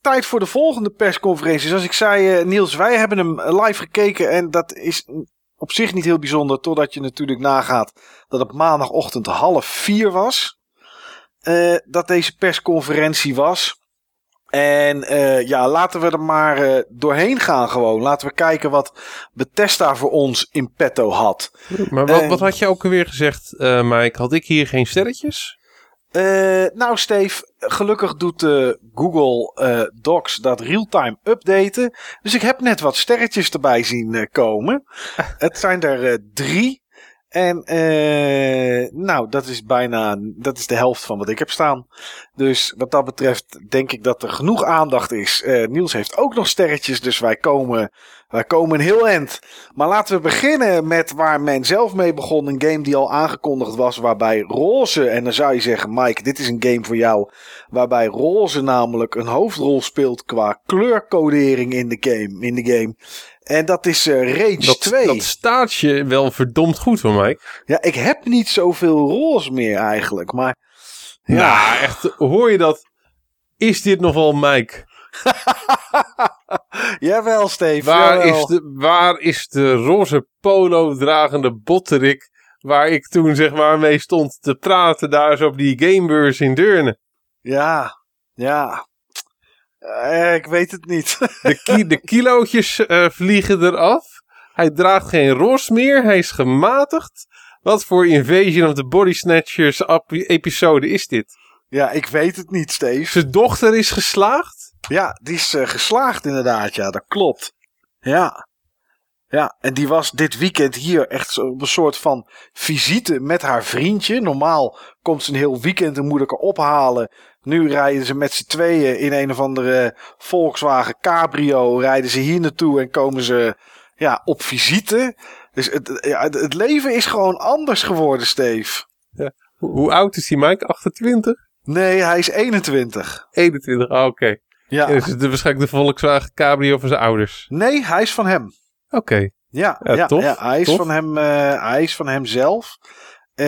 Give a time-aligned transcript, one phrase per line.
[0.00, 1.68] tijd voor de volgende persconferentie.
[1.68, 4.30] Zoals ik zei, uh, Niels, wij hebben hem live gekeken.
[4.30, 5.08] En dat is
[5.56, 6.60] op zich niet heel bijzonder.
[6.60, 7.92] Totdat je natuurlijk nagaat
[8.28, 10.58] dat het maandagochtend half vier was.
[11.42, 13.82] Uh, dat deze persconferentie was.
[14.46, 18.02] En uh, ja, laten we er maar uh, doorheen gaan gewoon.
[18.02, 18.92] Laten we kijken wat
[19.32, 21.50] Bethesda voor ons in petto had.
[21.90, 24.18] Maar wat, wat had je ook alweer gezegd, Mike?
[24.18, 25.58] Had ik hier geen sterretjes?
[26.74, 28.42] Nou, Steve, gelukkig doet
[28.94, 31.94] Google Docs dat real-time updaten.
[32.22, 34.84] Dus ik heb net wat sterretjes erbij zien komen.
[35.46, 36.82] Het zijn er drie.
[37.34, 41.86] En uh, nou, dat is bijna dat is de helft van wat ik heb staan.
[42.34, 45.42] Dus wat dat betreft denk ik dat er genoeg aandacht is.
[45.46, 47.90] Uh, Niels heeft ook nog sterretjes, dus wij komen,
[48.28, 49.38] wij komen een heel eind.
[49.74, 52.46] Maar laten we beginnen met waar men zelf mee begon.
[52.46, 56.38] Een game die al aangekondigd was, waarbij roze, en dan zou je zeggen, Mike, dit
[56.38, 57.30] is een game voor jou.
[57.68, 62.46] Waarbij roze namelijk een hoofdrol speelt qua kleurcodering in de game.
[62.46, 62.94] In de game.
[63.42, 65.06] En dat is uh, Rage dat, 2.
[65.06, 67.38] Dat staat je wel verdomd goed voor mij.
[67.64, 70.32] Ja, ik heb niet zoveel roze meer eigenlijk.
[70.32, 70.56] Maar.
[71.24, 72.02] Ja, nou, echt.
[72.16, 72.82] Hoor je dat?
[73.56, 74.84] Is dit nog wel Mike?
[77.08, 77.84] jawel, Steve.
[77.84, 78.40] Waar, jawel.
[78.40, 82.30] Is de, waar is de roze polo dragende botterik?
[82.58, 86.54] Waar ik toen zeg maar mee stond te praten daar zo op die gamebeurs in
[86.54, 86.98] Deurne.
[87.40, 87.92] Ja,
[88.34, 88.88] ja.
[89.80, 91.18] Uh, ik weet het niet.
[91.18, 94.04] de, ki de kilootjes uh, vliegen eraf.
[94.52, 96.02] Hij draagt geen ros meer.
[96.02, 97.26] Hij is gematigd.
[97.60, 101.34] Wat voor Invasion of the Body Snatchers episode is dit?
[101.68, 103.10] Ja, ik weet het niet, Steve.
[103.10, 104.63] Zijn dochter is geslaagd?
[104.88, 106.74] Ja, die is uh, geslaagd inderdaad.
[106.74, 107.52] Ja, dat klopt.
[108.00, 108.48] Ja.
[109.28, 113.64] Ja, en die was dit weekend hier echt op een soort van visite met haar
[113.64, 114.20] vriendje.
[114.20, 117.08] Normaal komt ze een heel weekend een moeder ophalen.
[117.40, 121.78] Nu rijden ze met z'n tweeën in een of andere Volkswagen Cabrio.
[121.78, 123.56] Rijden ze hier naartoe en komen ze
[123.94, 125.16] ja, op visite.
[125.52, 128.84] Dus het, ja, het leven is gewoon anders geworden, Steve.
[129.10, 129.32] Ja.
[129.56, 130.66] Hoe oud is die Mike?
[130.66, 131.34] 28?
[131.62, 133.26] Nee, hij is 21.
[133.30, 134.08] 21, ah, oké.
[134.08, 134.42] Okay.
[134.68, 134.86] Ja.
[134.86, 137.46] Is het waarschijnlijk de Volkswagen Cabrio van zijn ouders?
[137.48, 138.52] Nee, hij is van hem.
[138.86, 138.96] Oké.
[138.96, 139.32] Okay.
[139.48, 140.76] Ja, ja, ja, tof, ja, hij, is tof.
[140.76, 142.78] Van hem, uh, hij is van hem zelf.
[143.34, 143.46] Uh,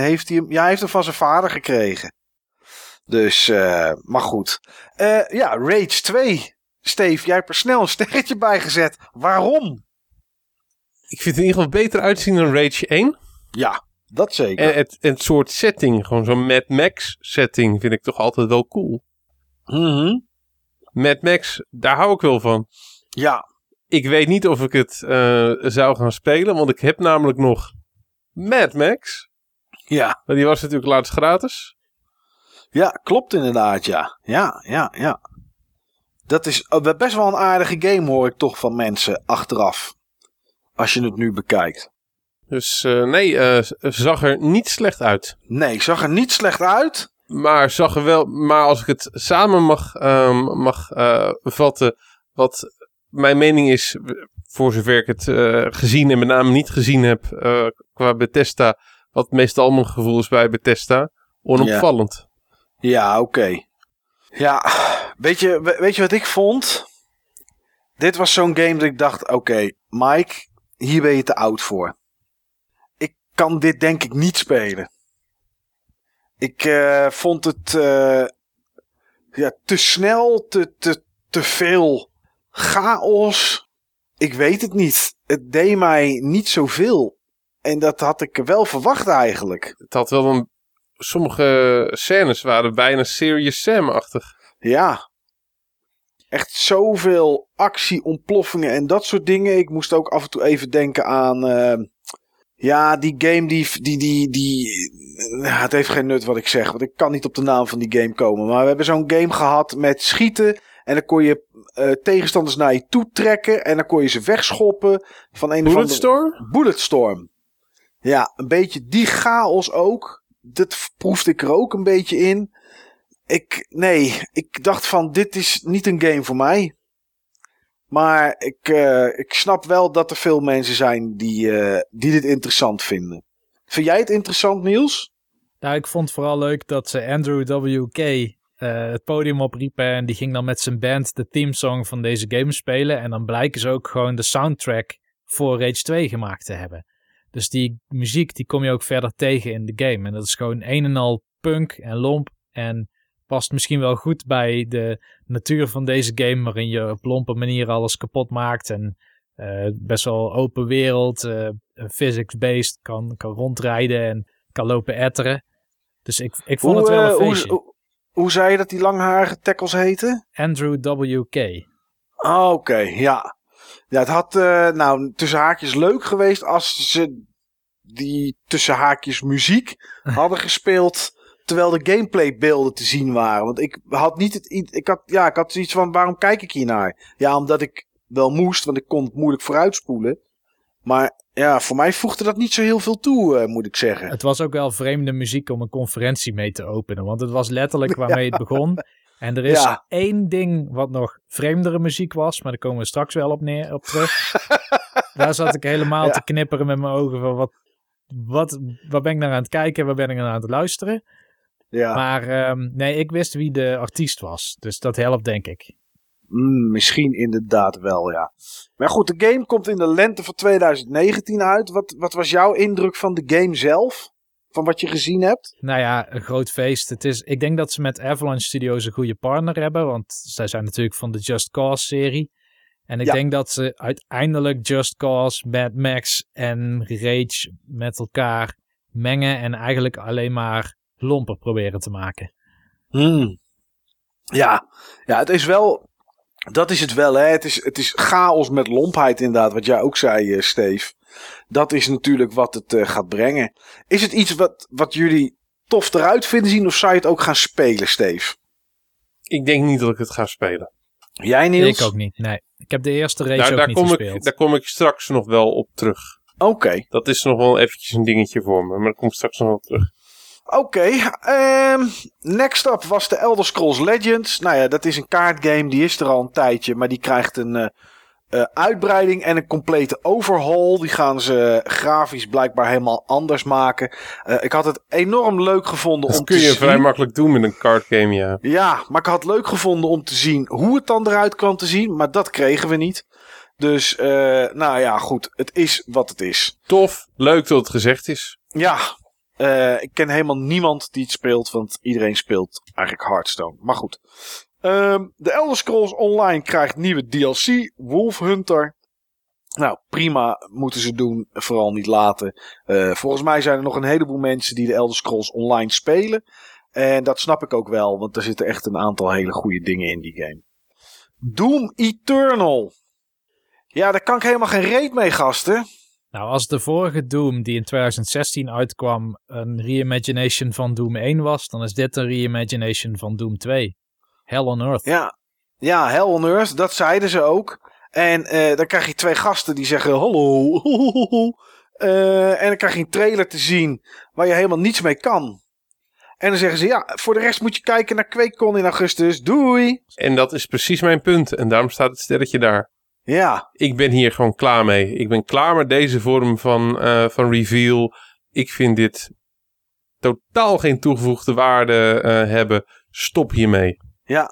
[0.00, 2.12] heeft hij, hem, ja, hij heeft hem van zijn vader gekregen.
[3.04, 4.60] Dus, uh, maar goed.
[5.28, 6.54] Ja, Rage 2.
[6.80, 8.96] Steve, jij hebt er snel een sterretje bij gezet.
[9.12, 9.84] Waarom?
[11.08, 13.18] Ik vind het in ieder geval beter uitzien dan Rage 1.
[13.50, 14.70] Ja, dat zeker.
[14.70, 18.66] En het, het soort setting, gewoon zo'n Mad Max setting, vind ik toch altijd wel
[18.66, 19.02] cool.
[19.68, 20.26] Mm -hmm.
[20.92, 22.66] Mad Max, daar hou ik wel van.
[23.08, 23.44] Ja.
[23.86, 27.72] Ik weet niet of ik het uh, zou gaan spelen, want ik heb namelijk nog
[28.32, 29.28] Mad Max.
[29.84, 30.22] Ja.
[30.24, 31.76] Maar die was natuurlijk laatst gratis.
[32.70, 34.18] Ja, klopt inderdaad, ja.
[34.22, 35.20] Ja, ja, ja.
[36.26, 39.94] Dat is best wel een aardige game, hoor ik toch van mensen achteraf.
[40.74, 41.90] Als je het nu bekijkt.
[42.46, 45.36] Dus uh, nee, uh, zag er niet slecht uit.
[45.40, 47.12] Nee, zag er niet slecht uit.
[47.28, 51.96] Maar zag er wel, maar als ik het samen mag, um, mag uh, vatten,
[52.32, 52.62] wat
[53.08, 53.96] mijn mening is,
[54.50, 55.22] voor zover ik het
[55.74, 57.24] gezien en met name niet gezien heb
[57.92, 58.78] qua Bethesda,
[59.10, 61.10] wat meestal mijn gevoel is bij Bethesda,
[61.42, 62.26] onopvallend.
[62.78, 63.62] Ja, oké.
[64.28, 64.64] Ja,
[65.16, 66.84] weet je, weet je wat ik vond?
[67.94, 70.34] Dit was zo'n game dat ik dacht, oké, Mike,
[70.76, 71.96] hier ben je te oud voor.
[72.96, 74.90] Ik kan dit denk ik niet spelen.
[76.38, 78.26] Ik uh, vond het uh,
[79.30, 82.10] ja, te snel, te, te, te veel
[82.50, 83.68] chaos.
[84.16, 85.14] Ik weet het niet.
[85.26, 87.18] Het deed mij niet zoveel.
[87.60, 89.74] En dat had ik wel verwacht eigenlijk.
[89.78, 90.48] Het had wel een...
[91.00, 94.24] Sommige scènes waren bijna Serious Sam-achtig.
[94.58, 95.10] Ja.
[96.28, 99.58] Echt zoveel actie, ontploffingen en dat soort dingen.
[99.58, 101.50] Ik moest ook af en toe even denken aan...
[101.50, 101.86] Uh,
[102.60, 103.68] ja, die game die...
[103.80, 104.70] die, die, die
[105.30, 106.70] nou, het heeft geen nut wat ik zeg.
[106.70, 108.46] Want ik kan niet op de naam van die game komen.
[108.46, 110.60] Maar we hebben zo'n game gehad met schieten.
[110.84, 111.44] En dan kon je
[111.74, 113.64] uh, tegenstanders naar je toe trekken.
[113.64, 115.04] En dan kon je ze wegschoppen.
[115.32, 116.30] Van een Bulletstorm?
[116.30, 116.50] Van de...
[116.50, 117.30] Bulletstorm.
[118.00, 120.24] Ja, een beetje die chaos ook.
[120.40, 122.50] Dat proefde ik er ook een beetje in.
[123.26, 126.74] Ik, nee, ik dacht van dit is niet een game voor mij.
[127.88, 132.24] Maar ik, uh, ik snap wel dat er veel mensen zijn die, uh, die dit
[132.24, 133.24] interessant vinden.
[133.64, 135.12] Vind jij het interessant, Niels?
[135.60, 137.98] Nou, ik vond vooral leuk dat ze Andrew W.K.
[137.98, 139.84] Uh, het podium opriepen.
[139.84, 143.00] En die ging dan met zijn band de themesong van deze game spelen.
[143.00, 146.84] En dan blijken ze ook gewoon de soundtrack voor Rage 2 gemaakt te hebben.
[147.30, 150.06] Dus die muziek die kom je ook verder tegen in de game.
[150.06, 152.88] En dat is gewoon een en al punk en lomp en
[153.28, 157.68] past misschien wel goed bij de natuur van deze game, waarin je op lompe manier
[157.68, 158.96] alles kapot maakt en
[159.36, 165.44] uh, best wel open wereld, uh, physics-based, kan, kan rondrijden en kan lopen etteren.
[166.02, 167.48] Dus ik, ik vond hoe, het wel een uh, feestje.
[167.48, 167.74] Hoe, hoe,
[168.12, 170.26] hoe, zei je dat die langharige tackles heten?
[170.32, 171.36] Andrew W.K.
[172.16, 173.36] Oh, Oké, okay, ja.
[173.88, 174.34] Ja, het had
[174.74, 177.24] nou tussen haakjes leuk geweest als ze
[177.80, 181.17] die tussen haakjes muziek hadden gespeeld
[181.48, 183.44] terwijl de gameplay beelden te zien waren.
[183.44, 186.52] Want ik had niet het ik had ja, ik had zoiets van waarom kijk ik
[186.52, 187.14] hier naar?
[187.16, 190.18] Ja, omdat ik wel moest, want ik kon het moeilijk vooruitspoelen.
[190.82, 194.08] Maar ja, voor mij voegde dat niet zo heel veel toe, uh, moet ik zeggen.
[194.08, 197.48] Het was ook wel vreemde muziek om een conferentie mee te openen, want het was
[197.48, 198.30] letterlijk waarmee ja.
[198.30, 198.78] het begon.
[199.18, 199.84] En er is ja.
[199.88, 203.74] één ding wat nog vreemdere muziek was, maar daar komen we straks wel op, neer,
[203.74, 204.10] op terug.
[205.14, 206.10] Daar zat ik helemaal ja.
[206.10, 207.52] te knipperen met mijn ogen van wat,
[208.24, 208.58] wat,
[208.88, 211.02] wat ben ik naar aan het kijken, waar ben ik naar aan het luisteren.
[211.68, 211.94] Ja.
[211.94, 215.76] Maar um, nee, ik wist wie de artiest was, dus dat helpt denk ik.
[216.28, 218.32] Mm, misschien inderdaad wel, ja.
[218.76, 221.70] Maar goed, de game komt in de lente van 2019 uit.
[221.70, 224.10] Wat, wat was jouw indruk van de game zelf?
[224.50, 225.56] Van wat je gezien hebt?
[225.60, 226.88] Nou ja, een groot feest.
[226.88, 229.86] Het is, ik denk dat ze met Avalanche Studios een goede partner hebben.
[229.86, 232.30] Want zij zijn natuurlijk van de Just Cause serie.
[232.84, 233.12] En ik ja.
[233.12, 238.56] denk dat ze uiteindelijk Just Cause, Mad Max en Rage met elkaar
[238.90, 239.38] mengen.
[239.38, 242.32] En eigenlijk alleen maar lomper proberen te maken.
[242.88, 243.38] Hmm.
[244.24, 244.68] Ja.
[245.04, 245.88] ja, het is wel
[246.52, 247.24] dat is het wel, hè.
[247.24, 250.92] Het is, het is chaos met lompheid inderdaad, wat jij ook zei, uh, Steve.
[251.48, 253.52] Dat is natuurlijk wat het uh, gaat brengen.
[253.86, 255.36] Is het iets wat, wat jullie
[255.66, 258.36] tof eruit vinden zien of zou je het ook gaan spelen, Steve?
[259.22, 260.72] Ik denk niet dat ik het ga spelen.
[261.12, 261.80] Jij, Niels?
[261.80, 262.40] Ik ook niet, nee.
[262.56, 264.16] Ik heb de eerste race nou, ook daar niet kom gespeeld.
[264.16, 265.98] Ik, daar kom ik straks nog wel op terug.
[266.34, 266.44] Oké.
[266.44, 266.86] Okay.
[266.88, 269.48] Dat is nog wel eventjes een dingetje voor me, maar daar kom ik straks nog
[269.48, 269.90] wel op terug.
[270.50, 271.90] Oké, okay, um,
[272.20, 274.38] next up was de Elder Scrolls Legends.
[274.38, 277.36] Nou ja, dat is een kaartgame, die is er al een tijdje, maar die krijgt
[277.36, 277.66] een uh,
[278.30, 280.78] uh, uitbreiding en een complete overhaul.
[280.78, 283.96] Die gaan ze grafisch blijkbaar helemaal anders maken.
[284.26, 286.56] Uh, ik had het enorm leuk gevonden dat om kun je te zien.
[286.56, 288.38] vrij makkelijk doen met een kaartgame, ja.
[288.40, 291.56] Ja, maar ik had het leuk gevonden om te zien hoe het dan eruit kwam
[291.56, 293.04] te zien, maar dat kregen we niet.
[293.56, 293.96] Dus,
[294.52, 296.58] nou ja, goed, het is wat het is.
[296.66, 298.38] Tof, leuk dat het gezegd is.
[298.48, 298.78] Ja,
[299.38, 303.56] uh, ik ken helemaal niemand die het speelt, want iedereen speelt eigenlijk Hearthstone.
[303.60, 304.00] Maar goed.
[304.60, 308.76] Um, de Elder Scrolls Online krijgt nieuwe DLC, Wolf Hunter.
[309.56, 312.40] Nou, prima moeten ze doen, vooral niet laten.
[312.66, 316.24] Uh, volgens mij zijn er nog een heleboel mensen die de Elder Scrolls Online spelen.
[316.70, 319.88] En dat snap ik ook wel, want er zitten echt een aantal hele goede dingen
[319.88, 320.42] in die game.
[321.16, 322.72] Doom Eternal.
[323.66, 325.66] Ja, daar kan ik helemaal geen reet mee, gasten.
[326.10, 331.48] Nou, als de vorige Doom die in 2016 uitkwam een reimagination van Doom 1 was,
[331.48, 333.76] dan is dit een reimagination van Doom 2.
[334.24, 334.84] Hell on Earth.
[334.84, 335.18] Ja,
[335.58, 337.70] ja Hell on Earth, dat zeiden ze ook.
[337.90, 340.60] En uh, dan krijg je twee gasten die zeggen hallo.
[341.78, 343.82] Uh, en dan krijg je een trailer te zien
[344.12, 345.40] waar je helemaal niets mee kan.
[346.16, 349.20] En dan zeggen ze, ja, voor de rest moet je kijken naar QuakeCon in augustus.
[349.20, 349.82] Doei!
[349.94, 351.34] En dat is precies mijn punt.
[351.34, 352.70] En daarom staat het sterretje daar.
[353.14, 353.48] Ja.
[353.52, 354.92] Ik ben hier gewoon klaar mee.
[354.92, 357.94] Ik ben klaar met deze vorm van, uh, van reveal.
[358.30, 359.10] Ik vind dit
[359.98, 362.64] totaal geen toegevoegde waarde uh, hebben.
[362.90, 363.76] Stop hiermee.
[364.04, 364.30] Ja.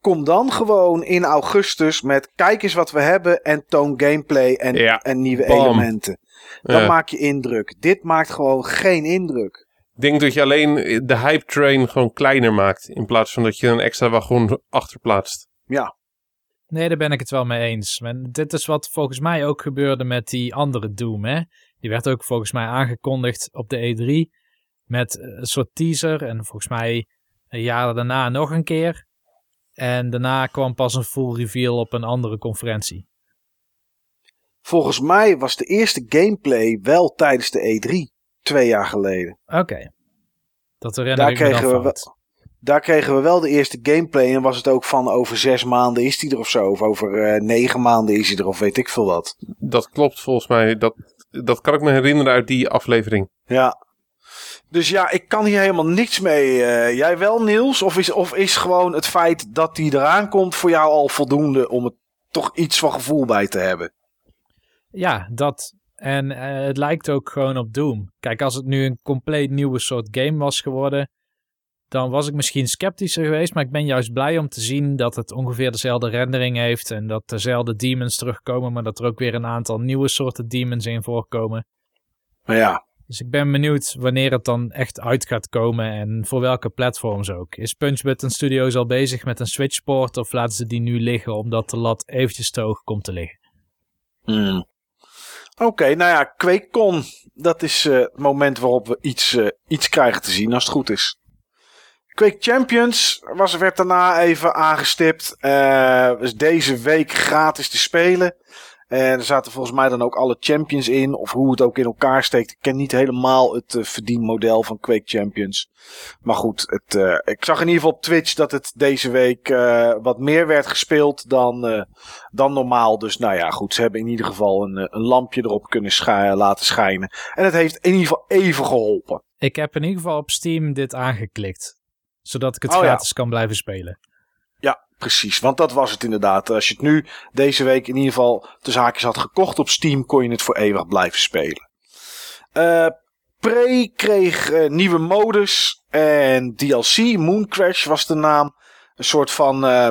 [0.00, 4.74] Kom dan gewoon in augustus met kijk eens wat we hebben en toon gameplay en,
[4.74, 4.98] ja.
[4.98, 5.58] en nieuwe Bam.
[5.58, 6.18] elementen.
[6.62, 7.74] Dan maak je indruk.
[7.78, 9.66] Dit maakt gewoon geen indruk.
[9.94, 10.74] Ik denk dat je alleen
[11.06, 12.88] de hype train gewoon kleiner maakt.
[12.88, 15.48] In plaats van dat je een extra wagon achterplaatst.
[15.64, 15.96] Ja.
[16.74, 18.02] Nee, daar ben ik het wel mee eens.
[18.30, 21.40] Dit is wat volgens mij ook gebeurde met die andere Doom, hè.
[21.80, 24.40] Die werd ook volgens mij aangekondigd op de E3
[24.84, 26.22] met een soort teaser.
[26.22, 27.06] En volgens mij
[27.48, 29.06] een jaar daarna nog een keer.
[29.72, 33.08] En daarna kwam pas een full reveal op een andere conferentie.
[34.60, 37.92] Volgens mij was de eerste gameplay wel tijdens de E3.
[38.40, 39.38] Twee jaar geleden.
[39.46, 39.92] Oké.
[40.78, 42.16] Dat herinner Daar ik me dan kregen, we wel,
[42.64, 44.34] daar kregen we wel de eerste gameplay.
[44.34, 46.70] En was het ook van over zes maanden is die er of zo.
[46.70, 49.36] Of over eh, negen maanden is hij er of weet ik veel wat.
[49.58, 50.76] Dat klopt volgens mij.
[50.76, 50.94] Dat,
[51.30, 53.28] dat kan ik me herinneren uit die aflevering.
[53.44, 53.82] Ja.
[54.68, 56.64] Dus ja, ik kan hier helemaal niks mee.
[56.64, 57.82] Eh, jij wel, Niels?
[57.82, 61.68] Of is, of is gewoon het feit dat die eraan komt voor jou al voldoende
[61.68, 61.94] om er
[62.30, 63.92] toch iets van gevoel bij te hebben?
[64.90, 65.74] Ja, dat.
[65.94, 68.12] En eh, het lijkt ook gewoon op Doom.
[68.20, 71.08] Kijk, als het nu een compleet nieuwe soort game was geworden,
[71.94, 73.54] dan was ik misschien sceptischer geweest.
[73.54, 77.06] Maar ik ben juist blij om te zien dat het ongeveer dezelfde rendering heeft en
[77.06, 81.02] dat dezelfde demons terugkomen, maar dat er ook weer een aantal nieuwe soorten demons in
[81.02, 81.66] voorkomen.
[82.44, 86.40] Maar ja, Dus ik ben benieuwd wanneer het dan echt uit gaat komen en voor
[86.40, 87.54] welke platforms ook.
[87.54, 91.36] Is Punch Button Studios al bezig met een Switchport of laten ze die nu liggen
[91.36, 93.38] omdat de lat eventjes te hoog komt te liggen?
[94.22, 94.66] Hmm.
[95.56, 97.02] Oké, nou ja, QuakeCon,
[97.34, 100.72] dat is uh, het moment waarop we iets, uh, iets krijgen te zien als het
[100.72, 101.18] goed is.
[102.14, 105.36] Quake Champions was, werd daarna even aangestipt.
[105.40, 108.34] Uh, was deze week gratis te spelen.
[108.86, 111.14] En er zaten volgens mij dan ook alle champions in.
[111.14, 112.50] Of hoe het ook in elkaar steekt.
[112.50, 115.70] Ik ken niet helemaal het uh, verdienmodel van Quake Champions.
[116.20, 119.48] Maar goed, het, uh, ik zag in ieder geval op Twitch dat het deze week
[120.02, 121.86] wat meer werd gespeeld dan,
[122.30, 122.98] dan normaal.
[122.98, 123.74] Dus nou ja, goed.
[123.74, 127.10] Ze hebben in ieder geval een, een lampje erop kunnen laten schijnen.
[127.34, 129.22] En het heeft in ieder geval even geholpen.
[129.38, 131.82] Ik heb in ieder geval op Steam dit aangeklikt.
[132.24, 133.14] Zodat ik het oh, gratis ja.
[133.14, 133.98] kan blijven spelen.
[134.58, 135.38] Ja, precies.
[135.38, 136.50] Want dat was het inderdaad.
[136.50, 140.06] Als je het nu deze week in ieder geval de zaakjes had gekocht op Steam,
[140.06, 141.70] kon je het voor eeuwig blijven spelen.
[142.52, 142.86] Uh,
[143.38, 146.96] Prey kreeg uh, nieuwe modus en DLC.
[147.18, 148.54] Moon Crash was de naam.
[148.94, 149.88] Een soort van, uh,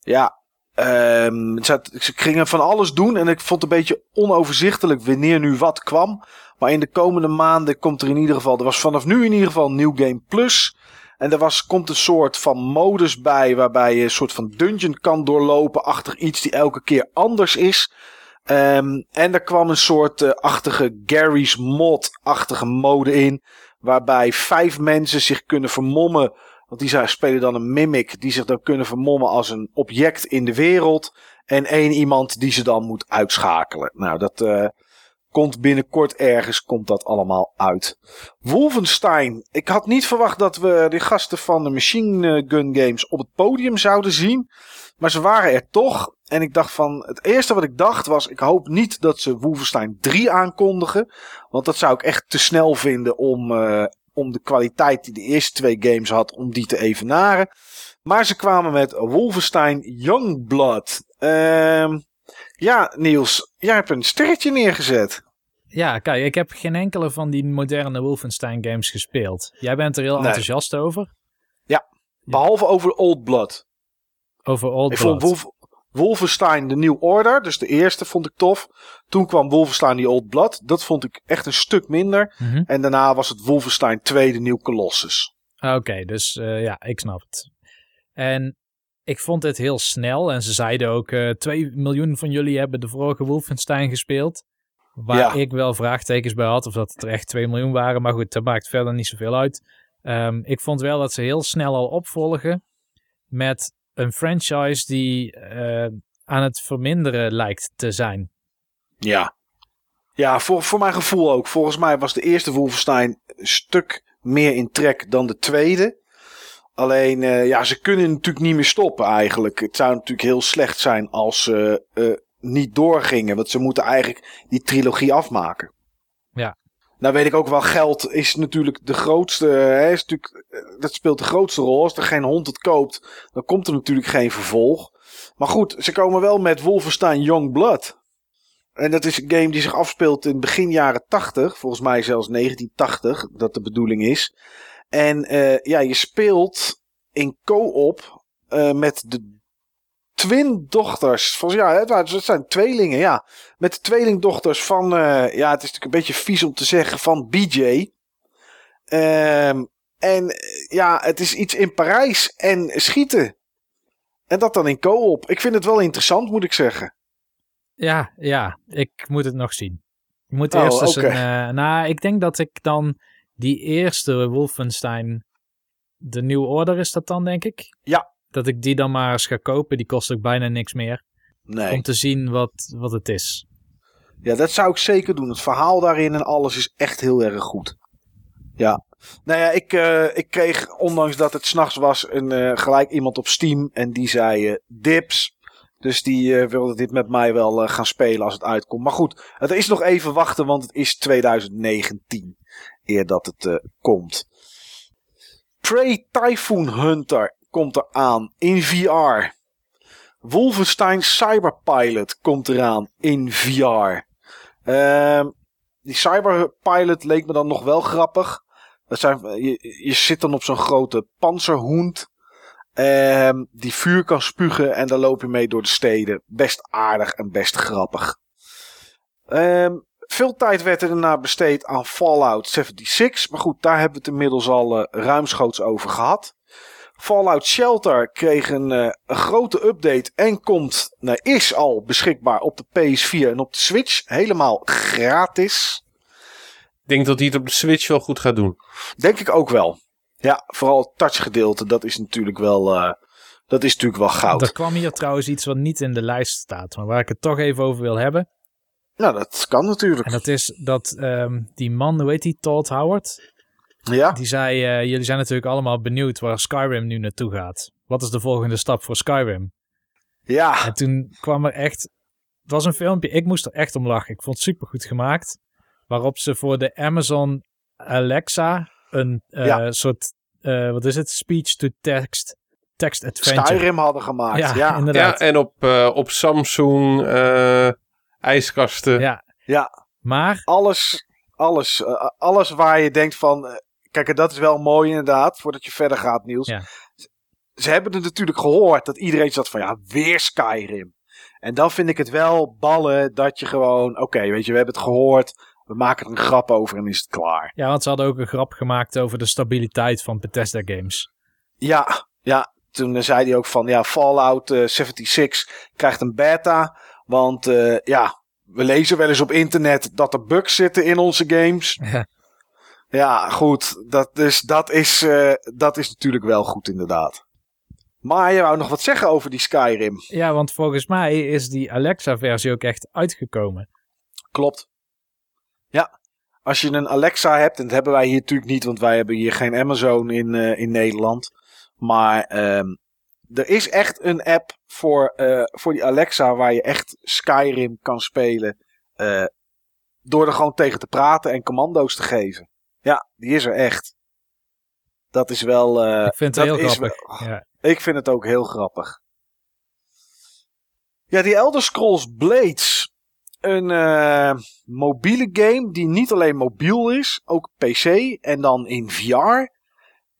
[0.00, 0.38] ja,
[0.74, 5.56] um, ze gingen van alles doen en ik vond het een beetje onoverzichtelijk wanneer nu
[5.56, 6.24] wat kwam.
[6.58, 9.32] Maar in de komende maanden komt er in ieder geval, er was vanaf nu in
[9.32, 10.76] ieder geval New Game Plus.
[11.16, 14.94] En er was, komt een soort van modus bij waarbij je een soort van dungeon
[14.94, 17.92] kan doorlopen achter iets die elke keer anders is.
[18.50, 23.42] Um, en er kwam een soort uh, achtige Gary's Mod-achtige mode in.
[23.78, 26.32] Waarbij vijf mensen zich kunnen vermommen.
[26.66, 28.20] Want die spelen dan een mimic.
[28.20, 31.16] Die zich dan kunnen vermommen als een object in de wereld.
[31.44, 33.90] En één iemand die ze dan moet uitschakelen.
[33.94, 34.66] Nou, dat, uh,
[35.34, 37.98] Komt binnenkort ergens, komt dat allemaal uit.
[38.40, 39.46] Wolfenstein.
[39.50, 43.32] Ik had niet verwacht dat we de gasten van de Machine Gun Games op het
[43.34, 44.50] podium zouden zien.
[44.96, 46.14] Maar ze waren er toch.
[46.24, 49.38] En ik dacht van, het eerste wat ik dacht was, ik hoop niet dat ze
[49.38, 51.12] Wolfenstein 3 aankondigen.
[51.50, 55.20] Want dat zou ik echt te snel vinden om, uh, om de kwaliteit die de
[55.20, 57.48] eerste twee games had, om die te evenaren.
[58.02, 61.02] Maar ze kwamen met Wolfenstein Youngblood.
[61.18, 61.98] Ehm...
[62.56, 65.22] Ja, Niels, jij hebt een sterretje neergezet.
[65.66, 69.50] Ja, kijk, ik heb geen enkele van die moderne Wolfenstein games gespeeld.
[69.58, 70.26] Jij bent er heel nee.
[70.26, 71.14] enthousiast over.
[71.64, 71.86] Ja,
[72.20, 73.66] behalve over Old Blood.
[74.42, 75.20] Over Old ik Blood.
[75.20, 75.52] Vond Wolf
[75.94, 78.68] Wolfenstein de New Order, dus de eerste vond ik tof.
[79.08, 80.60] Toen kwam Wolfenstein die Old Blood.
[80.64, 82.34] Dat vond ik echt een stuk minder.
[82.38, 82.64] Mm -hmm.
[82.66, 85.34] En daarna was het Wolfenstein 2 de New Colossus.
[85.56, 87.50] Oké, okay, dus uh, ja, ik snap het.
[88.12, 88.56] En
[89.04, 90.32] ik vond het heel snel.
[90.32, 94.44] En ze zeiden ook, uh, 2 miljoen van jullie hebben de vorige Wolfenstein gespeeld.
[94.94, 95.32] Waar ja.
[95.32, 98.02] ik wel vraagtekens bij had, of dat het er echt 2 miljoen waren.
[98.02, 99.62] Maar goed, dat maakt verder niet zoveel uit.
[100.02, 102.62] Um, ik vond wel dat ze heel snel al opvolgen
[103.26, 105.86] met een franchise die uh,
[106.24, 108.30] aan het verminderen lijkt te zijn.
[108.98, 109.34] Ja,
[110.14, 111.46] ja voor, voor mijn gevoel ook.
[111.46, 116.02] Volgens mij was de eerste Wolfenstein een stuk meer in trek dan de tweede.
[116.74, 119.60] Alleen, uh, ja, ze kunnen natuurlijk niet meer stoppen eigenlijk.
[119.60, 123.36] Het zou natuurlijk heel slecht zijn als ze uh, niet doorgingen.
[123.36, 125.72] Want ze moeten eigenlijk die trilogie afmaken.
[126.32, 126.56] Ja.
[126.98, 129.46] Nou weet ik ook wel, geld is natuurlijk de grootste.
[129.46, 130.44] Hè, is natuurlijk,
[130.78, 131.82] dat speelt de grootste rol.
[131.82, 134.90] Als er geen hond het koopt, dan komt er natuurlijk geen vervolg.
[135.36, 138.02] Maar goed, ze komen wel met Wolfenstein Young Blood.
[138.72, 141.58] En dat is een game die zich afspeelt in begin jaren 80.
[141.58, 144.34] Volgens mij zelfs 1980, dat de bedoeling is.
[144.94, 146.80] En uh, ja, je speelt
[147.12, 149.38] in co-op uh, met de
[150.14, 151.36] twindochters.
[151.36, 153.26] Van, ja, het zijn tweelingen, ja.
[153.58, 156.98] Met de tweelingdochters van, uh, ja, het is natuurlijk een beetje vies om te zeggen,
[156.98, 157.90] van BJ.
[158.92, 160.34] Um, en
[160.68, 163.36] ja, het is iets in Parijs en schieten.
[164.26, 165.30] En dat dan in co-op.
[165.30, 166.94] Ik vind het wel interessant, moet ik zeggen.
[167.74, 169.82] Ja, ja, ik moet het nog zien.
[170.28, 171.48] Ik moet eerst oh, eens okay.
[171.48, 171.54] een.
[171.54, 172.98] nou, ik denk dat ik dan
[173.34, 175.24] die eerste Wolfenstein,
[175.96, 177.76] de New Order is dat dan, denk ik?
[177.82, 178.12] Ja.
[178.28, 179.76] Dat ik die dan maar eens ga kopen.
[179.76, 181.02] Die kost ook bijna niks meer.
[181.42, 181.72] Nee.
[181.72, 183.46] Om te zien wat, wat het is.
[184.20, 185.28] Ja, dat zou ik zeker doen.
[185.28, 187.76] Het verhaal daarin en alles is echt heel erg goed.
[188.56, 188.84] Ja.
[189.24, 193.18] Nou ja, ik, uh, ik kreeg, ondanks dat het s'nachts was, een, uh, gelijk iemand
[193.18, 193.70] op Steam.
[193.72, 195.32] En die zei uh, dips.
[195.78, 198.82] Dus die wilde dit met mij wel gaan spelen als het uitkomt.
[198.82, 202.36] Maar goed, het is nog even wachten, want het is 2019
[202.84, 204.28] eer dat het uh, komt.
[205.60, 209.32] Prey Typhoon Hunter komt eraan in VR.
[210.18, 214.06] Wolfenstein Cyberpilot komt eraan in VR.
[214.64, 215.26] Uh,
[215.80, 218.42] die Cyberpilot leek me dan nog wel grappig.
[218.86, 222.06] Dat zijn, je, zit dan op zo'n grote panzerhoend.
[222.74, 226.22] Uh, die vuur kan spugen en dan loop je mee door de steden.
[226.26, 228.18] Best aardig en best grappig.
[229.28, 233.30] Um, veel tijd werd er daarna besteed aan Fallout 76.
[233.30, 236.34] Maar goed, daar hebben we het inmiddels al uh, ruimschoots over gehad.
[236.96, 242.56] Fallout Shelter kreeg een, uh, een grote update en komt, nou, is al beschikbaar op
[242.56, 244.02] de PS4 en op de Switch.
[244.04, 245.84] Helemaal gratis.
[246.82, 248.56] Ik denk dat hij het op de Switch wel goed gaat doen.
[248.96, 249.78] Denk ik ook wel.
[250.16, 252.92] Ja, vooral het touchgedeelte, dat is natuurlijk wel, uh,
[253.46, 254.42] dat is natuurlijk wel goud.
[254.42, 257.20] Er kwam hier trouwens iets wat niet in de lijst staat, maar waar ik het
[257.20, 258.28] toch even over wil hebben.
[258.96, 260.06] Nou, dat kan natuurlijk.
[260.06, 263.32] En dat is dat um, die man, hoe heet die, Todd Howard?
[263.82, 264.12] Ja.
[264.12, 267.70] Die zei, uh, jullie zijn natuurlijk allemaal benieuwd waar Skyrim nu naartoe gaat.
[267.86, 269.52] Wat is de volgende stap voor Skyrim?
[270.20, 270.66] Ja.
[270.66, 271.82] En toen kwam er echt,
[272.42, 274.14] het was een filmpje, ik moest er echt om lachen.
[274.14, 275.38] Ik vond het super goed gemaakt.
[275.86, 277.44] Waarop ze voor de Amazon
[277.76, 279.72] Alexa een uh, ja.
[279.72, 282.36] soort, uh, wat is het, speech-to-text
[282.76, 283.46] text adventure.
[283.46, 284.54] Skyrim hadden gemaakt, ja.
[284.54, 285.18] Ja, inderdaad.
[285.18, 287.02] ja en op, uh, op Samsung
[288.24, 289.00] ijskasten.
[289.00, 289.24] Ja.
[289.44, 289.70] ja.
[290.00, 290.40] Maar?
[290.44, 293.46] Alles, alles, uh, alles waar je denkt van...
[293.46, 293.52] Uh,
[293.90, 296.48] kijk, dat is wel mooi inderdaad, voordat je verder gaat, Niels.
[296.48, 296.60] Ja.
[296.94, 297.08] Ze,
[297.54, 300.94] ze hebben het natuurlijk gehoord dat iedereen zat van, ja, weer Skyrim.
[301.38, 303.90] En dan vind ik het wel ballen dat je gewoon...
[303.90, 305.52] Oké, okay, weet je, we hebben het gehoord...
[305.64, 307.52] We maken er een grap over en is het klaar.
[307.54, 311.12] Ja, want ze hadden ook een grap gemaakt over de stabiliteit van Bethesda games.
[311.56, 312.52] Ja, ja.
[312.70, 316.78] Toen zei hij ook van, ja, Fallout uh, 76 krijgt een beta.
[317.04, 321.24] Want uh, ja, we lezen wel eens op internet dat er bugs zitten in onze
[321.26, 321.78] games.
[321.92, 322.06] Ja,
[322.88, 323.90] ja goed.
[323.90, 327.24] Dat is, dat, is, uh, dat is natuurlijk wel goed inderdaad.
[327.98, 329.96] Maar je wou nog wat zeggen over die Skyrim.
[330.06, 333.68] Ja, want volgens mij is die Alexa-versie ook echt uitgekomen.
[334.30, 334.68] Klopt.
[335.68, 336.00] Ja,
[336.42, 339.16] als je een Alexa hebt, en dat hebben wij hier natuurlijk niet, want wij hebben
[339.16, 341.30] hier geen Amazon in, uh, in Nederland.
[341.76, 342.78] Maar um,
[343.32, 348.00] er is echt een app voor, uh, voor die Alexa waar je echt Skyrim kan
[348.00, 348.64] spelen.
[348.96, 349.24] Uh,
[350.00, 352.48] door er gewoon tegen te praten en commando's te geven.
[352.80, 353.94] Ja, die is er echt.
[355.10, 355.86] Dat is wel.
[355.86, 357.18] Uh, ik vind het heel grappig.
[357.18, 357.46] Wel, ja.
[357.60, 359.00] Ik vind het ook heel grappig.
[361.06, 362.92] Ja, die Elder Scrolls Blades.
[363.40, 363.66] Een
[364.64, 367.84] mobiele game die niet alleen mobiel is, ook PC
[368.20, 369.53] en dan in VR.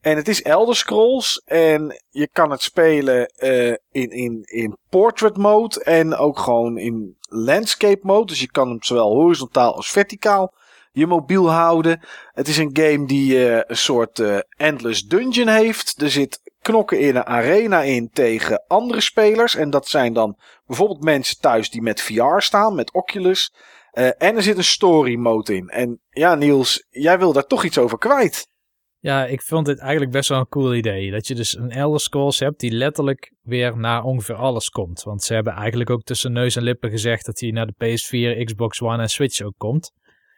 [0.04, 5.36] En het is Elder Scrolls en je kan het spelen uh, in, in, in portrait
[5.36, 8.26] mode en ook gewoon in landscape mode.
[8.26, 10.54] Dus je kan hem zowel horizontaal als verticaal
[10.92, 12.00] je mobiel houden.
[12.32, 16.02] Het is een game die uh, een soort uh, endless dungeon heeft.
[16.02, 19.54] Er zit knokken in een arena in tegen andere spelers.
[19.54, 23.54] En dat zijn dan bijvoorbeeld mensen thuis die met VR staan, met Oculus.
[23.92, 25.68] En er zit een story mode in.
[25.68, 28.52] En ja, Niels, jij wil daar toch iets over kwijt.
[29.04, 31.10] Ja, ik vond dit eigenlijk best wel een cool idee.
[31.10, 35.02] Dat je dus een Elder Scrolls hebt die letterlijk weer naar ongeveer alles komt.
[35.02, 38.44] Want ze hebben eigenlijk ook tussen neus en lippen gezegd dat hij naar de PS4,
[38.44, 39.92] Xbox One en Switch ook komt.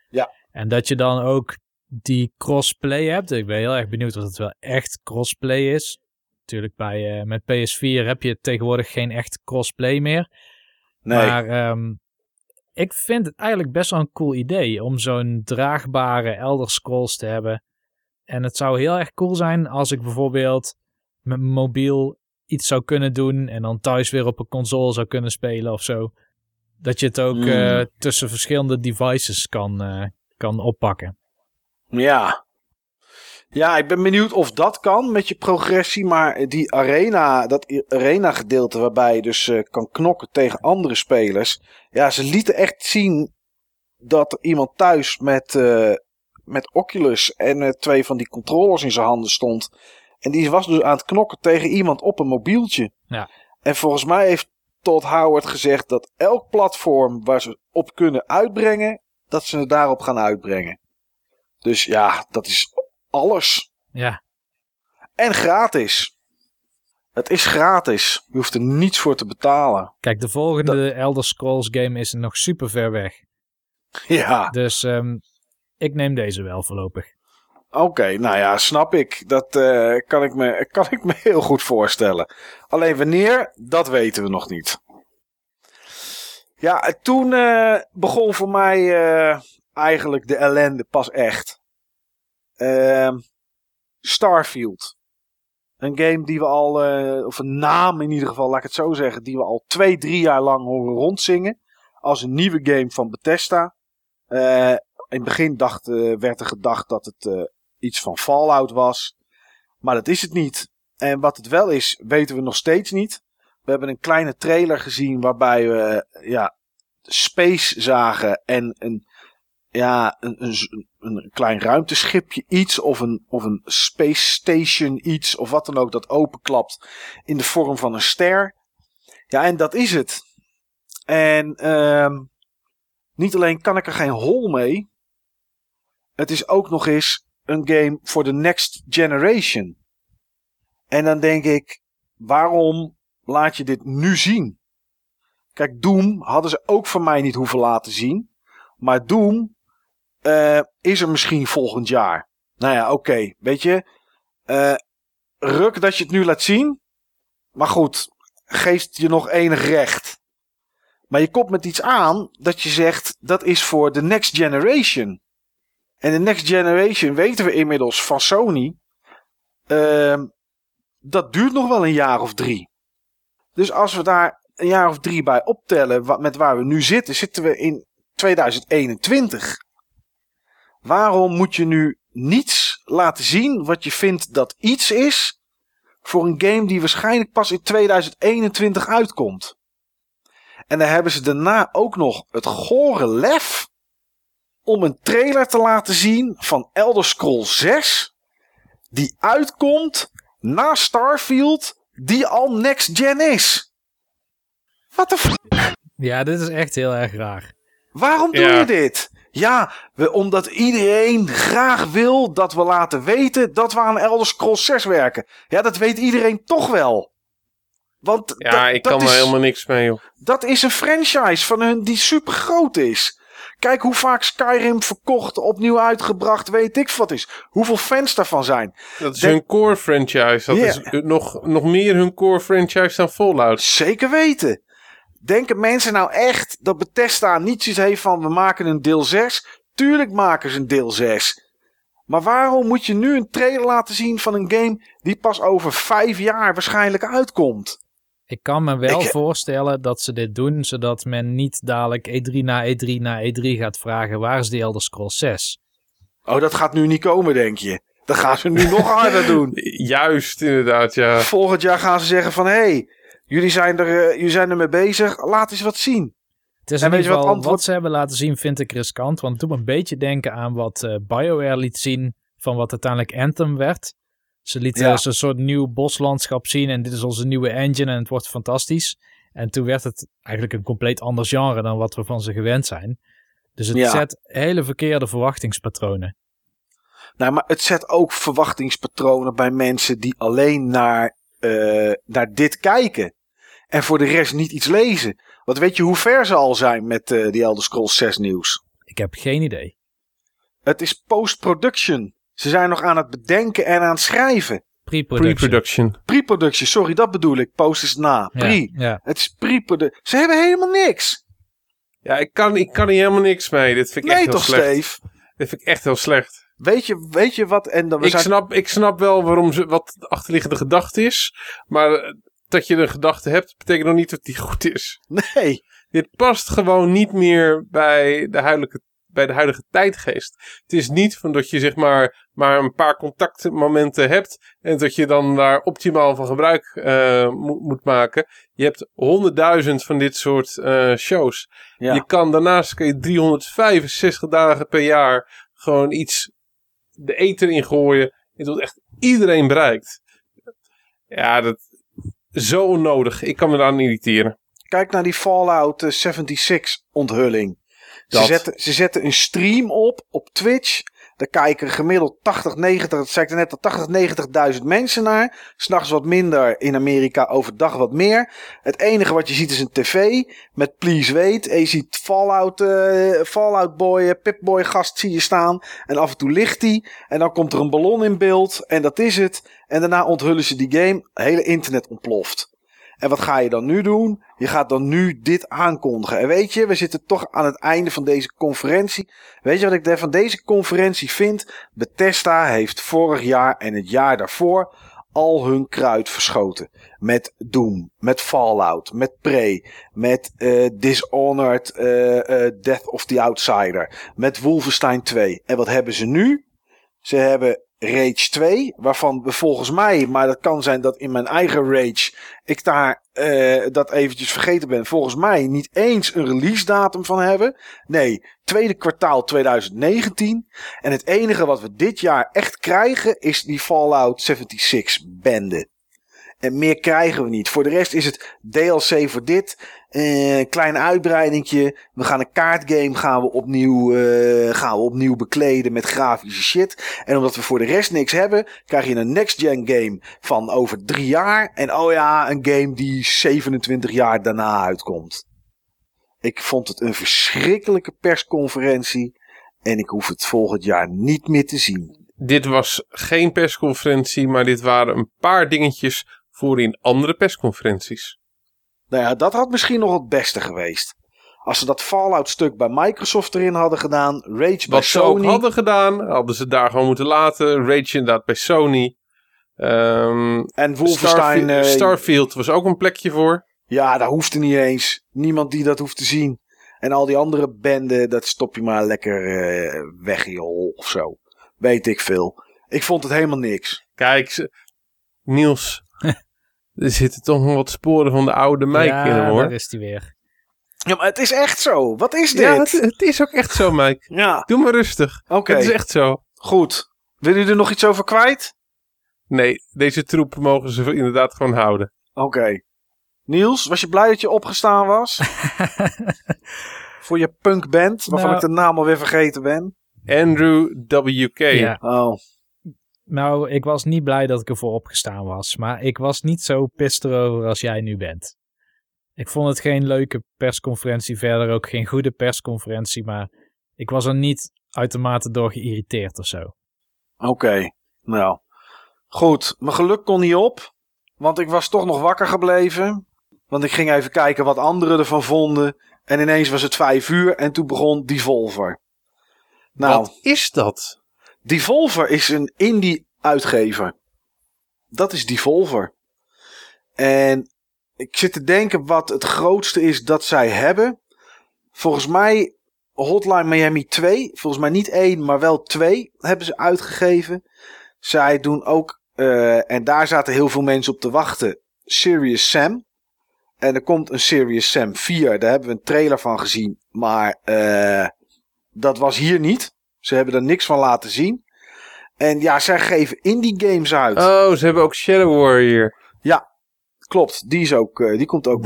[0.09, 0.31] Ja.
[0.51, 3.31] En dat je dan ook die crossplay hebt.
[3.31, 5.99] Ik ben heel erg benieuwd of het wel echt crossplay is.
[6.41, 10.31] Natuurlijk bij, uh, met PS4 heb je tegenwoordig geen echt crossplay meer.
[11.01, 11.19] Nee.
[11.19, 12.01] Maar um,
[12.73, 17.27] ik vind het eigenlijk best wel een cool idee om zo'n draagbare Elder Scrolls te
[17.27, 17.61] hebben.
[18.27, 20.75] En het zou heel erg cool zijn als ik bijvoorbeeld
[21.21, 25.31] met mobiel iets zou kunnen doen en dan thuis weer op een console zou kunnen
[25.31, 26.13] spelen of zo.
[26.79, 27.47] Dat je het ook mm.
[27.47, 30.05] uh, tussen verschillende devices kan, uh,
[30.37, 31.19] kan oppakken.
[31.89, 32.45] Ja.
[33.49, 38.33] Ja, ik ben benieuwd of dat kan met je progressie, maar die arena, dat arena
[38.33, 41.61] gedeelte waarbij je dus uh, kan knokken tegen andere spelers.
[41.91, 43.35] Ja, ze lieten echt zien
[43.97, 45.55] dat er iemand thuis met,
[46.47, 49.69] met Oculus en uh, twee van die controllers in zijn handen stond.
[50.19, 52.93] En die was dus aan het knokken tegen iemand op een mobieltje.
[53.07, 53.31] Ja.
[53.61, 54.49] En volgens mij heeft
[54.81, 60.01] Todd Howard gezegd dat elk platform waar ze op kunnen uitbrengen, dat ze het daarop
[60.01, 60.81] gaan uitbrengen.
[61.59, 62.73] Dus ja, dat is
[63.11, 63.73] alles.
[63.93, 64.23] Ja.
[65.15, 66.17] En gratis.
[67.13, 68.25] Het is gratis.
[68.27, 69.95] Je hoeft er niets voor te betalen.
[70.01, 70.93] Kijk, de volgende dat...
[70.93, 73.15] Elder Scrolls game is nog super ver weg.
[74.07, 74.49] Ja.
[74.49, 75.21] Dus um,
[75.79, 77.15] ik neem deze wel voorlopig.
[77.71, 79.29] Oké, nou ja, snap ik.
[79.29, 82.35] Dat uh, kan, ik me, kan ik me heel goed voorstellen.
[82.69, 84.79] Alleen wanneer, dat weten we nog niet.
[86.57, 89.41] Ja, toen uh, begon voor mij uh,
[89.73, 91.61] eigenlijk de ellende pas echt.
[92.57, 93.13] Uh,
[94.01, 94.97] Starfield.
[95.77, 96.73] Een game die we al,
[97.27, 99.99] of een naam in ieder geval, laat ik het zo zeggen, die we al twee,
[99.99, 101.61] drie jaar lang horen rondzingen.
[102.01, 103.75] Als een nieuwe game van Bethesda.
[105.09, 107.43] In het begin dacht, uh, werd er gedacht dat het uh,
[107.79, 109.17] iets van Fallout was.
[109.79, 110.71] Maar dat is het niet.
[110.97, 113.23] En wat het wel is, weten we nog steeds niet.
[113.63, 116.57] We hebben een kleine trailer gezien waarbij we ja,
[117.03, 119.07] space zagen en een
[119.77, 125.51] ja, een, een, een klein ruimteschipje iets of een, of een space station iets of
[125.51, 126.89] wat dan ook dat openklapt
[127.25, 128.55] in de vorm van een ster.
[129.27, 130.23] Ja, en dat is het.
[131.05, 132.19] En ehm
[133.15, 134.91] niet alleen kan ik er geen hol mee,
[136.17, 139.77] het is ook nog eens een game voor de next generation.
[140.87, 141.81] En dan denk ik,
[142.17, 144.59] waarom laat je dit nu zien?
[145.53, 148.31] Kijk, Doom hadden ze ook van mij niet hoeven laten zien.
[148.77, 149.57] Maar Doom
[150.23, 152.29] uh, is er misschien volgend jaar.
[152.57, 153.35] Nou ja, oké.
[153.39, 153.91] Weet je,
[154.47, 154.75] uh,
[155.39, 156.81] ruk dat je het nu laat zien.
[157.53, 158.09] Maar goed,
[158.45, 160.21] geeft je nog enig recht.
[161.07, 165.21] Maar je komt met iets aan dat je zegt dat is voor de next generation.
[165.99, 168.75] En de next generation weten we inmiddels van Sony.
[169.67, 170.23] Uh,
[170.99, 172.71] dat duurt nog wel een jaar of drie.
[173.53, 176.83] Dus als we daar een jaar of drie bij optellen, wat, met waar we nu
[176.83, 179.57] zitten, zitten we in 2021.
[180.81, 185.41] Waarom moet je nu niets laten zien wat je vindt dat iets is
[186.01, 189.57] voor een game die waarschijnlijk pas in 2021 uitkomt?
[190.67, 193.69] En dan hebben ze daarna ook nog het gore lef
[194.67, 198.15] om een trailer te laten zien van Elder Scrolls 6
[198.91, 203.73] die uitkomt na Starfield die al next gen is.
[204.95, 205.75] What the fuck?
[205.97, 207.53] Ja, dit is echt heel erg raar.
[207.93, 209.11] Waarom doe je dit?
[209.31, 214.65] Ja, we, omdat iedereen graag wil dat we laten weten dat we aan Elder Scrolls
[214.65, 215.27] 6 werken.
[215.49, 217.13] Ja, dat weet iedereen toch wel.
[217.99, 220.01] Want ja, ik kan er helemaal niks mee, joh.
[220.15, 223.21] Dat is een franchise van hun die super groot is.
[223.59, 227.29] Kijk hoe vaak Skyrim verkocht, opnieuw uitgebracht, weet ik wat is.
[227.49, 228.75] Hoeveel fans daarvan zijn.
[228.99, 230.55] Dat is hun core franchise.
[230.55, 233.61] Dat is nog, nog meer hun core franchise dan Fallout.
[233.61, 234.63] Zeker weten.
[235.21, 239.47] Denken mensen nou echt dat Bethesda niet zoiets heeft van we maken een deel 6?
[239.75, 241.45] Tuurlijk maken ze een deel 6.
[242.05, 245.73] Maar waarom moet je nu een trailer laten zien van een game die pas over
[245.73, 247.85] vijf jaar waarschijnlijk uitkomt?
[248.29, 252.67] Ik kan me wel voorstellen dat ze dit doen, zodat men niet dadelijk E3 na
[252.67, 255.59] E3 na E3 gaat vragen waar is die Elder Scrolls 6?
[256.25, 257.81] Oh, dat gaat nu niet komen, denk je?
[258.05, 259.51] Dat gaan ze nu nog harder doen.
[259.87, 261.21] Juist, inderdaad, ja.
[261.21, 262.89] Volgend jaar gaan ze zeggen van, hé, hey,
[263.25, 266.15] jullie, zijn er, uh, jullie zijn er mee bezig, laat eens wat zien.
[266.61, 267.55] Het is en in ieder geval, wat, antwoord...
[267.55, 270.33] wat, ze hebben laten zien vind ik riskant, want het doet me een beetje denken
[270.33, 273.95] aan wat uh, BioWare liet zien van wat uiteindelijk Anthem werd.
[274.47, 274.99] Ze lieten ja.
[275.03, 278.99] een soort nieuw boslandschap zien en dit is onze nieuwe engine en het wordt fantastisch.
[279.33, 282.67] En toen werd het eigenlijk een compleet ander genre dan wat we van ze gewend
[282.67, 282.99] zijn.
[283.55, 286.17] Dus het zet hele verkeerde verwachtingspatronen.
[287.17, 293.15] Nou, maar het zet ook verwachtingspatronen bij mensen die alleen naar, uh, naar dit kijken.
[293.67, 295.23] En voor de rest niet iets lezen.
[295.45, 298.65] Wat weet je hoe ver ze al zijn met uh, die Elder Scrolls 6 nieuws?
[298.85, 299.77] Ik heb geen idee.
[300.63, 302.16] Het is post-production.
[302.37, 304.65] Ze zijn nog aan het bedenken en aan het schrijven.
[304.85, 305.97] Pre-production.
[306.05, 307.53] Pre-production, sorry, dat bedoel ik.
[307.55, 308.31] Post is na.
[308.33, 308.71] Pre.
[308.73, 310.01] Ja, Het is pre-production.
[310.03, 311.25] Ze hebben helemaal niks.
[312.01, 313.75] Ja, ik kan, ik kan hier helemaal niks mee.
[313.75, 314.65] Dit vind ik nee, echt heel toch, slecht.
[314.65, 314.99] Steve?
[315.37, 316.47] Dit vind ik echt heel slecht.
[316.57, 317.69] Weet je, weet je wat?
[317.69, 318.23] En dan, we ik, zijn...
[318.23, 321.35] snap, ik snap wel waarom ze, wat de achterliggende gedachte is.
[321.67, 322.13] Maar eh,
[322.49, 325.01] dat je een gedachte hebt, betekent nog niet dat die goed is.
[325.35, 325.65] Nee.
[325.89, 328.81] Dit past gewoon niet meer bij de huidelijke
[329.17, 330.61] bij de huidige tijdgeest.
[330.63, 334.95] Het is niet van dat je zeg maar, maar een paar contactmomenten hebt en dat
[334.95, 338.27] je dan daar optimaal van gebruik uh, moet, moet maken.
[338.53, 341.49] Je hebt honderdduizend van dit soort uh, shows.
[341.77, 341.95] Ja.
[341.95, 346.33] Je kan daarnaast kan je 365 dagen per jaar gewoon iets
[346.91, 348.13] de eten ingooien.
[348.35, 350.01] En dat echt iedereen bereikt.
[351.07, 351.59] Ja, dat
[352.31, 353.23] zo onnodig.
[353.23, 354.39] Ik kan me daar aan irriteren.
[354.69, 357.59] Kijk naar die Fallout 76 onthulling.
[358.09, 360.83] Ze zetten, ze zetten een stream op op Twitch.
[361.17, 365.53] Daar kijken gemiddeld 80, 90, dat zei ik net, 80, 90.000 mensen naar.
[365.57, 368.33] S'nachts wat minder, in Amerika overdag wat meer.
[368.63, 370.23] Het enige wat je ziet is een tv
[370.55, 371.49] met Please Wait.
[371.49, 375.63] En je ziet Fallout, uh, Fallout Boy, uh, Pip-Boy gast zie je staan.
[375.87, 376.89] En af en toe ligt die.
[377.09, 378.67] En dan komt er een ballon in beeld.
[378.67, 379.43] En dat is het.
[379.67, 381.09] En daarna onthullen ze die game.
[381.15, 382.56] Het hele internet ontploft.
[382.97, 384.23] En wat ga je dan nu doen?
[384.37, 386.19] Je gaat dan nu dit aankondigen.
[386.19, 389.13] En weet je, we zitten toch aan het einde van deze conferentie.
[389.41, 391.53] Weet je wat ik van deze conferentie vind?
[391.73, 394.75] Bethesda heeft vorig jaar en het jaar daarvoor
[395.17, 396.71] al hun kruid verschoten.
[396.99, 402.23] Met Doom, met Fallout, met Prey, met uh, Dishonored, uh, uh,
[402.61, 405.43] Death of the Outsider, met Wolfenstein 2.
[405.45, 406.47] En wat hebben ze nu?
[407.01, 411.27] Ze hebben Rage 2, waarvan we volgens mij, maar dat kan zijn dat in mijn
[411.27, 412.13] eigen Rage
[412.45, 417.19] ik daar eh, dat eventjes vergeten ben, volgens mij niet eens een release datum van
[417.19, 417.57] hebben.
[417.87, 420.47] Nee, tweede kwartaal 2019.
[420.81, 425.69] En het enige wat we dit jaar echt krijgen is die Fallout 76 bende.
[426.37, 427.49] En meer krijgen we niet.
[427.49, 429.59] Voor de rest is het DLC voor dit.
[429.89, 431.79] eh, Een klein uitbreidingje.
[431.93, 437.03] We gaan een kaartgame gaan we opnieuw, eh, gaan we opnieuw bekleden met grafische shit.
[437.05, 440.85] En omdat we voor de rest niks hebben, krijg je een next-gen game van over
[440.85, 441.51] drie jaar.
[441.55, 445.25] En oh ja, een game die 27 jaar daarna uitkomt.
[446.21, 449.13] Ik vond het een verschrikkelijke persconferentie.
[449.63, 452.05] En ik hoef het volgend jaar niet meer te zien.
[452.15, 458.19] Dit was geen persconferentie, maar dit waren een paar dingetjes voor in andere persconferenties.
[458.89, 460.95] Nou ja, dat had misschien nog het beste geweest.
[461.43, 464.23] Als ze dat Fallout-stuk bij Microsoft erin hadden gedaan.
[464.23, 465.29] Rage bij Wat ze ook Sony.
[465.31, 467.67] hadden gedaan, hadden ze daar gewoon moeten laten.
[467.67, 468.97] Rage inderdaad bij Sony.
[469.55, 471.39] Ehm, En Wolfenstein.
[471.43, 473.45] Starfield, eh, Starfield was ook een plekje voor.
[473.67, 475.05] Ja, dat hoeft er niet eens.
[475.11, 476.41] Niemand die dat hoeft te zien.
[476.79, 480.73] En al die andere benden, dat stop je maar lekker eh, weg in je hol
[480.77, 481.17] of zo.
[481.57, 482.43] Weet ik veel.
[482.69, 483.87] Ik vond het helemaal niks.
[483.95, 484.49] Kijk,
[485.23, 485.83] Niels.
[486.77, 489.43] er zitten toch nog wat sporen van de oude Mike ja, in hem hoor.
[489.43, 490.15] daar is hij weer.
[490.77, 491.97] Ja, maar het is echt zo.
[491.97, 492.41] Wat is dit?
[492.41, 494.15] Ja, het, het is ook echt zo, Mike.
[494.15, 495.23] Ja, Doe maar rustig.
[495.29, 495.53] oké.
[495.53, 496.23] Het is echt zo.
[496.35, 496.89] Goed.
[497.17, 498.55] Wil je er nog iets over kwijt?
[499.27, 501.93] Nee, deze troep mogen ze inderdaad gewoon houden.
[502.13, 502.61] Oké.
[503.25, 505.21] Niels, was je blij dat je opgestaan was?
[507.07, 509.77] Voor je punkband, waarvan Nou- ik de naam alweer vergeten ben.
[510.07, 511.39] Andrew WK.
[511.39, 511.79] Ja.
[511.81, 512.19] Oh,
[513.09, 515.57] Nou, ik was niet blij dat ik ervoor opgestaan was.
[515.57, 518.37] Maar ik was niet zo pist erover als jij nu bent.
[519.15, 521.19] Ik vond het geen leuke persconferentie.
[521.19, 523.05] Verder ook geen goede persconferentie.
[523.05, 523.29] Maar
[523.75, 526.55] ik was er niet uitermate door geïrriteerd of zo.
[527.17, 527.71] oké.
[528.01, 528.39] Nou,
[529.07, 529.55] goed.
[529.59, 530.75] Mijn geluk kon niet op,
[531.15, 533.07] want ik was toch nog wakker gebleven.
[533.47, 535.77] Want ik ging even kijken wat anderen ervan vonden.
[536.05, 538.81] En ineens was het vijf uur en toen begon Devolver.
[539.73, 541.05] Nou, Wat is dat?
[541.47, 543.97] Devolver is een indie uitgever.
[544.87, 545.95] Dat is Devolver.
[546.95, 547.51] En
[547.97, 551.01] ik zit te denken wat het grootste is dat zij hebben.
[551.71, 552.57] Volgens mij
[552.93, 554.31] Hotline Miami 2.
[554.33, 557.43] Volgens mij niet één, maar wel twee hebben ze uitgegeven.
[557.99, 562.85] Zij doen ook, eh, en daar zaten heel veel mensen op te wachten, Serious Sam.
[563.57, 565.39] En er komt een Serious Sam 4.
[565.39, 566.79] Daar hebben we een trailer van gezien.
[566.91, 568.09] Maar eh,
[568.71, 569.75] dat was hier niet.
[570.07, 571.45] Ze hebben er niks van laten zien.
[572.17, 574.17] En ja, zij geven indie games uit.
[574.19, 575.95] Oh, ze hebben ook Shadow Warrior.
[577.09, 578.63] Klopt, die, is ook, eh, die komt ook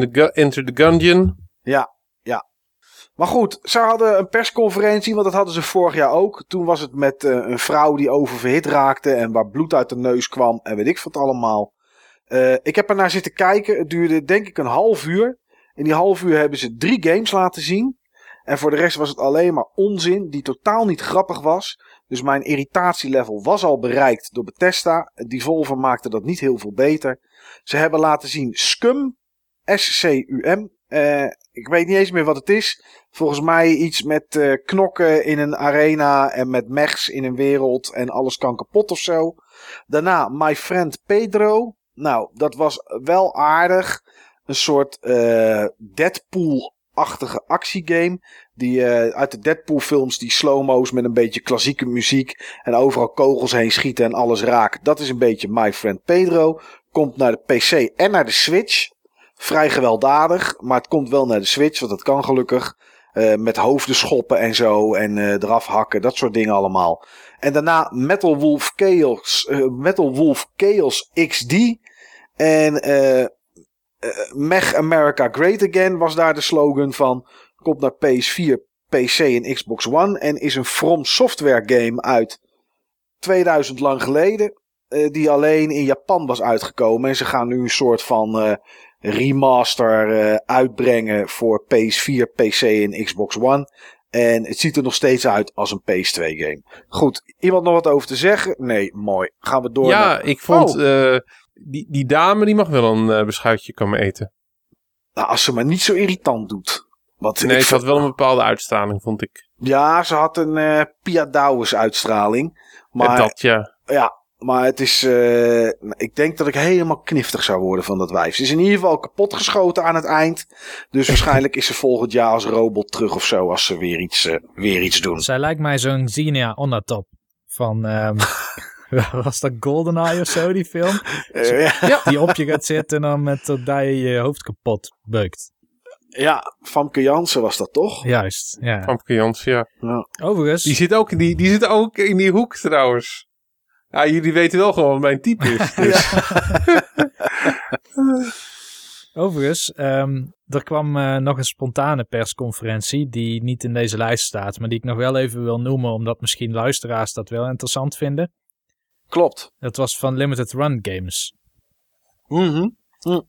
[0.00, 1.36] the Gu- Enter the Gungeon.
[1.62, 2.46] Ja, ja.
[3.14, 6.44] Maar goed, ze hadden een persconferentie, want dat hadden ze vorig jaar ook.
[6.48, 9.96] Toen was het met eh, een vrouw die oververhit raakte en waar bloed uit de
[9.96, 11.72] neus kwam en weet ik wat allemaal.
[12.24, 13.78] Eh, ik heb er naar zitten kijken.
[13.78, 15.38] Het duurde denk ik een half uur.
[15.74, 17.98] In die half uur hebben ze drie games laten zien.
[18.46, 21.80] En voor de rest was het alleen maar onzin die totaal niet grappig was.
[22.06, 25.12] Dus mijn irritatielevel was al bereikt door Bethesda.
[25.26, 27.18] Devolver maakte dat niet heel veel beter.
[27.62, 29.16] Ze hebben laten zien Scum.
[29.64, 30.68] S-C-U-M.
[30.86, 32.84] Eh, ik weet niet eens meer wat het is.
[33.10, 37.92] Volgens mij iets met eh, knokken in een arena en met mechs in een wereld
[37.92, 39.34] en alles kan kapot of zo.
[39.86, 41.74] Daarna My Friend Pedro.
[41.94, 44.02] Nou, dat was wel aardig.
[44.44, 45.64] Een soort eh,
[46.96, 48.18] Deadpool-achtige actiegame.
[48.54, 52.58] Die eh, uit de Deadpool films, die slow-mo's met een beetje klassieke muziek.
[52.62, 54.80] En overal kogels heen schieten en alles raken.
[54.82, 56.60] Dat is een beetje My Friend Pedro.
[56.92, 58.88] Komt naar de PC en naar de Switch.
[59.34, 62.76] Vrij gewelddadig, maar het komt wel naar de Switch, want dat kan gelukkig.
[63.12, 67.04] Eh, met hoofden schoppen en zo en eh, eraf hakken, dat soort dingen allemaal.
[67.38, 71.54] En daarna Metal Wolf Chaos, Metal Wolf Chaos XD.
[72.36, 72.74] En
[74.34, 77.26] Mech America Great Again was daar de slogan van.
[77.56, 78.54] Komt naar PS4,
[78.88, 80.18] PC en Xbox One.
[80.18, 82.40] En is een From Software game uit
[83.18, 84.52] 2000 lang geleden.
[84.88, 87.08] eh, die alleen in Japan was uitgekomen.
[87.10, 88.54] En ze gaan nu een soort van eh,
[89.00, 93.70] remaster eh, uitbrengen voor PS4, PC en Xbox One.
[94.10, 96.62] En het ziet er nog steeds uit als een PS2 game.
[96.88, 98.54] Goed, iemand nog wat over te zeggen?
[98.58, 99.30] Nee, mooi.
[99.38, 99.86] Gaan we door.
[99.86, 101.16] Ja, naar- ik vond Oh.
[101.56, 104.32] Eh, die, die dame die mag wel een eh, beschuitje komen eten.
[105.12, 106.84] Nou, als ze maar niet zo irritant doet.
[107.16, 109.48] Want Nee, ik het had wel een bepaalde uitstraling, vond ik.
[109.58, 112.74] Ja, ze had een eh Pia Douwes uitstraling.
[112.90, 113.74] Maar, Maar, dat ja.
[113.84, 115.02] ja, maar het is.
[115.02, 115.66] eh,
[115.96, 118.34] ik denk dat ik helemaal kniftig zou worden van dat wijf.
[118.34, 120.46] Ze is in ieder geval kapot geschoten aan het eind.
[120.90, 123.50] Dus waarschijnlijk is ze volgend jaar als robot terug of zo.
[123.50, 125.20] Als ze weer iets, eh, weer iets doen.
[125.20, 127.06] Zij lijkt mij zo'n Xenia Onatop
[127.46, 128.16] van, ehm
[129.24, 131.00] Was dat GoldenEye of zo, die film?
[131.32, 132.00] Eh, ja.
[132.04, 135.52] Die op je gaat zitten en dan met dat je je hoofd kapot beukt.
[136.08, 138.04] ja, Famke Jansen was dat toch?
[138.04, 138.82] Juist, ja.
[138.82, 139.68] Famke Jans, ja.
[139.80, 140.08] Ja.
[140.22, 143.26] Overigens, Die zit, ook in die, die zit ook in die hoek trouwens.
[143.88, 145.74] Ja, jullie weten wel gewoon wat mijn type is.
[145.74, 146.10] Dus.
[149.14, 154.58] overigens ehm, er kwam eh, nog een spontane persconferentie die niet in deze lijst staat,
[154.58, 158.32] maar die ik nog wel even wil noemen, omdat misschien luisteraars dat wel interessant vinden.
[159.08, 159.52] Klopt.
[159.58, 161.34] Dat was van Limited Run Games.
[162.26, 162.68] Mhm.
[162.98, 163.20] Hm.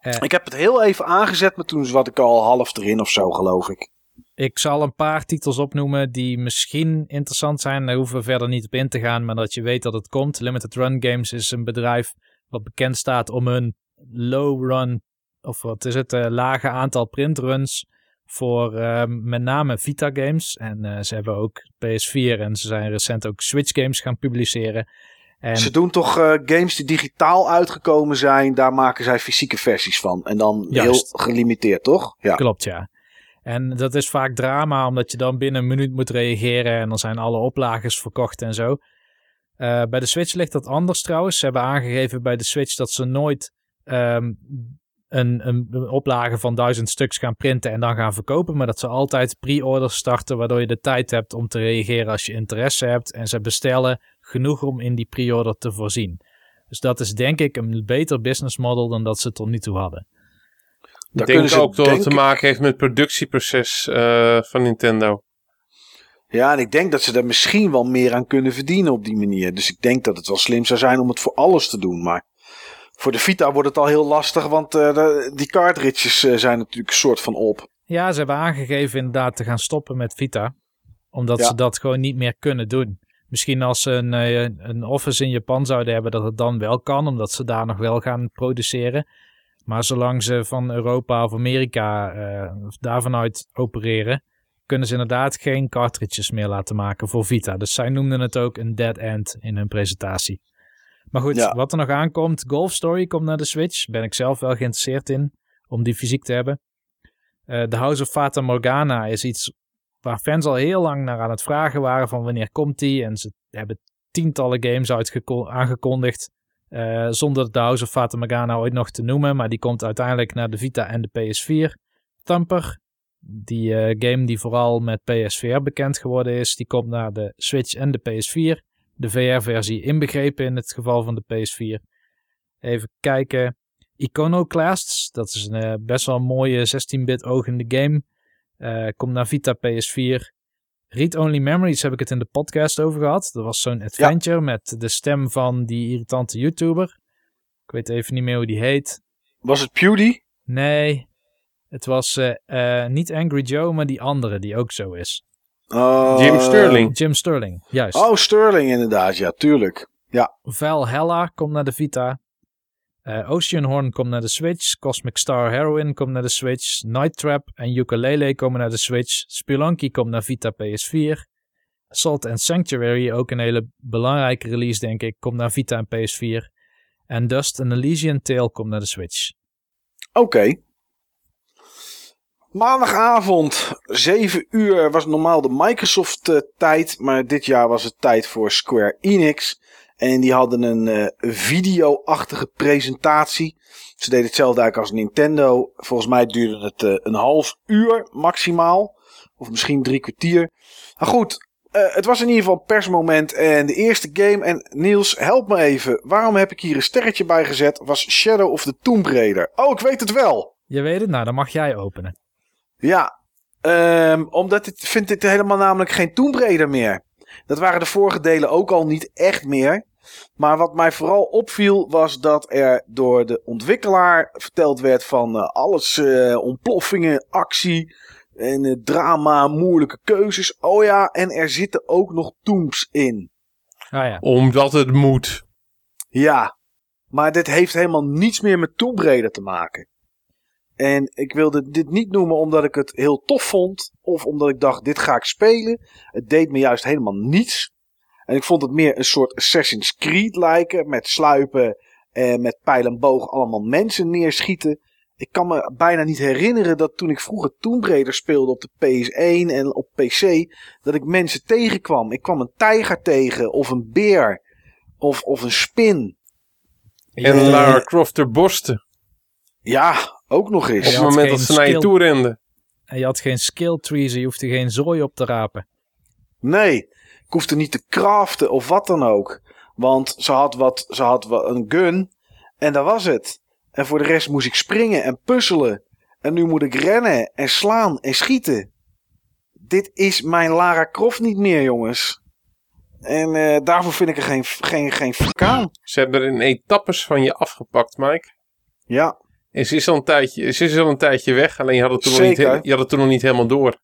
[0.00, 0.16] Eh.
[0.20, 3.30] Ik heb het heel even aangezet, maar toen zat ik al half erin of zo,
[3.30, 3.90] geloof ik.
[4.34, 7.86] Ik zal een paar titels opnoemen die misschien interessant zijn.
[7.86, 10.08] Daar hoeven we verder niet op in te gaan, maar dat je weet dat het
[10.08, 10.40] komt.
[10.40, 12.12] Limited Run Games is een bedrijf
[12.48, 13.76] wat bekend staat om hun
[14.12, 15.02] low run,
[15.40, 17.86] of wat is het, eh, lage aantal printruns
[18.24, 20.56] voor eh, met name Vita games.
[20.56, 24.88] En eh, ze hebben ook PS4 en ze zijn recent ook Switch games gaan publiceren.
[25.40, 30.00] En Ze doen toch eh, games die digitaal uitgekomen zijn, daar maken zij fysieke versies
[30.00, 30.24] van.
[30.24, 31.10] En dan Juist.
[31.10, 32.14] heel gelimiteerd, toch?
[32.18, 32.34] Ja.
[32.34, 32.88] Klopt, ja.
[33.42, 36.98] En dat is vaak drama, omdat je dan binnen een minuut moet reageren en dan
[36.98, 38.76] zijn alle oplagers verkocht en zo.
[39.56, 41.38] Eh, bij de Switch ligt dat anders trouwens.
[41.38, 43.52] Ze hebben aangegeven bij de Switch dat ze nooit
[43.84, 44.32] ehm,
[45.10, 48.56] een, een, een oplage van duizend stuks gaan printen en dan gaan verkopen.
[48.56, 52.26] Maar dat ze altijd pre-orders starten, waardoor je de tijd hebt om te reageren als
[52.26, 53.12] je interesse hebt.
[53.12, 56.20] En ze bestellen genoeg om in die pre-order te voorzien.
[56.68, 59.78] Dus dat is denk ik een beter business model dan dat ze tot nu toe
[59.78, 60.06] hadden.
[60.10, 64.42] Daar Ik denk kunnen ze ook dat het te maken heeft met het productieproces eh,
[64.42, 65.22] van Nintendo.
[66.28, 69.16] Ja, en ik denk dat ze daar misschien wel meer aan kunnen verdienen op die
[69.16, 69.54] manier.
[69.54, 72.02] Dus ik denk dat het wel slim zou zijn om het voor alles te doen.
[72.02, 72.24] Maar
[73.00, 76.58] voor de Vita wordt het al heel lastig, want eh, de- die cartridges eh, zijn
[76.58, 77.68] natuurlijk een soort van op.
[77.84, 80.54] Ja, ze hebben aangegeven inderdaad te gaan stoppen met Vita.
[81.10, 81.44] Omdat Ja.
[81.46, 82.98] ze dat gewoon niet meer kunnen doen.
[83.28, 86.80] Misschien als ze een, eh, een office in Japan zouden hebben, dat het dan wel
[86.80, 87.06] kan.
[87.06, 89.06] Omdat ze daar nog wel gaan produceren.
[89.64, 94.22] Maar zolang ze van Europa of Amerika eh, of daarvan uit opereren,
[94.66, 97.56] kunnen ze inderdaad geen cartridges meer laten maken voor Vita.
[97.56, 100.40] Dus zij noemden het ook een dead end in hun presentatie.
[101.10, 101.54] Maar goed, Ja.
[101.54, 103.86] wat er nog aankomt, Golf Story komt naar de Switch.
[103.86, 105.32] Ben ik zelf wel geïnteresseerd in,
[105.66, 106.60] om die fysiek te hebben.
[107.44, 109.52] Eh The House of Fata Morgana is iets
[110.00, 113.04] waar fans al heel lang naar aan het vragen waren van wanneer komt die.
[113.04, 113.78] En ze hebben
[114.10, 114.90] tientallen games
[115.48, 116.30] aangekondigd
[116.68, 119.36] eh, zonder The House of Fata Morgana ooit nog te noemen.
[119.36, 121.72] Maar die komt uiteindelijk naar de Vita en de PS4.
[122.22, 122.78] Thumper,
[123.18, 127.74] die eh, game die vooral met PSVR bekend geworden is, die komt naar de Switch
[127.74, 128.69] en de PS4.
[129.00, 131.84] De VR-versie inbegrepen in het geval van de PS4.
[132.58, 133.56] Even kijken.
[133.96, 138.02] Iconoclasts, dat is een eh, best wel mooie 16-bit ogende game.
[138.56, 140.38] Eh, komt naar Vita PS4.
[140.88, 143.30] Read Only Memories heb ik het in de podcast over gehad.
[143.32, 146.98] Dat was zo'n adventure met de stem van die irritante YouTuber.
[147.64, 149.02] Ik weet even niet meer hoe die heet.
[149.38, 150.24] Was het Pewdie?
[150.44, 151.08] Nee,
[151.68, 155.24] het was eh, niet Angry Joe, maar die andere die ook zo is.
[155.74, 156.98] Uh, Jim Sterling.
[156.98, 157.96] Jim Sterling, juist.
[157.96, 159.88] Oh, Sterling inderdaad, ja, tuurlijk.
[160.42, 162.20] Valhalla komt naar de Vita.
[163.02, 164.78] Eh, Oceanhorn komt naar de Switch.
[164.78, 166.82] Cosmic Star Heroine komt naar de Switch.
[166.82, 169.24] Night Trap en Ukulele komen naar de Switch.
[169.26, 171.28] Spelunky komt naar Vita PS4.
[171.88, 176.48] Assault and Sanctuary, ook een hele belangrijke release denk ik, komt naar Vita en PS4.
[177.06, 179.32] En Dust and Elysian Tale komt naar de Switch.
[180.12, 180.54] Oké.
[182.50, 186.96] Maandagavond, 7 uur, was normaal de Microsoft-tijd.
[186.98, 189.60] maar dit jaar was het tijd voor Square Enix.
[189.96, 193.56] En die hadden een eh, video-achtige presentatie.
[193.96, 195.72] Ze deden hetzelfde eigenlijk als Nintendo.
[195.76, 198.94] Volgens mij duurde het eh, een half uur maximaal.
[199.36, 200.50] Of misschien drie kwartier.
[200.98, 203.32] Maar goed, eh, het was in ieder geval persmoment.
[203.32, 204.44] En de eerste game.
[204.44, 206.00] En Niels, help me even.
[206.04, 207.80] Waarom heb ik hier een sterretje bij gezet?
[207.84, 209.50] Was Shadow of the Tomb Raider.
[209.54, 210.56] Oh, ik weet het wel.
[210.66, 211.10] Je weet het?
[211.10, 212.19] Nou, dan mag jij openen.
[212.80, 213.20] Ja,
[213.60, 217.04] ehm, omdat ik vind dit helemaal namelijk geen Tomb Raider meer.
[217.46, 219.84] Dat waren de vorige delen ook al niet echt meer.
[220.34, 225.42] Maar wat mij vooral opviel was dat er door de ontwikkelaar verteld werd van eh,
[225.42, 227.94] alles eh, ontploffingen, actie
[228.34, 230.58] en eh, drama, moeilijke keuzes.
[230.58, 233.30] Oh ja, en er zitten ook nog tombs in.
[233.90, 234.18] Ah ja.
[234.20, 235.42] Omdat het moet.
[236.08, 236.58] Ja,
[237.06, 239.88] maar dit heeft helemaal niets meer met Tomb Raider te maken.
[240.80, 243.90] En ik wilde dit niet noemen omdat ik het heel tof vond.
[244.00, 245.80] Of omdat ik dacht, dit ga ik spelen.
[246.04, 247.72] Het deed me juist helemaal niets.
[248.24, 250.88] En ik vond het meer een soort Assassin's Creed lijken.
[250.88, 251.76] Met sluipen
[252.12, 254.80] en met pijl en boog allemaal mensen neerschieten.
[255.16, 258.70] Ik kan me bijna niet herinneren dat toen ik vroeger Tomb Raider speelde op de
[258.78, 260.54] PS1 en op PC.
[260.82, 262.12] Dat ik mensen tegenkwam.
[262.12, 264.42] Ik kwam een tijger tegen of een beer.
[264.98, 266.16] of, of een spin.
[267.12, 268.84] En Eh, Lara Croft ter borsten.
[269.60, 270.86] Ja, ook nog Op eens.
[270.86, 271.80] het had moment dat ze naar je skill.
[271.80, 272.40] toe renden.
[272.84, 275.68] En je had geen skill trees, je hoefde geen zooi op te rapen.
[276.40, 276.76] Nee,
[277.26, 279.40] ik hoefde niet te craften of wat dan ook.
[279.74, 282.10] Want ze had, wat, ze had wat, een gun
[282.56, 283.40] en dat was het.
[283.70, 285.82] En voor de rest moest ik springen en puzzelen.
[286.20, 288.72] En nu moet ik rennen en slaan en schieten.
[289.52, 292.20] Dit is mijn Lara Croft niet meer, jongens.
[293.00, 295.70] En eh, daarvoor vind ik er geen, geen, geen fuck aan.
[295.82, 298.32] Ze hebben er in etappes van je afgepakt, Mike.
[298.84, 299.20] Ja,
[299.50, 301.60] En ze is al een tijdje, ze is al een tijdje weg.
[301.60, 303.76] Alleen je had, het toen nog niet, je had het toen nog niet helemaal door.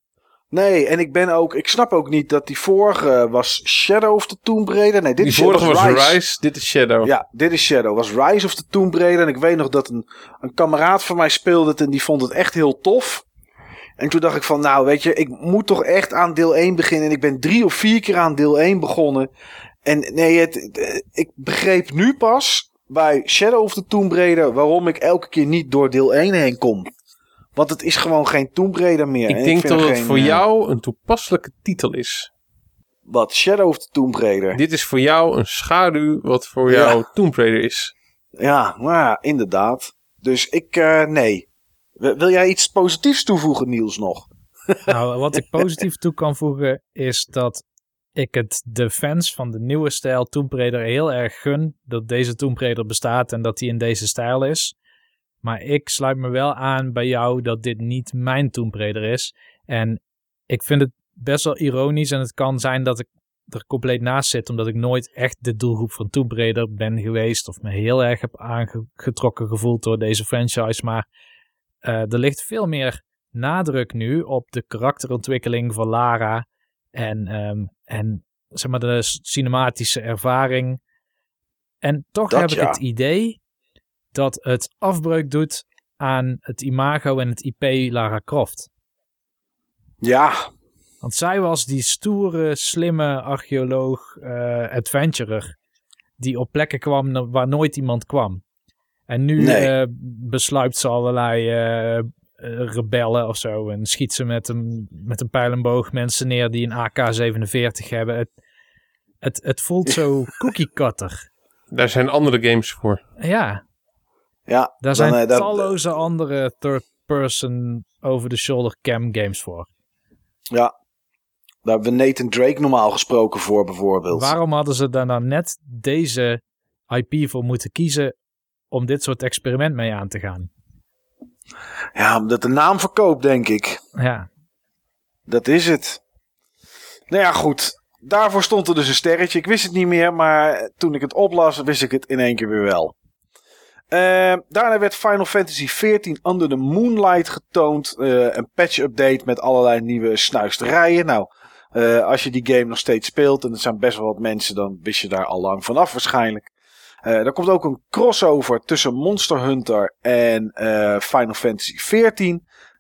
[0.49, 4.27] nee, en ik ben ook, ik snap ook niet dat die vorige was Shadow of
[4.27, 5.03] the Tomb Raider.
[5.03, 6.11] Nee, dit Die vorige was Rise.
[6.15, 6.37] Rise.
[6.41, 7.07] dit is Shadow.
[7.07, 7.97] Ja, dit is Shadow.
[7.97, 9.21] Was Rise of the Tomb Raider.
[9.23, 10.07] En ik weet nog dat een,
[10.41, 13.25] een kameraad van mij speelde het en die vond het echt heel tof.
[13.97, 16.75] En toen dacht ik van, nou weet je, ik moet toch echt aan deel 1
[16.77, 17.07] beginnen.
[17.09, 19.31] En ik ben drie of vier keer aan deel 1 begonnen.
[19.83, 24.89] En nee, het, het- ik begreep nu pas bij Shadow of the Tomb Raider waarom
[24.89, 26.85] ik elke keer niet door deel 1 heen kom.
[27.53, 29.29] Want het is gewoon geen Tomb Raider meer.
[29.29, 32.33] Ik En denk dat het geen, voor eh, jou een toepasselijke titel is.
[33.01, 34.57] Wat, Shadow of the Tomb Raider?
[34.57, 36.77] Dit is voor jou een schaduw wat voor Ja.
[36.77, 37.95] jou Tomb Raider is.
[38.31, 39.95] Ja, nou ja, inderdaad.
[40.21, 41.49] Dus ik, eh, nee.
[41.93, 44.27] Wil wil jij iets positiefs toevoegen, Niels, nog?
[44.85, 47.65] Nou, wat ik positief toe kan voegen is dat
[48.17, 52.35] ik het de fans van de nieuwe stijl Tomb Raider heel erg gun dat deze
[52.35, 54.75] Tomb Raider bestaat en dat die in deze stijl is.
[55.41, 59.35] Maar ik sluit me wel aan bij jou dat dit niet mijn Tomb Raider is.
[59.65, 60.01] En
[60.47, 63.07] ik vind het best wel ironisch en het kan zijn dat ik
[63.47, 67.49] er compleet naast zit omdat ik nooit echt de doelgroep van Tomb Raider ben geweest
[67.49, 70.85] of me heel erg heb aangetrokken gevoeld door deze franchise.
[70.85, 71.09] Maar
[71.79, 76.47] eh, er ligt veel meer nadruk nu op de karakterontwikkeling van Lara
[76.91, 80.81] en, ehm, en zeg maar de cinematische ervaring.
[81.79, 83.41] En toch Dat heb ik het idee
[84.11, 85.65] dat het afbreuk doet
[85.97, 88.71] aan het imago en het IP Lara Croft.
[89.99, 90.51] Ja,
[91.01, 95.57] Want zij was die stoere, slimme archeoloog, eh, adventurer,
[96.17, 98.45] die op plekken kwam waar nooit iemand kwam.
[99.05, 99.69] En nu Nee.
[99.69, 99.87] eh,
[100.29, 102.03] besluipt ze allerlei eh,
[102.37, 106.51] rebellen of zo en schiet ze met een, met een pijl en boog mensen neer
[106.51, 108.17] die een AK-47 hebben.
[108.17, 108.31] Het,
[109.19, 111.31] het, het voelt zo cookie cutter.
[111.69, 113.03] Daar zijn andere games voor.
[113.17, 113.67] Ja,
[114.45, 114.75] ja.
[114.79, 119.69] daar zijn eh, dat- talloze andere third-person over-the-shoulder cam games voor.
[120.43, 120.85] Ja.
[121.63, 124.21] Daar hebben we Nathan Drake normaal gesproken voor, bijvoorbeeld.
[124.21, 126.43] Waarom hadden ze daar nou net deze
[126.89, 128.17] IP voor moeten kiezen
[128.69, 130.51] om dit soort experiment mee aan te gaan?
[131.93, 133.81] Ja, omdat de naam verkoopt, denk ik.
[133.93, 134.31] Ja,
[135.25, 136.05] Dat is het.
[137.07, 137.83] Nou ja, goed.
[138.01, 139.39] Daarvoor stond er dus een sterretje.
[139.39, 142.37] Ik wist het niet meer, maar toen ik het oplas, wist ik het in één
[142.37, 142.95] keer weer wel.
[143.87, 147.97] Eh, daarna werd Final Fantasy XIV Under the Moonlight getoond.
[147.99, 151.07] Eh, een patch update met allerlei nieuwe snuisterijen.
[151.07, 151.27] Nou,
[151.71, 154.55] eh, als je die game nog steeds speelt, en er zijn best wel wat mensen,
[154.55, 156.53] dan wist je daar al lang vanaf waarschijnlijk.
[157.07, 162.37] Eh, er komt ook een crossover tussen Monster Hunter en eh, Final Fantasy XIV.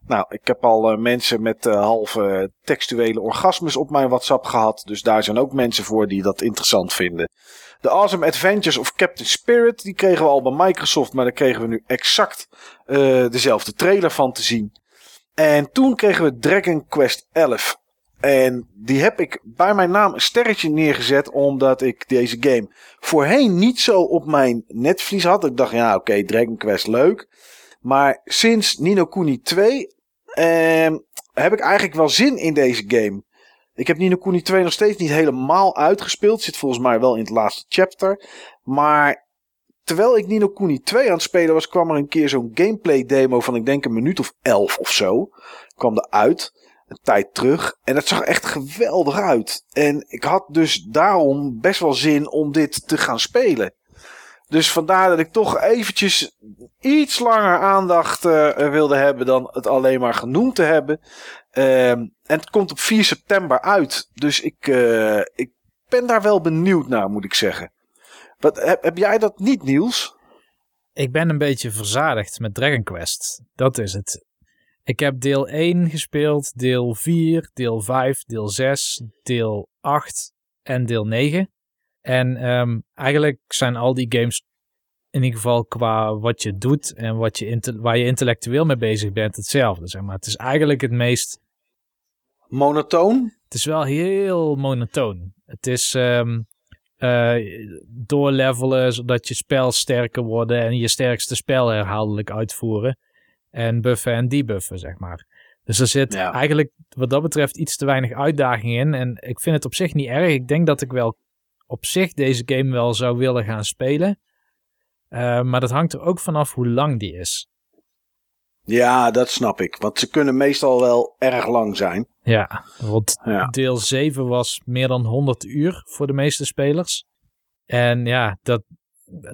[0.07, 4.83] Nou, ik heb al eh, mensen met halve textuele orgasmes op mijn WhatsApp gehad.
[4.87, 7.31] Dus daar zijn ook mensen voor die dat interessant vinden.
[7.81, 11.61] De Awesome Adventures of Captain Spirit, die kregen we al bij Microsoft, maar daar kregen
[11.61, 12.49] we nu exact
[13.31, 14.73] dezelfde trailer van te zien.
[15.35, 17.77] En toen kregen we Dragon Quest 11.
[18.27, 22.69] En die heb ik bij mijn naam een sterretje neergezet, omdat ik deze game
[22.99, 25.45] voorheen niet zo op mijn netvlies had.
[25.45, 27.29] Ik dacht, ja, oké, Dragon Quest leuk.
[27.81, 29.95] Maar sinds Nino Kuni 2
[30.27, 30.99] ehm,
[31.33, 33.23] heb ik eigenlijk wel zin in deze game.
[33.75, 36.43] Ik heb Nino Kuni 2 nog steeds niet helemaal uitgespeeld.
[36.43, 38.29] Zit volgens mij wel in het laatste chapter.
[38.63, 39.27] Maar
[39.85, 43.05] terwijl ik Nino Kuni 2 aan het spelen was, kwam er een keer zo'n gameplay
[43.05, 45.29] demo van ik denk een minuut of 11 of zo.
[45.75, 46.66] Kwam er uit.
[46.87, 47.77] Een tijd terug.
[47.85, 49.65] En dat zag echt geweldig uit.
[49.73, 53.75] En ik had dus daarom best wel zin om dit te gaan spelen.
[54.49, 56.37] Dus vandaar dat ik toch eventjes
[56.81, 61.01] iets langer aandacht eh, wilde hebben dan het alleen maar genoemd te hebben.
[61.51, 64.11] Ehm, en het komt op 4 september uit.
[64.15, 65.51] Dus ik, eh, ik
[65.89, 67.73] ben daar wel benieuwd naar, moet ik zeggen.
[68.39, 70.17] Wat, heb, heb jij dat niet, Niels?
[70.97, 73.43] ik ben een beetje verzadigd met Dragon Quest.
[73.55, 74.26] Dat is het.
[74.87, 80.33] Ik heb deel 1 gespeeld, deel 4, deel 5, deel 6, deel 8
[80.63, 81.51] en deel 9.
[82.01, 84.45] En ehm, eigenlijk zijn al die games
[85.11, 89.13] in ieder geval qua wat je doet en wat je waar je intellectueel mee bezig
[89.13, 89.89] bent hetzelfde.
[89.89, 90.15] Zeg maar.
[90.15, 91.41] Het is eigenlijk het meest
[92.49, 93.33] Monotoon?
[93.45, 95.33] Het is wel heel monotoon.
[95.45, 96.41] Het is, ehm,
[96.97, 97.35] eh,
[97.89, 102.99] doorlevelen zodat je spel sterker worden en je sterkste spel herhaaldelijk uitvoeren.
[103.57, 105.27] En buffen en debuffen, zeg maar.
[105.65, 106.33] Dus er zit Ja.
[106.33, 108.95] eigenlijk wat dat betreft iets te weinig uitdaging in.
[108.95, 110.29] En ik vind het op zich niet erg.
[110.33, 111.17] Ik denk dat ik wel
[111.67, 114.21] op zich deze game wel zou willen gaan spelen.
[115.09, 117.49] Eh, maar dat hangt er ook vanaf hoe lang die is.
[118.65, 119.77] Ja, dat snap ik.
[119.77, 122.07] Want ze kunnen meestal wel erg lang zijn.
[122.23, 123.47] Ja, want Ja.
[123.47, 127.05] deel 7 was meer dan 100 uur voor de meeste spelers.
[127.65, 128.63] En ja, dat,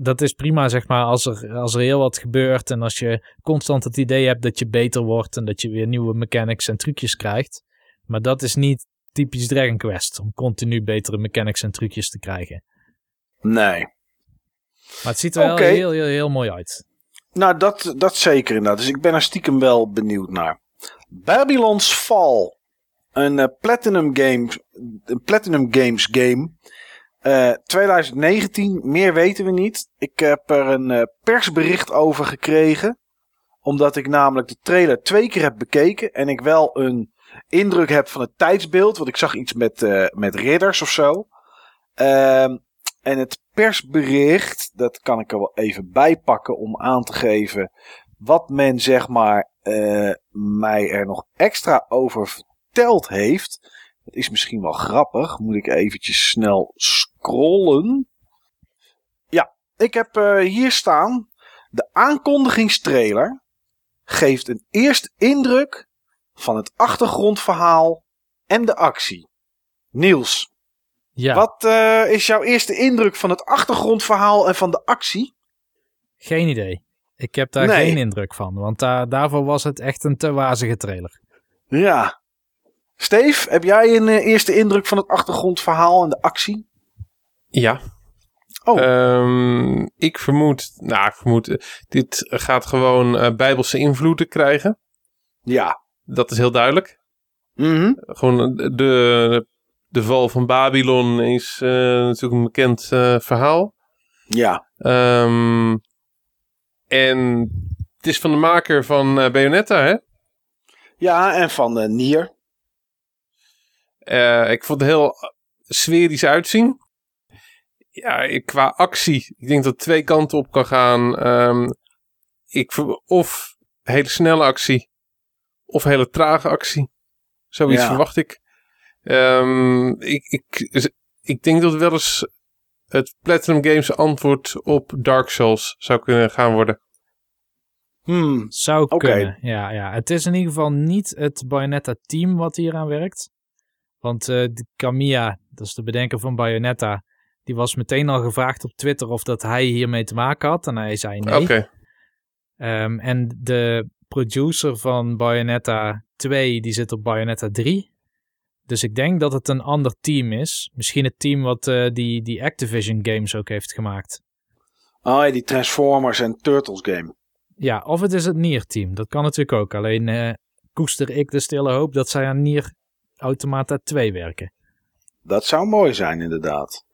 [0.03, 3.35] dat is prima, zeg maar, als er, als er heel wat gebeurt en als je
[3.43, 6.77] constant het idee hebt dat je beter wordt en dat je weer nieuwe mechanics en
[6.77, 7.65] trucjes krijgt.
[8.07, 12.65] Maar dat is niet typisch Dragon Quest, om continu betere mechanics en trucjes te krijgen.
[13.41, 13.81] Nee.
[15.03, 16.87] Maar het ziet er wel heel, heel, heel mooi uit.
[17.33, 18.79] Nou, dat, dat zeker inderdaad.
[18.79, 20.61] Dus ik ben er stiekem wel benieuwd naar.
[21.09, 22.57] Babylon's Fall.
[23.13, 24.59] Een eh, Platinum Games,
[25.05, 26.51] een Platinum Games game.
[27.23, 29.89] Eh, 2019, meer weten we niet.
[29.99, 32.99] Ik heb er een eh, persbericht over gekregen.
[33.61, 36.13] Omdat ik namelijk de trailer twee keer heb bekeken.
[36.13, 37.13] En ik wel een
[37.49, 38.97] indruk heb van het tijdsbeeld.
[38.97, 41.27] Want ik zag iets met, eh, met ridders of zo.
[41.95, 42.57] Ehm,
[43.03, 47.71] en het persbericht, dat kan ik er wel even bij pakken om aan te geven
[48.19, 50.11] wat men zeg maar eh,
[50.63, 53.59] mij er nog extra over verteld heeft.
[54.05, 55.39] Dat is misschien wel grappig.
[55.39, 56.73] Moet ik eventjes snel
[57.33, 58.09] scrollen.
[59.29, 61.29] Ja, ik heb eh, hier staan.
[61.71, 63.43] De aankondigingstrailer
[64.05, 65.87] geeft een eerste indruk
[66.35, 68.05] van het achtergrondverhaal
[68.47, 69.29] en de actie.
[69.91, 70.51] Niels,
[71.13, 75.35] Ja, wat eh, is jouw eerste indruk van het achtergrondverhaal en van de actie?
[76.17, 76.85] geen idee.
[77.17, 77.87] Ik heb daar Nee.
[77.87, 81.21] geen indruk van, want daar, daarvoor was het echt een te wazige trailer.
[81.67, 82.21] Ja.
[82.97, 86.69] Steve, heb jij een eh, eerste indruk van het achtergrondverhaal en de actie?
[87.53, 87.81] Ja.
[88.65, 88.81] Oh.
[88.81, 91.57] Ehm, ik vermoed, nou, ik vermoed, eh,
[91.89, 94.79] dit gaat gewoon eh, bijbelse invloeden krijgen.
[95.43, 95.83] Ja.
[96.05, 96.99] Dat is heel duidelijk.
[97.55, 97.93] Mhm.
[97.97, 99.47] Gewoon eh, de,
[99.87, 102.85] de val van Babylon is natuurlijk een bekend
[103.25, 103.75] verhaal.
[104.27, 104.69] Ja.
[104.77, 105.77] Ehm,
[106.87, 107.49] en
[107.97, 109.97] het is van de maker van Bayonetta, hè?
[110.97, 112.33] Ja, en van Nier.
[114.05, 115.15] Eh, ik vond het heel
[115.61, 116.81] sferisch uitzien.
[117.95, 119.35] Ja, qua actie.
[119.39, 121.17] Ik denk dat het twee kanten op kan gaan.
[121.19, 121.69] Ehm,
[122.47, 122.73] ik,
[123.07, 124.91] of hele snelle actie.
[125.65, 126.91] Of hele trage actie.
[127.49, 127.89] Zoiets Ja.
[127.89, 128.41] verwacht ik.
[129.03, 130.71] Ehm, ik, ik.
[131.21, 132.27] Ik denk dat wel eens
[132.87, 136.81] het Platinum Games antwoord op Dark Souls zou kunnen gaan worden.
[138.03, 138.45] Hmm.
[138.49, 139.93] Zou kunnen, ja, ja.
[139.93, 143.31] Het is in ieder geval niet het Bayonetta-team wat hier aan werkt.
[143.99, 147.05] Want eh de Kamiya, dat is de bedenker van Bayonetta,
[147.45, 150.67] die was meteen al gevraagd op Twitter of dat hij hiermee te maken had.
[150.67, 151.41] En hij zei nee.
[151.41, 151.71] Oké.
[152.57, 157.91] Ehm, en de producer van Bayonetta 2, die zit op Bayonetta 3.
[158.67, 160.71] Dus ik denk dat het een ander team is.
[160.75, 164.23] Misschien het team wat eh, die, die Activision games ook heeft gemaakt.
[165.03, 167.15] Oh ja, die Transformers en Turtles game.
[167.57, 168.95] Ja, of het is het Nier-team.
[168.95, 169.75] Dat kan natuurlijk ook.
[169.75, 170.33] Alleen eh,
[170.73, 172.73] koester ik de stille hoop dat zij aan Nier
[173.17, 174.53] Automata 2 werken.
[175.23, 176.85] Dat zou mooi zijn, inderdaad.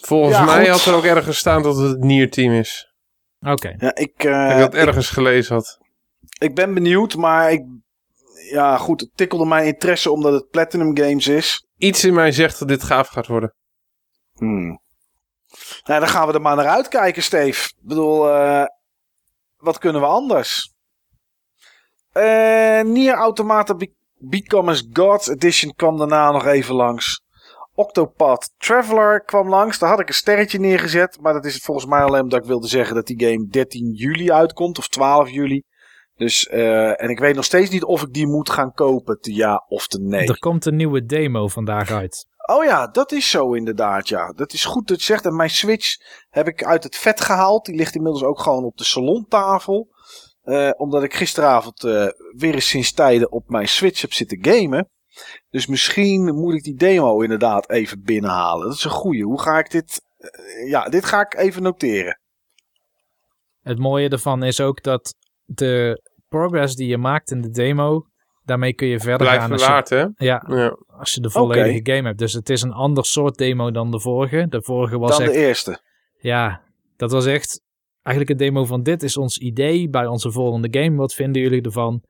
[0.00, 0.68] Volgens Ja, mij goed.
[0.68, 2.92] had er ook ergens staan dat het het Nier-team is.
[3.40, 3.74] Oké.
[3.78, 5.78] Ja, ik, eh, ik had ergens gelezen had.
[6.38, 7.62] ik ben benieuwd, maar ik,
[8.50, 11.66] ja, goed, het tikkelde mijn interesse omdat het Platinum Games is.
[11.76, 13.54] Iets in mij zegt dat dit gaaf gaat worden.
[14.34, 14.80] Hmm.
[15.84, 17.68] Nou, dan gaan we er maar naar uitkijken, Steve.
[17.68, 18.64] Ik bedoel, eh,
[19.56, 20.72] wat kunnen we anders?
[22.12, 27.22] Eh Nier Automata Be- Become as Gods Edition kwam daarna nog even langs.
[27.80, 29.78] Octopath Traveler kwam langs.
[29.78, 31.18] Daar had ik een sterretje neergezet.
[31.20, 34.32] Maar dat is volgens mij alleen omdat ik wilde zeggen dat die game 13 juli
[34.32, 34.78] uitkomt.
[34.78, 35.62] Of 12 juli.
[36.14, 39.20] Dus, eh, en ik weet nog steeds niet of ik die moet gaan kopen.
[39.20, 40.26] Te ja of te nee.
[40.26, 42.26] Er komt een nieuwe demo vandaag uit.
[42.46, 44.32] Oh ja, dat is zo inderdaad, ja.
[44.32, 45.24] Dat is goed dat je zegt.
[45.24, 45.96] En mijn Switch
[46.28, 47.64] heb ik uit het vet gehaald.
[47.64, 49.88] Die ligt inmiddels ook gewoon op de salontafel.
[50.42, 52.06] Eh, omdat ik gisteravond eh,
[52.36, 54.88] weer eens sinds tijden op mijn Switch heb zitten gamen.
[55.50, 58.66] Dus misschien moet ik die demo inderdaad even binnenhalen.
[58.66, 59.24] Dat is een goeie.
[59.24, 60.00] Hoe ga ik dit...
[60.18, 62.18] eh, ja, dit ga ik even noteren.
[63.62, 65.14] Het mooie ervan is ook dat
[65.44, 68.06] de progress die je maakt in de demo,
[68.44, 70.76] daarmee kun je verder Blijft gaan als je, ja, Ja.
[70.86, 72.18] als je de volledige game hebt.
[72.18, 74.46] Dus het is een ander soort demo dan de vorige.
[74.48, 75.80] De vorige was Dan echt, de eerste.
[76.18, 76.62] ja,
[76.96, 77.62] dat was echt
[78.02, 80.96] eigenlijk een demo van dit is ons idee bij onze volgende game.
[80.96, 82.02] Wat vinden jullie ervan?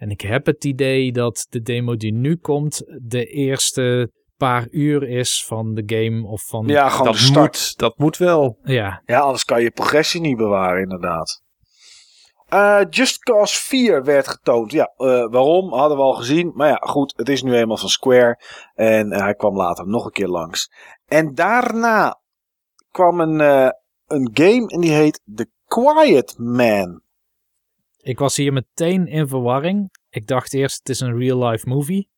[0.00, 5.08] En ik heb het idee dat de demo die nu komt de eerste paar uur
[5.08, 6.66] is van de game of van...
[6.66, 7.56] Ja, gewoon Dat de start.
[7.56, 8.58] moet, dat moet wel.
[8.62, 11.42] Ja, Ja, anders kan je progressie niet bewaren, inderdaad.
[12.48, 14.72] Eh, Just Cause 4 werd getoond.
[14.72, 15.72] Ja, eh, waarom?
[15.72, 16.52] Hadden we al gezien.
[16.54, 18.40] Maar ja, goed, het is nu eenmaal van Square.
[18.74, 20.72] En eh, hij kwam later nog een keer langs.
[21.06, 22.20] En daarna
[22.90, 23.40] kwam een,
[24.06, 27.02] een game en die heet The Quiet Man.
[28.02, 29.90] Ik was hier meteen in verwarring.
[30.10, 32.08] Ik dacht eerst, het is een real-life movie.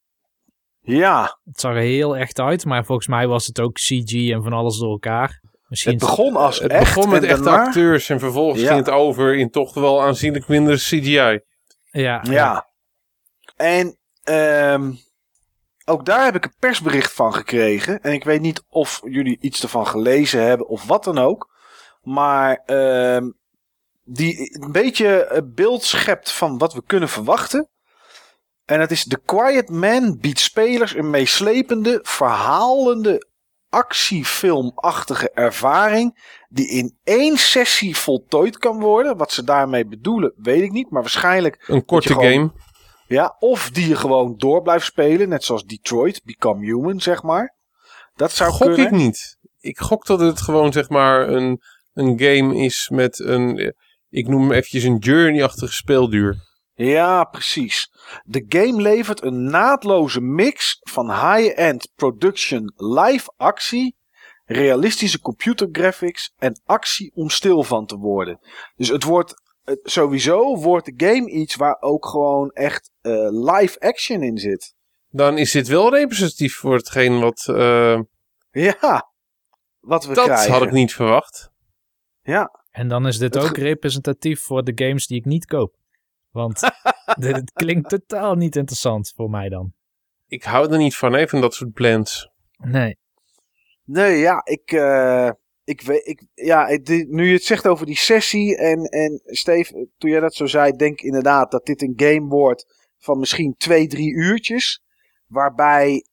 [0.81, 4.43] Ja, Het zag er heel echt uit, maar volgens mij was het ook CG en
[4.43, 5.41] van alles door elkaar.
[5.69, 6.95] Misschien het begon als Het echt.
[6.95, 8.67] begon met echte daarna- acteurs en vervolgens Ja.
[8.73, 11.41] ging het over in toch wel aanzienlijk minder CGI.
[11.91, 12.71] Ja, Ja.
[13.57, 14.93] En ehm,
[15.85, 18.01] ook daar heb ik een persbericht van gekregen.
[18.01, 21.51] En ik weet niet of jullie iets ervan gelezen hebben of wat dan ook.
[22.03, 23.31] Maar ehm,
[24.05, 27.69] die een beetje beeld schept van wat we kunnen verwachten.
[28.65, 33.27] En het is The Quiet Man biedt spelers een meeslepende, verhalende,
[33.69, 36.37] actiefilmachtige ervaring.
[36.49, 39.17] Die in één sessie voltooid kan worden.
[39.17, 40.91] Wat ze daarmee bedoelen, weet ik niet.
[40.91, 42.53] Maar waarschijnlijk Een korte gewoon- game.
[43.07, 47.57] ja, of die je gewoon door blijft spelen, net zoals Detroit, Become Human, zeg maar.
[48.15, 48.87] Dat zou Gok kunnen.
[48.87, 49.37] ik niet.
[49.61, 53.75] Ik gok dat het gewoon zeg maar een, een game is met een,
[54.13, 56.37] ik noem hem eventjes een journey-achtige speelduur.
[56.75, 57.91] Ja, precies.
[58.25, 63.97] De game levert een naadloze mix van high-end production live actie,
[64.45, 68.39] realistische computer graphics en actie om stil van te worden.
[68.77, 69.35] Dus het wordt
[69.65, 74.75] het, sowieso wordt de game iets waar ook gewoon echt eh, live action in zit.
[75.09, 78.01] Dan is dit wel representatief voor hetgeen wat, eh,
[78.51, 79.11] Ja,
[79.81, 80.53] wat we dat krijgen.
[80.53, 81.51] had ik niet verwacht.
[82.23, 85.75] Ja, En dan is dit Het ook representatief voor de games die ik niet koop.
[86.31, 86.61] Want
[87.19, 89.73] dit dit klinkt totaal niet interessant voor mij dan.
[90.27, 92.31] Ik hou er niet van, van dat soort blends.
[92.57, 92.99] Nee.
[93.85, 95.31] Nee, ja, ik, eh,
[95.65, 99.89] ik weet, ik, ja, ik- nu je het zegt over die sessie en, en Steve,
[99.99, 103.55] toen jij dat zo zei, denk ik inderdaad dat dit een game wordt van misschien
[103.57, 104.83] twee, drie uurtjes,
[105.27, 106.07] waarbij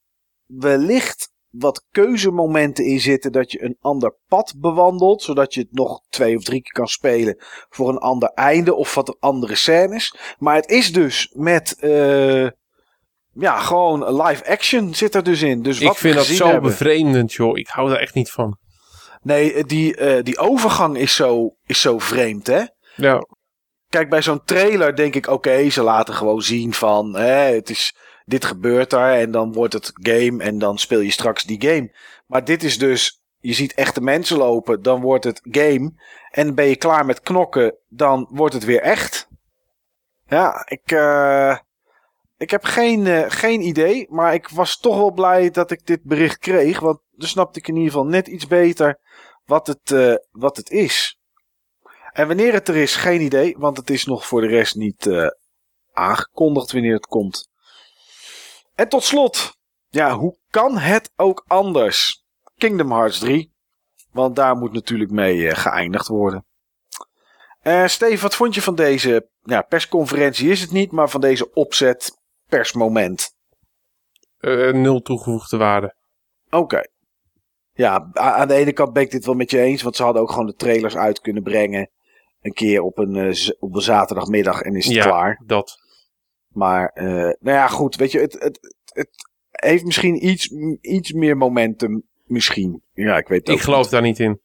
[0.46, 6.02] wellicht wat keuzemomenten in zitten dat je een ander pad bewandelt, zodat je het nog
[6.10, 7.36] twee of drie keer kan spelen
[7.70, 10.16] voor een ander einde of wat andere scènes.
[10.38, 12.48] Maar het is dus met, eh,
[13.34, 15.62] ja, gewoon live action zit er dus in.
[15.62, 17.58] Dus wat ik vind dat zo hebben- bevreemdend, joh.
[17.58, 18.58] Ik hou daar echt niet van.
[19.22, 22.64] Nee, die, eh, die overgang is zo, is zo vreemd, hè?
[22.96, 23.24] Ja,
[23.90, 27.96] Kijk, bij zo'n trailer denk ik, oké, ze laten gewoon zien van, hè, het is,
[28.30, 31.96] dit gebeurt er en dan wordt het game en dan speel je straks die game.
[32.28, 35.94] Maar dit is dus, je ziet echte mensen lopen, dan wordt het game
[36.32, 39.28] en ben je klaar met knokken, dan wordt het weer echt.
[40.28, 41.58] Ja, ik, eh,
[42.38, 46.04] ik heb geen, eh, geen idee, maar ik was toch wel blij dat ik dit
[46.04, 49.00] bericht kreeg, want dan snapte ik in ieder geval net iets beter
[49.46, 51.20] wat het, eh, wat het is.
[52.12, 55.10] En wanneer het er is, geen idee, want het is nog voor de rest niet
[55.94, 57.49] aangekondigd wanneer het komt.
[58.80, 59.58] En tot slot,
[59.90, 62.24] ja, hoe kan het ook anders?
[62.58, 63.54] Kingdom Hearts 3,
[64.12, 66.46] want daar moet natuurlijk mee eh, geëindigd worden.
[67.62, 70.50] Eh Steve, wat vond je van deze ja, persconferentie?
[70.50, 72.18] Is het niet, maar van deze opzet
[72.48, 73.36] persmoment?
[74.40, 75.96] eh, nul toegevoegde waarde.
[76.50, 76.82] Oké.
[77.74, 80.22] Ja, aan de ene kant ben ik dit wel met je eens, want ze hadden
[80.22, 81.90] ook gewoon de trailers uit kunnen brengen.
[82.42, 85.42] Een keer op een, op een zaterdagmiddag en is het ja, klaar.
[85.46, 85.78] dat.
[86.50, 87.96] Maar, eh, nou ja, goed.
[87.96, 89.10] Weet je, het, het, het
[89.52, 90.50] heeft misschien iets,
[90.82, 92.04] iets meer momentum.
[92.24, 92.82] Misschien.
[92.94, 94.40] Ja, ik weet het Ik ook geloof daar niet in.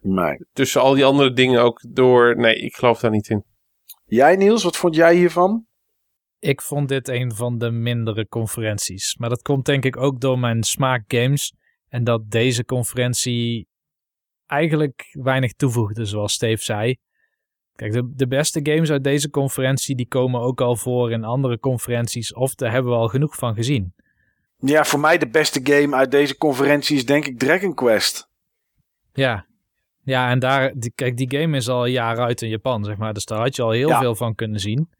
[0.00, 0.46] Nee.
[0.52, 2.36] Tussen al die andere dingen ook door.
[2.36, 3.44] Nee, ik geloof daar niet in.
[4.04, 5.66] Jij, Niels, wat vond jij hiervan?
[6.38, 9.16] Ik vond dit een van de mindere conferenties.
[9.16, 11.54] Maar dat komt denk ik ook door mijn smaak games.
[11.88, 13.68] En dat deze conferentie
[14.46, 16.96] eigenlijk weinig toevoegde, zoals Steve zei.
[17.80, 21.58] Kijk, de, de beste games uit deze conferentie die komen ook al voor in andere
[21.58, 22.34] conferenties.
[22.34, 23.94] Of daar hebben we al genoeg van gezien.
[24.56, 28.28] Ja, voor mij de beste game uit deze conferentie is denk ik Dragon Quest.
[29.12, 29.46] Ja,
[30.02, 33.14] ja en daar, die, kijk, die game is al jaren uit in Japan, zeg maar.
[33.14, 33.98] Dus daar had je al heel Ja.
[33.98, 34.90] veel van kunnen zien.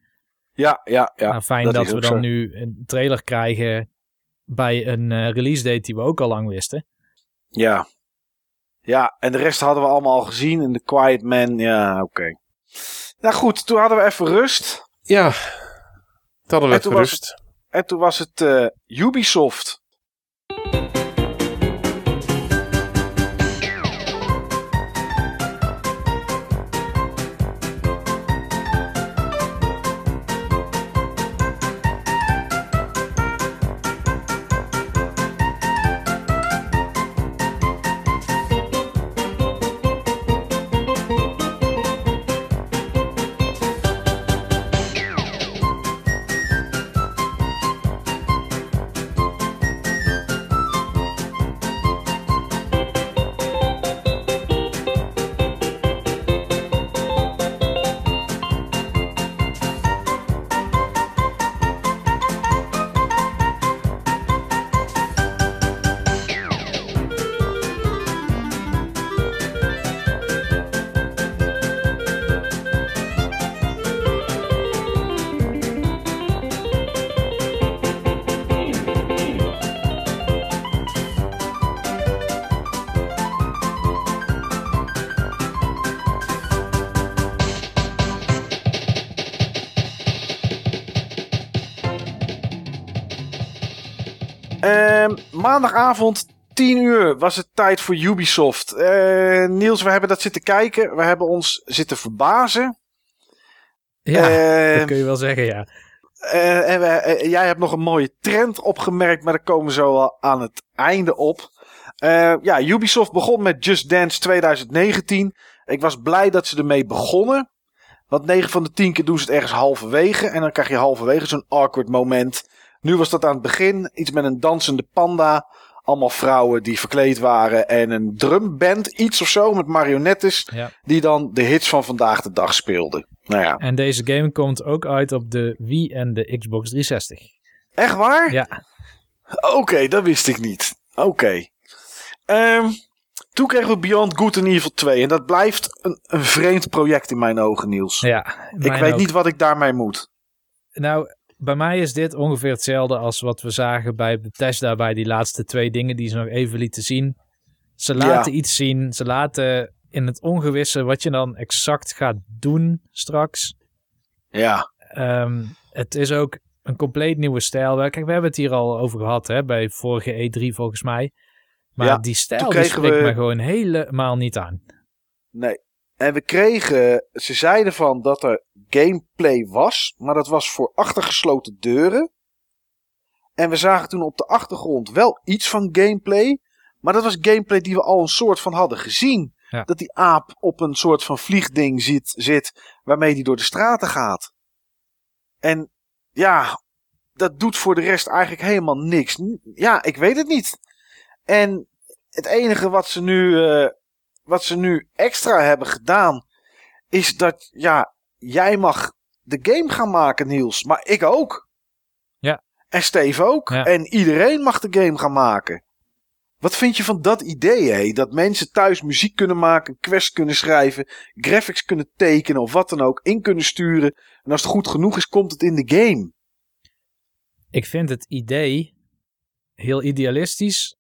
[0.53, 1.29] Ja, ja, ja.
[1.31, 2.19] nou, fijn dat, we dan zo.
[2.19, 3.91] nu een trailer krijgen
[4.45, 6.87] bij een eh, release date die we ook al lang wisten.
[7.49, 7.87] Ja.
[8.81, 10.61] Ja, en de rest hadden we allemaal al gezien.
[10.61, 12.40] En The Quiet Man, ja, oké.
[13.19, 14.89] Nou goed, toen hadden we even rust.
[15.01, 17.43] Ja, dat hadden we En toen even rust.
[17.69, 19.81] En toen was het eh, Ubisoft.
[95.51, 98.73] Maandagavond 10 uur was het tijd voor Ubisoft.
[98.73, 100.97] Eh, Niels, we hebben dat zitten kijken.
[100.97, 102.79] We hebben ons zitten verbazen.
[104.03, 105.67] Ja, Ehm, dat kun je wel zeggen, ja.
[106.21, 109.73] Eh, en we- eh, jij hebt nog een mooie trend opgemerkt, maar daar komen we
[109.73, 111.41] zo wel aan het einde op.
[111.97, 115.35] Eh, ja, Ubisoft begon met Just Dance 2019.
[115.65, 117.51] Ik was blij dat ze ermee begonnen.
[118.09, 120.27] Want 9 van de 10 keer doen ze het ergens halverwege.
[120.29, 122.49] En dan krijg je halverwege zo'n awkward moment.
[122.81, 123.91] Nu was dat aan het begin.
[123.95, 125.47] Iets met een dansende panda.
[125.83, 127.69] Allemaal vrouwen die verkleed waren.
[127.69, 130.49] En een drumband, iets of zo, met marionettes.
[130.53, 130.71] Ja.
[130.83, 133.07] Die dan de hits van vandaag de dag speelden.
[133.23, 137.19] Nou ja, En deze game komt ook uit op de Wii en de Xbox 360.
[137.75, 138.33] echt waar?
[138.33, 138.65] Ja,
[139.55, 140.75] Oké, dat wist ik niet.
[140.95, 141.47] Oké.
[142.25, 142.69] Ehm,
[143.33, 145.03] toen kregen we Beyond Good and Evil 2.
[145.03, 148.01] En dat blijft een, een vreemd project in mijn ogen, Niels.
[148.01, 148.51] ja.
[148.59, 148.99] ik weet ook.
[148.99, 150.11] niet wat ik daarmee moet.
[150.73, 151.07] Nou,
[151.41, 155.45] bij mij is dit ongeveer hetzelfde als wat we zagen bij Bethesda bij die laatste
[155.45, 157.17] twee dingen die ze nog even lieten zien.
[157.75, 162.81] Ze laten iets zien, ze laten in het ongewisse wat je dan exact gaat doen
[162.91, 163.55] straks.
[164.29, 167.77] Ja, Ehm, het is ook een compleet nieuwe stijl.
[167.77, 171.13] Kijk, we hebben het hier al over gehad hè, bij vorige E3 volgens mij.
[171.75, 174.61] Maar Ja, die stijl die spreekt we- me gewoon helemaal niet aan.
[175.31, 175.57] nee.
[176.01, 181.57] En we kregen, ze zeiden van dat er gameplay was, maar dat was voor achtergesloten
[181.59, 182.11] deuren.
[183.35, 186.39] En we zagen toen op de achtergrond wel iets van gameplay,
[186.79, 189.35] maar dat was gameplay die we al een soort van hadden gezien.
[189.49, 189.65] Ja.
[189.65, 193.89] Dat die aap op een soort van vliegding zit, zit waarmee die door de straten
[193.89, 194.33] gaat.
[195.39, 195.71] En
[196.11, 196.63] ja,
[197.13, 199.19] dat doet voor de rest eigenlijk helemaal niks.
[199.55, 200.59] Ja, ik weet het niet.
[201.25, 201.69] En
[202.11, 203.69] het enige wat ze nu, eh,
[204.31, 206.27] wat ze nu extra hebben gedaan,
[206.89, 210.65] is dat, ja, jij mag de game gaan maken, Niels.
[210.65, 211.49] Maar ik ook.
[212.19, 212.43] Ja.
[212.69, 213.49] En Steve ook.
[213.49, 213.65] Ja.
[213.65, 215.65] En iedereen mag de game gaan maken.
[216.37, 217.93] Wat vind je van dat idee, hé?
[217.93, 222.81] Dat mensen thuis muziek kunnen maken, quests kunnen schrijven, graphics kunnen tekenen of wat dan
[222.81, 223.95] ook, in kunnen sturen.
[224.23, 226.13] En als het goed genoeg is, komt het in de game.
[227.51, 228.75] Ik vind het idee
[229.55, 230.79] heel idealistisch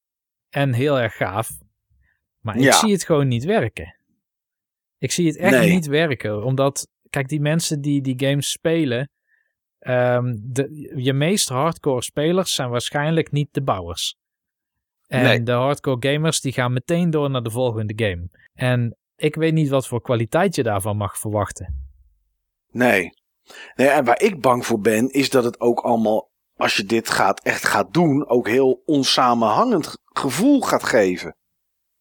[0.49, 1.49] en heel erg gaaf.
[2.41, 2.73] Maar ik Ja.
[2.73, 3.97] zie het gewoon niet werken.
[4.99, 5.71] Ik zie het echt Nee.
[5.71, 6.45] niet werken.
[6.45, 9.11] Omdat, kijk, die mensen die die games spelen.
[9.79, 14.17] ehm, de, je meest hardcore spelers zijn waarschijnlijk niet de bouwers.
[15.07, 15.43] En Nee.
[15.43, 18.29] de hardcore gamers die gaan meteen door naar de volgende game.
[18.55, 21.91] En ik weet niet wat voor kwaliteit je daarvan mag verwachten.
[22.71, 23.11] Nee.
[23.75, 23.89] nee.
[23.89, 27.43] En waar ik bang voor ben, is dat het ook allemaal, als je dit gaat,
[27.43, 31.37] echt gaat doen, ook heel onsamenhangend ge- gevoel gaat geven.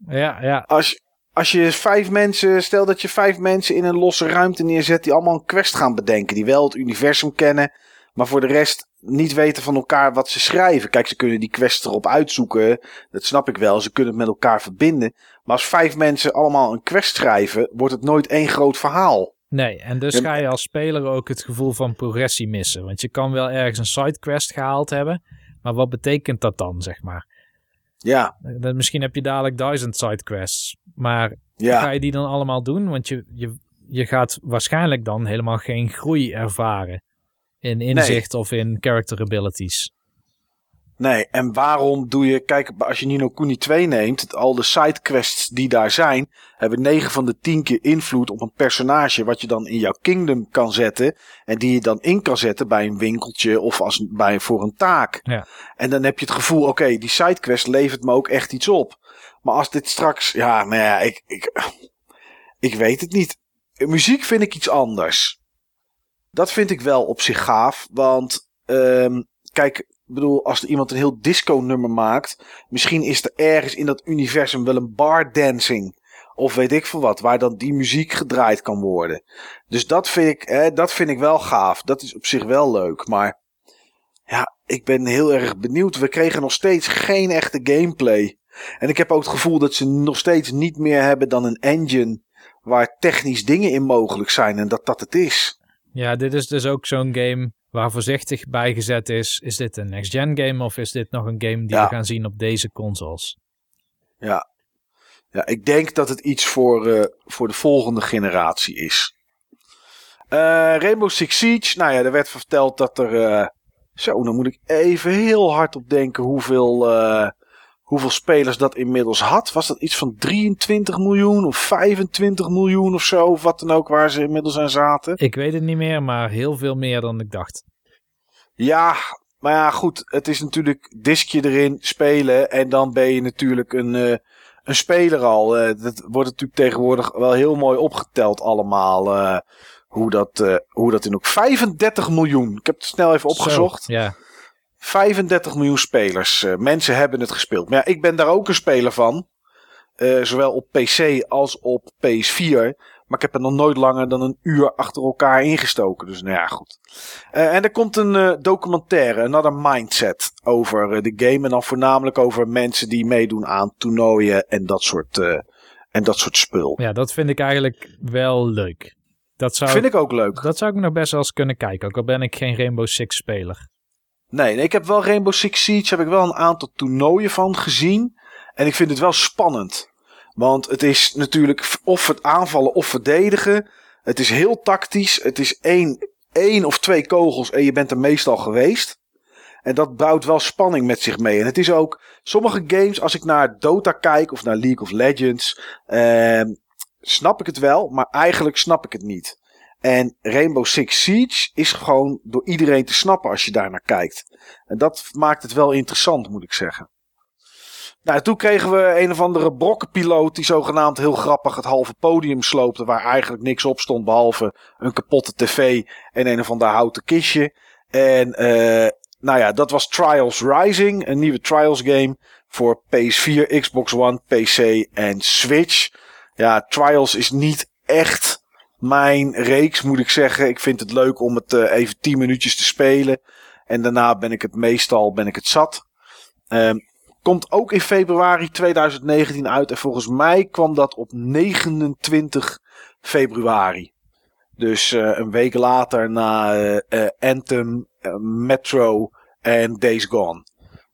[0.08, 1.02] Ja, ja, Als,
[1.34, 5.14] als je vijf mensen, stel dat je vijf mensen in een losse ruimte neerzet die
[5.14, 7.72] allemaal een quest gaan bedenken, die wel het universum kennen,
[8.14, 10.90] maar voor de rest niet weten van elkaar wat ze schrijven.
[10.90, 12.80] Kijk, ze kunnen die quest erop uitzoeken,
[13.12, 15.14] dat snap ik wel, ze kunnen het met elkaar verbinden.
[15.44, 19.34] Maar als vijf mensen allemaal een quest schrijven, wordt het nooit één groot verhaal.
[19.50, 22.84] Nee, en dus ga je als speler ook het gevoel van progressie missen.
[22.86, 25.24] Want je kan wel ergens een sidequest gehaald hebben,
[25.62, 27.29] maar wat betekent dat dan, zeg maar?
[28.04, 31.80] Ja, Eh, Misschien heb je dadelijk duizend sidequests, maar ja.
[31.82, 32.90] ga je die dan allemaal doen?
[32.90, 37.04] Want je, je, je gaat waarschijnlijk dan helemaal geen groei ervaren
[37.60, 39.92] in inzicht of in character abilities.
[41.00, 42.40] Nee, en waarom doe je...
[42.40, 47.12] Kijk, als je Nino Kuni 2 neemt, al de sidequests die daar zijn, hebben 9
[47.12, 50.72] van de 10 keer invloed op een personage wat je dan in jouw kingdom kan
[50.72, 51.16] zetten.
[51.46, 54.76] En die je dan in kan zetten bij een winkeltje of als, bij, voor een
[54.76, 55.20] taak.
[55.24, 55.48] Ja.
[55.76, 58.98] En dan heb je het gevoel, oké, die sidequest levert me ook echt iets op.
[59.42, 60.32] Maar als dit straks...
[60.32, 61.52] Ja, nou ja, ik, ik,
[62.60, 63.38] ik weet het niet.
[63.78, 65.40] Muziek vind ik iets anders.
[66.32, 68.48] Dat vind ik wel op zich gaaf, want...
[68.66, 69.22] ehm,
[69.52, 73.86] kijk, ik bedoel, als er iemand een heel disco-nummer maakt, misschien is er ergens in
[73.86, 75.98] dat universum wel een bar dancing.
[76.36, 79.24] Of weet ik veel wat, waar dan die muziek gedraaid kan worden.
[79.68, 81.82] Dus dat vind ik, dat vind ik wel gaaf.
[81.82, 83.08] Dat is op zich wel leuk.
[83.08, 83.40] Maar
[84.26, 85.98] ja, ik ben heel erg benieuwd.
[85.98, 88.38] We kregen nog steeds geen echte gameplay.
[88.80, 91.58] En ik heb ook het gevoel dat ze nog steeds niet meer hebben dan een
[91.60, 92.22] engine
[92.62, 94.58] waar technisch dingen in mogelijk zijn.
[94.58, 95.59] En dat dat het is.
[95.94, 99.40] Ja, dit is dus ook zo'n game waar voorzichtig bij gezet is.
[99.40, 101.84] Is dit een next-gen game of is dit nog een game die Ja.
[101.84, 103.38] we gaan zien op deze consoles?
[104.18, 104.48] Ja.
[105.32, 109.14] Ja, ik denk dat het iets voor, eh, voor de volgende generatie is.
[110.28, 110.40] Eh,
[110.78, 111.78] Rainbow Six Siege.
[111.78, 113.24] Nou ja, er werd verteld dat er...
[113.24, 113.48] eh,
[113.94, 116.90] zo, dan moet ik even heel hard op denken hoeveel,
[117.90, 119.52] hoeveel spelers dat inmiddels had.
[119.52, 123.26] Was dat iets van 23 miljoen of 25 miljoen of zo?
[123.26, 125.14] Of wat dan ook waar ze inmiddels aan zaten.
[125.18, 127.64] Ik weet het niet meer, maar heel veel meer dan ik dacht.
[128.54, 128.96] Ja,
[129.40, 130.02] maar ja, goed.
[130.06, 132.52] Het is natuurlijk diskje erin, spelen.
[132.52, 134.16] En dan ben je natuurlijk een, uh,
[134.64, 135.60] een speler al.
[135.60, 139.16] Uh, dat wordt natuurlijk tegenwoordig wel heel mooi opgeteld allemaal.
[139.16, 139.38] Uh,
[139.88, 141.26] hoe, dat, hoe dat in ook.
[141.26, 142.58] 35 miljoen.
[142.58, 143.84] Ik heb het snel even opgezocht.
[143.84, 144.16] Zo, ja.
[144.80, 146.46] 35 miljoen spelers.
[146.58, 147.70] mensen hebben het gespeeld.
[147.70, 149.28] Maar ja, ik ben daar ook een speler van.
[150.22, 152.76] zowel op PC als op PS4.
[153.08, 156.08] Maar ik heb er nog nooit langer dan een uur achter elkaar ingestoken.
[156.08, 156.80] Dus nou ja, goed.
[157.32, 161.44] Uh, en er komt een documentaire, Another Mindset, over de game.
[161.44, 165.18] En dan voornamelijk over mensen die meedoen aan toernooien en dat soort,
[165.90, 166.82] en dat soort spul.
[166.82, 168.98] Ja, dat vind ik eigenlijk wel leuk.
[169.36, 170.42] Dat zou vind ik ook leuk.
[170.42, 172.88] Dat zou ik nog best wel eens kunnen kijken, ook al ben ik geen Rainbow
[172.88, 173.70] Six speler.
[174.30, 177.56] Nee, nee ik heb wel Rainbow Six Siege, heb ik wel een aantal toernooien van
[177.58, 178.18] gezien.
[178.54, 179.90] En ik vind het wel spannend.
[180.34, 183.70] Want het is natuurlijk of het aanvallen of verdedigen.
[184.02, 185.24] Het is heel tactisch.
[185.24, 189.00] Het is één, één of twee kogels en je bent er meestal geweest.
[189.62, 191.40] En dat bouwt wel spanning met zich mee.
[191.40, 194.92] En het is ook sommige games, als ik naar Dota kijk of naar League of
[194.92, 196.42] Legends, eh,
[197.02, 199.40] snap ik het wel, maar eigenlijk snap ik het niet.
[199.80, 204.40] En Rainbow Six Siege is gewoon door iedereen te snappen als je daar naar kijkt.
[204.66, 206.90] En dat maakt het wel interessant, moet ik zeggen.
[208.02, 212.42] Nou, toen kregen we een of andere brokkenpiloot die zogenaamd heel grappig het halve podium
[212.42, 212.86] sloopte.
[212.86, 217.56] Waar eigenlijk niks op stond behalve een kapotte tv en een of ander houten kistje.
[217.90, 218.88] En uh,
[219.20, 222.18] nou ja, dat was Trials Rising, een nieuwe Trials game
[222.48, 225.90] voor PS4, Xbox One, PC en Switch.
[226.34, 228.39] Ja, Trials is niet echt
[228.80, 230.48] mijn reeks, moet ik zeggen.
[230.48, 233.20] Ik vind het leuk om het uh, even 10 minuutjes te spelen.
[233.66, 235.86] En daarna ben ik het meestal ben ik het zat.
[236.48, 236.88] Um,
[237.22, 239.72] Komt ook in februari 2019 uit.
[239.72, 242.60] En volgens mij kwam dat op 29
[243.02, 243.92] februari.
[244.56, 246.56] Dus uh, een week later na
[246.90, 247.88] uh, Anthem,
[248.22, 249.10] Metro
[249.42, 250.44] en Days Gone.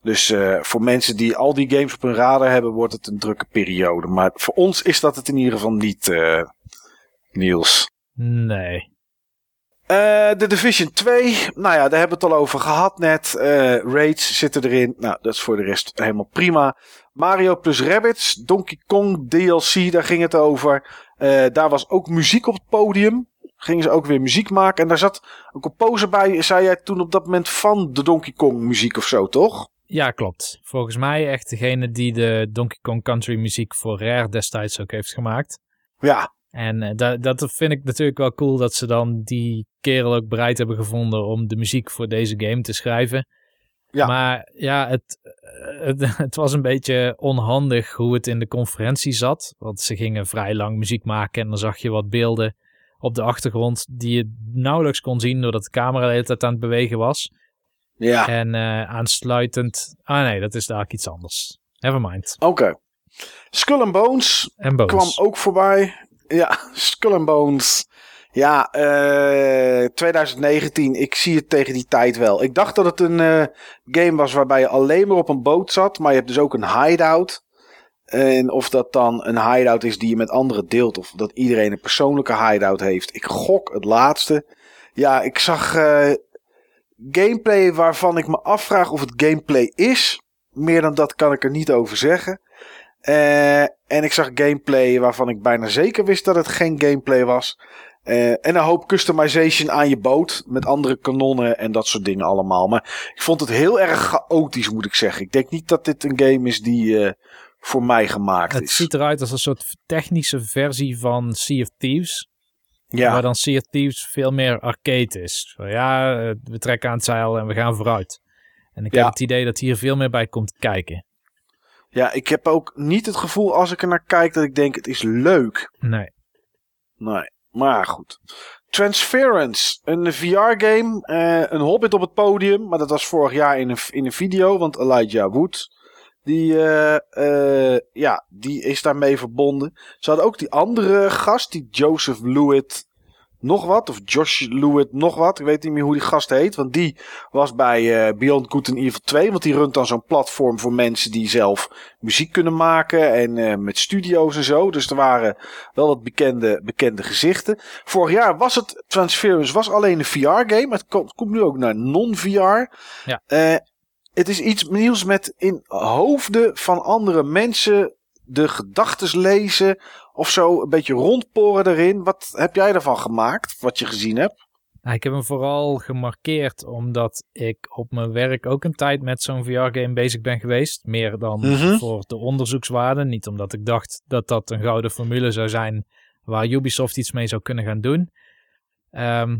[0.01, 3.45] Dus voor mensen die al die games op hun radar hebben, wordt het een drukke
[3.51, 4.07] periode.
[4.07, 6.07] Maar voor ons is dat het in ieder geval niet,
[7.35, 7.89] Niels.
[8.13, 8.93] Nee.
[9.91, 13.35] Uh, de Division 2, nou ja, daar hebben we het al over gehad net.
[13.37, 13.43] Uh,
[13.77, 14.93] Raids zitten erin.
[14.97, 16.77] Nou, dat is voor de rest helemaal prima.
[17.11, 20.89] Mario plus Rabbits, Donkey Kong DLC, daar ging het over.
[21.17, 23.27] Uh, daar was ook muziek op het podium.
[23.55, 24.83] Gingen ze ook weer muziek maken.
[24.83, 28.33] En daar zat een composer bij, zei jij toen op dat moment, van de Donkey
[28.33, 29.67] Kong muziek of zo, toch?
[29.83, 30.59] Ja, klopt.
[30.63, 35.13] Volgens mij echt degene die de Donkey Kong Country muziek voor Rare destijds ook heeft
[35.13, 35.59] gemaakt.
[35.99, 40.13] Ja, en uh, dat, dat vind ik natuurlijk wel cool dat ze dan die kerel
[40.15, 43.27] ook bereid hebben gevonden om de muziek voor deze game te schrijven.
[43.89, 44.07] Ja.
[44.07, 49.11] Maar ja, het, eh, het, het, was een beetje onhandig hoe het in de conferentie
[49.11, 49.55] zat.
[49.57, 52.55] Want ze gingen vrij lang muziek maken en dan zag je wat beelden
[52.97, 56.51] op de achtergrond die je nauwelijks kon zien doordat de camera de hele tijd aan
[56.51, 57.31] het bewegen was.
[57.95, 58.27] Ja.
[58.27, 59.95] En uh, aansluitend...
[60.03, 61.59] Ah nee, dat is daar iets anders.
[61.79, 62.35] Nevermind.
[62.39, 62.45] Oké.
[62.45, 62.75] Okay.
[63.49, 66.04] Skull and Bones, and Bones kwam ook voorbij.
[66.27, 67.87] Ja, Skull and Bones.
[68.31, 70.93] Ja, uh, 2019.
[70.93, 72.43] Ik zie het tegen die tijd wel.
[72.43, 73.43] Ik dacht dat het een uh,
[73.85, 75.99] game was waarbij je alleen maar op een boot zat.
[75.99, 77.43] Maar je hebt dus ook een hideout.
[78.05, 80.97] En of dat dan een hideout is die je met anderen deelt.
[80.97, 83.15] Of dat iedereen een persoonlijke hideout heeft.
[83.15, 84.45] Ik gok het laatste.
[84.93, 86.13] Ja, ik zag uh,
[87.11, 90.21] gameplay waarvan ik me afvraag of het gameplay is.
[90.49, 92.39] Meer dan dat kan ik er niet over zeggen.
[93.01, 97.57] Uh, en ik zag gameplay waarvan ik bijna zeker wist dat het geen gameplay was.
[98.03, 100.43] Uh, en een hoop customization aan je boot.
[100.45, 102.67] Met andere kanonnen en dat soort dingen allemaal.
[102.67, 105.21] Maar ik vond het heel erg chaotisch, moet ik zeggen.
[105.21, 107.11] Ik denk niet dat dit een game is die uh,
[107.59, 108.69] voor mij gemaakt het is.
[108.69, 112.29] Het ziet eruit als een soort technische versie van Sea of Thieves.
[112.87, 113.11] Ja.
[113.11, 115.55] Maar dan Sea of Thieves veel meer arcade is.
[115.57, 118.21] Ja, we trekken aan het zeil en we gaan vooruit.
[118.73, 118.99] En ik ja.
[118.99, 121.04] heb het idee dat hier veel meer bij komt kijken.
[121.95, 124.75] Ja, ik heb ook niet het gevoel als ik er naar kijk dat ik denk
[124.75, 125.71] het is leuk.
[125.79, 126.11] Nee.
[126.95, 128.19] Nee, maar goed.
[128.69, 133.69] Transference, een VR-game, uh, een Hobbit op het podium, maar dat was vorig jaar in
[133.69, 135.67] een, in een video, want Elijah Wood,
[136.23, 139.71] die, uh, uh, ja, die is daarmee verbonden.
[139.99, 142.87] Ze hadden ook die andere gast, die Joseph Lewitt
[143.39, 143.89] nog wat.
[143.89, 145.39] Of Josh Lewitt nog wat.
[145.39, 146.55] Ik weet niet meer hoe die gast heet.
[146.55, 146.97] Want die
[147.31, 149.31] was bij uh, Beyond Good and Evil 2.
[149.31, 151.69] Want die runt dan zo'n platform voor mensen die zelf
[151.99, 153.13] muziek kunnen maken.
[153.13, 154.71] En uh, met studio's en zo.
[154.71, 155.37] Dus er waren
[155.73, 157.59] wel wat bekende, bekende gezichten.
[157.83, 160.67] Vorig jaar was het Transference was alleen een VR-game.
[160.69, 162.73] Het komt, komt nu ook naar non-VR.
[163.05, 163.21] Ja.
[163.27, 163.55] Uh,
[164.13, 167.93] het is iets nieuws met in hoofden van andere mensen
[168.25, 169.79] de gedachten lezen
[170.13, 172.03] of zo een beetje rondporen erin.
[172.03, 174.43] Wat heb jij ervan gemaakt, wat je gezien hebt?
[174.81, 179.21] Nou, ik heb hem vooral gemarkeerd omdat ik op mijn werk ook een tijd met
[179.21, 180.85] zo'n VR-game bezig ben geweest.
[180.85, 181.77] Meer dan Mhm.
[181.77, 183.05] voor de onderzoekswaarde.
[183.05, 185.85] Niet omdat ik dacht dat dat een gouden formule zou zijn
[186.23, 188.09] waar Ubisoft iets mee zou kunnen gaan doen.
[188.91, 189.37] Ehm,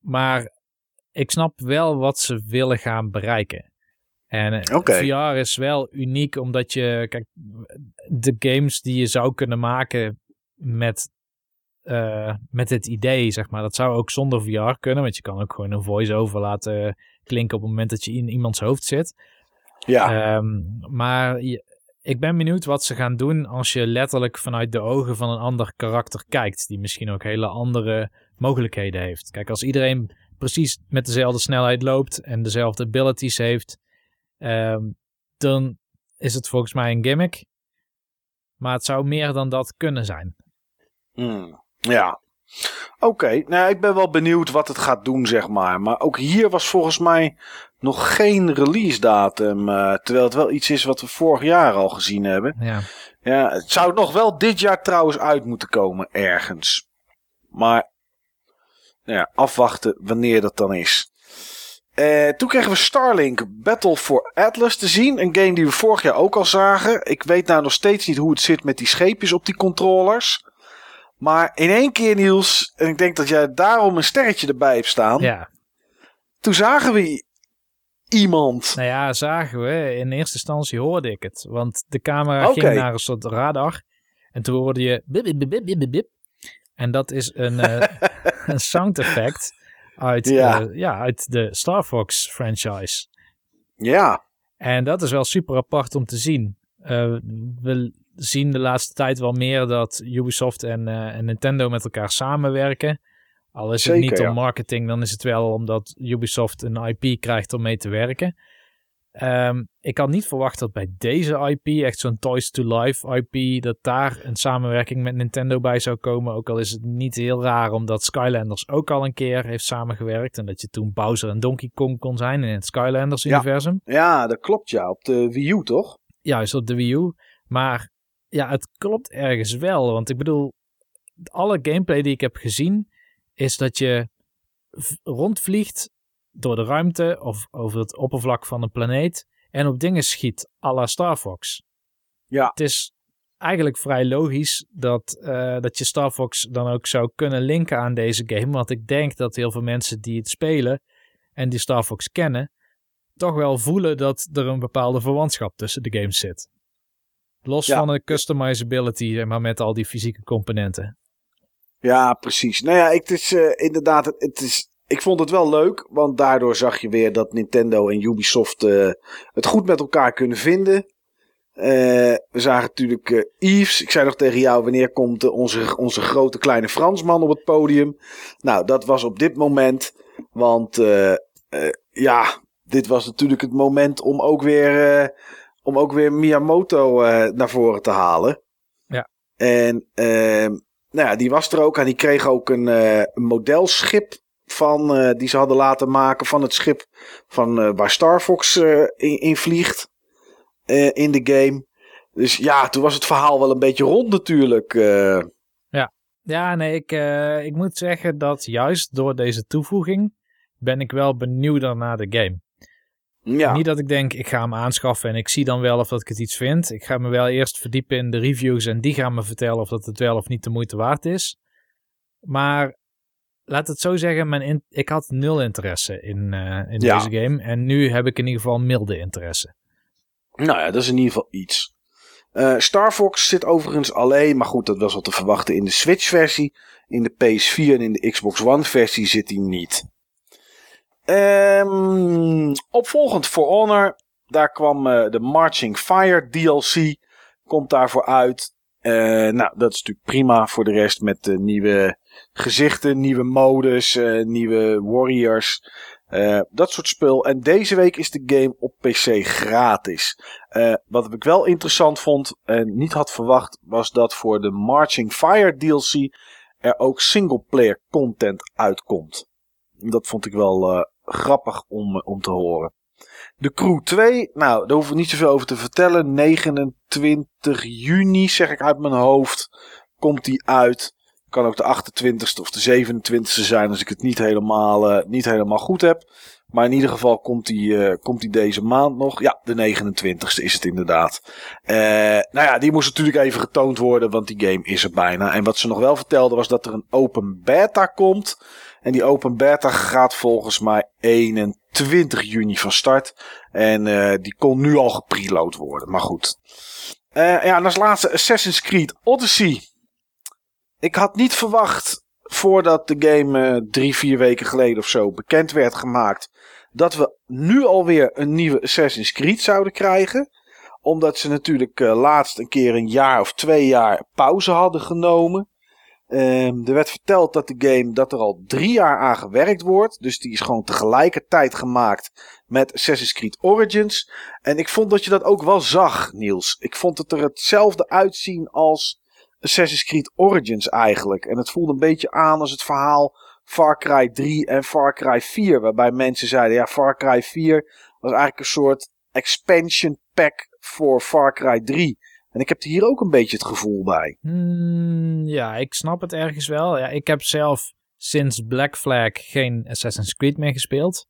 [0.00, 0.50] maar
[1.12, 3.71] ik snap wel wat ze willen gaan bereiken.
[4.32, 4.78] En eh.
[5.32, 7.24] VR is wel uniek omdat je, kijk,
[8.08, 10.20] de games die je zou kunnen maken
[10.54, 11.10] met,
[11.82, 15.02] eh, met het idee, zeg maar, dat zou ook zonder VR kunnen.
[15.02, 18.28] Want je kan ook gewoon een voice-over laten klinken op het moment dat je in
[18.28, 19.14] iemands hoofd zit.
[19.78, 20.60] Ja, Ehm,
[20.94, 21.64] maar je-
[22.02, 25.38] ik ben benieuwd wat ze gaan doen als je letterlijk vanuit de ogen van een
[25.38, 26.68] ander karakter kijkt.
[26.68, 29.30] Die misschien ook hele andere mogelijkheden heeft.
[29.30, 33.80] Kijk, als iedereen precies met dezelfde snelheid loopt en dezelfde abilities heeft,
[34.42, 34.82] ehm,
[35.36, 35.78] dan
[36.18, 37.44] is het volgens mij een gimmick.
[38.56, 40.36] Maar het zou meer dan dat kunnen zijn.
[41.12, 42.20] Hmm, ja.
[42.98, 45.80] Oké, nou ik ben wel benieuwd wat het gaat doen, zeg maar.
[45.80, 47.36] Maar ook hier was volgens mij
[47.78, 49.68] nog geen release datum.
[49.68, 52.56] eh, terwijl het wel iets is wat we vorig jaar al gezien hebben.
[52.60, 52.80] Ja.
[53.20, 56.88] Ja, het zou nog wel dit jaar trouwens uit moeten komen, ergens.
[57.48, 57.90] Maar,
[59.04, 61.11] nou ja, afwachten wanneer dat dan is.
[61.94, 65.18] Eh, toen kregen we Starlink Battle for Atlas te zien.
[65.20, 67.04] Een game die we vorig jaar ook al zagen.
[67.04, 70.44] Ik weet nou nog steeds niet hoe het zit met die scheepjes op die controllers.
[71.16, 74.86] Maar in één keer, Niels, en ik denk dat jij daarom een sterretje erbij hebt
[74.86, 75.20] staan.
[75.20, 75.50] ja.
[76.40, 77.24] Toen zagen we
[78.08, 78.72] iemand.
[78.76, 79.94] Nou ja, zagen we.
[79.94, 81.46] In eerste instantie hoorde ik het.
[81.48, 83.82] Want de camera ging naar een soort radar.
[84.30, 85.02] En toen hoorde je...
[85.04, 86.08] Bip, bip, bip, bip, bip, bip.
[86.74, 87.88] En dat is een, eh,
[88.52, 89.52] een sound effect
[89.94, 90.58] uit, Ja.
[90.58, 90.68] ja.
[90.72, 93.06] ja, uit de Star Fox franchise.
[93.76, 94.24] Ja,
[94.56, 96.56] En dat is wel super apart om te zien.
[96.78, 97.16] Eh,
[97.60, 102.10] we zien de laatste tijd wel meer dat Ubisoft en, eh, en Nintendo met elkaar
[102.10, 103.00] samenwerken.
[103.52, 104.28] Al is Zeker, het niet ja.
[104.28, 108.36] om marketing, dan is het wel omdat Ubisoft een IP krijgt om mee te werken.
[109.12, 113.62] Ehm, ik had niet verwacht dat bij deze IP, echt zo'n Toys to Life IP,
[113.62, 116.34] dat daar een samenwerking met Nintendo bij zou komen.
[116.34, 120.38] Ook al is het niet heel raar, omdat Skylanders ook al een keer heeft samengewerkt.
[120.38, 124.40] En dat je toen Bowser en Donkey Kong kon zijn in het Skylanders-universum ja, dat
[124.40, 124.90] klopt ja.
[124.90, 125.98] Op de Wii U toch?
[126.20, 127.12] juist op de Wii U.
[127.46, 127.90] Maar
[128.28, 129.92] ja, het klopt ergens wel.
[129.92, 130.52] Want ik bedoel,
[131.24, 132.88] alle gameplay die ik heb gezien,
[133.34, 134.08] is dat je
[135.02, 135.90] rondvliegt
[136.32, 140.72] door de ruimte of over het oppervlak van een planeet en op dingen schiet, à
[140.72, 141.62] la Star Fox.
[142.26, 142.46] Ja.
[142.46, 142.92] Het is
[143.38, 147.94] eigenlijk vrij logisch dat, eh, dat je Star Fox dan ook zou kunnen linken aan
[147.94, 148.52] deze game.
[148.52, 150.80] Want ik denk dat heel veel mensen die het spelen
[151.32, 152.50] en die Star Fox kennen,
[153.14, 156.48] toch wel voelen dat er een bepaalde verwantschap tussen de games zit.
[157.40, 157.78] Los Ja.
[157.78, 160.98] van de customizability, maar met al die fysieke componenten.
[161.78, 162.60] Ja, precies.
[162.60, 166.56] Nou ja, het is eh, inderdaad, het is, ik vond het wel leuk, want daardoor
[166.56, 168.90] zag je weer dat Nintendo en Ubisoft eh,
[169.32, 170.86] het goed met elkaar kunnen vinden.
[171.52, 173.82] Eh, we zagen natuurlijk eh Yves.
[173.82, 177.96] Ik zei nog tegen jou, wanneer komt onze, onze grote kleine Fransman op het podium?
[178.40, 179.92] Nou, dat was op dit moment,
[180.30, 180.76] want
[181.90, 185.12] ja, dit was natuurlijk het moment om ook weer,
[185.62, 188.42] om ook weer Miyamoto naar voren te halen.
[188.86, 189.08] Ja.
[189.36, 190.56] En ehm
[190.90, 195.10] nou ja, die was er ook en die kreeg ook een, een modelschip van, eh,
[195.18, 196.86] die ze hadden laten maken van het schip
[197.26, 199.90] van, eh, waar Star Fox eh, in, in vliegt
[200.92, 201.66] in de game.
[202.12, 204.74] Dus ja, toen was het verhaal wel een beetje rond natuurlijk.
[204.74, 205.22] eh.
[206.24, 206.92] Ja, nee, ik,
[207.44, 210.14] ik moet zeggen dat juist door deze toevoeging
[210.58, 212.40] ben ik wel benieuwd naar de game.
[213.38, 215.88] ja, Niet dat ik denk, ik ga hem aanschaffen en ik zie dan wel of
[215.88, 216.70] dat ik het iets vind.
[216.70, 219.68] Ik ga me wel eerst verdiepen in de reviews en die gaan me vertellen of
[219.68, 221.38] dat het wel of niet de moeite waard is.
[222.20, 222.76] Maar
[223.44, 226.98] laat het zo zeggen, mijn in- ik had nul interesse in, eh, in Ja.
[226.98, 227.42] deze game.
[227.42, 229.54] En nu heb ik in ieder geval milde interesse.
[230.34, 231.74] nou ja, dat is in ieder geval iets.
[232.32, 235.70] Eh, Star Fox zit overigens alleen, maar goed, dat was wat te verwachten in de
[235.70, 236.54] Switch-versie.
[236.86, 239.84] In de PS4 en in de Xbox One-versie zit hij niet.
[241.04, 246.96] Ehm, opvolgend For Honor, daar kwam eh, de Marching Fire DLC,
[247.44, 248.54] komt daarvoor uit.
[248.82, 251.98] Nou, dat is natuurlijk prima voor de rest met de nieuwe
[252.32, 255.60] gezichten, nieuwe modus, eh, nieuwe warriors,
[256.06, 257.24] eh, dat soort spul.
[257.24, 260.18] En deze week is de game op PC gratis.
[260.48, 265.12] Eh, wat ik wel interessant vond en niet had verwacht, was dat voor de Marching
[265.12, 266.16] Fire DLC
[266.58, 269.26] er ook singleplayer content uitkomt.
[269.72, 272.72] Dat vond ik wel grappig om, om te horen.
[273.36, 276.14] De Crew 2, nou, daar hoeven we niet zoveel over te vertellen.
[276.14, 279.48] 29 juni, zeg ik uit mijn hoofd,
[279.98, 280.94] komt die uit.
[281.32, 285.24] Kan ook de 28ste of de 27ste zijn als ik het niet helemaal, uh, niet
[285.24, 286.10] helemaal goed heb.
[286.46, 289.20] Maar in ieder geval komt die, uh, komt die deze maand nog.
[289.20, 291.22] Ja, de 29ste is het inderdaad.
[291.64, 291.76] Uh,
[292.30, 295.34] nou ja, die moest natuurlijk even getoond worden, want die game is er bijna.
[295.34, 298.36] En wat ze nog wel vertelde was dat er een open beta komt.
[298.80, 303.14] En die open beta gaat volgens mij 21 juni van start.
[303.50, 303.84] En
[304.22, 305.90] die kon nu al gepreload worden.
[305.90, 306.36] Maar goed.
[307.12, 309.71] Ja, en als laatste Assassin's Creed Odyssey.
[310.82, 315.52] Ik had niet verwacht, voordat de game uh, drie, vier weken geleden of zo bekend
[315.52, 316.30] werd gemaakt,
[316.72, 320.30] dat we nu alweer een nieuwe Assassin's Creed zouden krijgen.
[320.80, 325.48] Omdat ze natuurlijk uh, laatst een keer een jaar of twee jaar pauze hadden genomen.
[326.08, 330.00] Um, er werd verteld dat de game dat er al drie jaar aan gewerkt wordt.
[330.00, 332.10] Dus die is gewoon tegelijkertijd gemaakt
[332.46, 334.10] met Assassin's Creed Origins.
[334.40, 336.56] En ik vond dat je dat ook wel zag, Niels.
[336.58, 339.01] Ik vond het er hetzelfde uitzien als
[339.42, 341.24] Assassin's Creed Origins eigenlijk.
[341.24, 343.14] En het voelde een beetje aan als het verhaal
[343.44, 345.60] Far Cry 3 en Far Cry 4.
[345.60, 347.62] Waarbij mensen zeiden, ja, Far Cry 4
[348.00, 351.98] was eigenlijk een soort expansion pack voor Far Cry 3.
[352.30, 354.18] En ik heb er hier ook een beetje het gevoel bij.
[354.20, 356.78] Hmm, ja, ik snap het ergens wel.
[356.78, 361.06] Ja, ik heb zelf sinds Black Flag geen Assassin's Creed meer gespeeld.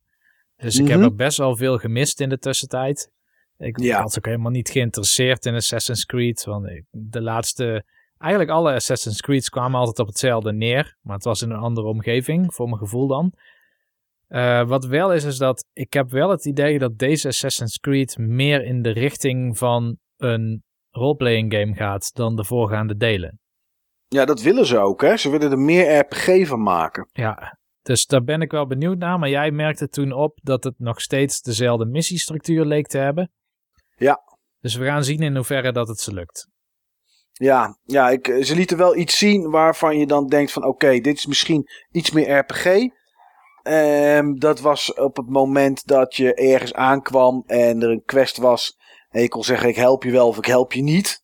[0.55, 3.11] Dus ik heb er best wel veel gemist in de tussentijd.
[3.57, 4.01] Ik ja.
[4.03, 6.43] was ook helemaal niet geïnteresseerd in Assassin's Creed.
[6.43, 7.85] Want de laatste,
[8.23, 10.97] eigenlijk alle Assassin's Creeds kwamen altijd op hetzelfde neer.
[11.01, 13.33] Maar het was in een andere omgeving, voor mijn gevoel dan.
[14.29, 18.17] Uh, wat wel is, is dat ik heb wel het idee dat deze Assassin's Creed
[18.17, 23.39] meer in de richting van een roleplaying game gaat dan de voorgaande delen.
[24.07, 25.17] Ja, dat willen ze ook, hè?
[25.17, 27.09] Ze willen er meer RPG van maken.
[27.11, 29.19] Ja, dus daar ben ik wel benieuwd naar.
[29.19, 33.31] Maar jij merkte toen op dat het nog steeds dezelfde missiestructuur leek te hebben.
[33.95, 34.19] Ja.
[34.59, 36.47] Dus we gaan zien in hoeverre dat het ze lukt.
[37.33, 41.17] Ja, ja ik, ze lieten wel iets zien waarvan je dan denkt van oké, dit
[41.17, 42.87] is misschien iets meer RPG.
[43.63, 48.77] Um, dat was op het moment dat je ergens aankwam en er een quest was.
[49.09, 51.23] En je kon zeggen ik help je wel of ik help je niet.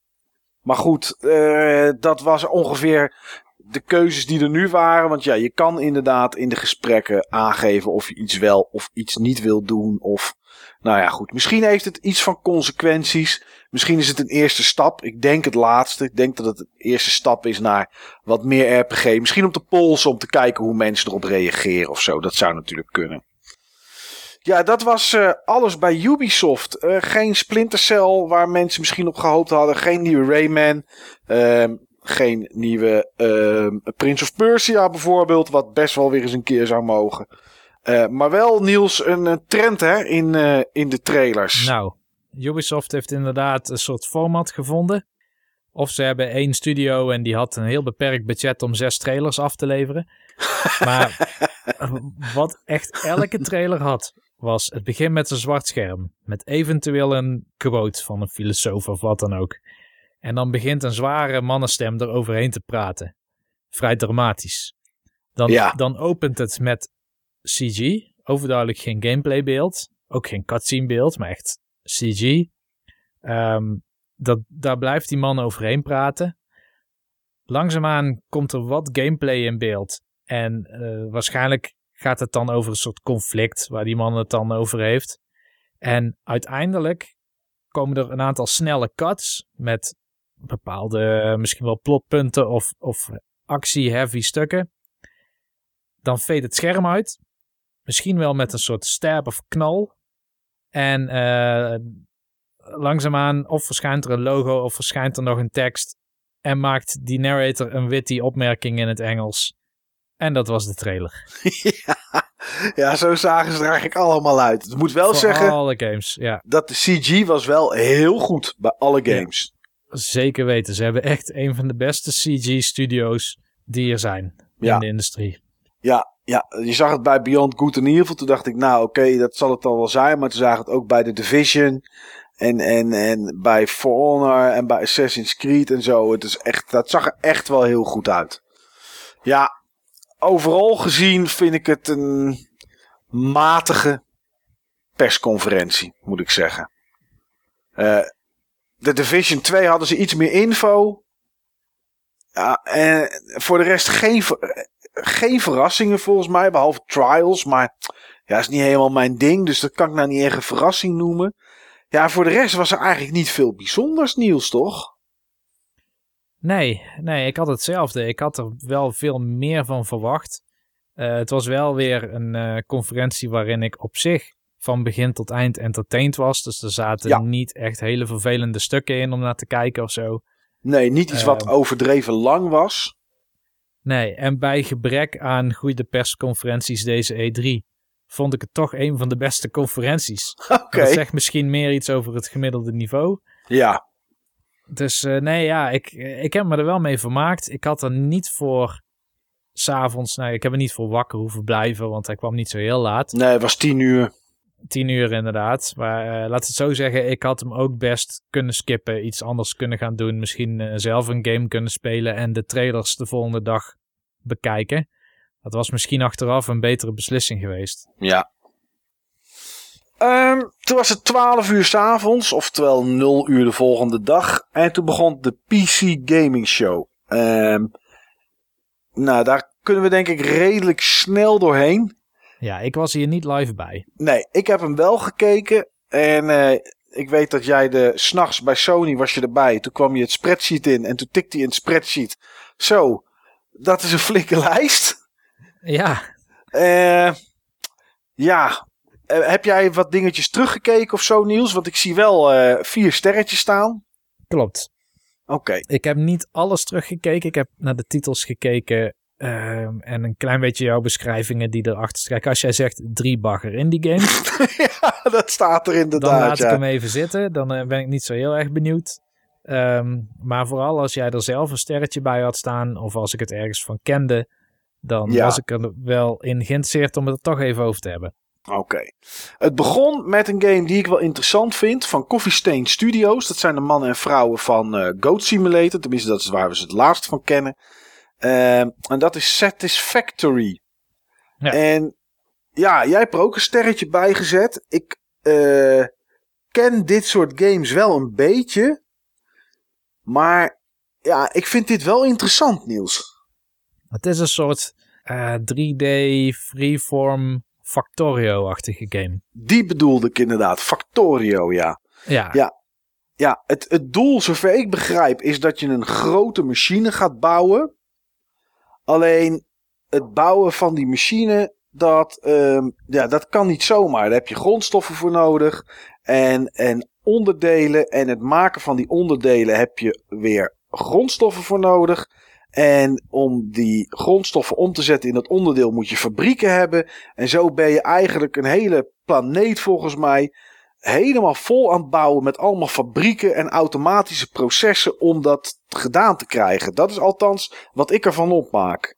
[0.62, 3.16] Maar goed, uh, dat was ongeveer
[3.58, 5.10] de keuzes die er nu waren.
[5.10, 9.16] Want ja, je kan inderdaad in de gesprekken aangeven of je iets wel of iets
[9.16, 9.98] niet wil doen.
[10.02, 10.36] Of,
[10.80, 11.32] nou ja, goed.
[11.34, 13.46] Misschien heeft het iets van consequenties.
[13.70, 15.04] Misschien is het een eerste stap.
[15.04, 16.04] Ik denk het laatste.
[16.04, 19.20] Ik denk dat het een eerste stap is naar wat meer RPG.
[19.20, 22.20] Misschien op de polsen om te kijken hoe mensen erop reageren of zo.
[22.20, 23.24] Dat zou natuurlijk kunnen.
[24.42, 26.84] Ja, dat was uh, alles bij Ubisoft.
[26.84, 29.76] Uh, geen Splinter Cell waar mensen misschien op gehoopt hadden.
[29.76, 30.84] Geen nieuwe Rayman.
[31.28, 31.64] Uh,
[32.02, 36.84] geen nieuwe uh, Prince of Persia bijvoorbeeld, wat best wel weer eens een keer zou
[36.84, 37.28] mogen.
[37.84, 40.36] Uh, maar wel, Niels, een, trend hè, in,
[40.72, 41.66] in de trailers.
[41.66, 41.94] Nou,
[42.38, 45.06] Ubisoft heeft inderdaad een soort format gevonden.
[45.72, 49.40] Of ze hebben één studio en die had een heel beperkt budget om zes trailers
[49.40, 50.10] af te leveren.
[50.86, 51.38] maar
[52.34, 56.14] wat echt elke trailer had, was het begin met een zwart scherm.
[56.24, 59.60] Met eventueel een quote van een filosoof of wat dan ook.
[60.20, 63.16] En dan begint een zware mannenstem er overheen te praten.
[63.70, 64.76] Vrij dramatisch.
[65.34, 65.72] Dan, ja.
[65.72, 66.92] dan opent het met
[67.42, 68.08] CG.
[68.24, 69.90] Overduidelijk geen gameplaybeeld.
[70.08, 71.60] Ook geen cutscene beeld, maar echt
[71.90, 72.48] CG.
[73.22, 73.84] Um,
[74.16, 76.38] dat, daar blijft die man overheen praten.
[77.44, 80.02] Langzaamaan komt er wat gameplay in beeld.
[80.24, 84.52] En uh, waarschijnlijk gaat het dan over een soort conflict waar die man het dan
[84.52, 85.20] over heeft.
[85.78, 87.16] En uiteindelijk
[87.68, 89.96] komen er een aantal snelle cuts met
[90.34, 93.10] bepaalde misschien wel plotpunten of, of
[93.46, 94.72] actie-heavy stukken.
[96.02, 97.20] Dan fade het scherm uit.
[97.84, 99.98] Misschien wel met een soort stab of knal.
[100.70, 101.76] En uh,
[102.78, 105.98] langzaamaan of verschijnt er een logo of verschijnt er nog een tekst.
[106.42, 109.58] En maakt die narrator een witty opmerking in het Engels.
[110.18, 111.28] En dat was de trailer.
[111.86, 111.96] ja,
[112.76, 114.64] ja, zo zagen ze er eigenlijk allemaal uit.
[114.64, 115.50] Het moet wel Voor zeggen.
[115.50, 116.42] alle games, ja.
[116.46, 119.54] Dat de CG was wel heel goed bij alle games.
[119.60, 120.74] Ja, zeker weten.
[120.74, 124.74] Ze hebben echt een van de beste CG-studio's die er zijn ja.
[124.74, 125.42] in de industrie.
[125.80, 128.16] Ja, ja, je zag het bij Beyond Good and Evil.
[128.16, 130.20] Toen dacht ik, nou oké, dat zal het al wel zijn.
[130.20, 131.84] Maar toen zagen het ook bij The Division.
[132.36, 136.12] En, en, en bij For Honor en bij Assassin's Creed en zo.
[136.12, 138.42] Het is echt, dat zag er echt wel heel goed uit.
[139.22, 139.52] Ja,
[140.20, 142.48] overal gezien vind ik het een
[143.08, 144.04] matige
[144.96, 146.72] persconferentie, moet ik zeggen.
[148.76, 151.04] De Division 2 hadden ze iets meer info.
[152.32, 154.24] Ja, en voor de rest geen,
[154.92, 157.46] geen verrassingen volgens mij, behalve trials.
[157.46, 157.76] Maar
[158.26, 160.96] ja, is niet helemaal mijn ding, dus dat kan ik nou niet echt een verrassing
[160.98, 161.34] noemen.
[161.88, 164.98] Ja, voor de rest was er eigenlijk niet veel bijzonders nieuws, toch?
[166.40, 168.08] Nee, nee, ik had hetzelfde.
[168.08, 170.42] Ik had er wel veel meer van verwacht.
[170.96, 175.30] Uh, het was wel weer een uh, conferentie waarin ik op zich van begin tot
[175.30, 176.44] eind entertained was.
[176.44, 177.20] Dus er zaten ja.
[177.20, 180.20] niet echt hele vervelende stukken in om naar te kijken of zo.
[180.62, 182.98] Nee, niet iets wat overdreven lang was.
[183.82, 187.68] Nee, en bij gebrek aan goede persconferenties deze E3
[188.06, 190.34] vond ik het toch een van de beste conferenties.
[190.64, 190.80] Oké.
[190.80, 193.20] Dat zegt misschien meer iets over het gemiddelde niveau.
[193.48, 193.88] Ja.
[194.66, 195.92] Dus uh, nee, ja, ik,
[196.22, 197.50] ik heb me er wel mee vermaakt.
[197.52, 198.82] Ik had er niet voor
[199.54, 202.58] s'avonds, nee, ik heb er niet voor wakker hoeven blijven, want hij kwam niet zo
[202.58, 203.12] heel laat.
[203.12, 204.12] Nee, het was tien uur.
[204.68, 205.74] Tien uur inderdaad.
[205.76, 209.06] Maar uh, laat het zo zeggen, ik had hem ook best kunnen skippen.
[209.06, 210.20] Iets anders kunnen gaan doen.
[210.20, 213.76] Misschien uh, zelf een game kunnen spelen en de trailers de volgende dag
[214.22, 214.88] bekijken.
[215.42, 217.88] Dat was misschien achteraf een betere beslissing geweest.
[217.98, 218.32] Ja.
[220.02, 224.48] Um, toen was het 12 uur s'avonds, oftewel 0 uur de volgende dag.
[224.52, 226.88] En toen begon de PC Gaming Show.
[227.08, 227.72] Um,
[228.94, 231.98] nou, daar kunnen we denk ik redelijk snel doorheen.
[232.40, 233.88] Ja, ik was hier niet live bij.
[233.94, 235.68] Nee, ik heb hem wel gekeken.
[235.88, 236.52] En uh,
[236.90, 239.60] ik weet dat jij de s'nachts bij Sony was je erbij.
[239.60, 242.18] Toen kwam je het spreadsheet in en toen tikte je in het spreadsheet.
[242.58, 243.04] Zo,
[243.52, 245.10] dat is een flinke lijst.
[245.62, 246.16] Ja.
[246.52, 247.14] Uh,
[248.14, 248.68] ja.
[249.08, 251.54] Uh, heb jij wat dingetjes teruggekeken of zo, Niels?
[251.54, 252.30] Want ik zie wel
[252.64, 253.84] vier sterretjes staan.
[254.28, 254.72] Klopt.
[255.26, 255.34] Oké.
[255.40, 255.64] Okay.
[255.68, 257.28] Ik heb niet alles teruggekeken.
[257.28, 258.96] Ik heb naar de titels gekeken.
[259.22, 262.22] Um, en een klein beetje jouw beschrijvingen die erachter staan.
[262.22, 264.38] Als jij zegt drie bagger indie games.
[264.82, 266.12] ja, dat staat er inderdaad.
[266.12, 266.46] Dan laat ja.
[266.46, 267.34] ik hem even zitten.
[267.34, 269.00] Dan uh, ben ik niet zo heel erg benieuwd.
[269.44, 272.78] Um, maar vooral als jij er zelf een sterretje bij had staan.
[272.78, 274.28] Of als ik het ergens van kende.
[274.80, 275.26] Dan ja.
[275.26, 278.14] was ik er wel in geïnteresseerd om het er toch even over te hebben.
[278.44, 278.58] Oké.
[278.58, 278.94] Okay.
[279.38, 283.28] Het begon met een game die ik wel interessant vind van Coffee Stain Studios.
[283.28, 285.80] Dat zijn de mannen en vrouwen van uh, Goat Simulator.
[285.80, 287.56] Tenminste, dat is waar we ze het laatst van kennen.
[288.20, 290.62] Uh, en dat is Satisfactory.
[291.38, 291.52] Ja.
[291.52, 291.96] En
[292.52, 294.66] ja, jij hebt er ook een sterretje bij gezet.
[294.68, 295.86] Ik uh,
[296.52, 298.82] ken dit soort games wel een beetje.
[300.02, 300.60] Maar
[301.02, 303.18] ja, ik vind dit wel interessant, Niels.
[303.88, 304.74] Het is een soort
[305.04, 305.86] uh, 3D
[306.38, 309.22] freeform Factorio-achtige game.
[309.32, 310.60] Die bedoelde ik inderdaad.
[310.60, 311.80] Factorio, ja.
[312.06, 312.30] Ja.
[312.34, 312.62] Ja,
[313.16, 317.74] ja het, het doel, zover ik begrijp, is dat je een grote machine gaat bouwen.
[318.90, 319.44] Alleen
[319.90, 324.04] het bouwen van die machine, dat, um, ja, dat kan niet zomaar.
[324.04, 325.66] Daar heb je grondstoffen voor nodig.
[326.02, 327.86] En, en onderdelen.
[327.88, 332.10] En het maken van die onderdelen heb je weer grondstoffen voor nodig.
[332.50, 336.90] En om die grondstoffen om te zetten in dat onderdeel moet je fabrieken hebben.
[337.16, 340.34] En zo ben je eigenlijk een hele planeet volgens mij
[340.80, 346.26] helemaal vol aan het bouwen met allemaal fabrieken en automatische processen om dat gedaan te
[346.26, 346.76] krijgen.
[346.76, 348.98] Dat is althans wat ik ervan opmaak.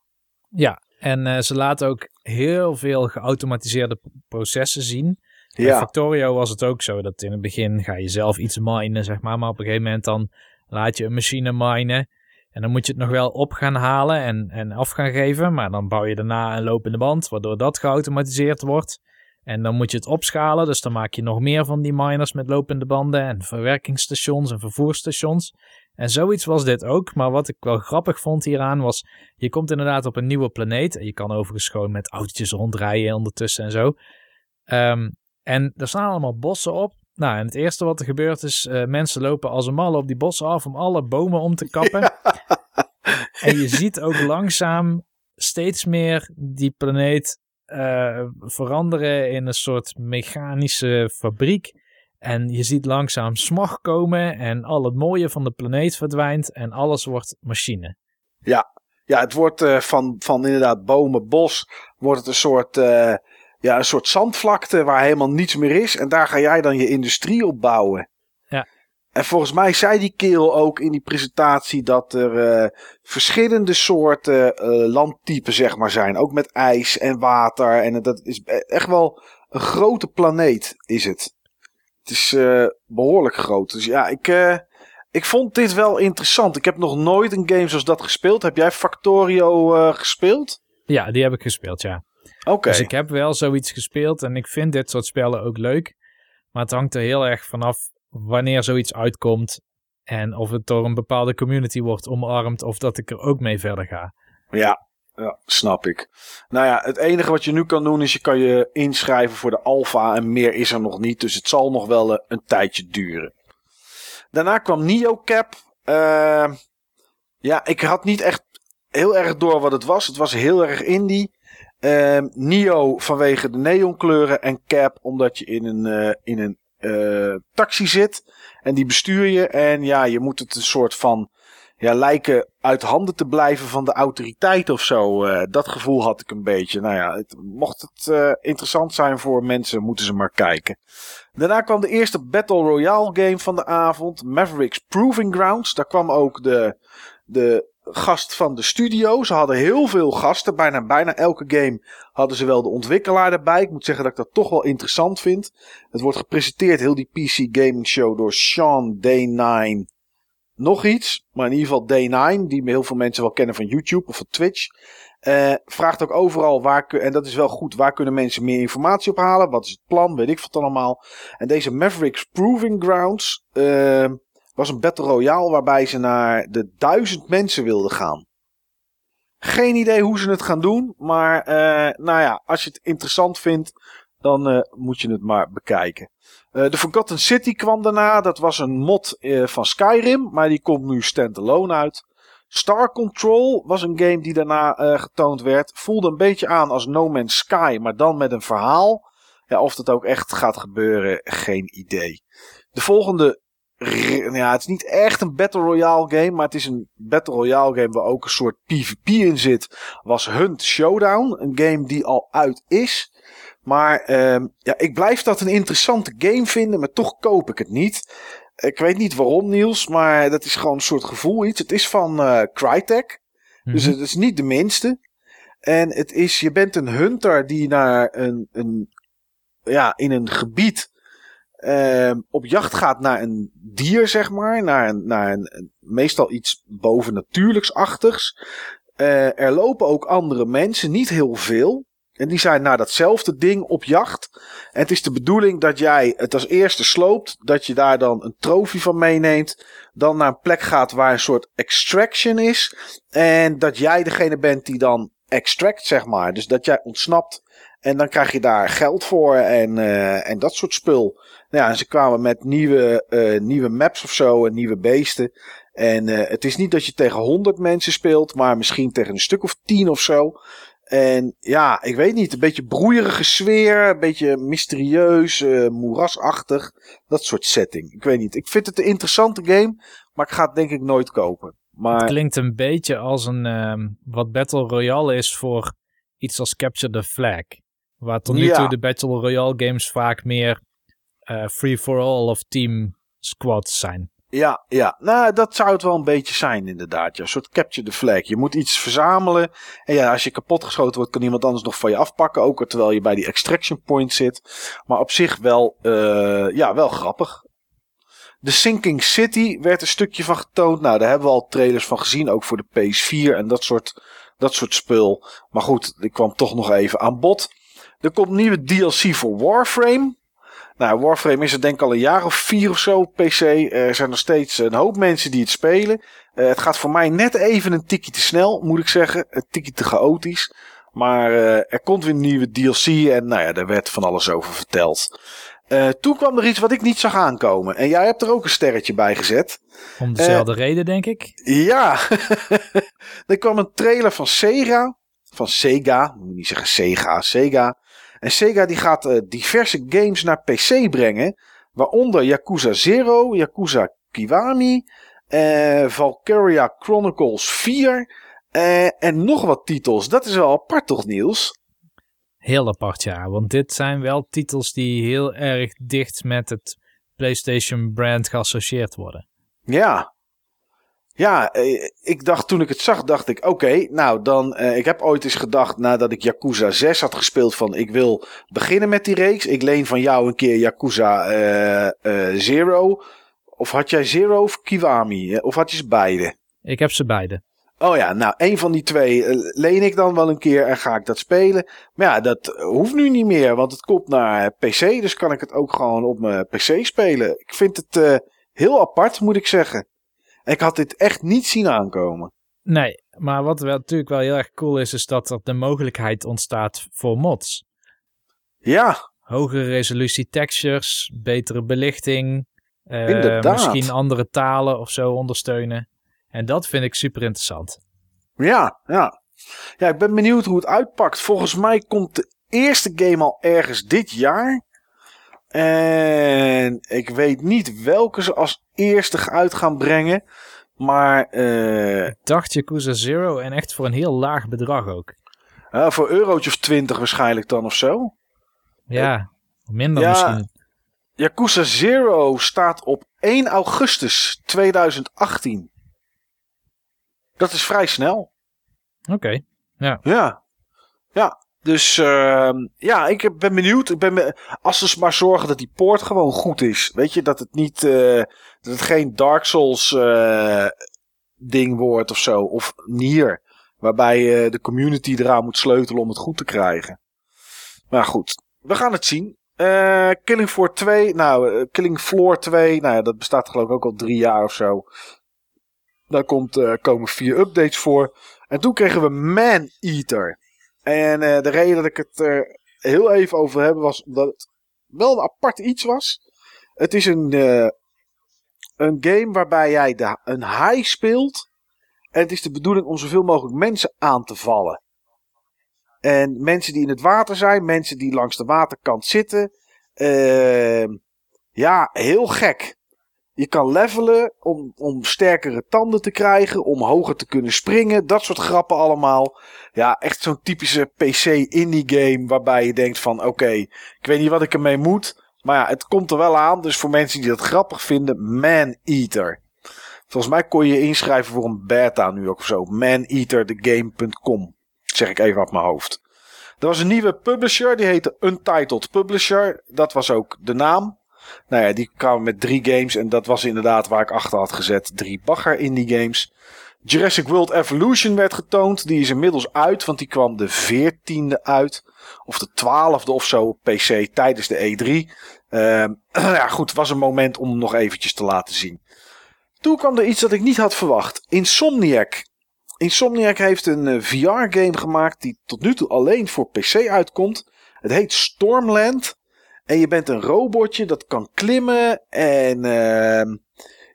[0.49, 5.20] Ja, en uh, ze laten ook heel veel geautomatiseerde processen zien.
[5.48, 5.66] Ja.
[5.66, 9.03] Bij Factorio was het ook zo dat in het begin ga je zelf iets minen,
[9.03, 9.40] zeg maar.
[9.40, 10.30] Maar op een gegeven moment dan
[10.68, 12.10] laat je een machine minen.
[12.52, 15.53] En dan moet je het nog wel op gaan halen en, en af gaan geven.
[15.53, 18.99] Maar dan bouw je daarna een lopende band, waardoor dat geautomatiseerd wordt.
[19.44, 20.66] En dan moet je het opschalen.
[20.66, 24.60] Dus dan maak je nog meer van die miners met lopende banden en verwerkingsstations en
[24.60, 25.54] vervoerstations.
[25.96, 27.16] En zoiets was dit ook.
[27.16, 29.06] Maar wat ik wel grappig vond hieraan was,
[29.36, 30.98] je komt inderdaad op een nieuwe planeet.
[30.98, 33.94] En je kan overigens gewoon met autootjes rondrijden ondertussen en zo.
[34.66, 36.94] Um, en er staan allemaal bossen op.
[37.14, 40.08] Nou, en het eerste wat er gebeurt is, uh, mensen lopen als een malle op
[40.08, 42.00] die bossen af om alle bomen om te kappen.
[42.00, 42.20] Ja.
[43.42, 45.06] En je ziet ook langzaam
[45.36, 47.41] steeds meer die planeet
[47.73, 51.72] uh, veranderen in een soort mechanische fabriek.
[52.19, 56.72] En je ziet langzaam smog komen en al het mooie van de planeet verdwijnt en
[56.72, 57.95] alles wordt machine.
[58.39, 58.65] Ja,
[59.06, 63.15] ja het wordt uh, van, van inderdaad bomen, bos, wordt het een soort, uh,
[63.60, 65.98] ja, een soort zandvlakte waar helemaal niets meer is.
[65.98, 68.11] En daar ga jij dan je industrie op bouwen.
[69.12, 72.70] En volgens mij zei die kerel ook in die presentatie dat er uh,
[73.02, 76.18] verschillende soorten uh, landtypen zeg maar zijn.
[76.18, 77.84] Ook met ijs en water.
[77.84, 81.36] En dat is echt wel een grote planeet is het.
[82.02, 83.72] Het is uh, behoorlijk groot.
[83.72, 84.28] Dus ja, ik,
[85.12, 86.58] ik vond dit wel interessant.
[86.58, 88.42] Ik heb nog nooit een game zoals dat gespeeld.
[88.42, 90.62] Heb jij Factorio gespeeld?
[90.86, 92.04] Ja, die heb ik gespeeld, ja.
[92.40, 92.52] Oké.
[92.52, 92.72] Okay.
[92.72, 95.96] Dus ik heb wel zoiets gespeeld en ik vind dit soort spellen ook leuk.
[96.52, 97.78] Maar het hangt er heel erg vanaf
[98.12, 99.60] wanneer zoiets uitkomt
[100.04, 103.60] en of het door een bepaalde community wordt omarmd of dat ik er ook mee
[103.60, 104.14] verder ga.
[104.50, 106.10] Ja, ja, snap ik.
[106.50, 109.52] Nou ja, het enige wat je nu kan doen is je kan je inschrijven voor
[109.52, 111.20] de alfa en meer is er nog niet.
[111.20, 113.34] Dus het zal nog wel uh, een tijdje duren.
[114.32, 115.54] Daarna kwam NeoCap.
[115.86, 116.54] Uh,
[117.38, 118.44] Ja, ik had niet echt
[118.90, 120.08] heel erg door wat het was.
[120.08, 121.32] Het was heel erg indie.
[121.80, 127.36] Ehm Nio vanwege de neonkleuren en Cap omdat je in een, eh, in een eh,
[127.53, 128.24] taxi zit.
[128.62, 129.48] En die bestuur je.
[129.48, 131.30] En ja, je moet het een soort van
[131.82, 135.26] ja, lijken uit handen te blijven van de autoriteit of zo.
[135.26, 136.82] Eh, dat gevoel had ik een beetje.
[136.82, 140.78] Nou ja, mocht het eh, interessant zijn voor mensen, moeten ze maar kijken.
[141.34, 144.24] Daarna kwam de eerste Battle Royale game van de avond.
[144.24, 145.74] Mavericks Proving Grounds.
[145.74, 146.78] Daar kwam ook de,
[147.26, 149.24] de gast van de studio.
[149.24, 150.56] Ze hadden heel veel gasten.
[150.56, 151.86] Bijna, bijna elke game
[152.22, 153.61] hadden ze wel de ontwikkelaar erbij.
[153.61, 155.52] Ik moet zeggen dat ik dat toch wel interessant vind.
[155.89, 159.99] Het wordt gepresenteerd, heel die PC Gaming Show, door Sean Day9
[160.61, 164.07] nog iets, maar in ieder geval Day9, die heel veel mensen wel kennen van YouTube
[164.07, 164.68] of van Twitch.
[165.27, 169.11] Uh, vraagt ook overal waar, en dat is wel goed, waar kunnen mensen meer informatie
[169.11, 169.49] ophalen?
[169.49, 170.15] Wat is het plan?
[170.15, 171.03] Weet ik wat allemaal.
[171.38, 174.10] En deze Mavericks Proving Grounds uh,
[174.53, 178.26] was een Battle Royale waarbij ze naar de duizend mensen wilden gaan.
[179.44, 183.40] Geen idee hoe ze het gaan doen, maar uh, nou ja, als je het interessant
[183.40, 183.72] vindt,
[184.20, 186.10] dan moet je het maar bekijken.
[186.52, 188.22] Uh, de Forgotten City kwam daarna.
[188.22, 192.06] Dat was een mod van Skyrim, maar die komt nu standalone uit.
[192.48, 195.72] Star Control was een game die daarna getoond werd.
[195.76, 199.10] Voelde een beetje aan als No Man's Sky, maar dan met een verhaal.
[199.46, 202.24] Ja, of dat ook echt gaat gebeuren, geen idee.
[202.72, 203.42] De volgende,
[204.34, 207.76] ja, het is niet echt een Battle Royale game, maar het is een Battle Royale
[207.76, 209.78] game waar ook een soort PvP in zit.
[210.02, 213.12] Was Hunt Showdown, een game die al uit is.
[213.62, 217.70] Maar uh, ja, ik blijf dat een interessante game vinden, maar toch koop ik het
[217.70, 218.16] niet.
[218.56, 221.60] Ik weet niet waarom, Niels, maar dat is gewoon een soort gevoel iets.
[221.60, 223.22] Het is van uh, Crytek,
[223.64, 224.99] dus het is niet de minste.
[225.60, 228.90] En het is, je bent een hunter die naar een, een
[229.64, 230.91] ja, in een gebied
[231.62, 234.64] uh, op jacht gaat naar een dier, zeg maar.
[234.64, 238.38] Naar een, naar een, een meestal iets bovennatuurlijksachtigs.
[238.98, 241.86] Uh, er lopen ook andere mensen, niet heel veel.
[242.12, 244.30] En die zijn naar datzelfde ding op jacht.
[244.72, 247.38] En het is de bedoeling dat jij het als eerste sloopt.
[247.40, 249.66] Dat je daar dan een trofee van meeneemt.
[249.94, 252.76] Dan naar een plek gaat waar een soort extraction is.
[253.10, 256.34] En dat jij degene bent die dan extract, zeg maar.
[256.34, 257.44] Dus dat jij ontsnapt.
[257.82, 261.20] En dan krijg je daar geld voor en, uh, en dat soort spul.
[261.49, 265.32] Nou ja, en ze kwamen met nieuwe, uh, nieuwe maps of zo en nieuwe beesten.
[265.72, 269.20] En uh, het is niet dat je tegen 100 mensen speelt, maar misschien tegen een
[269.20, 270.32] stuk of 10 of zo.
[270.84, 276.72] En ja, ik weet niet, een beetje broeierige sfeer, een beetje mysterieus, moerasachtig,
[277.08, 277.91] dat soort setting.
[277.94, 279.84] Ik weet niet, ik vind het een interessante game,
[280.14, 281.56] maar ik ga het denk ik nooit kopen.
[281.72, 281.99] Maar...
[281.99, 285.74] Het klinkt een beetje als een, um, wat Battle Royale is voor
[286.22, 287.44] iets als Capture the Flag.
[288.02, 288.56] Waar tot nu ja.
[288.56, 290.61] toe de Battle Royale games vaak meer
[291.32, 294.11] uh, free-for-all of team squads zijn.
[294.30, 297.18] Ja, ja, nou dat zou het wel een beetje zijn inderdaad.
[297.18, 297.23] Ja.
[297.23, 298.28] Een soort capture the flag.
[298.28, 299.52] Je moet iets verzamelen.
[299.84, 302.41] En ja, als je kapot geschoten wordt, kan iemand anders nog van je afpakken.
[302.41, 304.41] Ook terwijl je bij die extraction point zit.
[304.86, 307.44] Maar op zich wel, uh, ja, wel grappig.
[308.40, 310.82] De Sinking City werd een stukje van getoond.
[310.82, 312.30] Nou, daar hebben we al trailers van gezien.
[312.30, 314.02] Ook voor de PS4 en dat soort,
[314.38, 315.26] dat soort spul.
[315.49, 317.49] Maar goed, ik kwam toch nog even aan bod.
[318.02, 320.15] Er komt nieuwe DLC voor Warframe.
[320.78, 323.41] Nou, Warframe is er denk ik al een jaar of vier of zo op PC.
[323.72, 326.02] Er zijn nog steeds een hoop mensen die het spelen.
[326.36, 329.26] Uh, het gaat voor mij net even een tikje te snel, moet ik zeggen.
[329.30, 330.53] Een tikje te chaotisch.
[330.91, 334.30] Maar uh, er komt weer een nieuwe DLC en nou ja, daar werd van alles
[334.30, 335.19] over verteld.
[335.68, 337.76] Uh, toen kwam er iets wat ik niet zag aankomen.
[337.76, 339.60] En jij hebt er ook een sterretje bij gezet.
[339.99, 341.32] Om dezelfde reden, denk ik.
[341.44, 341.99] Ja.
[343.26, 344.98] er kwam een trailer van Sega.
[345.23, 346.15] Van Sega.
[346.19, 347.22] Moet niet zeggen Sega.
[347.22, 347.78] Sega.
[348.22, 351.35] En Sega die gaat uh, diverse games naar PC brengen.
[351.72, 354.84] Waaronder Yakuza Zero, Yakuza Kiwami,
[355.30, 358.10] uh, Valkyria Chronicles 4
[358.52, 360.10] uh, en nog wat titels.
[360.10, 361.60] Dat is wel apart toch Niels?
[362.38, 366.77] Heel apart ja, want dit zijn wel titels die heel erg dicht met het
[367.15, 369.27] PlayStation brand geassocieerd worden.
[369.61, 370.14] Ja,
[371.22, 374.85] ja, eh, ik dacht toen ik het zag, dacht ik, oké, nou dan, uh, ik
[374.85, 379.06] heb ooit eens gedacht nadat ik Yakuza 6 had gespeeld van, ik wil beginnen met
[379.06, 379.45] die reeks.
[379.45, 381.31] Ik leen van jou een keer Yakuza
[382.02, 383.02] uh, Zero.
[383.45, 385.38] Of had jij Zero of Kiwami?
[385.38, 386.35] Of had je ze beide?
[386.61, 387.41] Ik heb ze beide.
[387.77, 390.95] Oh ja, nou, een van die twee leen ik dan wel een keer en ga
[390.95, 391.69] ik dat spelen.
[391.93, 395.39] Maar ja, dat hoeft nu niet meer, want het komt naar PC, dus kan ik
[395.39, 397.30] het ook gewoon op mijn PC spelen.
[397.30, 398.22] Ik vind het
[398.52, 399.89] heel apart, moet ik zeggen.
[400.44, 402.32] Ik had dit echt niet zien aankomen.
[402.64, 406.26] Nee, maar wat wel, natuurlijk wel heel erg cool is, is dat er de mogelijkheid
[406.26, 407.66] ontstaat voor mods.
[408.58, 409.12] Ja.
[409.20, 412.50] Hogere resolutie textures, betere belichting.
[412.86, 415.90] Uh, misschien andere talen of zo ondersteunen.
[416.28, 417.80] En dat vind ik super interessant.
[418.36, 419.22] Ja, ja.
[419.78, 421.20] Ja, ik ben benieuwd hoe het uitpakt.
[421.20, 424.64] Volgens mij komt de eerste game al ergens dit jaar.
[425.48, 430.24] En ik weet niet welke ze als eerste uit gaan brengen.
[430.76, 435.14] Maar eh Ik dacht Yakuza Zero en echt voor een heel laag bedrag ook.
[435.72, 438.14] eh, voor eurotjes of 20 waarschijnlijk dan of zo.
[438.86, 439.30] Ja,
[439.64, 440.10] minder Ja.
[440.10, 440.49] misschien.
[441.16, 445.70] Yakuza Zero staat op 1 augustus 2018.
[447.38, 448.32] Dat is vrij snel.
[449.12, 449.40] Oké.
[449.78, 449.99] Ja.
[451.14, 451.40] Ja.
[451.62, 453.90] Dus ehm, ja, ik ben benieuwd.
[453.90, 456.91] Ik ben be- als ze maar zorgen dat die poort gewoon goed is.
[456.95, 457.84] Weet je, dat het niet.
[457.84, 458.22] eh,
[458.62, 460.68] dat het geen Dark Souls eh,
[461.36, 462.42] ding wordt of zo.
[462.42, 463.42] Of Nier.
[463.78, 467.00] Waarbij eh, de community eraan moet sleutelen om het goed te krijgen.
[467.90, 469.38] Maar goed, we gaan het zien.
[469.56, 471.14] Eh, Killing Floor 2.
[471.14, 472.82] Nou, Killing Floor 2.
[472.82, 474.84] Nou ja, dat bestaat geloof ik ook al drie jaar of zo.
[476.08, 478.18] Daar komt, komen vier updates voor.
[478.48, 480.40] En toen kregen we Man Eater.
[480.82, 484.48] En de reden dat ik het er heel even over heb was omdat het
[484.86, 486.20] wel een apart iets was.
[486.74, 487.30] Het is een,
[488.82, 491.49] een game waarbij jij de, een haai speelt.
[492.12, 494.82] En het is de bedoeling om zoveel mogelijk mensen aan te vallen.
[495.99, 499.52] En mensen die in het water zijn, mensen die langs de waterkant zitten.
[499.94, 500.98] Ehm,
[501.52, 502.76] ja, heel gek.
[503.34, 508.08] Je kan levelen om, om sterkere tanden te krijgen, om hoger te kunnen springen.
[508.08, 509.40] Dat soort grappen allemaal.
[509.72, 514.30] Ja, echt zo'n typische PC indie game waarbij je denkt van oké, ik weet niet
[514.30, 515.20] wat ik ermee moet.
[515.42, 516.62] Maar ja, het komt er wel aan.
[516.62, 519.42] Dus voor mensen die dat grappig vinden, Man Eater.
[520.08, 522.64] Volgens mij kon je inschrijven voor een beta nu ook of zo.
[522.64, 524.56] Maneaterthegame.com.
[524.84, 526.02] Zeg ik even uit mijn hoofd.
[526.60, 529.64] Er was een nieuwe publisher, die heette Untitled Publisher.
[529.68, 531.00] Dat was ook de naam.
[531.48, 534.52] Nou ja, die kwamen met drie games en dat was inderdaad waar ik achter had
[534.52, 534.92] gezet.
[534.96, 536.34] Drie bagger indie games.
[536.84, 538.88] Jurassic World Evolution werd getoond.
[538.88, 541.84] Die is inmiddels uit, want die kwam de 14e uit.
[542.26, 545.12] Of de 12e of zo op PC tijdens de E3.
[545.49, 545.94] Ehm,
[546.38, 548.82] ja, goed, was een moment om hem nog eventjes te laten zien.
[549.60, 551.26] Toen kwam er iets dat ik niet had verwacht.
[551.30, 552.24] Insomniac.
[552.78, 557.52] Insomniac heeft een VR-game gemaakt die tot nu toe alleen voor PC uitkomt.
[557.74, 559.20] Het heet Stormland.
[559.66, 563.36] En je bent een robotje dat kan klimmen en ehm,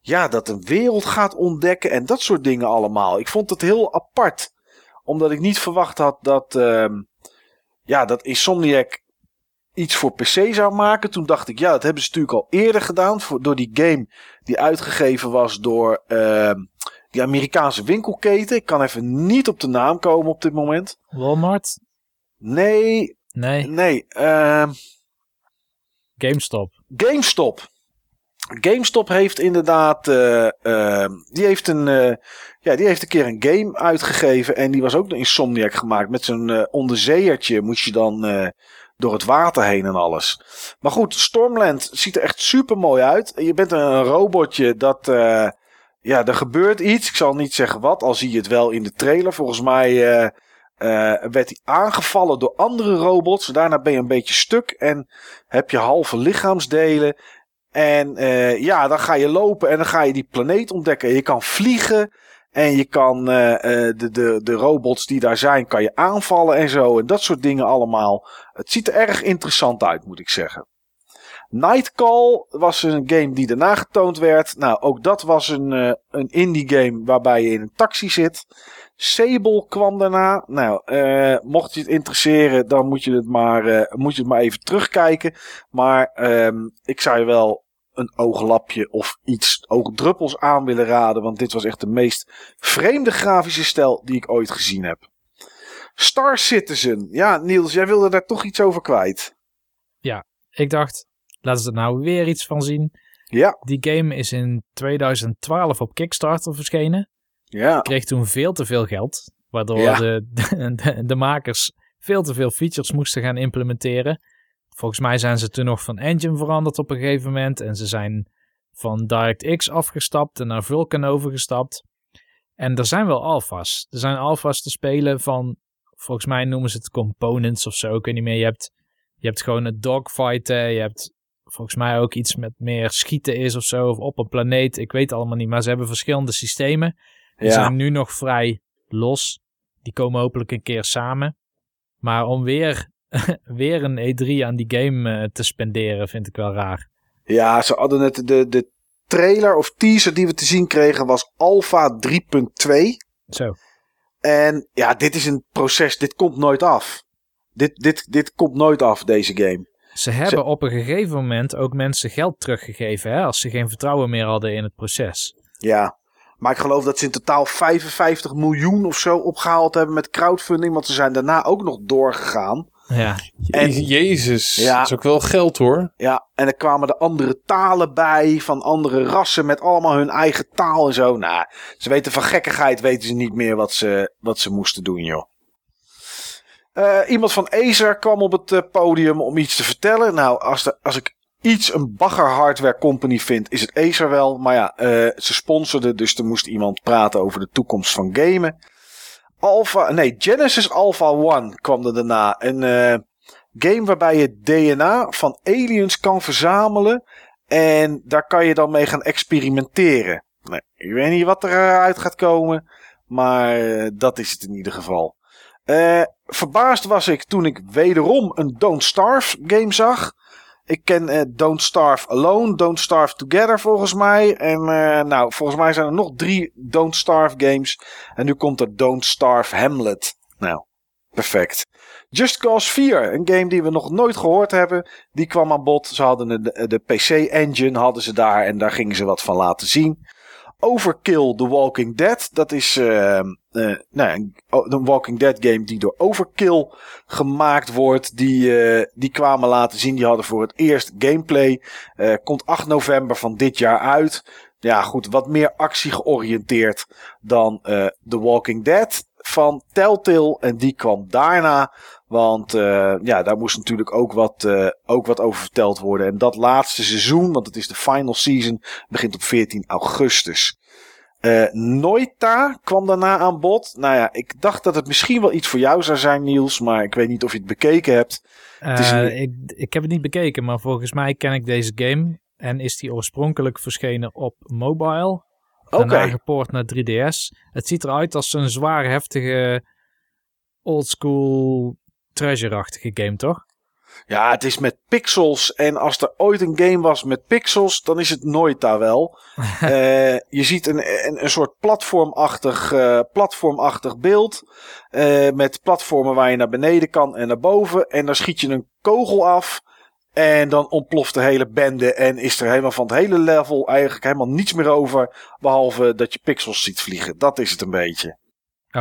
[0.07, 3.19] ja, dat een wereld gaat ontdekken en dat soort dingen allemaal.
[3.19, 4.53] Ik vond het heel apart,
[5.05, 7.03] omdat ik niet verwacht had dat, ehm,
[7.83, 9.03] ja, dat Insomniac
[9.75, 11.11] iets voor PC zou maken.
[11.11, 14.09] Toen dacht ik, ja, dat hebben ze natuurlijk al eerder gedaan voor, door die game
[14.43, 16.65] die uitgegeven was door ehm,
[17.11, 18.57] die Amerikaanse winkelketen.
[18.57, 20.99] Ik kan even niet op de naam komen op dit moment.
[21.09, 21.79] Walmart?
[22.37, 24.73] Nee, Nee, nee, ehm
[26.17, 26.73] GameStop.
[26.97, 27.75] GameStop.
[28.47, 30.09] GameStop heeft inderdaad.
[30.09, 32.15] eh, eh, die, heeft een, eh,
[32.61, 34.57] ja, die heeft een keer een game uitgegeven.
[34.57, 36.11] En die was ook door Insomniac gemaakt.
[36.11, 38.21] Met zo'n eh, onderzeeërtje moest je dan
[38.97, 40.41] door het water heen en alles.
[40.81, 43.33] Maar goed, Stormland ziet er echt super mooi uit.
[43.37, 44.99] Je bent een robotje dat.
[46.01, 47.09] ja, er gebeurt iets.
[47.09, 48.03] Ik zal niet zeggen wat.
[48.03, 49.33] Al zie je het wel in de trailer.
[49.33, 49.95] Volgens mij.
[51.31, 53.47] werd hij aangevallen door andere robots.
[53.47, 55.09] Daarna ben je een beetje stuk en
[55.47, 57.17] heb je halve lichaamsdelen.
[57.77, 61.09] En eh, ja, dan ga je lopen en dan ga je die planeet ontdekken.
[61.09, 62.13] Je kan vliegen
[62.51, 66.57] en je kan eh, eh, de, de, de robots die daar zijn, kan je aanvallen
[66.57, 66.99] en zo.
[66.99, 68.29] En dat soort dingen allemaal.
[68.53, 70.67] Het ziet er erg interessant uit, moet ik zeggen.
[71.49, 74.57] Nightcall was een game die daarna getoond werd.
[74.57, 75.71] Nou, ook dat was een,
[76.11, 78.47] een indie game waarbij je in een taxi zit.
[78.95, 80.45] Sable kwam daarna.
[80.47, 80.81] Nou,
[81.43, 85.35] mocht je het interesseren, dan moet je het maar, moet je het maar even terugkijken.
[85.71, 87.65] Maar ehm, ik zou je wel
[87.99, 91.23] een ooglapje of iets oogdruppels aan willen raden.
[91.23, 95.09] Want dit was echt de meest vreemde grafische stijl die ik ooit gezien heb.
[95.95, 97.09] Star Citizen.
[97.11, 99.35] Ja, Niels, jij wilde daar toch iets over kwijt.
[100.51, 101.07] Ik dacht,
[101.41, 102.91] laten ze er nou weer iets van zien.
[103.25, 107.11] Ja, Die game is in 2012 op Kickstarter verschenen.
[107.45, 107.81] ja.
[107.81, 109.33] Kreeg toen veel te veel geld.
[109.49, 109.97] Waardoor Ja.
[109.99, 110.25] de,
[110.75, 114.21] de, de makers veel te veel features moesten gaan implementeren.
[114.77, 117.61] Volgens mij zijn ze toen nog van engine veranderd op een gegeven moment.
[117.61, 118.29] En ze zijn
[118.73, 121.85] van DirectX afgestapt en naar Vulkan overgestapt.
[122.55, 123.87] En er zijn wel alfa's.
[123.91, 125.57] Er zijn alfa's te spelen van,
[125.95, 127.95] volgens mij noemen ze het components of zo.
[127.95, 128.37] Ik weet niet meer.
[128.37, 128.73] Je hebt,
[129.15, 130.73] je hebt gewoon het dogfighten.
[130.73, 133.89] Je hebt volgens mij ook iets met meer schieten is of zo.
[133.89, 134.79] Of op een planeet.
[134.79, 135.49] Ik weet allemaal niet.
[135.49, 136.97] Maar ze hebben verschillende systemen.
[137.37, 137.53] Die ja.
[137.53, 139.41] zijn nu nog vrij los.
[139.83, 141.37] Die komen hopelijk een keer samen.
[141.97, 142.91] Maar om weer,
[143.45, 146.89] weer een E3 aan die game eh, te spenderen vind ik wel raar.
[147.25, 148.71] Ja, ze hadden het de, de
[149.07, 152.13] trailer of teaser die we te zien kregen was Alpha 3.2.
[153.29, 153.55] Zo.
[154.21, 157.03] En ja, dit is een proces, dit komt nooit af.
[157.53, 159.75] Dit, dit, dit komt nooit af, deze game.
[159.93, 164.11] Ze hebben op een gegeven moment ook mensen geld teruggegeven, hè, als ze geen vertrouwen
[164.11, 165.35] meer hadden in het proces.
[165.59, 165.99] Ja,
[166.37, 170.73] maar ik geloof dat ze in totaal 55 miljoen of zo opgehaald hebben met crowdfunding.
[170.73, 172.69] Want ze zijn daarna ook nog doorgegaan.
[172.89, 173.17] Ja.
[173.51, 174.77] En- Jezus, Ja.
[174.77, 175.93] dat is ook wel geld hoor.
[175.97, 180.47] Ja, en er kwamen er andere talen bij van andere rassen met allemaal hun eigen
[180.55, 181.17] taal en zo.
[181.17, 181.45] Nou,
[181.79, 185.25] ze weten van gekkigheid weten ze niet meer wat ze, wat ze moesten doen, joh.
[186.73, 190.15] Eh, iemand van Acer kwam op het eh, podium om iets te vertellen.
[190.15, 194.39] Nou, als, de, als ik iets een bagger hardware company vind, is het Acer wel.
[194.39, 198.57] Maar ja, eh, ze sponsorden, dus er moest iemand praten over de toekomst van gamen.
[199.47, 202.37] Alpha, nee, Genesis Alpha 1 kwam er daarna.
[202.39, 202.99] Een eh,
[203.59, 207.03] game waarbij je DNA van aliens kan verzamelen.
[207.47, 210.25] En daar kan je dan mee gaan experimenteren.
[210.43, 212.71] Nee, ik weet niet wat eruit gaat komen.
[213.07, 215.17] Maar eh, dat is het in ieder geval.
[215.65, 220.13] Eh, verbaasd was ik toen ik wederom een Don't Starve game zag.
[220.67, 224.37] Ik ken eh, Don't Starve Alone, Don't Starve Together volgens mij.
[224.37, 227.81] En eh, nou, volgens mij zijn er nog drie Don't Starve games.
[228.15, 230.15] En nu komt er Don't Starve Hamlet.
[230.39, 230.65] Nou,
[231.11, 231.67] perfect.
[232.09, 234.89] Just Cause 4, een game die we nog nooit gehoord hebben.
[235.13, 235.87] Die kwam aan bod.
[235.87, 239.67] Ze hadden de, de PC-engine hadden ze daar en daar gingen ze wat van laten
[239.67, 239.99] zien.
[240.59, 242.29] Overkill The Walking Dead.
[242.33, 243.25] Dat is eh, eh,
[243.57, 246.69] nou, ja, een, Walking Dead game die door Overkill
[247.07, 248.17] gemaakt wordt.
[248.17, 249.95] Die, eh, die kwamen laten zien.
[249.95, 251.63] Die hadden voor het eerst gameplay.
[251.95, 254.25] Eh, komt 8 november van dit jaar uit.
[254.59, 256.87] Ja, goed, wat meer actie georiënteerd
[257.21, 260.39] dan eh, The Walking Dead van Telltale.
[260.41, 261.73] En die kwam daarna.
[262.07, 266.07] Want eh, ja, daar moest natuurlijk ook wat, eh, ook wat over verteld worden.
[266.07, 270.59] En dat laatste seizoen, want het is de final season, begint op 14 augustus.
[271.27, 273.75] Eh Noita kwam daarna aan bod.
[273.77, 276.61] Nou ja, ik dacht dat het misschien wel iets voor jou zou zijn, Niels.
[276.61, 278.21] Maar ik weet niet of je het bekeken hebt.
[278.61, 281.73] is Eh, een- ik, ik heb het niet bekeken, maar volgens mij ken ik deze
[281.75, 282.19] game.
[282.37, 285.25] En is die oorspronkelijk verschenen op mobile.
[285.65, 285.87] Oké.
[285.87, 287.33] Daarna gepoord naar 3DS.
[287.53, 289.63] Het ziet eruit als een zwaar heftige
[290.63, 291.77] oldschool
[292.13, 293.45] treasure-achtige game, toch?
[294.07, 295.55] Ja, het is met pixels.
[295.55, 299.19] En als er ooit een game was met pixels, dan is het Noita wel.
[299.61, 304.43] Eh, je ziet een, een, een soort platformachtig, eh, platformachtig beeld.
[304.91, 307.87] eh, met platformen waar je naar beneden kan en naar boven.
[307.87, 309.61] En dan schiet je een kogel af.
[310.13, 311.95] En dan ontploft de hele bende.
[311.95, 315.35] En is er helemaal van het hele level eigenlijk helemaal niets meer over.
[315.41, 317.19] Behalve dat je pixels ziet vliegen.
[317.19, 318.19] Dat is het een beetje.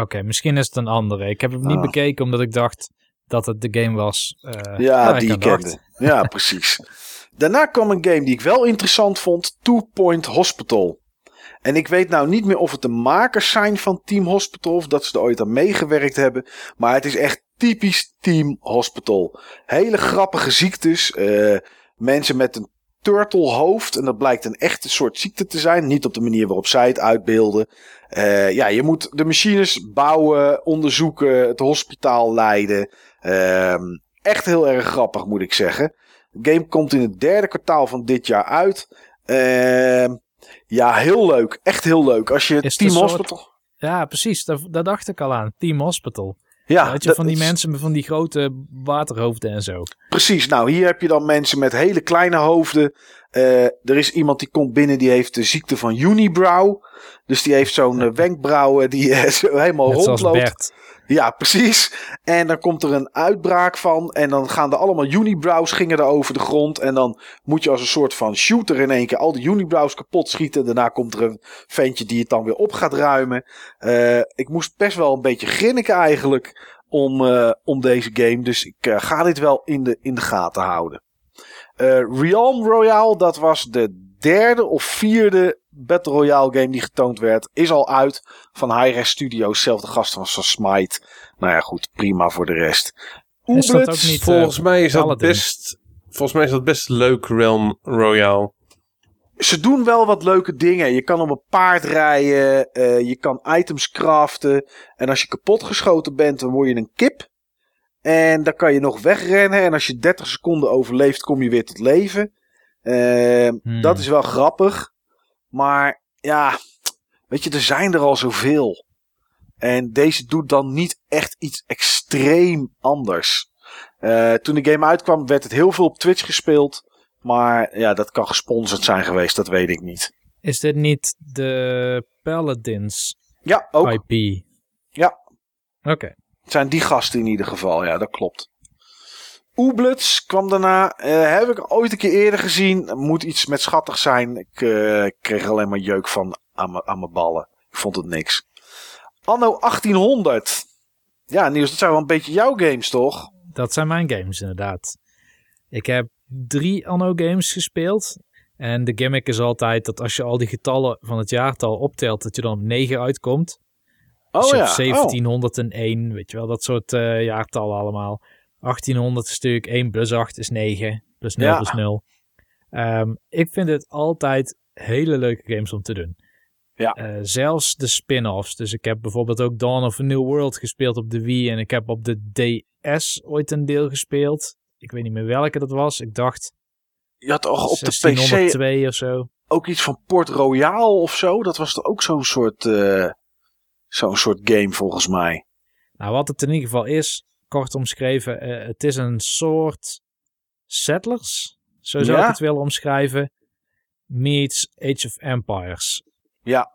[0.02, 1.30] Oké, misschien is het een andere.
[1.30, 1.82] Ik heb hem niet Ah.
[1.82, 2.90] bekeken omdat ik dacht
[3.28, 4.38] dat het de game was.
[4.42, 5.78] eh, Ja, die ik kende.
[5.98, 6.80] Ja, precies.
[7.38, 9.58] Daarna kwam een game die ik wel interessant vond.
[9.62, 11.00] Two Point Hospital.
[11.62, 14.74] En ik weet nou niet meer of het de makers zijn van Team Hospital.
[14.76, 16.46] Of dat ze er ooit aan meegewerkt hebben.
[16.78, 19.40] Maar het is echt typisch Team Hospital.
[19.66, 21.12] Hele grappige ziektes.
[21.12, 21.58] eh,
[21.96, 22.70] mensen met een
[23.02, 23.96] turtlehoofd.
[23.96, 25.88] En dat blijkt een echte soort ziekte te zijn.
[25.88, 27.68] Niet op de manier waarop zij het uitbeelden.
[28.08, 32.90] Eh, ja, je moet de machines bouwen, onderzoeken, het hospitaal leiden.
[33.26, 33.84] Ehm,
[34.22, 35.94] echt heel erg grappig, moet ik zeggen.
[36.32, 38.88] De game komt in het derde kwartaal van dit jaar uit.
[39.26, 40.16] Ehm,
[40.68, 41.60] ja, heel leuk.
[41.64, 42.30] Echt heel leuk.
[42.32, 43.54] Als je Is Team soort- Hospital...
[43.78, 44.46] Ja, precies.
[44.46, 45.54] Daar, daar dacht ik al aan.
[45.58, 46.38] Team Hospital.
[46.66, 49.84] Ja, Weet je, dat van die mensen met van die grote waterhoofden en zo.
[50.10, 50.48] Precies.
[50.48, 52.94] Nou, hier heb je dan mensen met hele kleine hoofden.
[53.30, 56.84] Eh, er is iemand die komt binnen, die heeft de ziekte van unibrow.
[57.26, 60.74] Dus die heeft zo'n eh, wenkbrauwen die eh, zo helemaal Net rondloopt.
[61.08, 61.94] Ja, precies.
[62.24, 64.12] En dan komt er een uitbraak van.
[64.12, 66.80] En dan gaan er allemaal unibrows gingen er over de grond.
[66.80, 69.94] En dan moet je als een soort van shooter in één keer al die unibrows
[69.94, 70.66] kapot schieten.
[70.66, 73.44] Daarna komt er een ventje die het dan weer op gaat ruimen.
[73.78, 78.42] Eh, ik moest best wel een beetje grinniken eigenlijk om, eh, om deze game.
[78.42, 81.04] Dus ik eh, ga dit wel in de, in de gaten houden.
[82.10, 87.50] Realm Royale, dat was de derde of vierde Battle Royale game die getoond werd.
[87.54, 88.22] Is al uit
[88.52, 91.00] van Hi-Res Studios, zelfde gasten als van Smite.
[91.38, 92.94] Nou ja, goed, prima voor de rest.
[93.44, 95.78] Ook niet, Volgens eh, mij is dat best.
[96.10, 98.54] Volgens mij is dat best leuk, Realm Royale.
[99.38, 100.94] ze doen wel wat leuke dingen.
[100.94, 104.66] Je kan op een paard rijden, eh, je kan items craften.
[104.96, 107.28] En als je kapotgeschoten bent, dan word je een kip.
[108.02, 109.60] En dan kan je nog wegrennen.
[109.62, 112.34] En als je 30 seconden overleeft, kom je weer tot leven.
[112.82, 113.82] Eh, Hmm.
[113.82, 114.94] Dat is wel grappig.
[115.56, 116.58] Maar ja,
[117.28, 118.86] weet je, er zijn er al zoveel.
[119.58, 123.50] En deze doet dan niet echt iets extreem anders.
[123.98, 126.82] Eh, toen de game uitkwam, werd het heel veel op Twitch gespeeld.
[127.20, 130.12] Maar ja, dat kan gesponsord zijn geweest, dat weet ik niet.
[130.40, 133.92] Is dit niet de Paladins Ja, ook.
[134.08, 134.44] IP?
[134.90, 135.18] Ja.
[135.84, 136.16] Oké.
[136.42, 138.50] Het zijn die gasten in ieder geval, ja, dat klopt.
[139.56, 140.90] Oeblets kwam daarna.
[140.90, 142.92] eh, heb ik ooit een keer eerder gezien.
[142.98, 144.38] Moet iets met schattig zijn.
[144.38, 147.48] Ik eh, kreeg alleen maar jeuk van aan mijn- ballen.
[147.70, 148.48] Ik vond het niks.
[149.24, 150.64] Anno 1800.
[151.26, 153.30] Ja, Niels, dat zijn wel een beetje jouw games, toch?
[153.54, 154.98] Dat zijn mijn games inderdaad.
[155.70, 156.08] Ik heb
[156.48, 158.18] drie Anno games gespeeld.
[158.58, 162.22] En de gimmick is altijd dat als je al die getallen van het jaartal optelt,
[162.24, 163.60] dat je dan op 9 uitkomt.
[164.32, 164.58] Oh dus ja.
[164.58, 168.22] hebt 1701, weet je wel, dat soort eh, jaartallen allemaal.
[168.66, 171.56] 1800 is natuurlijk 1 plus 8 is 9, plus 0 Ja.
[171.56, 172.04] plus 0.
[172.70, 176.16] Ehm, ik vind het altijd hele leuke games om te doen.
[176.74, 176.92] Ja.
[176.92, 178.56] Eh, zelfs de spin-offs.
[178.56, 181.50] Dus ik heb bijvoorbeeld ook Dawn of a New World gespeeld op de Wii.
[181.50, 184.56] En ik heb op de DS ooit een deel gespeeld.
[184.78, 186.00] Ik weet niet meer welke dat was.
[186.00, 186.54] Ik dacht
[187.18, 189.30] je had toch op de PC 1602 of zo.
[189.48, 191.44] ook iets van Port Royal of zo?
[191.44, 193.10] Dat was toch ook zo'n soort, eh,
[193.88, 195.46] zo'n soort game volgens mij.
[195.94, 200.02] Nou, wat het in ieder geval is, kort omschreven, eh, het is een soort
[200.66, 201.58] Settlers.
[201.80, 202.24] Zo zou Ja?
[202.24, 203.32] ik het willen omschrijven.
[204.06, 206.04] Meets Age of Empires.
[206.42, 206.74] Ja.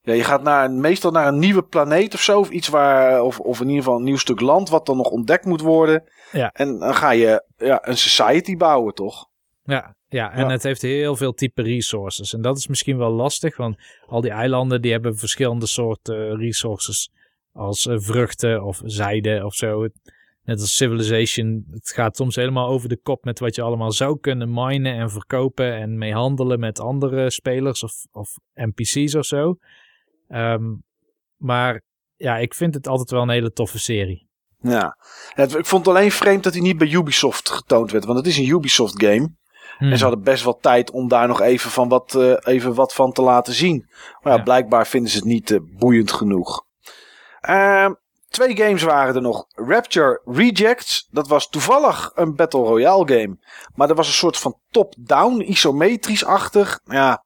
[0.00, 2.38] Ja, je gaat naar meestal naar een nieuwe planeet of zo.
[2.40, 5.08] Of iets waar, of, of in ieder geval een nieuw stuk land wat dan nog
[5.08, 6.04] ontdekt moet worden.
[6.32, 6.50] Ja.
[6.52, 9.26] En dan ga je ja, een society bouwen, toch?
[9.62, 10.50] Ja, ja, en Ja.
[10.50, 12.32] het heeft heel veel type resources.
[12.32, 13.76] En dat is misschien wel lastig, want
[14.06, 17.10] al die eilanden die hebben verschillende soorten resources.
[17.56, 19.88] Als eh, vruchten of zijde of zo.
[20.42, 24.18] Net als Civilization, het gaat soms helemaal over de kop met wat je allemaal zou
[24.20, 29.56] kunnen minen en verkopen en mee handelen met andere spelers of, of NPC's of zo.
[30.28, 30.64] Ehm,
[31.36, 31.82] maar
[32.16, 34.28] ja, ik vind het altijd wel een hele toffe serie.
[34.60, 34.96] Ja.
[35.34, 38.04] Ik vond het alleen vreemd dat hij niet bij Ubisoft getoond werd.
[38.04, 39.34] Want het is een Ubisoft game.
[39.78, 39.90] Hmm.
[39.90, 42.94] En ze hadden best wel tijd om daar nog even, van wat, eh, even wat
[42.94, 43.84] van te laten zien.
[44.20, 44.44] Maar ja, Ja.
[44.44, 46.65] blijkbaar vinden ze het niet eh, boeiend genoeg.
[47.46, 47.92] Ehm,
[48.28, 49.46] twee games waren er nog.
[49.54, 51.08] Rapture Rejects.
[51.10, 53.38] Dat was toevallig een Battle Royale game.
[53.74, 56.80] Maar dat was een soort van top-down, isometrisch-achtig.
[56.84, 57.24] Ja,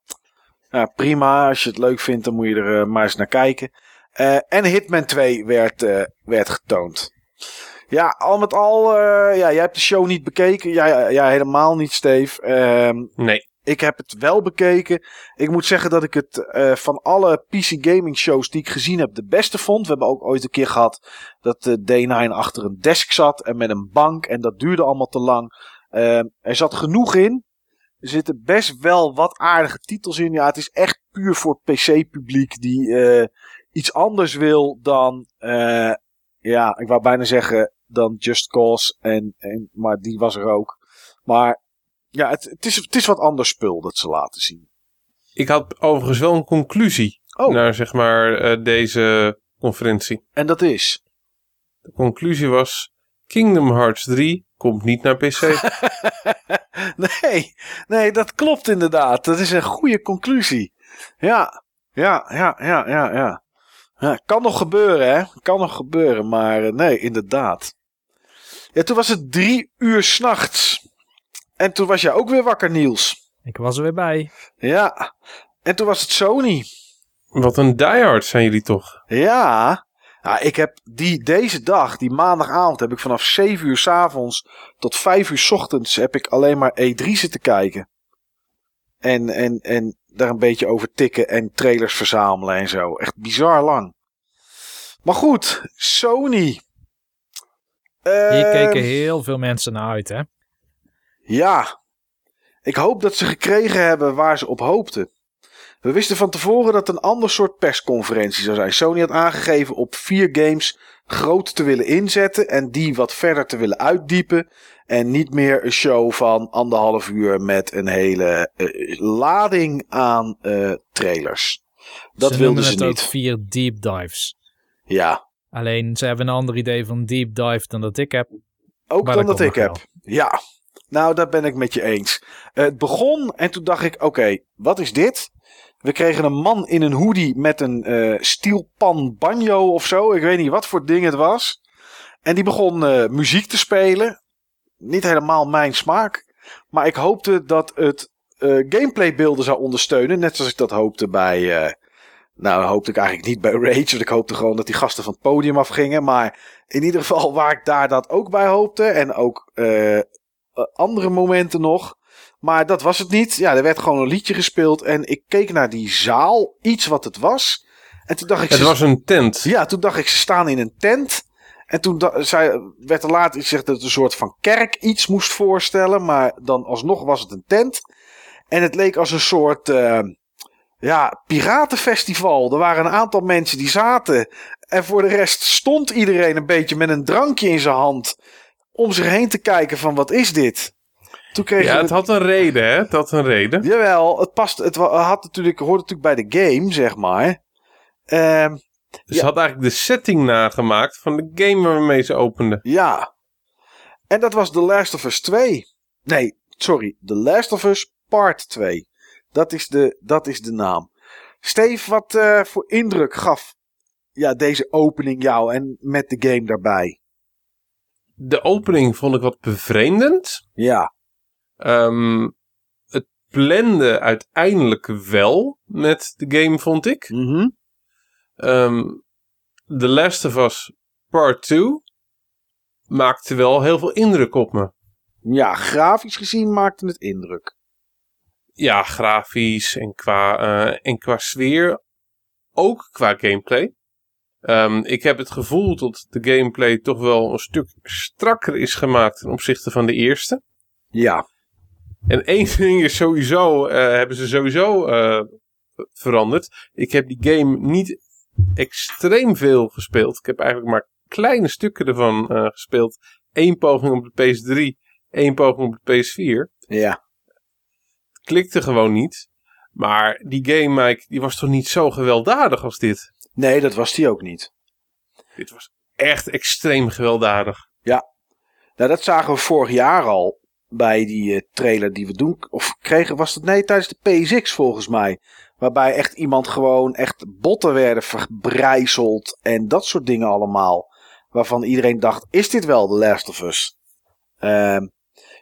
[0.70, 1.48] ja, prima.
[1.48, 3.70] Als je het leuk vindt, dan moet je er eh, maar eens naar kijken.
[4.10, 7.10] Eh, en Hitman 2 werd, eh, werd getoond.
[7.88, 10.70] Ja, al met al, ja, jij hebt de show niet bekeken.
[10.70, 12.42] Ja, ja helemaal niet, Steve.
[12.42, 13.49] Ehm, Nee.
[13.62, 15.02] Ik heb het wel bekeken.
[15.34, 18.98] Ik moet zeggen dat ik het eh, van alle PC gaming shows die ik gezien
[18.98, 19.82] heb de beste vond.
[19.82, 21.10] We hebben ook ooit een keer gehad
[21.40, 24.26] dat de D9 achter een desk zat en met een bank.
[24.26, 25.52] En dat duurde allemaal te lang.
[25.90, 27.44] Ehm, er zat genoeg in.
[27.98, 30.32] Er zitten best wel wat aardige titels in.
[30.32, 33.26] Ja, het is echt puur voor PC-publiek die eh,
[33.70, 35.26] iets anders wil dan...
[35.38, 35.92] eh,
[36.38, 38.96] ja, ik wou bijna zeggen dan Just Cause.
[39.00, 40.78] En, en, maar die was er ook.
[41.24, 41.60] Maar
[42.10, 44.68] ja, het, het, is, het is wat anders spul dat ze laten zien.
[45.32, 50.24] Ik had overigens wel een conclusie Oh, naar zeg maar eh, deze conferentie.
[50.32, 51.04] en dat is.
[51.80, 52.92] De conclusie was
[53.26, 55.40] Kingdom Hearts 3 komt niet naar PC.
[57.22, 57.54] nee,
[57.86, 59.24] nee, dat klopt inderdaad.
[59.24, 60.72] Dat is een goede conclusie.
[61.18, 61.62] Ja,
[61.92, 63.42] ja, ja, ja, ja, ja.
[63.98, 65.24] ja kan nog gebeuren, hè?
[65.42, 67.74] Kan nog gebeuren, maar eh, nee, inderdaad.
[68.72, 70.88] Ja, toen was het drie uur s'nachts.
[71.60, 73.32] En toen was jij ook weer wakker, Niels.
[73.42, 74.30] Ik was er weer bij.
[74.56, 75.14] Ja,
[75.62, 76.64] en toen was het Sony.
[77.28, 79.02] Wat een diehard zijn jullie toch?
[79.06, 79.86] Ja.
[80.22, 84.48] ja, ik heb die, deze dag, die maandagavond, heb ik vanaf 7 uur s avonds
[84.78, 87.88] tot 5 uur s ochtends heb ik alleen maar E3 zitten kijken.
[88.98, 92.94] En, en, en daar een beetje over tikken en trailers verzamelen en zo.
[92.94, 93.94] Echt bizar lang.
[95.02, 96.60] Maar goed, Sony.
[98.02, 100.20] Hier Ehm, keken heel veel mensen naar uit, hè?
[101.22, 101.80] Ja.
[102.62, 105.10] Ik hoop dat ze gekregen hebben waar ze op hoopten.
[105.80, 108.72] We wisten van tevoren dat het een ander soort persconferentie zou zijn.
[108.72, 113.56] Sony had aangegeven op vier games groot te willen inzetten en die wat verder te
[113.56, 114.48] willen uitdiepen.
[114.86, 120.72] En niet meer een show van anderhalf uur met een hele eh, lading aan eh,
[120.92, 121.62] trailers.
[122.12, 123.02] Dat ze wilden ze het ook niet.
[123.02, 124.36] vier deep dives.
[124.84, 128.28] Ja, Alleen ze hebben een ander idee van deep dive dan dat ik heb.
[128.88, 129.76] ook dan dat dat ik heb.
[130.02, 130.40] Ja,
[130.90, 132.22] nou daar ben ik met je eens.
[132.52, 135.30] Het begon en toen dacht ik, oké, wat is dit?
[135.80, 140.12] We kregen een man in een hoodie met een eh stielpan banjo of zo.
[140.12, 141.60] Ik weet niet wat voor ding het was.
[142.22, 144.22] En die begon eh, muziek te spelen.
[144.78, 146.24] Niet helemaal mijn smaak.
[146.68, 150.18] Maar ik hoopte dat het eh gameplaybeelden zou ondersteunen.
[150.18, 151.74] Net zoals ik dat hoopte bij...
[152.34, 153.90] nou, hoopte ik eigenlijk niet bij Rage.
[153.90, 156.04] Want ik hoopte gewoon dat die gasten van het podium afgingen.
[156.04, 158.84] Maar in ieder geval waar ik daar dat ook bij hoopte.
[158.84, 159.50] En ook
[160.72, 161.94] andere momenten nog.
[162.38, 163.34] Maar dat was het niet.
[163.34, 164.82] Ja, er werd gewoon een liedje gespeeld.
[164.82, 167.66] En ik keek naar die zaal, iets wat het was.
[168.04, 168.48] En toen dacht ik...
[168.48, 169.42] Het ze- was een tent.
[169.42, 171.22] Ja, toen dacht ik, ze staan in een tent.
[171.66, 175.32] En toen zei, werd er later gezegd dat het een soort van kerk iets moest
[175.32, 176.04] voorstellen.
[176.04, 177.80] Maar dan alsnog was het een tent.
[178.48, 180.00] En het leek als een soort eh,
[180.78, 182.52] ja, piratenfestival.
[182.52, 184.34] Er waren een aantal mensen die zaten.
[184.68, 188.16] En voor de rest stond iedereen een beetje met een drankje in zijn hand.
[188.72, 190.74] Om zich heen te kijken van wat is dit?
[191.32, 192.78] Toen Ja, het had een reden, hè?
[192.78, 193.62] Het had een reden.
[193.62, 194.58] Jawel, het past.
[194.58, 197.42] Het had natuurlijk, hoort natuurlijk bij de game, zeg maar.
[198.04, 198.56] Ehm
[199.04, 202.58] Dus ze had eigenlijk de setting nagemaakt van de game waarmee ze openden.
[202.62, 203.14] Ja.
[204.06, 205.64] En dat was The Last of Us 2.
[206.02, 206.96] Nee, sorry.
[207.04, 208.88] The Last of Us Part 2.
[209.30, 210.90] Dat is de, dat is de naam.
[211.40, 213.54] Steve, wat eh, voor indruk gaf
[214.12, 216.99] ja, deze opening jou en met de game daarbij?
[218.22, 220.48] De opening vond ik wat bevreemdend.
[220.52, 220.94] Ja.
[221.56, 222.28] Ehm,
[222.86, 227.08] het blende uiteindelijk wel met de game, vond ik.
[227.08, 227.48] Mhm.
[228.34, 228.82] Ehm
[229.66, 230.72] The Last of Us
[231.08, 231.82] Part 2
[232.82, 234.72] maakte wel heel veel indruk op me.
[235.20, 237.56] Ja, grafisch gezien maakte het indruk.
[238.52, 241.82] Ja, grafisch en qua, eh, en qua sfeer.
[242.52, 243.74] Ook qua gameplay.
[244.40, 249.18] Ehm, ik heb het gevoel dat de gameplay toch wel een stuk strakker is gemaakt
[249.18, 250.42] ten opzichte van de eerste.
[250.88, 251.28] Ja.
[252.06, 255.24] En één ding is sowieso, eh, hebben ze sowieso eh,
[255.92, 256.68] veranderd.
[256.72, 258.00] Ik heb die game niet
[258.54, 260.18] extreem veel gespeeld.
[260.18, 262.98] Ik heb eigenlijk maar kleine stukken ervan eh, gespeeld.
[263.32, 264.78] Eén poging op de PS3,
[265.10, 266.58] één poging op de PS4.
[266.58, 267.04] Ja.
[268.12, 269.28] Het klikte gewoon niet.
[269.70, 273.12] Maar die game, Mike, die was toch niet zo gewelddadig als dit?
[273.34, 274.52] Nee, dat was die ook niet.
[275.36, 277.68] Dit was echt extreem gewelddadig.
[278.80, 280.38] Nou, dat zagen we vorig jaar al
[280.68, 282.36] bij die eh, trailer die we doen.
[282.50, 285.18] Of kregen, was het nee, tijdens de PSX volgens mij.
[285.56, 290.88] Waarbij echt iemand gewoon echt botten werden verbrijzeld en dat soort dingen allemaal.
[291.28, 293.76] Waarvan iedereen dacht, is dit wel The Last of Us?
[294.38, 294.86] Ehm,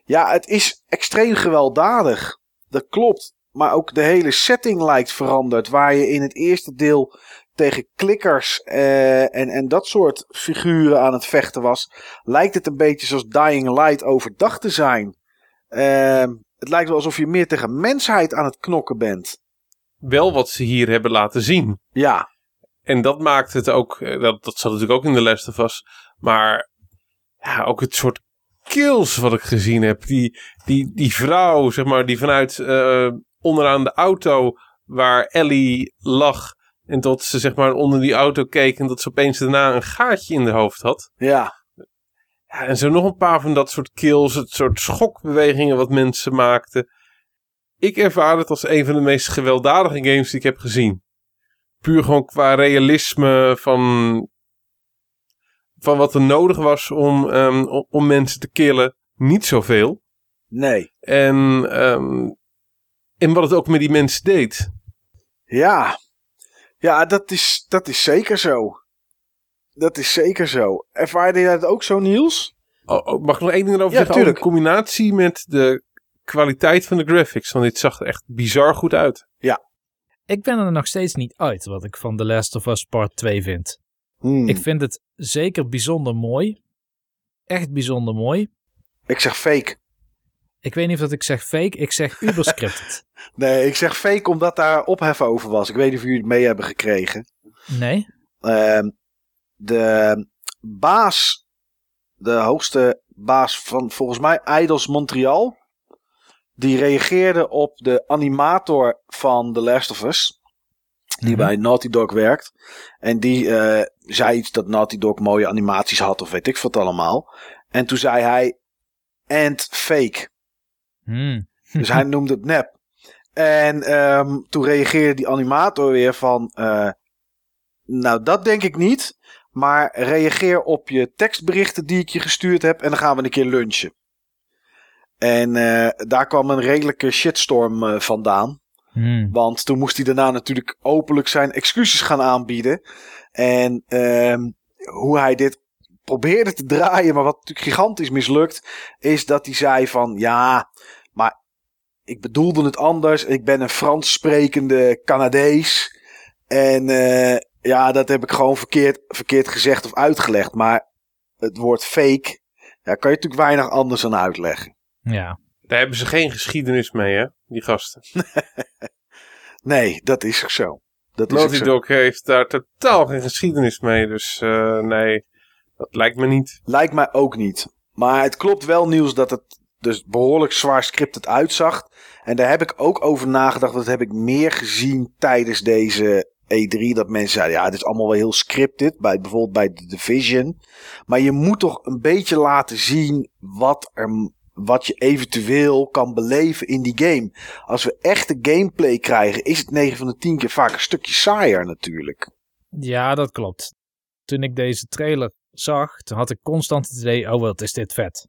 [0.04, 2.38] ja, het is extreem gewelddadig.
[2.68, 3.36] Dat klopt.
[3.50, 5.68] Maar ook de hele setting lijkt veranderd.
[5.68, 7.18] Waar je in het eerste deel
[7.58, 11.90] tegen klikkers eh, en, en dat soort figuren aan het vechten was.
[12.22, 15.16] Lijkt het een beetje zoals Dying Light overdag te zijn.
[15.68, 19.38] Ehm, het lijkt wel alsof je meer tegen mensheid aan het knokken bent.
[19.96, 21.78] Wel wat ze hier hebben laten zien.
[21.90, 22.28] Ja,
[22.82, 25.82] En dat maakt het ook, eh, dat, dat zat natuurlijk ook in de of Us.
[26.16, 26.70] Maar
[27.38, 28.20] ja, ook het soort
[28.62, 30.06] kills wat ik gezien heb.
[30.06, 33.10] Die, die, die vrouw, zeg maar, die vanuit eh,
[33.40, 34.52] onderaan de auto
[34.84, 36.56] waar Ellie lag.
[36.88, 39.82] En tot ze zeg maar onder die auto keek en dat ze opeens daarna een
[39.82, 41.10] gaatje in haar hoofd had.
[41.16, 41.52] ja,
[42.46, 46.34] Ja, en zo nog een paar van dat soort kills, het soort schokbewegingen wat mensen
[46.34, 46.88] maakten.
[47.78, 51.02] Ik ervaar het als een van de meest gewelddadige games die ik heb gezien.
[51.78, 54.28] Puur gewoon qua realisme van,
[55.78, 58.96] van wat er nodig was om, ehm, om, om mensen te killen.
[59.14, 60.02] Niet zoveel.
[60.46, 60.92] nee.
[61.00, 62.30] En, ehm,
[63.16, 64.70] en wat het ook met die mensen deed.
[65.44, 65.98] Ja,
[66.78, 68.72] ja dat, is, dat is zeker zo.
[69.70, 70.86] Dat is zeker zo.
[70.92, 72.56] Ervaarde je dat ook zo, Niels?
[72.84, 74.14] Oh, oh, mag ik nog één ding erover Ja, zeggen?
[74.14, 74.36] Tuurlijk.
[74.36, 75.82] de combinatie met de
[76.24, 77.52] kwaliteit van de graphics.
[77.52, 79.26] Want dit zag er echt bizar goed uit.
[80.28, 83.16] Ik ben er nog steeds niet uit wat ik van The Last of Us Part
[83.16, 83.78] 2 vind.
[84.18, 84.48] Hmm.
[84.48, 86.62] Ik Ik, vind het zeker bijzonder mooi.
[87.44, 88.48] Echt bijzonder mooi.
[89.06, 89.76] zeg fake.
[90.60, 93.04] Ik weet niet of dat ik zeg fake, ik zeg uberscripted.
[93.34, 95.68] Nee, ik zeg fake omdat daar ophef over was.
[95.68, 97.26] Ik weet niet of jullie het mee hebben gekregen.
[97.66, 98.06] Nee?
[98.40, 98.90] Ehm,
[99.54, 100.26] de
[100.60, 101.46] baas,
[102.14, 105.56] de hoogste baas van volgens mij Idols Montreal,
[106.54, 110.40] die reageerde op de animator van The Last of Us,
[111.18, 111.38] die Mhm.
[111.38, 112.52] bij Naughty Dog werkt.
[112.98, 116.76] En die eh, zei iets dat Naughty Dog mooie animaties had of weet ik wat
[116.76, 117.34] allemaal.
[117.68, 118.58] En toen zei hij,
[119.26, 120.28] and fake.
[121.08, 121.48] Hmm.
[121.72, 122.76] Dus hij noemde het nep.
[123.32, 126.50] En ehm, toen reageerde die animator weer van...
[126.54, 126.90] eh,
[127.84, 129.18] nou, dat denk ik niet.
[129.50, 132.82] Maar reageer op je tekstberichten die ik je gestuurd heb...
[132.82, 133.94] en dan gaan we een keer lunchen.
[135.18, 138.60] En eh, daar kwam een redelijke shitstorm eh, vandaan.
[138.90, 139.28] Hmm.
[139.32, 142.80] Want toen moest hij daarna natuurlijk openlijk zijn excuses gaan aanbieden.
[143.30, 145.60] En ehm, hoe hij dit
[146.04, 148.68] probeerde te draaien, maar wat natuurlijk gigantisch mislukt,
[148.98, 150.70] is dat hij zei van ja,
[152.08, 153.24] ik bedoelde het anders.
[153.24, 156.00] Ik ben een Frans sprekende Canadees.
[156.46, 160.54] En eh, ja, dat heb ik gewoon verkeerd, verkeerd gezegd of uitgelegd.
[160.54, 160.86] Maar
[161.36, 162.40] het woord fake,
[162.82, 164.76] daar kan je natuurlijk weinig anders aan uitleggen.
[165.00, 165.40] Ja.
[165.60, 167.26] Daar hebben ze geen geschiedenis mee, hè?
[167.46, 168.02] Die gasten.
[169.62, 170.80] Nee, dat is ook zo.
[171.14, 171.64] Dat is ook Naughty zo.
[171.64, 174.06] Dog heeft daar totaal geen geschiedenis mee.
[174.06, 175.24] Dus eh, nee,
[175.76, 176.60] dat lijkt me niet.
[176.64, 177.66] Lijkt mij ook niet.
[177.92, 181.88] Maar het klopt wel nieuws dat het dus behoorlijk zwaar scripted uitzag.
[182.24, 183.74] En daar heb ik ook over nagedacht.
[183.74, 186.92] Dat heb ik meer gezien tijdens deze E3.
[186.92, 188.98] Dat mensen zeiden, ja, het is allemaal wel heel scripted.
[188.98, 190.58] Bij, bijvoorbeeld bij The Division.
[191.06, 196.66] Maar je moet toch een beetje laten zien wat, er, wat je eventueel kan beleven
[196.66, 197.30] in die game.
[197.64, 201.12] Als we echte gameplay krijgen, is het 9 van de 10 keer vaak een stukje
[201.12, 202.30] saaier natuurlijk.
[202.68, 203.74] Ja, dat klopt.
[204.24, 207.92] Toen ik deze trailer zag, toen had ik constant het idee, oh wat is dit
[207.92, 208.28] vet.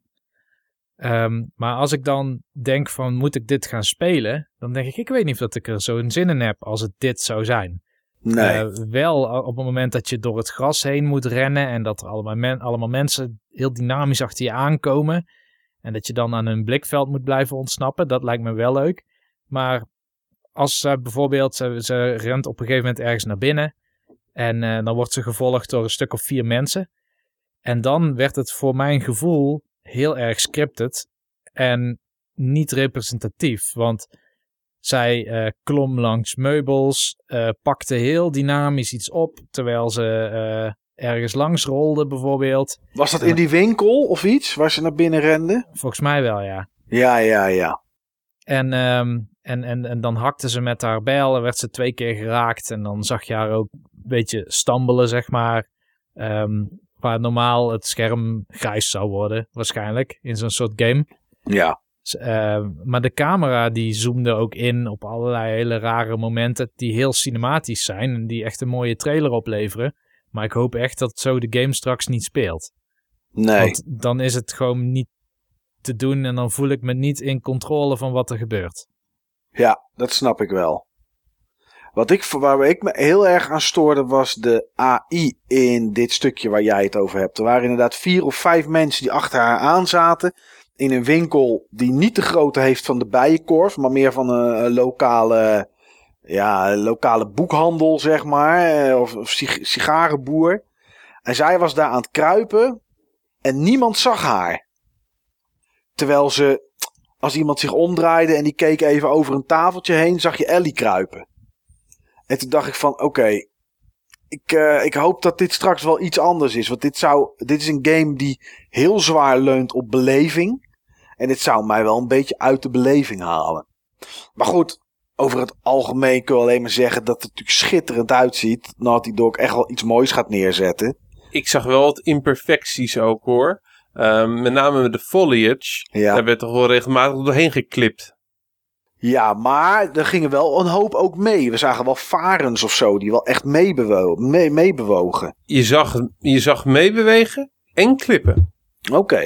[1.00, 4.50] Ehm, maar als ik dan denk van, moet ik dit gaan spelen?
[4.58, 6.80] Dan denk ik, ik weet niet of dat ik er zo'n zin in heb als
[6.80, 7.82] het dit zou zijn.
[8.18, 8.48] Nee.
[8.48, 12.00] Eh, wel op het moment dat je door het gras heen moet rennen en dat
[12.02, 15.24] er allemaal, men- allemaal mensen heel dynamisch achter je aankomen.
[15.80, 19.04] En dat je dan aan hun blikveld moet blijven ontsnappen, dat lijkt me wel leuk.
[19.46, 19.84] Maar
[20.52, 23.74] als ze bijvoorbeeld, ze, ze rent op een gegeven moment ergens naar binnen.
[24.32, 26.90] En eh, dan wordt ze gevolgd door een stuk of vier mensen.
[27.60, 31.08] En dan werd het voor mijn gevoel heel erg scripted
[31.52, 31.98] en
[32.34, 33.72] niet representatief.
[33.72, 34.06] Want
[34.78, 40.72] zij eh, klom langs meubels, eh, pakte heel dynamisch iets op terwijl ze eh,
[41.08, 42.78] ergens langs rolde bijvoorbeeld.
[42.92, 45.66] Was dat in die winkel of iets waar ze naar binnen renden?
[45.72, 46.68] Volgens mij wel, ja.
[46.86, 47.82] Ja, ja, ja.
[48.44, 51.92] En, ehm, en, en, en dan hakte ze met haar bijl en werd ze twee
[51.92, 52.70] keer geraakt.
[52.70, 55.68] En dan zag je haar ook een beetje stambelen, zeg maar.
[56.14, 56.64] Ehm,
[57.00, 61.06] waar normaal het scherm grijs zou worden, waarschijnlijk, in zo'n soort game.
[61.40, 61.80] Ja.
[62.18, 67.12] Eh, maar de camera die zoomde ook in op allerlei hele rare momenten die heel
[67.12, 69.94] cinematisch zijn en die echt een mooie trailer opleveren.
[70.30, 72.72] Maar ik hoop echt dat zo de game straks niet speelt.
[73.30, 73.60] Nee.
[73.60, 75.08] Want dan is het gewoon niet
[75.80, 78.86] te doen en dan voel ik me niet in controle van wat er gebeurt.
[79.50, 80.86] Ja, dat snap ik wel.
[81.92, 86.48] Wat ik, waar ik me heel erg aan stoorde was de AI in dit stukje
[86.48, 87.38] waar jij het over hebt.
[87.38, 90.32] Er waren inderdaad vier of vijf mensen die achter haar aan zaten.
[90.76, 94.72] In een winkel die niet de grootte heeft van de Bijenkorf, maar meer van een,
[94.72, 95.68] lokale,
[96.22, 98.66] ja, lokale boekhandel, zeg maar.
[98.86, 100.62] eh, Of, of sig- sigarenboer.
[101.22, 102.80] En zij was daar aan het kruipen
[103.40, 104.66] en niemand zag haar.
[105.94, 106.68] Terwijl ze
[107.18, 110.72] als iemand zich omdraaide en die keek even over een tafeltje heen, zag je Ellie
[110.72, 111.28] kruipen.
[112.30, 113.28] En toen dacht ik van, oké,
[114.28, 116.68] ik, eh, ik hoop dat dit straks wel iets anders is.
[116.68, 120.68] Want dit, zou, dit is een game die heel zwaar leunt op beleving.
[121.16, 123.66] En dit zou mij wel een beetje uit de beleving halen.
[124.32, 124.78] Maar goed,
[125.16, 128.74] over het algemeen kun je alleen maar zeggen dat het natuurlijk schitterend uitziet.
[128.76, 130.96] Naughty Dog echt wel iets moois gaat neerzetten.
[131.30, 133.60] Ik zag wel wat imperfecties ook hoor.
[133.92, 135.88] Ehm, met name met de foliage.
[135.92, 136.14] Ja.
[136.14, 138.18] Daar werd toch wel regelmatig doorheen geklipt.
[139.02, 141.50] Ja, maar er gingen wel een hoop ook mee.
[141.50, 145.34] We zagen wel varens of zo die wel echt meebewo mee, meebewogen.
[145.44, 148.52] Je zag, je zag meebewegen en klippen.
[148.92, 149.22] Oké.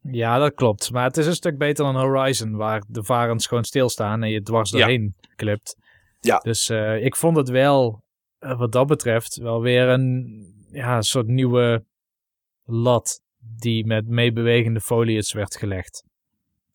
[0.00, 0.92] Ja, dat klopt.
[0.92, 4.42] Maar het is een stuk beter dan Horizon, waar de varens gewoon stilstaan en je
[4.42, 4.78] dwars Ja.
[4.78, 5.76] doorheen klipt.
[6.20, 6.38] Ja.
[6.38, 8.02] Dus eh, ik vond het wel,
[8.38, 10.26] eh, wat dat betreft, wel weer een
[10.70, 11.84] ja, soort nieuwe
[12.64, 13.20] lat
[13.58, 16.04] die met meebewegende foliage werd gelegd.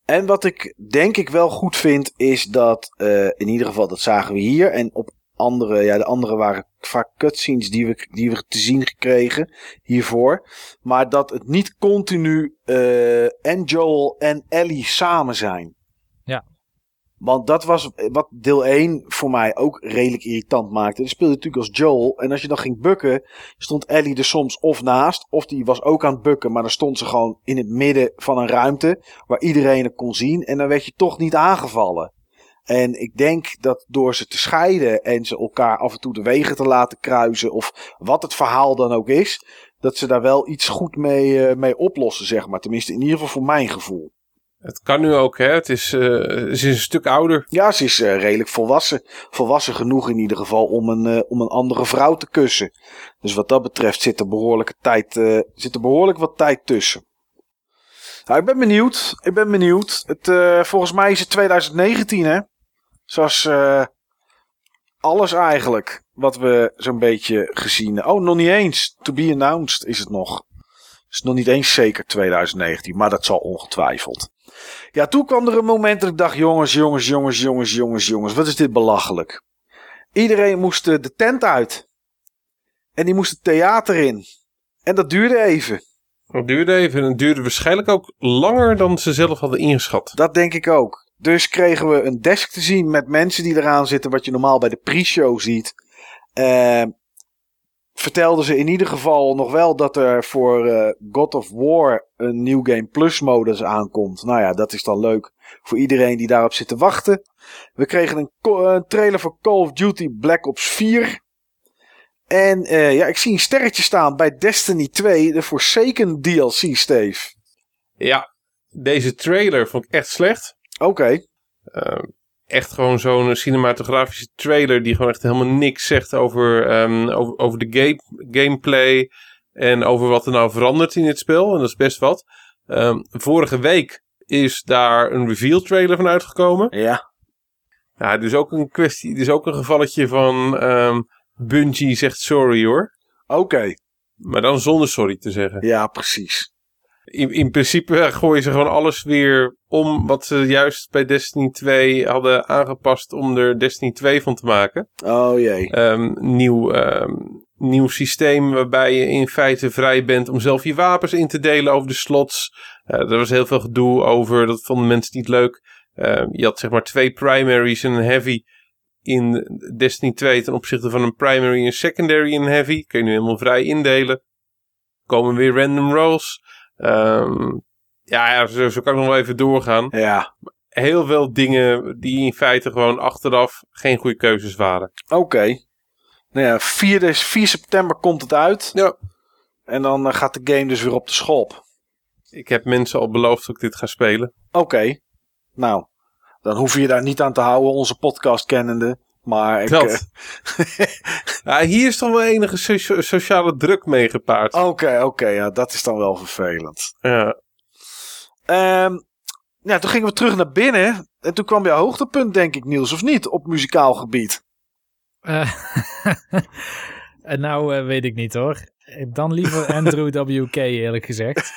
[0.04, 4.00] En wat ik denk ik wel goed vind, is dat eh, in ieder geval, dat
[4.00, 4.70] zagen we hier.
[4.70, 8.86] En op andere, ja, de andere waren vaak cutscenes die we, die we te zien
[8.86, 10.48] gekregen hiervoor.
[10.82, 15.74] Maar dat het niet continu eh, en Joel en Ellie samen zijn.
[17.24, 21.02] Want dat was wat deel 1 voor mij ook redelijk irritant maakte.
[21.02, 22.18] Je speelde natuurlijk als Joel.
[22.18, 23.22] En als je dan ging bukken,
[23.56, 25.26] stond Ellie er soms of naast.
[25.30, 28.12] Of die was ook aan het bukken, maar dan stond ze gewoon in het midden
[28.16, 29.04] van een ruimte.
[29.26, 30.42] Waar iedereen het kon zien.
[30.42, 32.12] En dan werd je toch niet aangevallen.
[32.64, 36.22] En ik denk dat door ze te scheiden en ze elkaar af en toe de
[36.22, 37.52] wegen te laten kruisen.
[37.52, 39.46] Of wat het verhaal dan ook is.
[39.78, 42.60] Dat ze daar wel iets goed mee, eh, mee oplossen, zeg maar.
[42.60, 44.12] Tenminste, in ieder geval voor mijn gevoel.
[44.64, 45.48] Het kan nu ook, hè.
[45.48, 47.46] Het is, eh, ze is een stuk ouder.
[47.48, 49.02] Ja, ze is eh, redelijk volwassen.
[49.30, 52.70] Volwassen genoeg in ieder geval om een, eh, om een andere vrouw te kussen.
[53.20, 57.06] Dus wat dat betreft zit er, behoorlijke tijd, eh, zit er behoorlijk wat tijd tussen.
[58.24, 59.14] Nou, ik ben benieuwd.
[59.22, 60.02] Ik ben benieuwd.
[60.06, 62.40] Het, eh, volgens mij is het 2019, hè?
[63.04, 63.84] Zoals eh,
[64.98, 66.02] alles eigenlijk.
[66.12, 68.96] Wat we zo'n beetje gezien Oh, nog niet eens.
[69.02, 70.42] To be announced is het nog.
[71.08, 72.96] Is nog niet eens zeker 2019.
[72.96, 74.32] Maar dat zal ongetwijfeld.
[74.90, 78.34] Ja, toen kwam er een moment dat ik dacht: jongens, jongens, jongens, jongens, jongens, jongens,
[78.34, 79.42] wat is dit belachelijk?
[80.12, 81.88] Iedereen moest eh, de tent uit.
[82.94, 84.24] En die moest het theater in.
[84.82, 85.82] En dat duurde even.
[86.26, 90.12] Het duurde even en het duurde waarschijnlijk ook langer dan ze zelf hadden ingeschat.
[90.14, 91.04] Dat denk ik ook.
[91.16, 94.58] Dus kregen we een desk te zien met mensen die eraan zitten, wat je normaal
[94.58, 95.74] bij de pre-show ziet.
[96.38, 96.82] Uh,
[97.94, 102.42] vertelden ze in ieder geval nog wel dat er voor uh, God of War een
[102.42, 104.22] New Game Plus modus aankomt.
[104.22, 107.22] Nou ja, dat is dan leuk voor iedereen die daarop zit te wachten.
[107.72, 111.22] We kregen een, een trailer voor Call of Duty Black Ops 4.
[112.26, 117.34] En uh, ja, ik zie een sterretje staan bij Destiny 2, de Forsaken DLC, Steve.
[117.96, 118.34] Ja,
[118.68, 120.56] deze trailer vond ik echt slecht.
[120.78, 120.84] Oké.
[120.84, 121.26] Okay.
[121.64, 122.02] Uh,
[122.46, 127.58] echt gewoon zo'n cinematografische trailer die gewoon echt helemaal niks zegt over, um, over, over
[127.58, 128.00] de game,
[128.30, 129.10] gameplay
[129.52, 131.52] en over wat er nou verandert in het spel.
[131.52, 132.24] En dat is best wat.
[132.66, 136.78] Um, vorige week is daar een reveal trailer van uitgekomen.
[136.78, 137.12] Ja.
[137.96, 142.90] Ja, dus ook een kwestie, dus ook een gevalletje van um, Bungie zegt sorry hoor.
[143.26, 143.40] Oké.
[143.40, 143.78] Okay.
[144.14, 145.66] Maar dan zonder sorry te zeggen.
[145.66, 146.52] Ja, precies.
[147.04, 152.06] In, in principe gooien ze gewoon alles weer om wat ze juist bij Destiny 2
[152.06, 154.88] hadden aangepast om er Destiny 2 van te maken.
[155.04, 155.78] Oh jee.
[155.78, 161.12] Um, nieuw, um, nieuw systeem waarbij je in feite vrij bent om zelf je wapens
[161.12, 162.52] in te delen over de slots.
[162.86, 165.62] Uh, er was heel veel gedoe over, dat vonden mensen niet leuk.
[165.96, 168.42] Uh, je had zeg maar twee primaries en een heavy
[169.02, 169.46] in
[169.76, 172.82] Destiny 2 ten opzichte van een primary en een secondary en heavy.
[172.82, 174.22] Kun je nu helemaal vrij indelen.
[175.06, 176.42] Komen weer random rolls.
[176.76, 177.64] Um,
[178.04, 179.86] ja, zo, zo, kan ik nog wel even doorgaan.
[179.90, 180.34] Ja.
[180.68, 184.92] Heel veel dingen die in feite gewoon achteraf geen goede keuzes waren.
[185.04, 185.14] Oké.
[185.14, 185.66] Okay.
[186.30, 188.70] Nou ja, 4, dus 4 september komt het uit.
[188.72, 188.96] Ja.
[189.64, 191.64] En dan uh, gaat de game dus weer op de schop.
[192.30, 194.32] Ik heb mensen al beloofd dat ik dit ga spelen.
[194.46, 194.58] Oké.
[194.58, 195.00] Okay.
[195.54, 195.86] Nou,
[196.40, 198.98] dan hoef je je daar niet aan te houden, onze podcast kennende.
[199.22, 200.08] Maar ik, dat.
[200.56, 200.76] Uh...
[201.44, 204.54] ja, hier is toch wel enige so sociale druk mee gepaard.
[204.54, 205.28] Oké, okay, oké.
[205.28, 206.94] Ja, dat is dan wel vervelend.
[207.00, 207.42] Ja.
[208.46, 209.04] Um,
[209.58, 211.08] ja, toen gingen we terug naar binnen.
[211.20, 213.28] En toen kwam jouw hoogtepunt, denk ik, Niels, of niet?
[213.28, 214.44] Op muzikaal gebied.
[215.22, 215.52] Uh,
[217.44, 218.72] nou, uh, weet ik niet hoor.
[219.08, 221.52] Dan liever Andrew WK, eerlijk gezegd.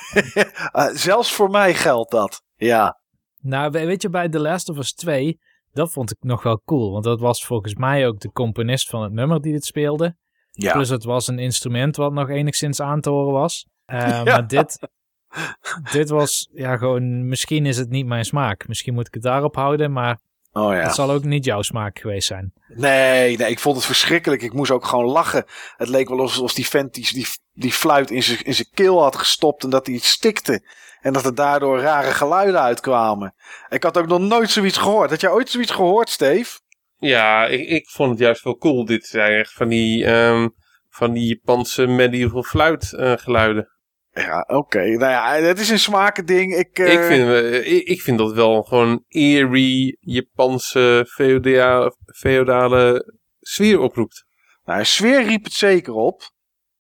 [0.73, 2.43] uh, zelfs voor mij geldt dat.
[2.55, 2.99] Ja.
[3.41, 5.39] Nou, weet je, bij The Last of Us 2,
[5.72, 6.91] dat vond ik nog wel cool.
[6.91, 10.15] Want dat was volgens mij ook de componist van het nummer die het speelde.
[10.51, 10.72] Ja.
[10.72, 13.68] Plus het was een instrument wat nog enigszins aan te horen was.
[13.85, 14.23] ja.
[14.23, 14.80] Maar dit,
[15.91, 18.67] dit was, ja, gewoon, misschien is het niet mijn smaak.
[18.67, 20.19] Misschien moet ik het daarop houden, maar
[20.51, 20.79] oh, ja.
[20.79, 22.53] het zal ook niet jouw smaak geweest zijn.
[22.67, 24.41] Nee, nee, ik vond het verschrikkelijk.
[24.41, 25.45] Ik moest ook gewoon lachen.
[25.77, 29.01] Het leek wel alsof die vent die, die, die fluit in zijn in zijn keel
[29.01, 30.61] had gestopt en dat hij iets stikte.
[31.01, 33.33] En dat er daardoor rare geluiden uitkwamen.
[33.69, 35.09] Ik had ook nog nooit zoiets gehoord.
[35.09, 36.59] Had jij ooit zoiets gehoord, Steve?
[36.97, 38.85] Ja, ik, ik vond het juist wel cool.
[38.85, 40.55] Dit zijn echt van die, um,
[40.89, 43.63] van die Japanse medieval fluitgeluiden.
[43.63, 43.76] Uh,
[44.22, 44.56] ja, oké.
[44.56, 44.94] Okay.
[44.94, 46.56] Nou ja, het is een smakending.
[46.56, 46.94] Ik, uh...
[46.94, 54.26] ik, vind, ik, ik vind dat wel gewoon eerie Japanse feodale, feodale sfeer oproept.
[54.65, 56.31] Nou, sfeer riep het zeker op.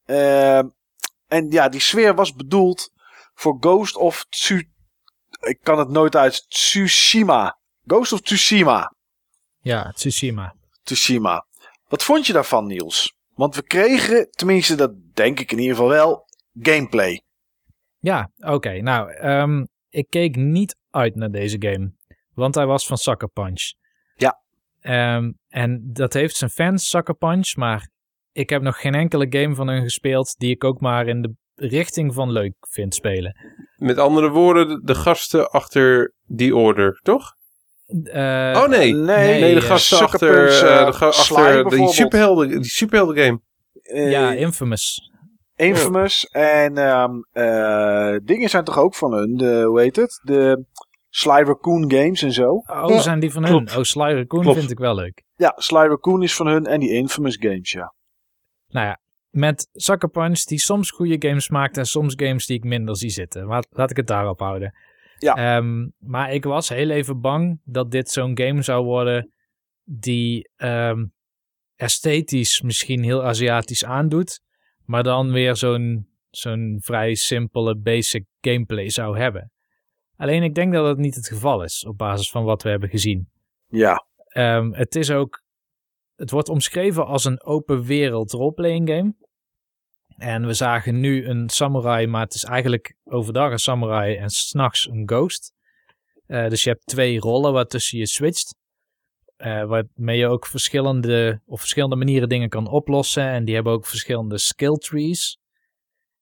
[0.05, 0.57] Uh,
[1.27, 2.89] en ja, die sfeer was bedoeld
[3.33, 4.69] voor Ghost of Tsu...
[5.39, 6.49] Ik kan het nooit uit.
[6.49, 7.59] Tsushima.
[7.85, 8.93] Ghost of Tsushima.
[9.61, 10.55] Ja, Tsushima.
[10.83, 11.45] Tsushima.
[11.87, 13.15] Wat vond je daarvan, Niels?
[13.35, 16.25] Want we kregen, tenminste dat denk ik in ieder geval wel,
[16.61, 17.21] gameplay.
[18.07, 18.53] Ja, oké.
[18.53, 18.79] Okay.
[18.79, 21.91] Nou, um, ik keek niet uit naar deze game.
[22.33, 23.73] Want hij was van Sucker Punch.
[24.15, 24.41] Ja.
[25.15, 27.55] Um, en dat heeft zijn fans, Sucker Punch.
[27.55, 27.89] Maar
[28.31, 31.35] ik heb nog geen enkele game van hun gespeeld die ik ook maar in de
[31.55, 33.35] richting van leuk vind spelen.
[33.75, 37.35] Met andere woorden, de gasten achter die order, toch?
[37.87, 38.93] Uh, oh nee.
[38.93, 43.41] nee, nee, de gasten achter, Punch, uh, de ga achter die superhelden, die superhelden game.
[43.83, 45.11] Uh, ja, Infamous.
[45.57, 46.27] Infamous.
[46.31, 47.25] En um,
[48.23, 50.19] dingen zijn toch ook van hun, de, hoe heet het?
[50.23, 50.65] De
[51.09, 52.51] Sly Raccoon games en zo.
[52.51, 52.99] Oh, ja.
[52.99, 53.69] zijn die van Klopt.
[53.69, 53.79] hun?
[53.79, 54.57] Oh, Sly Raccoon Klopt.
[54.57, 55.23] vind ik wel leuk.
[55.35, 57.93] Ja, Sly Raccoon is van hun en die Infamous games, ja.
[58.67, 62.63] Nou ja, met Sucker Punch die soms goede games maakt en soms games die ik
[62.63, 63.45] minder zie zitten.
[63.45, 64.73] Laat, laat ik het daarop houden.
[65.17, 65.57] Ja.
[65.57, 69.31] Um, maar ik was heel even bang dat dit zo'n game zou worden
[69.83, 71.13] die um,
[71.75, 74.41] esthetisch misschien heel Aziatisch aandoet,
[74.87, 79.51] maar dan weer zo'n zo'n vrij simpele basic gameplay zou hebben.
[80.15, 82.89] Alleen ik denk dat dat niet het geval is op basis van wat we hebben
[82.89, 83.29] gezien.
[83.67, 84.05] Ja.
[84.33, 85.43] Um, het is ook
[86.15, 89.15] het wordt omschreven als een open wereld roleplaying game.
[90.17, 94.87] En we zagen nu een samurai, maar het is eigenlijk overdag een samurai en s'nachts
[94.87, 95.53] een ghost.
[96.27, 98.55] Uh, dus je hebt twee rollen waartussen je switcht.
[99.37, 103.23] Uh, waarmee je ook verschillende, op verschillende manieren dingen kan oplossen.
[103.23, 105.39] En die hebben ook verschillende skill trees.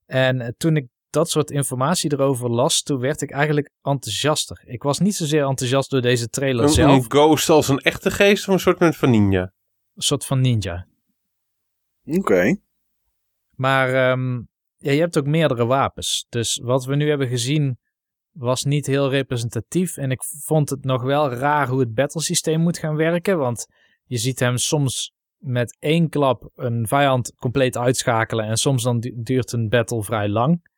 [0.05, 4.63] En uh, toen ik dat soort informatie erover las, toen werd ik eigenlijk enthousiaster.
[4.65, 6.95] Ik was niet zozeer enthousiast door deze trailer Een, zelf.
[6.95, 9.41] een ghost als een echte geest of een soort van ninja?
[9.95, 10.87] Een soort van ninja.
[12.05, 12.57] Oké.
[13.49, 14.35] Maar ehm,
[14.77, 16.25] ja, je hebt ook meerdere wapens.
[16.29, 17.79] Dus wat we nu hebben gezien
[18.37, 19.97] was niet heel representatief.
[19.97, 23.37] En ik vond het nog wel raar hoe het battlesysteem moet gaan werken.
[23.37, 23.65] Want
[24.05, 28.45] je ziet hem soms met één klap een vijand compleet uitschakelen.
[28.45, 30.69] En soms dan du- duurt een battle vrij lang.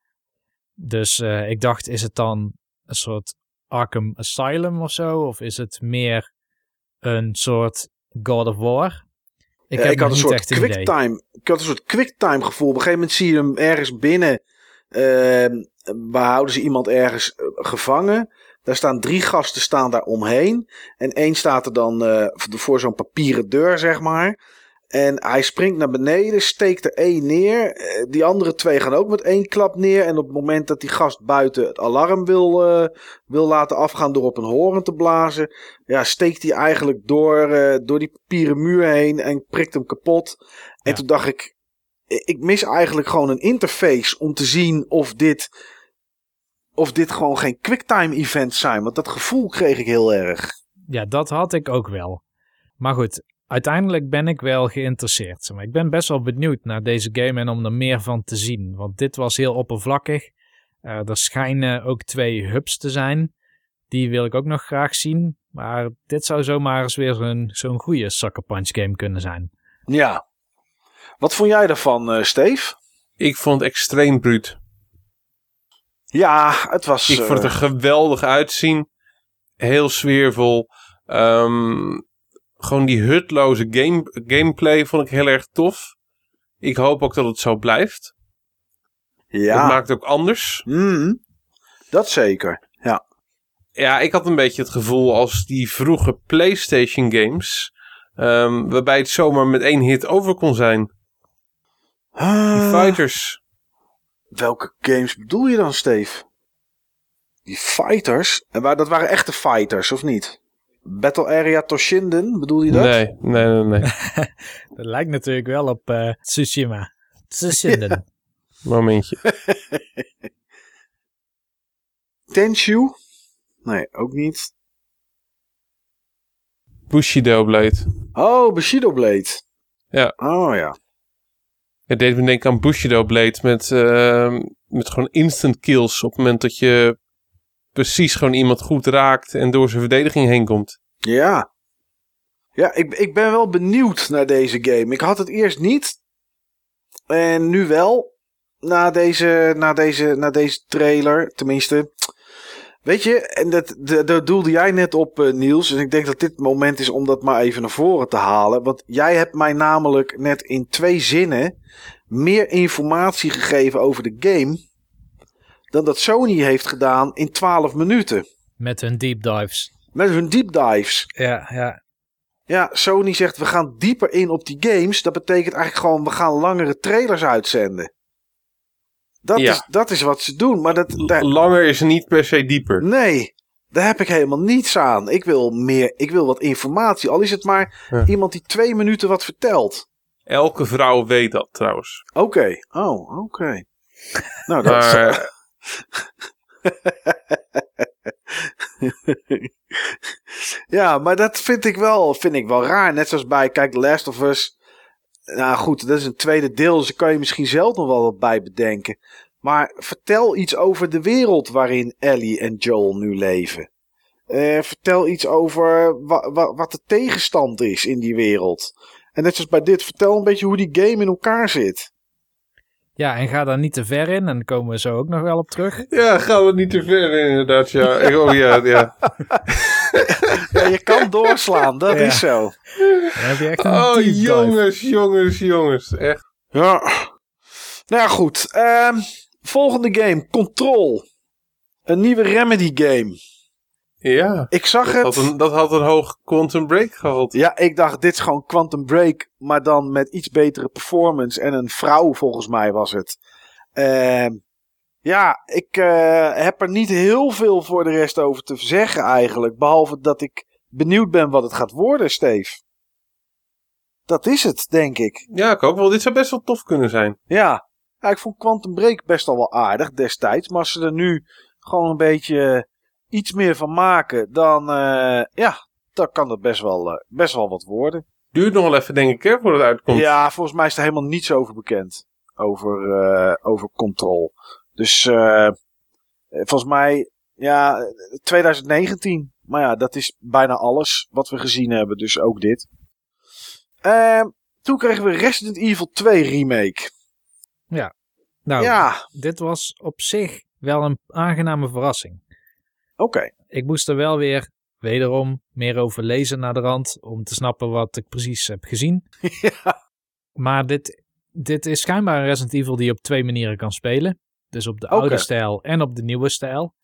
[0.74, 2.54] Dus eh, ik dacht, is het dan
[2.86, 3.36] een soort
[3.68, 5.28] Arkham Asylum of zo?
[5.28, 6.32] Of is het meer
[7.00, 7.90] een soort
[8.24, 9.06] God of War?
[9.68, 11.24] Ik Ja, heb ik had een soort quicktime.
[11.32, 12.70] Ik had een soort quicktime gevoel.
[12.70, 14.42] Op een gegeven moment zie je hem ergens binnen.
[14.90, 15.64] ehm
[15.96, 18.30] waar houden ze iemand ergens eh, gevangen?
[18.64, 20.70] Daar staan drie gasten staan daar omheen.
[20.98, 24.56] En één staat er dan eh, voor zo'n papieren deur, zeg maar.
[24.88, 27.72] En hij springt naar beneden, steekt er één neer.
[27.72, 30.04] Eh, Die andere twee gaan ook met één klap neer.
[30.04, 32.60] En op het moment dat die gast buiten het alarm wil,
[33.26, 35.54] wil laten afgaan door op een horen te blazen,
[35.86, 37.48] ja, steekt hij eigenlijk door,
[37.86, 40.36] door die papieren muur heen en prikt hem kapot.
[40.82, 40.94] En Ja.
[40.94, 41.56] toen dacht ik,
[42.08, 45.50] ik mis eigenlijk gewoon een interface om te zien of dit,
[46.78, 48.84] of dit gewoon geen quicktime events zijn.
[48.84, 50.52] Want dat gevoel kreeg ik heel erg.
[50.88, 52.24] Ja, dat had ik ook wel.
[52.76, 55.50] Maar goed, uiteindelijk ben ik wel geïnteresseerd.
[55.54, 58.36] Maar ik ben best wel benieuwd naar deze game en om er meer van te
[58.36, 58.76] zien.
[58.76, 60.30] Want dit was heel oppervlakkig.
[60.82, 63.34] Eh, er schijnen ook twee hubs te zijn.
[63.88, 65.38] Die wil ik ook nog graag zien.
[65.52, 69.50] Maar dit zou zomaar eens weer zo'n zo'n goede Sucker Punch game kunnen zijn.
[69.86, 70.28] Ja.
[71.18, 72.76] Wat vond jij daarvan, eh Steve?
[73.16, 74.60] Ik vond het extreem bruut.
[76.10, 77.10] Ja, het was...
[77.10, 78.90] Ik vond het er eh, geweldig uitzien.
[79.56, 80.68] Heel sfeervol.
[81.06, 82.00] Ehm,
[82.58, 85.96] gewoon die hutloze game, gameplay vond ik heel erg tof.
[86.60, 88.14] Ik hoop ook dat het zo blijft.
[89.28, 89.60] ja.
[89.60, 90.62] Het maakt ook anders.
[90.66, 91.20] Mm,
[91.90, 92.68] dat zeker.
[92.72, 93.06] Ja.
[93.72, 97.72] Ja, ik had een beetje het gevoel als die vroege PlayStation games.
[98.16, 100.86] ehm, waarbij het zomaar met één hit over kon zijn.
[102.12, 103.42] Die Ah, fighters.
[104.30, 106.24] Welke games bedoel je dan, Steve?
[107.44, 108.46] Die fighters?
[108.50, 110.42] En waar, dat waren echte fighters, of niet?
[110.82, 112.84] Battle Area Toshinden, bedoel je dat?
[112.84, 113.82] Nee, nee, nee, nee.
[114.76, 116.94] Dat lijkt natuurlijk wel op eh, Tsushima.
[117.28, 118.04] Tsushima.
[118.64, 119.18] Momentje.
[122.34, 122.90] Tenshu?
[123.64, 124.54] Nee, ook niet.
[126.88, 128.08] Bushido Blade.
[128.14, 129.42] Oh, Bushido Blade.
[129.90, 130.14] Ja.
[130.16, 130.78] Oh ja.
[131.88, 136.04] Het deed me denken aan Bushido Blade met, ehm, met gewoon instant kills.
[136.04, 136.98] Op het moment dat je
[137.72, 140.80] precies gewoon iemand goed raakt en door zijn verdediging heen komt.
[140.98, 141.54] Ja.
[142.54, 144.94] Ja, ik, ik ben wel benieuwd naar deze game.
[144.94, 146.02] Ik had het eerst niet.
[147.06, 148.16] En nu wel.
[148.60, 151.28] Na deze, na deze, na deze trailer.
[151.28, 151.92] Tenminste.
[152.88, 155.72] Weet je, en dat, dat, dat doelde jij net op, eh, Niels.
[155.72, 158.16] En ik denk dat dit het moment is om dat maar even naar voren te
[158.16, 158.64] halen.
[158.64, 161.58] Want jij hebt mij namelijk net in twee zinnen
[162.06, 164.66] meer informatie gegeven over de game.
[165.66, 168.26] dan dat Sony heeft gedaan in 12 minuten.
[168.56, 169.74] Met hun deep dives.
[169.92, 171.04] Met hun deep dives.
[171.08, 171.84] Ja, ja.
[172.44, 175.02] Ja, Sony zegt we gaan dieper in op die games.
[175.02, 177.94] Dat betekent eigenlijk gewoon we gaan langere trailers uitzenden.
[179.28, 179.52] Dat, Ja.
[179.52, 180.62] is, dat is wat ze doen.
[180.62, 182.84] Maar dat, daar, Langer is niet per se dieper.
[182.84, 183.34] nee,
[183.70, 185.10] daar heb ik helemaal niets aan.
[185.10, 187.10] Ik wil meer, ik wil wat informatie.
[187.10, 188.06] Al is het maar Ja.
[188.06, 189.88] iemand die twee minuten wat vertelt.
[190.24, 192.04] Elke vrouw weet dat trouwens.
[192.14, 193.64] Oké, oh, oké.
[194.46, 194.72] Nou, dat.
[194.72, 195.36] Maar
[200.68, 202.94] ja, maar dat vind ik, wel, vind ik wel raar.
[202.94, 204.57] Net zoals bij, kijk, The Last of Us.
[205.36, 208.02] Nou goed, dat is een tweede deel, dus daar kan je misschien zelf nog wel
[208.02, 208.98] wat bij bedenken.
[209.40, 213.70] Maar vertel iets over de wereld waarin Ellie en Joel nu leven.
[214.26, 218.74] Eh, vertel iets over wa- wa- wat de tegenstand is in die wereld.
[219.12, 221.92] En net zoals bij dit, vertel een beetje hoe die game in elkaar zit.
[222.98, 224.28] Ja, en ga daar niet te ver in.
[224.28, 225.86] En daar komen we zo ook nog wel op terug.
[225.90, 227.72] ja, gaan we niet te ver in, inderdaad.
[227.72, 227.98] Ja.
[227.98, 228.96] Ik- Oh ja, ja.
[230.52, 232.04] Ja, je kan doorslaan, dat Ja.
[232.06, 232.40] is zo.
[232.78, 234.22] Dan heb je echt een Oh deep dive.
[234.22, 235.96] jongens, jongens, jongens.
[235.98, 236.26] Echt.
[236.50, 236.80] Ja.
[237.88, 238.52] Nou ja, goed.
[238.52, 238.96] Ehm,
[239.42, 241.04] volgende game, Control.
[241.84, 243.18] Een nieuwe Remedy game.
[244.00, 244.46] Ja.
[244.50, 245.16] Ik zag Dat het.
[245.16, 247.34] had, een, dat had een hoog Quantum Break gehad.
[247.34, 251.42] Ja, ik dacht, dit is gewoon Quantum Break, maar dan met iets betere performance.
[251.42, 253.18] En een vrouw, volgens mij was het.
[253.72, 254.32] Ehm,
[255.00, 259.58] ja, ik eh, heb er niet heel veel voor de rest over te zeggen eigenlijk.
[259.58, 262.62] Behalve dat ik benieuwd ben wat het gaat worden, Steve.
[264.06, 265.28] Dat is het, denk ik.
[265.34, 265.90] Ja, ik ook wel.
[265.90, 267.18] Dit zou best wel tof kunnen zijn.
[267.24, 267.70] Ja.
[268.00, 270.50] Ja, ik vond Quantum Break best al wel aardig destijds.
[270.50, 271.24] Maar als ze er nu
[271.60, 272.68] gewoon een beetje
[273.10, 277.50] iets meer van maken, dan, eh, ja, dan kan dat best wel, eh, best wel
[277.50, 278.06] wat worden.
[278.32, 280.00] Duurt nog wel even, denk ik, hè, voordat het uitkomt.
[280.00, 282.06] Ja, volgens mij is er helemaal niets over bekend.
[282.36, 284.34] Over, eh, over Control.
[284.74, 285.50] Dus eh,
[286.30, 287.78] volgens mij, ja,
[288.24, 289.32] 2019.
[289.42, 291.98] Maar ja, dat is bijna alles wat we gezien hebben.
[291.98, 292.68] Dus ook dit.
[293.82, 294.30] Ehm,
[294.62, 296.92] toen kregen we Resident Evil 2 remake.
[298.44, 302.22] Nou, Ja, dit was op zich wel een aangename verrassing.
[302.98, 303.32] Oké.
[303.48, 306.98] Ik moest er wel weer, wederom, meer over lezen naar de rand.
[307.02, 309.04] Om te snappen wat ik precies heb gezien.
[309.42, 309.90] ja.
[310.34, 314.20] Maar dit, dit is schijnbaar een Resident Evil die je op twee manieren kan spelen.
[314.50, 316.76] Dus op de oude stijl en op de nieuwe stijl.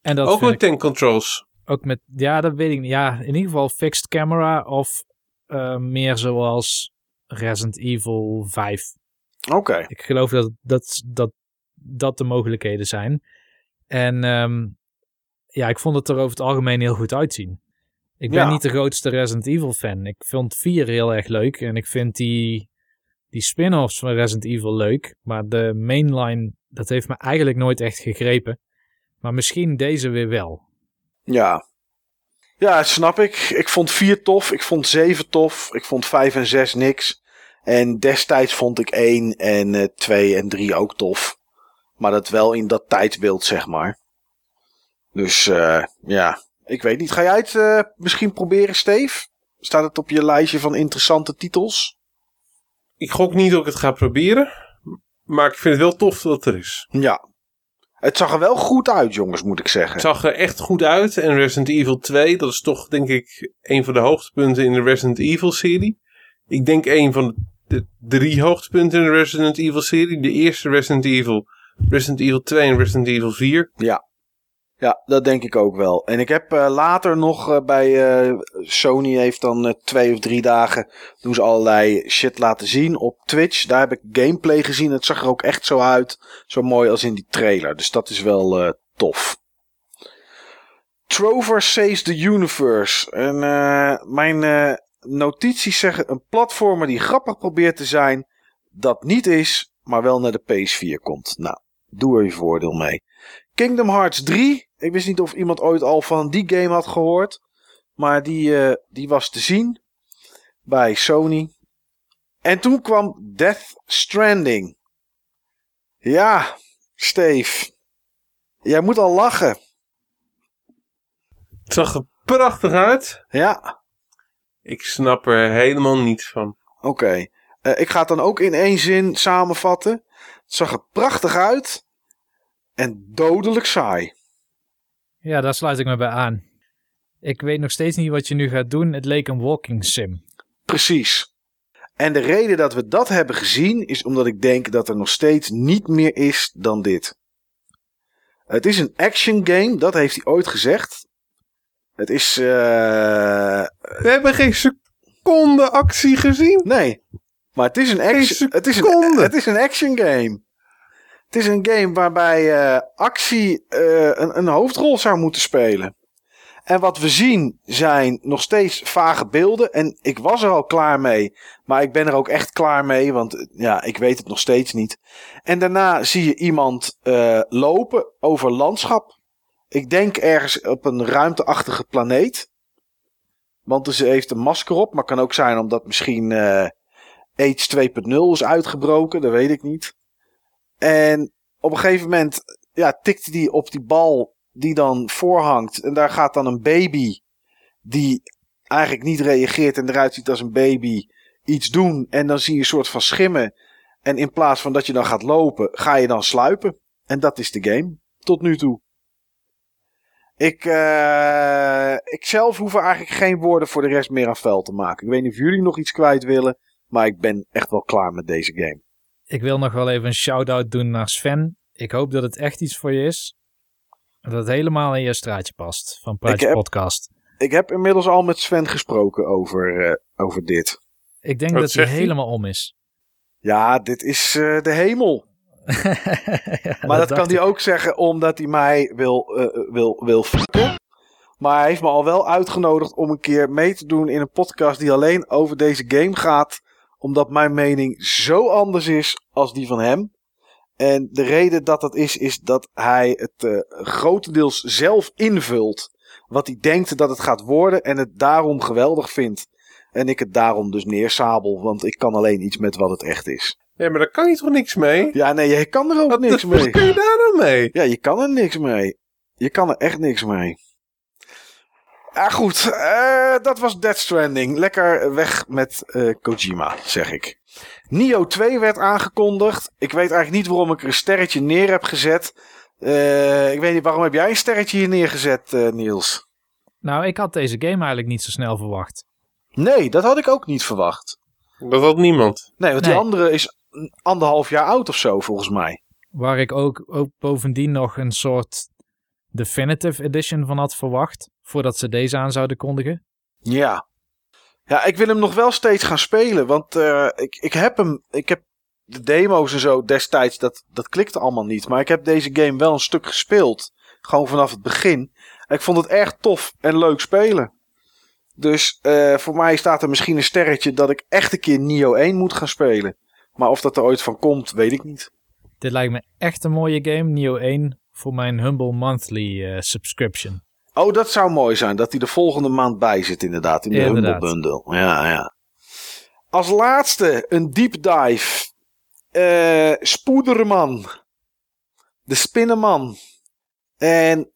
[0.00, 1.46] En dat Ook met tank controls.
[1.64, 2.90] ook met, ja, dat weet ik niet.
[2.90, 5.04] Ja, in ieder geval fixed camera of
[5.46, 6.92] eh, meer zoals
[7.26, 8.82] Resident Evil 5.
[9.52, 9.84] Oké.
[9.88, 11.32] Ik geloof dat dat, dat,
[11.74, 13.22] dat de mogelijkheden zijn.
[13.86, 14.66] En ehm,
[15.52, 17.60] ja, ik vond het er over het algemeen heel goed uitzien.
[18.18, 18.50] Ik ben Ja.
[18.50, 20.06] niet de grootste Resident Evil fan.
[20.06, 21.60] Ik vond 4 heel erg leuk.
[21.60, 22.68] En ik vind die,
[23.30, 25.14] die spin-offs van Resident Evil leuk.
[25.22, 28.58] Maar de mainline, dat heeft me eigenlijk nooit echt gegrepen.
[29.20, 30.62] Maar misschien deze weer wel.
[31.24, 31.66] Ja.
[32.56, 33.34] Ja, snap ik.
[33.36, 34.52] Ik vond 4 tof.
[34.52, 35.74] Ik vond 7 tof.
[35.74, 37.22] Ik vond 5 en 6 niks.
[37.62, 41.38] En destijds vond ik 1 en eh 2 en 3 ook tof.
[41.96, 44.00] Maar dat wel in dat tijdsbeeld, zeg maar.
[45.12, 47.10] Dus eh, ja, ik weet niet.
[47.10, 49.26] Ga jij het eh, misschien proberen, Steve?
[49.58, 51.96] Staat het op je lijstje van interessante titels?
[52.96, 54.48] Ik gok niet dat ik het ga proberen.
[55.22, 56.86] Maar ik vind het wel tof dat het er is.
[56.90, 57.30] Ja.
[57.92, 59.92] Het zag er wel goed uit, jongens, moet ik zeggen.
[59.92, 61.16] Het zag er echt goed uit.
[61.16, 64.82] En Resident Evil 2, dat is toch denk ik een van de hoogtepunten in de
[64.82, 66.00] Resident Evil serie.
[66.46, 67.34] Ik denk een van
[67.66, 70.20] de drie hoogtepunten in de Resident Evil serie.
[70.20, 71.46] De eerste Resident Evil,
[71.88, 73.72] Resident Evil 2 en Resident Evil 4.
[73.76, 74.08] Ja,
[75.06, 76.06] dat denk ik ook wel.
[76.06, 80.42] En ik heb eh, later nog eh, bij eh, Sony heeft dan twee of drie
[80.42, 80.90] dagen
[81.20, 83.66] doen ze allerlei shit laten zien op Twitch.
[83.66, 84.90] Daar heb ik gameplay gezien.
[84.90, 87.76] Het zag er ook echt zo uit, zo mooi als in die trailer.
[87.76, 89.40] Dus dat is wel tof.
[91.06, 93.10] Trover Saves the Universe.
[93.10, 93.38] En
[94.14, 98.26] mijn notities zeggen een platformer die grappig probeert te zijn,
[98.70, 101.34] dat niet is, maar wel naar de PS4 komt.
[101.38, 101.56] Nou,
[101.86, 103.02] doe er je voordeel mee.
[103.54, 104.70] Kingdom Hearts 3.
[104.82, 107.40] Ik wist niet of iemand ooit al van die game had gehoord.
[107.92, 109.82] Maar die, eh, die was te zien
[110.62, 111.54] bij Sony.
[112.40, 114.76] En toen kwam Death Stranding.
[115.98, 116.56] Ja,
[116.94, 117.72] Steve.
[118.62, 119.58] Jij moet al lachen.
[121.64, 123.24] Het zag er prachtig uit.
[123.28, 123.80] Ja,
[124.62, 126.56] Ik snap er helemaal niets van.
[126.80, 127.26] oké.
[127.60, 129.92] Eh, ik ga het dan ook in één zin samenvatten.
[130.44, 131.86] Het zag er prachtig uit.
[132.74, 134.12] En dodelijk saai.
[135.22, 136.42] Ja, daar sluit ik me bij aan.
[137.20, 138.92] Ik weet nog steeds niet wat je nu gaat doen.
[138.92, 140.24] Het leek een walking sim.
[140.64, 141.34] Precies.
[141.94, 145.08] En de reden dat we dat hebben gezien is omdat ik denk dat er nog
[145.08, 147.16] steeds niet meer is dan dit.
[148.46, 151.06] Het is een action game, dat heeft hij ooit gezegd.
[151.94, 152.36] Het is.
[152.38, 156.60] eh, We hebben geen seconde actie gezien.
[156.64, 157.02] nee,
[157.52, 158.50] maar het is een action.
[158.52, 160.40] Het is een, het is een action game.
[161.32, 165.94] Het is een game waarbij eh, actie eh, een, een hoofdrol zou moeten spelen.
[166.64, 169.72] En wat we zien zijn nog steeds vage beelden.
[169.72, 171.36] En ik was er al klaar mee.
[171.64, 173.12] Maar ik ben er ook echt klaar mee.
[173.12, 174.98] Want eh, ja, ik weet het nog steeds niet.
[175.42, 176.98] En daarna zie je iemand
[177.48, 179.18] lopen over landschap.
[179.68, 182.50] Ik denk ergens op een ruimteachtige planeet.
[183.62, 184.94] Want ze heeft een masker op.
[184.94, 186.32] Maar kan ook zijn omdat misschien
[187.36, 187.82] AIDS 2.0
[188.32, 189.20] is uitgebroken.
[189.20, 190.00] Dat weet ik niet.
[190.82, 192.38] En op een gegeven moment
[192.72, 195.82] ja, tikte die op die bal die dan voorhangt.
[195.82, 197.20] En daar gaat dan een baby
[197.80, 198.22] die
[198.62, 201.06] eigenlijk niet reageert en eruit ziet als een baby
[201.44, 202.06] iets doen.
[202.10, 203.54] En dan zie je een soort van schimmen.
[204.00, 206.78] En in plaats van dat je dan gaat lopen, ga je dan sluipen.
[207.04, 207.96] En dat is de game.
[208.18, 208.80] Tot nu toe.
[210.36, 214.62] Ik, eh, ik zelf hoef er eigenlijk geen woorden voor de rest meer aan vuil
[214.62, 215.06] te maken.
[215.06, 216.58] Ik weet niet of jullie nog iets kwijt willen.
[216.86, 218.80] Maar ik ben echt wel klaar met deze game.
[219.32, 221.56] Ik wil nog wel even een shout-out doen naar Sven.
[221.72, 223.36] Ik hoop dat het echt iets voor je is.
[224.20, 227.10] Dat het helemaal in je straatje past van Praatje heb- Podcast.
[227.38, 229.94] Ik heb inmiddels al met Sven gesproken over, eh,
[230.26, 230.80] over dit.
[231.20, 232.74] Ik denk Wat dat hij helemaal om is.
[233.38, 235.24] Ja, dit is eh, de hemel.
[235.64, 237.40] Ja, Maar dat, kan hij ik.
[237.40, 240.74] ook zeggen omdat hij mij wil, eh, wil, wil fucken.
[241.38, 244.30] Maar hij heeft me al wel uitgenodigd om een keer mee te doen in een
[244.30, 246.60] podcast die alleen over deze game gaat.
[247.02, 250.12] Omdat mijn mening zo anders is als die van hem.
[250.76, 255.90] En de reden dat dat is, is dat hij het uh, grotendeels zelf invult.
[256.26, 259.46] Wat hij denkt dat het gaat worden en het daarom geweldig vindt.
[259.90, 263.28] En ik het daarom dus neersabel, want ik kan alleen iets met wat het echt
[263.28, 263.58] is.
[263.74, 265.10] Ja, maar daar kan je toch niks mee?
[265.12, 266.70] Ja, nee, je kan er ook Wat, niks wat mee.
[266.70, 267.68] kun je daar dan mee?
[267.72, 268.98] Ja, je kan er niks mee.
[269.34, 270.56] Je kan er echt niks mee.
[272.14, 272.70] Ja, goed.
[272.72, 274.58] eh, dat was Death Stranding.
[274.58, 277.40] Lekker weg met eh, Kojima, zeg ik.
[277.88, 279.70] Nio 2 werd aangekondigd.
[279.78, 282.34] Ik weet eigenlijk niet waarom ik er een sterretje neer heb gezet.
[282.78, 286.26] Eh, ik weet niet, waarom heb jij een sterretje hier neergezet, eh, Niels?
[286.80, 289.04] Nou, ik had deze game eigenlijk niet zo snel verwacht.
[289.50, 291.18] Nee, dat had ik ook niet verwacht.
[291.58, 292.52] Dat had niemand.
[292.56, 292.94] Nee, want Nee.
[292.94, 293.56] die andere is
[294.02, 295.82] anderhalf jaar oud of zo, volgens mij.
[296.10, 298.68] Waar ik ook, ook bovendien nog een soort
[299.28, 301.30] Definitive Edition van had verwacht.
[301.42, 303.04] Voordat ze deze aan zouden kondigen.
[303.38, 303.86] Ja.
[304.64, 306.46] Ja, ik wil hem nog wel steeds gaan spelen.
[306.46, 308.02] Want eh, ik, ik heb hem.
[308.10, 308.42] Ik heb
[308.84, 310.38] de demo's en zo destijds.
[310.38, 311.68] Dat, dat klikte allemaal niet.
[311.68, 313.72] Maar ik heb deze game wel een stuk gespeeld.
[314.00, 315.12] Gewoon vanaf het begin.
[315.46, 317.52] En ik vond het erg tof en leuk spelen.
[318.34, 321.94] Dus eh, voor mij staat er misschien een sterretje dat ik echt een keer Nio
[321.94, 322.96] 1 moet gaan spelen.
[323.32, 325.10] Maar of dat er ooit van komt, weet ik niet.
[325.58, 330.42] Dit lijkt me echt een mooie game, Neo 1, voor mijn Humble Monthly eh, subscription.
[330.74, 331.76] Oh, dat zou mooi zijn.
[331.76, 333.64] Dat hij de volgende maand bij zit, inderdaad.
[333.64, 334.22] In de Inderdaad.
[334.22, 334.76] Humble Bundle.
[334.76, 335.34] Ja, ja.
[336.30, 338.50] Als laatste een deep dive.
[339.10, 340.86] Eh Spoederman.
[342.02, 342.96] De Spinnenman.
[343.76, 344.32] En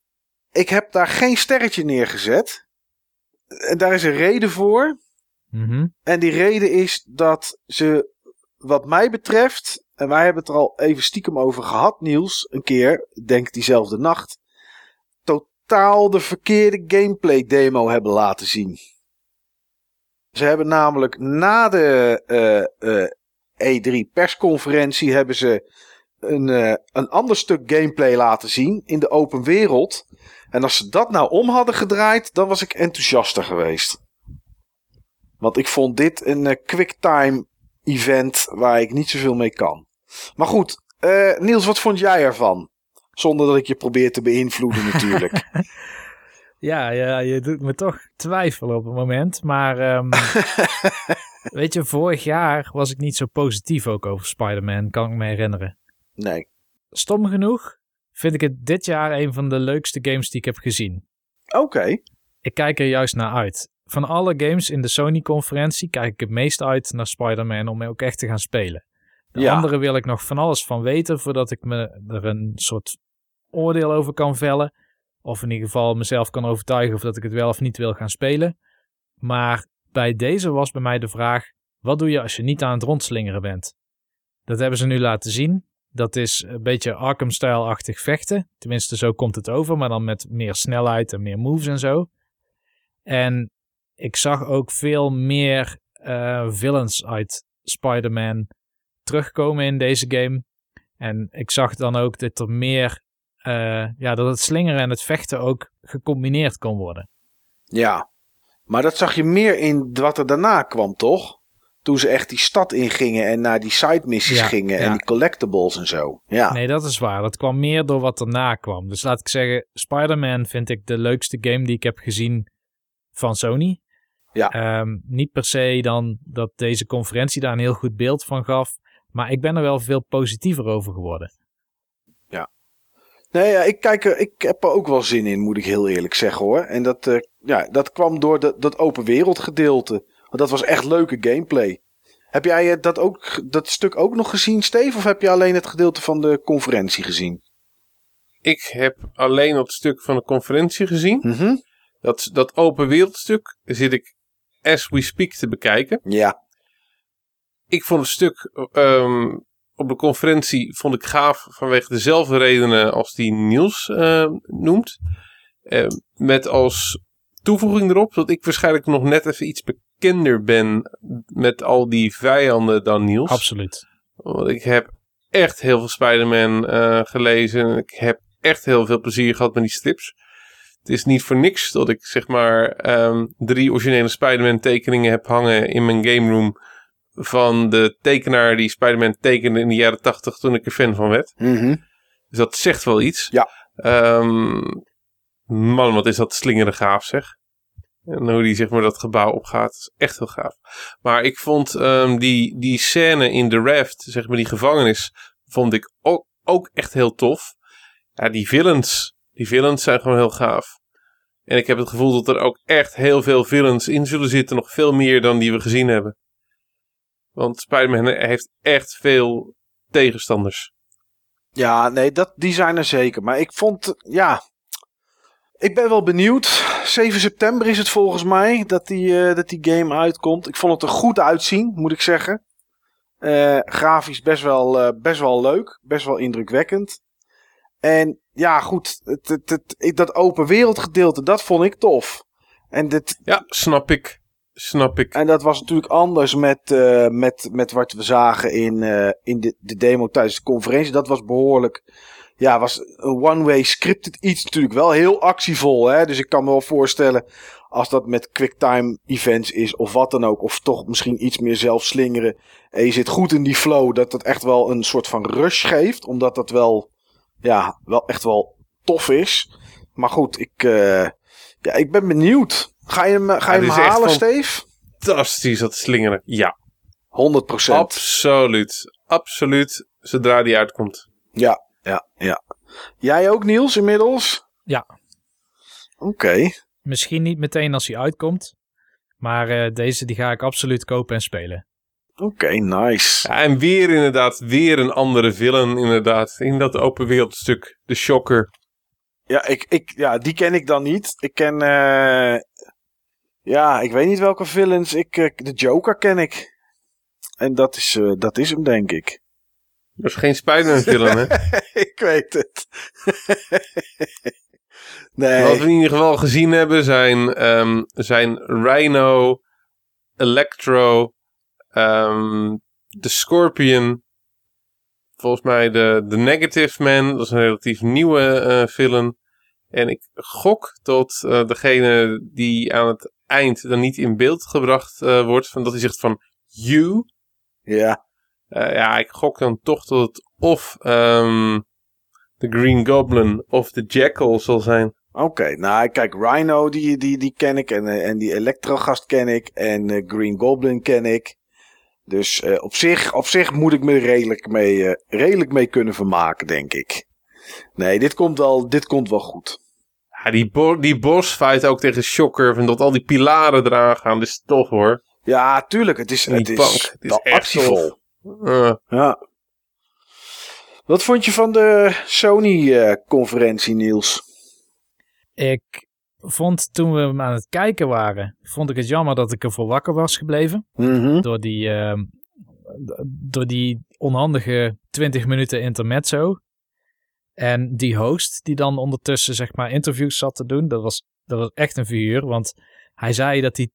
[0.52, 2.66] ik heb daar geen sterretje neergezet.
[3.46, 4.98] En daar is een reden voor.
[5.50, 5.86] Mhm.
[6.02, 8.10] En die reden is dat ze,
[8.56, 12.62] wat mij betreft, en wij hebben het er al even stiekem over gehad, Niels, een
[12.62, 14.38] keer, ik denk diezelfde nacht,
[15.66, 18.78] totaal de verkeerde gameplay demo hebben laten zien.
[20.30, 23.10] Ze hebben namelijk na de eh, eh,
[23.56, 25.72] E3 persconferentie hebben ze
[26.20, 30.06] een, eh, een ander stuk gameplay laten zien in de open wereld.
[30.50, 33.98] En als ze dat nou om hadden gedraaid, dan was ik enthousiaster geweest.
[35.38, 37.46] Want ik vond dit een quicktime
[37.84, 39.86] event waar ik niet zoveel mee kan.
[40.34, 40.76] Maar goed,
[41.38, 42.70] Niels, wat vond jij ervan?
[43.18, 45.32] Zonder dat ik je probeer te beïnvloeden natuurlijk.
[46.58, 49.42] Ja, ja, je doet me toch twijfelen op het moment.
[49.42, 50.08] Maar ehm,
[51.60, 55.24] weet je, vorig jaar was ik niet zo positief ook over Spider-Man, kan ik me
[55.26, 55.78] herinneren.
[56.14, 56.48] nee.
[56.90, 57.76] Stom genoeg
[58.12, 61.04] vind ik het dit jaar een van de leukste games die ik heb gezien.
[61.56, 61.96] Oké.
[62.40, 63.70] Ik kijk er juist naar uit.
[63.84, 68.02] Van alle games in de Sony-conferentie kijk ik het meest uit naar Spider-Man om ook
[68.02, 68.84] echt te gaan spelen.
[69.30, 69.54] De Ja.
[69.54, 72.98] andere wil ik nog van alles van weten voordat ik me er een soort
[73.56, 74.72] oordeel over kan vellen.
[75.20, 77.92] Of in ieder geval mezelf kan overtuigen of dat ik het wel of niet wil
[77.92, 78.58] gaan spelen.
[79.14, 81.44] Maar bij deze was bij mij de vraag:
[81.78, 83.74] wat doe je als je niet aan het rondslingeren bent?
[84.44, 85.66] Dat hebben ze nu laten zien.
[85.88, 88.50] Dat is een beetje Arkham-stijl-achtig vechten.
[88.58, 92.06] Tenminste, zo komt het over, maar dan met meer snelheid en meer moves en zo.
[93.02, 93.50] En
[93.94, 98.46] ik zag ook veel meer eh, villains uit Spider-Man
[99.02, 100.44] terugkomen in deze game.
[100.96, 103.02] En ik zag dan ook dat er meer,
[103.46, 107.08] eh, ja, dat het slingeren en het vechten ook gecombineerd kon worden.
[107.64, 108.10] Ja.
[108.64, 111.38] Maar dat zag je meer in wat er daarna kwam, toch?
[111.82, 115.04] Toen ze echt die stad ingingen en naar die side missies Ja, gingen en die
[115.04, 116.20] collectibles en zo.
[116.26, 116.52] Ja.
[116.52, 117.22] Nee, dat is waar.
[117.22, 118.88] Dat kwam meer door wat erna kwam.
[118.88, 122.46] Dus laat ik zeggen, Spider-Man vind ik de leukste game die ik heb gezien
[123.12, 123.80] van Sony.
[124.32, 124.48] Ja.
[124.48, 128.70] Ehm, niet per se dan dat deze conferentie daar een heel goed beeld van gaf.
[129.08, 131.32] Maar ik ben er wel veel positiever over geworden.
[133.36, 135.88] Nee, ja, ik, kijk er, ik heb er ook wel zin in, moet ik heel
[135.88, 136.60] eerlijk zeggen hoor.
[136.60, 139.92] En dat, eh, ja, dat kwam door de, dat open wereld gedeelte.
[140.16, 141.80] Want dat was echt leuke gameplay.
[142.26, 144.96] Heb jij eh, dat, ook, dat stuk ook nog gezien, Steve?
[144.96, 147.42] Of heb je alleen het gedeelte van de conferentie gezien?
[148.40, 151.18] Ik heb alleen dat stuk van de conferentie gezien.
[151.22, 151.56] Mhm.
[152.00, 154.14] Dat, dat open wereldstuk zit ik
[154.62, 156.00] as we speak te bekijken.
[156.04, 156.44] Ja.
[157.66, 159.38] Ik vond het stuk ehm,
[159.76, 164.98] op de conferentie vond ik gaaf vanwege dezelfde redenen als die Niels eh, noemt.
[165.62, 167.00] Eh, met als
[167.42, 170.90] toevoeging erop dat ik waarschijnlijk nog net even iets bekender ben
[171.26, 173.30] met al die vijanden dan Niels.
[173.30, 173.86] Absoluut.
[174.14, 174.90] Want ik heb
[175.30, 177.76] echt heel veel Spider-Man eh, gelezen.
[177.76, 180.14] Ik heb echt heel veel plezier gehad met die strips.
[180.80, 185.26] Het is niet voor niks dat ik zeg maar ehm, drie originele Spider-Man tekeningen heb
[185.26, 186.56] hangen in mijn game room.
[187.18, 191.08] Van de tekenaar die Spider-Man tekende in de jaren tachtig toen ik er fan van
[191.08, 191.32] werd.
[191.36, 191.76] Mhm.
[192.28, 193.28] Dus dat zegt wel iets.
[193.30, 193.48] Ja.
[193.74, 194.60] Ehm,
[195.44, 197.24] man, wat is dat slingeren gaaf zeg.
[198.04, 200.54] En hoe die zeg maar dat gebouw opgaat, is echt heel gaaf.
[201.00, 205.12] Maar ik vond ehm, die, die scène in de raft, zeg maar die gevangenis,
[205.44, 207.54] vond ik ook ook echt heel tof.
[208.12, 209.14] Ja, die villains.
[209.32, 210.66] Die villains zijn gewoon heel gaaf.
[211.44, 214.56] En ik heb het gevoel dat er ook echt heel veel villains in zullen zitten.
[214.56, 216.16] Nog veel meer dan die we gezien hebben.
[217.36, 219.54] Want Spider-Man heeft echt veel
[219.90, 220.72] tegenstanders.
[221.50, 223.22] Ja, nee, dat, die zijn er zeker.
[223.22, 224.42] Maar ik vond, ja...
[225.56, 226.46] Ik ben wel benieuwd.
[226.84, 230.48] 7 september is het volgens mij dat die, eh, dat die game uitkomt.
[230.48, 232.44] Ik vond het er goed uitzien, moet ik zeggen.
[233.18, 235.78] Eh, grafisch best wel, eh, best wel leuk.
[235.82, 237.00] Best wel indrukwekkend.
[237.78, 239.00] En ja, goed.
[239.04, 242.24] Het, het, het, dat open wereld gedeelte, dat vond ik tof.
[242.68, 244.20] En dit, Ja, snap ik.
[244.58, 245.14] Snap ik.
[245.14, 249.40] en dat was natuurlijk anders met, eh, met, met wat we zagen in, eh, in
[249.40, 250.92] de, de demo tijdens de conferentie.
[250.92, 251.82] Dat was behoorlijk.
[252.36, 255.86] Ja, was een one-way scripted iets natuurlijk wel heel actievol.
[255.86, 256.06] Hè?
[256.06, 257.24] Dus ik kan me wel voorstellen
[257.68, 260.42] als dat met quicktime events is of wat dan ook.
[260.42, 262.36] Of toch misschien iets meer zelf slingeren.
[262.70, 263.94] En je zit goed in die flow.
[263.94, 266.06] Dat dat echt wel een soort van rush geeft.
[266.06, 266.90] Omdat dat wel,
[267.40, 269.58] ja, wel echt wel tof is.
[269.94, 271.08] Maar goed, ik, eh,
[271.66, 272.74] ja, ik ben benieuwd.
[272.84, 274.62] Ga je hem, ga je hem halen, Steve?
[274.98, 276.22] Fantastisch dat slingeren.
[276.24, 276.56] Ja,
[277.08, 277.72] 100%.
[277.72, 278.94] absoluut.
[279.06, 279.88] Absoluut.
[280.00, 281.08] Zodra die uitkomt.
[281.32, 282.42] Ja, ja, ja.
[282.98, 284.44] Jij ook, Niels, inmiddels?
[284.64, 284.86] Ja.
[285.98, 286.50] Oké.
[286.80, 288.54] Misschien niet meteen als hij uitkomt.
[289.16, 291.66] Maar eh, deze die ga ik absoluut kopen en spelen.
[292.14, 293.28] Oké, nice.
[293.28, 296.36] Ja, en weer inderdaad, weer een andere villain inderdaad.
[296.38, 297.78] In dat open wereldstuk.
[297.84, 298.50] De Shocker.
[299.26, 301.14] Ja, ik, ik, ja, die ken ik dan niet.
[301.16, 302.40] Ik ken, eh
[303.42, 304.94] ja, ik weet niet welke villains.
[304.94, 306.54] Ik, eh, de Joker ken ik.
[307.36, 309.20] En dat is, eh, dat is hem, denk ik.
[309.92, 311.24] Dat is geen Spider-Man villain, hè?
[311.86, 312.66] ik weet het.
[315.14, 315.42] nee.
[315.42, 319.40] Wat we in ieder geval gezien hebben zijn, ehm, zijn Rhino,
[320.16, 321.12] Electro,
[321.68, 324.04] ehm, de Scorpion.
[325.16, 327.16] Volgens mij de, de Negative Man.
[327.16, 329.16] Dat is een relatief nieuwe eh villain.
[329.68, 335.02] En ik gok dat eh, degene die aan het eind dan niet in beeld gebracht
[335.02, 335.48] eh, wordt.
[335.48, 337.04] Van dat hij zegt van you.
[337.62, 338.04] Ja,
[338.48, 341.60] ja, ik gok dan toch dat het of ehm,
[342.36, 344.94] de Green Goblin of de Jackal zal zijn.
[345.12, 345.56] oké.
[345.56, 347.70] Nou, kijk, Rhino, die, die, die ken ik.
[347.70, 349.48] En, en die Electro-gast ken ik.
[349.48, 351.36] En eh, Green Goblin ken ik.
[352.08, 355.94] Dus eh, op, zich, op zich moet ik me redelijk mee, eh, redelijk mee kunnen
[355.94, 357.06] vermaken, denk ik.
[357.74, 359.58] Nee, dit komt wel, dit komt wel goed.
[360.24, 362.54] Ja, die, bo die bossfight ook tegen Shocker.
[362.54, 364.18] Van dat al die pilaren eraan gaan.
[364.18, 365.02] Dat is tof hoor.
[365.22, 365.98] Ja, tuurlijk.
[365.98, 367.98] Het is, En het is, bank, het is echt actievol.
[368.44, 369.28] Eh, Ja.
[370.84, 374.22] Wat vond je van de Sony-conferentie, Niels?
[375.34, 375.85] Ik
[376.30, 379.66] vond toen we hem aan het kijken waren, vond ik het jammer dat ik ervoor
[379.66, 380.66] wakker was gebleven.
[380.72, 381.20] Mhm.
[381.20, 382.04] Door die, ehm,
[383.06, 386.34] door die onhandige 20 minuten intermezzo.
[387.34, 391.38] En die host die dan ondertussen zeg maar interviews zat te doen, dat was, dat
[391.38, 392.26] was echt een figuur.
[392.26, 392.52] Want
[392.94, 393.70] hij zei dat hij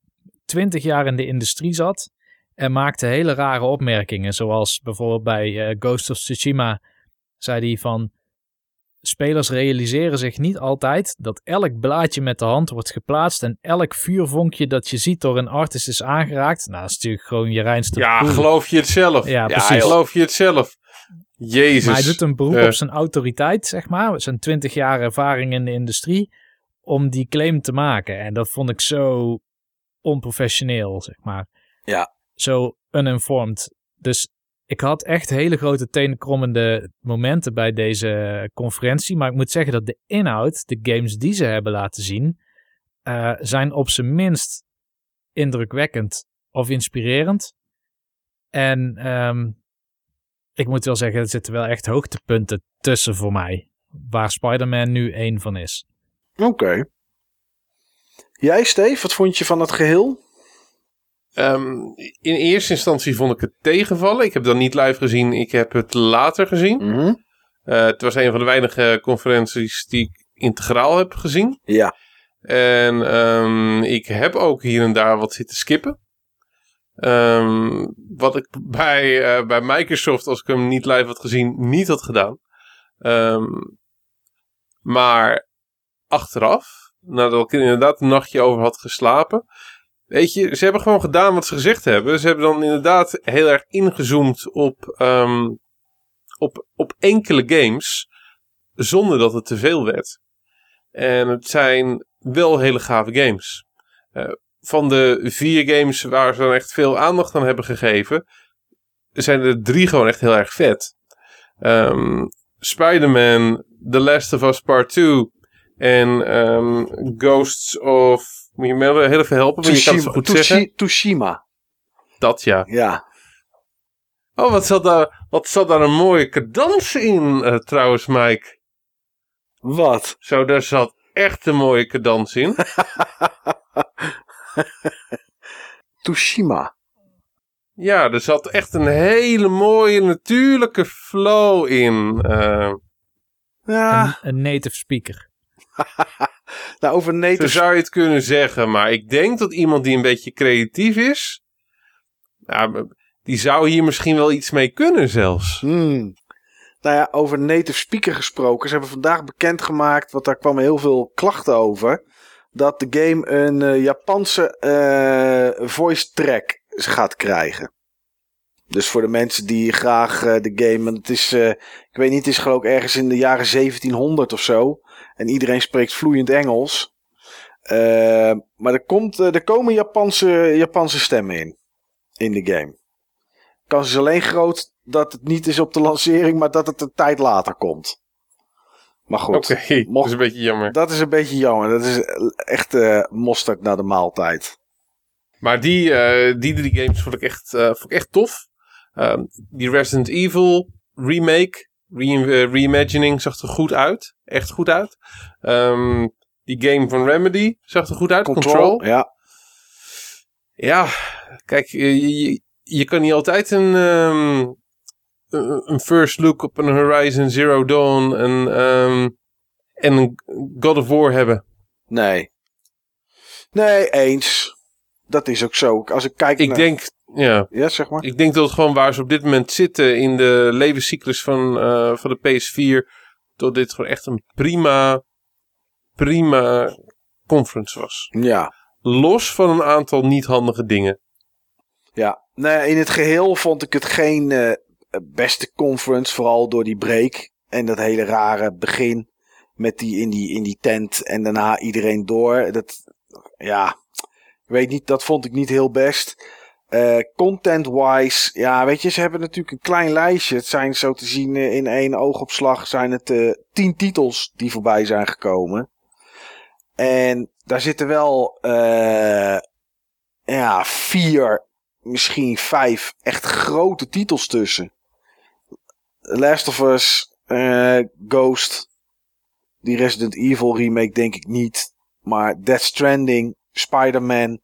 [0.45, 2.11] 20 jaar in de industrie zat
[2.53, 4.33] en maakte hele rare opmerkingen.
[4.33, 6.81] Zoals bijvoorbeeld bij eh, Ghost of Tsushima
[7.37, 8.11] zei hij van...
[9.01, 13.93] Spelers realiseren zich niet altijd dat elk blaadje met de hand wordt geplaatst en elk
[13.95, 16.67] vuurvonkje dat je ziet door een artist is aangeraakt.
[16.67, 19.27] Nou, dat is natuurlijk gewoon je reinste ja, geloof je het zelf?
[19.27, 19.69] Ja, precies.
[19.69, 19.81] joh.
[19.81, 20.75] Geloof je het zelf?
[21.35, 21.85] Jezus.
[21.85, 22.65] Maar hij doet een beroep Eh.
[22.65, 24.21] op zijn autoriteit, zeg maar.
[24.21, 26.33] Zijn 20 jaar ervaring in de industrie.
[26.81, 28.19] Om die claim te maken.
[28.19, 29.39] En dat vond ik zo
[30.01, 31.47] onprofessioneel, zeg maar.
[31.83, 32.13] Ja.
[32.33, 33.75] Zo uninformed.
[33.95, 34.27] Dus
[34.71, 39.17] ik had echt hele grote tenenkrommende momenten bij deze conferentie.
[39.17, 42.39] Maar ik moet zeggen dat de inhoud, de games die ze hebben laten zien,
[43.03, 44.63] eh, zijn op zijn minst
[45.33, 47.53] indrukwekkend of inspirerend.
[48.49, 49.51] En ehm,
[50.53, 53.69] ik moet wel zeggen, er zitten wel echt hoogtepunten tussen voor mij.
[54.09, 55.85] Waar Spider-Man nu één van is.
[56.35, 56.85] Oké.
[58.31, 60.19] Jij, Steve, wat vond je van het geheel?
[61.33, 61.73] Ehm,
[62.21, 64.25] in eerste instantie vond ik het tegenvallen.
[64.25, 65.33] Ik heb dat niet live gezien.
[65.33, 66.79] Ik heb het later gezien.
[67.63, 71.59] Eh, het was een van de weinige conferenties die ik integraal heb gezien.
[71.63, 71.95] Ja.
[72.41, 75.99] En ehm, ik heb ook hier en daar wat zitten skippen.
[76.95, 77.87] Ehm,
[78.17, 82.01] wat ik bij, eh, bij Microsoft, als ik hem niet live had gezien, niet had
[82.01, 82.37] gedaan.
[84.81, 85.47] Maar
[86.07, 86.67] achteraf,
[86.99, 89.45] nadat ik er inderdaad een nachtje over had geslapen.
[90.11, 92.19] Weet je, ze hebben gewoon gedaan wat ze gezegd hebben.
[92.19, 95.49] Ze hebben dan inderdaad heel erg ingezoomd op, ehm,
[96.37, 98.07] op, op enkele games.
[98.73, 100.19] Zonder dat het te veel werd.
[100.91, 103.65] En het zijn wel hele gave games.
[104.11, 108.25] Eh, van de vier games waar ze dan echt veel aandacht aan hebben gegeven,
[109.11, 110.95] zijn er drie gewoon echt heel erg vet.
[111.59, 112.25] Ehm,
[112.59, 115.31] Spider-Man, The Last of Us Part 2
[115.77, 116.85] en ehm,
[117.17, 118.40] Ghosts of...
[118.51, 120.71] Moet je me heel even helpen, want je kan het zo goed zeggen.
[120.75, 121.45] Tsushima.
[122.17, 122.63] Dat ja.
[122.67, 123.05] Ja.
[124.35, 128.59] Oh, wat zat daar, wat zat daar een mooie cadans in eh, trouwens, Mike.
[129.59, 130.15] Wat?
[130.19, 132.55] Zo, daar zat echt een mooie cadans in.
[136.01, 136.75] Tsushima.
[137.73, 142.21] Ja, er zat echt een hele mooie natuurlijke flow in.
[142.21, 142.73] Eh,
[143.65, 144.05] Ja.
[144.05, 145.29] Een, een native speaker.
[146.81, 148.71] Nou, over zo native zou je het kunnen zeggen.
[148.71, 151.43] Maar ik denk dat iemand die een beetje creatief is...
[153.23, 155.59] Die zou hier misschien wel iets mee kunnen zelfs.
[155.59, 156.13] Hmm.
[156.81, 158.69] Nou ja, over native speaker gesproken.
[158.69, 162.03] Ze hebben vandaag bekendgemaakt, want daar kwamen heel veel klachten over.
[162.51, 167.71] Dat de game een eh, Japanse eh, voice track gaat krijgen.
[168.67, 170.83] Dus voor de mensen die graag eh, de game.
[170.83, 174.33] Want het is, ik weet niet, het is geloof ik ergens in de jaren 1700
[174.33, 174.79] of zo.
[175.21, 176.93] En iedereen spreekt vloeiend Engels.
[177.61, 181.57] Eh, maar er, komt, eh, er komen Japanse, Japanse stemmen in.
[182.15, 182.77] In de game.
[183.67, 186.91] Kans is alleen groot dat het niet is op de lancering, maar dat het een
[186.95, 188.01] tijd later komt.
[189.05, 189.33] Maar goed,
[189.93, 190.71] dat is een beetje jammer.
[190.71, 191.69] dat is een beetje jammer.
[191.69, 191.99] Dat is
[192.35, 194.57] echt eh mosterd naar de maaltijd.
[195.39, 195.83] Maar die,
[196.37, 198.47] die drie games vond ik echt, vond ik echt tof.
[198.93, 204.15] Ehm, die Resident Evil remake, re- eh, reimagining zag er goed uit.
[204.23, 204.97] Echt goed uit.
[205.39, 206.07] Ehm,
[206.43, 208.25] die game van Remedy zag er goed uit.
[208.25, 208.83] Control.
[208.85, 209.13] Ja,
[210.53, 210.87] Ja,
[211.45, 214.39] kijk, je, je, kan niet altijd een, ehm,
[215.29, 219.09] een een first look op een Horizon Zero Dawn en, ehm,
[219.73, 220.15] en een
[220.59, 221.45] God of War hebben.
[221.85, 222.29] nee.
[223.51, 224.55] Nee, eens.
[225.07, 225.81] Dat is ook zo.
[225.83, 226.57] Als ik kijk Ik naar...
[226.57, 226.81] denk,
[227.13, 228.03] ja, Ja, zeg maar.
[228.03, 231.59] Ik denk dat het gewoon waar ze op dit moment zitten in de levenscyclus van,
[231.59, 232.89] eh, van de PS4,
[233.35, 235.03] dat dit gewoon echt een prima,
[235.95, 236.75] prima
[237.27, 238.07] conference was.
[238.09, 238.53] Ja.
[238.79, 240.99] Los van een aantal niet handige dingen.
[241.93, 244.51] Ja, nee, in het geheel vond ik het geen eh,
[245.03, 246.13] beste conference.
[246.13, 247.31] Vooral door die break.
[247.47, 249.09] En dat hele rare begin.
[249.53, 251.03] Met die in die, in die tent.
[251.03, 252.51] En daarna iedereen door.
[252.51, 252.75] Dat,
[253.37, 253.67] ja,
[254.43, 256.15] ik weet niet, dat vond ik niet heel best.
[256.71, 260.35] Eh, Content-wise, ja, weet je, ze hebben natuurlijk een klein lijstje.
[260.35, 264.51] Het zijn zo te zien eh, in één oogopslag zijn het eh, tien titels die
[264.51, 265.69] voorbij zijn gekomen.
[266.75, 268.37] En daar zitten wel,
[270.23, 271.45] ja, vier
[271.79, 274.71] misschien vijf echt grote titels tussen.
[275.99, 277.15] Last of Us,
[278.07, 278.69] Ghost,
[279.59, 281.73] die Resident Evil remake denk ik niet.
[281.99, 284.39] Maar Death Stranding, Spider-Man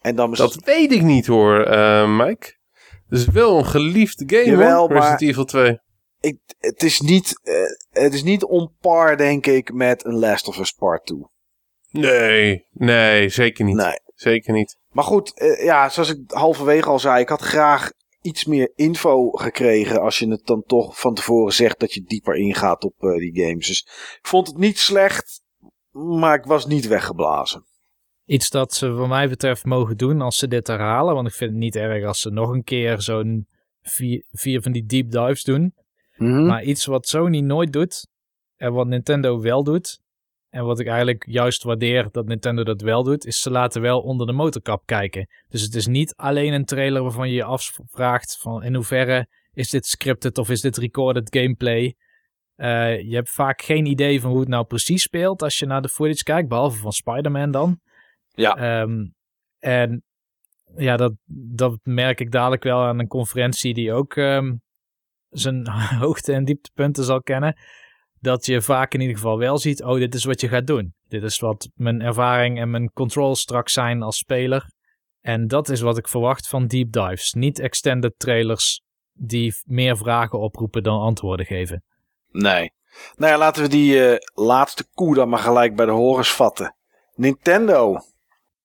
[0.00, 2.56] en dan Dat weet ik niet hoor, eh, Mike.
[3.08, 5.78] Het is wel een geliefde game Jawel, hoor, Resident Evil 2.
[6.20, 10.48] ik, het, is niet, eh, het is niet on par denk ik met een Last
[10.48, 11.18] of Us Part 2.
[11.90, 13.76] Nee, nee, zeker niet.
[13.76, 14.00] Nee.
[14.14, 14.78] Zeker niet.
[14.88, 19.30] Maar goed, eh, ja, zoals ik halverwege al zei, ik had graag iets meer info
[19.30, 23.44] gekregen als je het dan toch van tevoren zegt dat je dieper ingaat op die
[23.44, 23.66] games.
[23.66, 23.80] Dus
[24.18, 25.42] ik vond het niet slecht,
[25.90, 27.67] maar ik was niet weggeblazen.
[28.28, 31.14] Iets dat ze wat mij betreft mogen doen als ze dit herhalen.
[31.14, 33.46] Want ik vind het niet erg als ze nog een keer zo'n
[33.82, 35.74] vier, vier van die deep dives doen.
[36.16, 36.46] Mhm.
[36.46, 38.08] Maar iets wat Sony nooit doet
[38.56, 40.00] en wat Nintendo wel doet.
[40.48, 44.00] En wat ik eigenlijk juist waardeer dat Nintendo dat wel doet, is ze laten wel
[44.00, 45.28] onder de motorkap kijken.
[45.48, 49.70] Dus het is niet alleen een trailer waarvan je je afvraagt van in hoeverre is
[49.70, 51.96] dit scripted of is dit recorded gameplay.
[52.54, 55.82] Eh, je hebt vaak geen idee van hoe het nou precies speelt als je naar
[55.82, 57.80] de footage kijkt, behalve van Spider-Man dan.
[58.38, 58.56] Ja.
[58.56, 59.06] Ehm,
[59.58, 60.04] en
[60.76, 64.54] ja, dat, dat merk ik dadelijk wel aan een conferentie die ook ehm,
[65.28, 65.68] zijn
[66.04, 67.56] hoogte- en dieptepunten zal kennen.
[68.20, 70.94] Dat je vaak in ieder geval wel ziet, oh, dit is wat je gaat doen.
[71.08, 74.70] Dit is wat mijn ervaring en mijn controls straks zijn als speler.
[75.20, 77.32] En dat is wat ik verwacht van deep dives.
[77.32, 78.82] Niet extended trailers
[79.12, 81.84] die meer vragen oproepen dan antwoorden geven.
[82.30, 82.72] Nee.
[83.16, 86.76] Nou ja, laten we die eh, laatste koe dan maar gelijk bij de horens vatten.
[87.14, 88.00] Nintendo.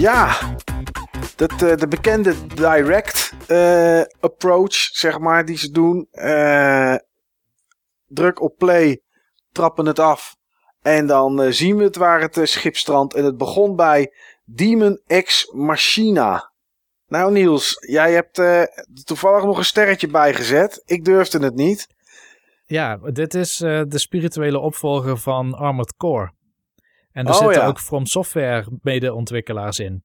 [0.00, 0.38] Ja,
[1.36, 6.08] dat, eh, de bekende direct eh, approach, zeg maar, die ze doen.
[6.10, 6.94] Eh,
[8.06, 9.00] druk op play,
[9.52, 10.36] trappen het af.
[10.82, 13.14] En dan zien we het waar het schip strandt.
[13.14, 14.12] En het begon bij
[14.44, 16.52] Demon X Machina.
[17.08, 18.42] Nou Niels, jij hebt
[19.04, 20.82] toevallig nog een sterretje bijgezet.
[20.84, 21.86] Ik durfde het niet.
[22.64, 26.32] Ja, dit is de spirituele opvolger van Armored Core.
[27.12, 27.66] En er oh, zitten ja.
[27.66, 30.04] ook From Software mede-ontwikkelaars in.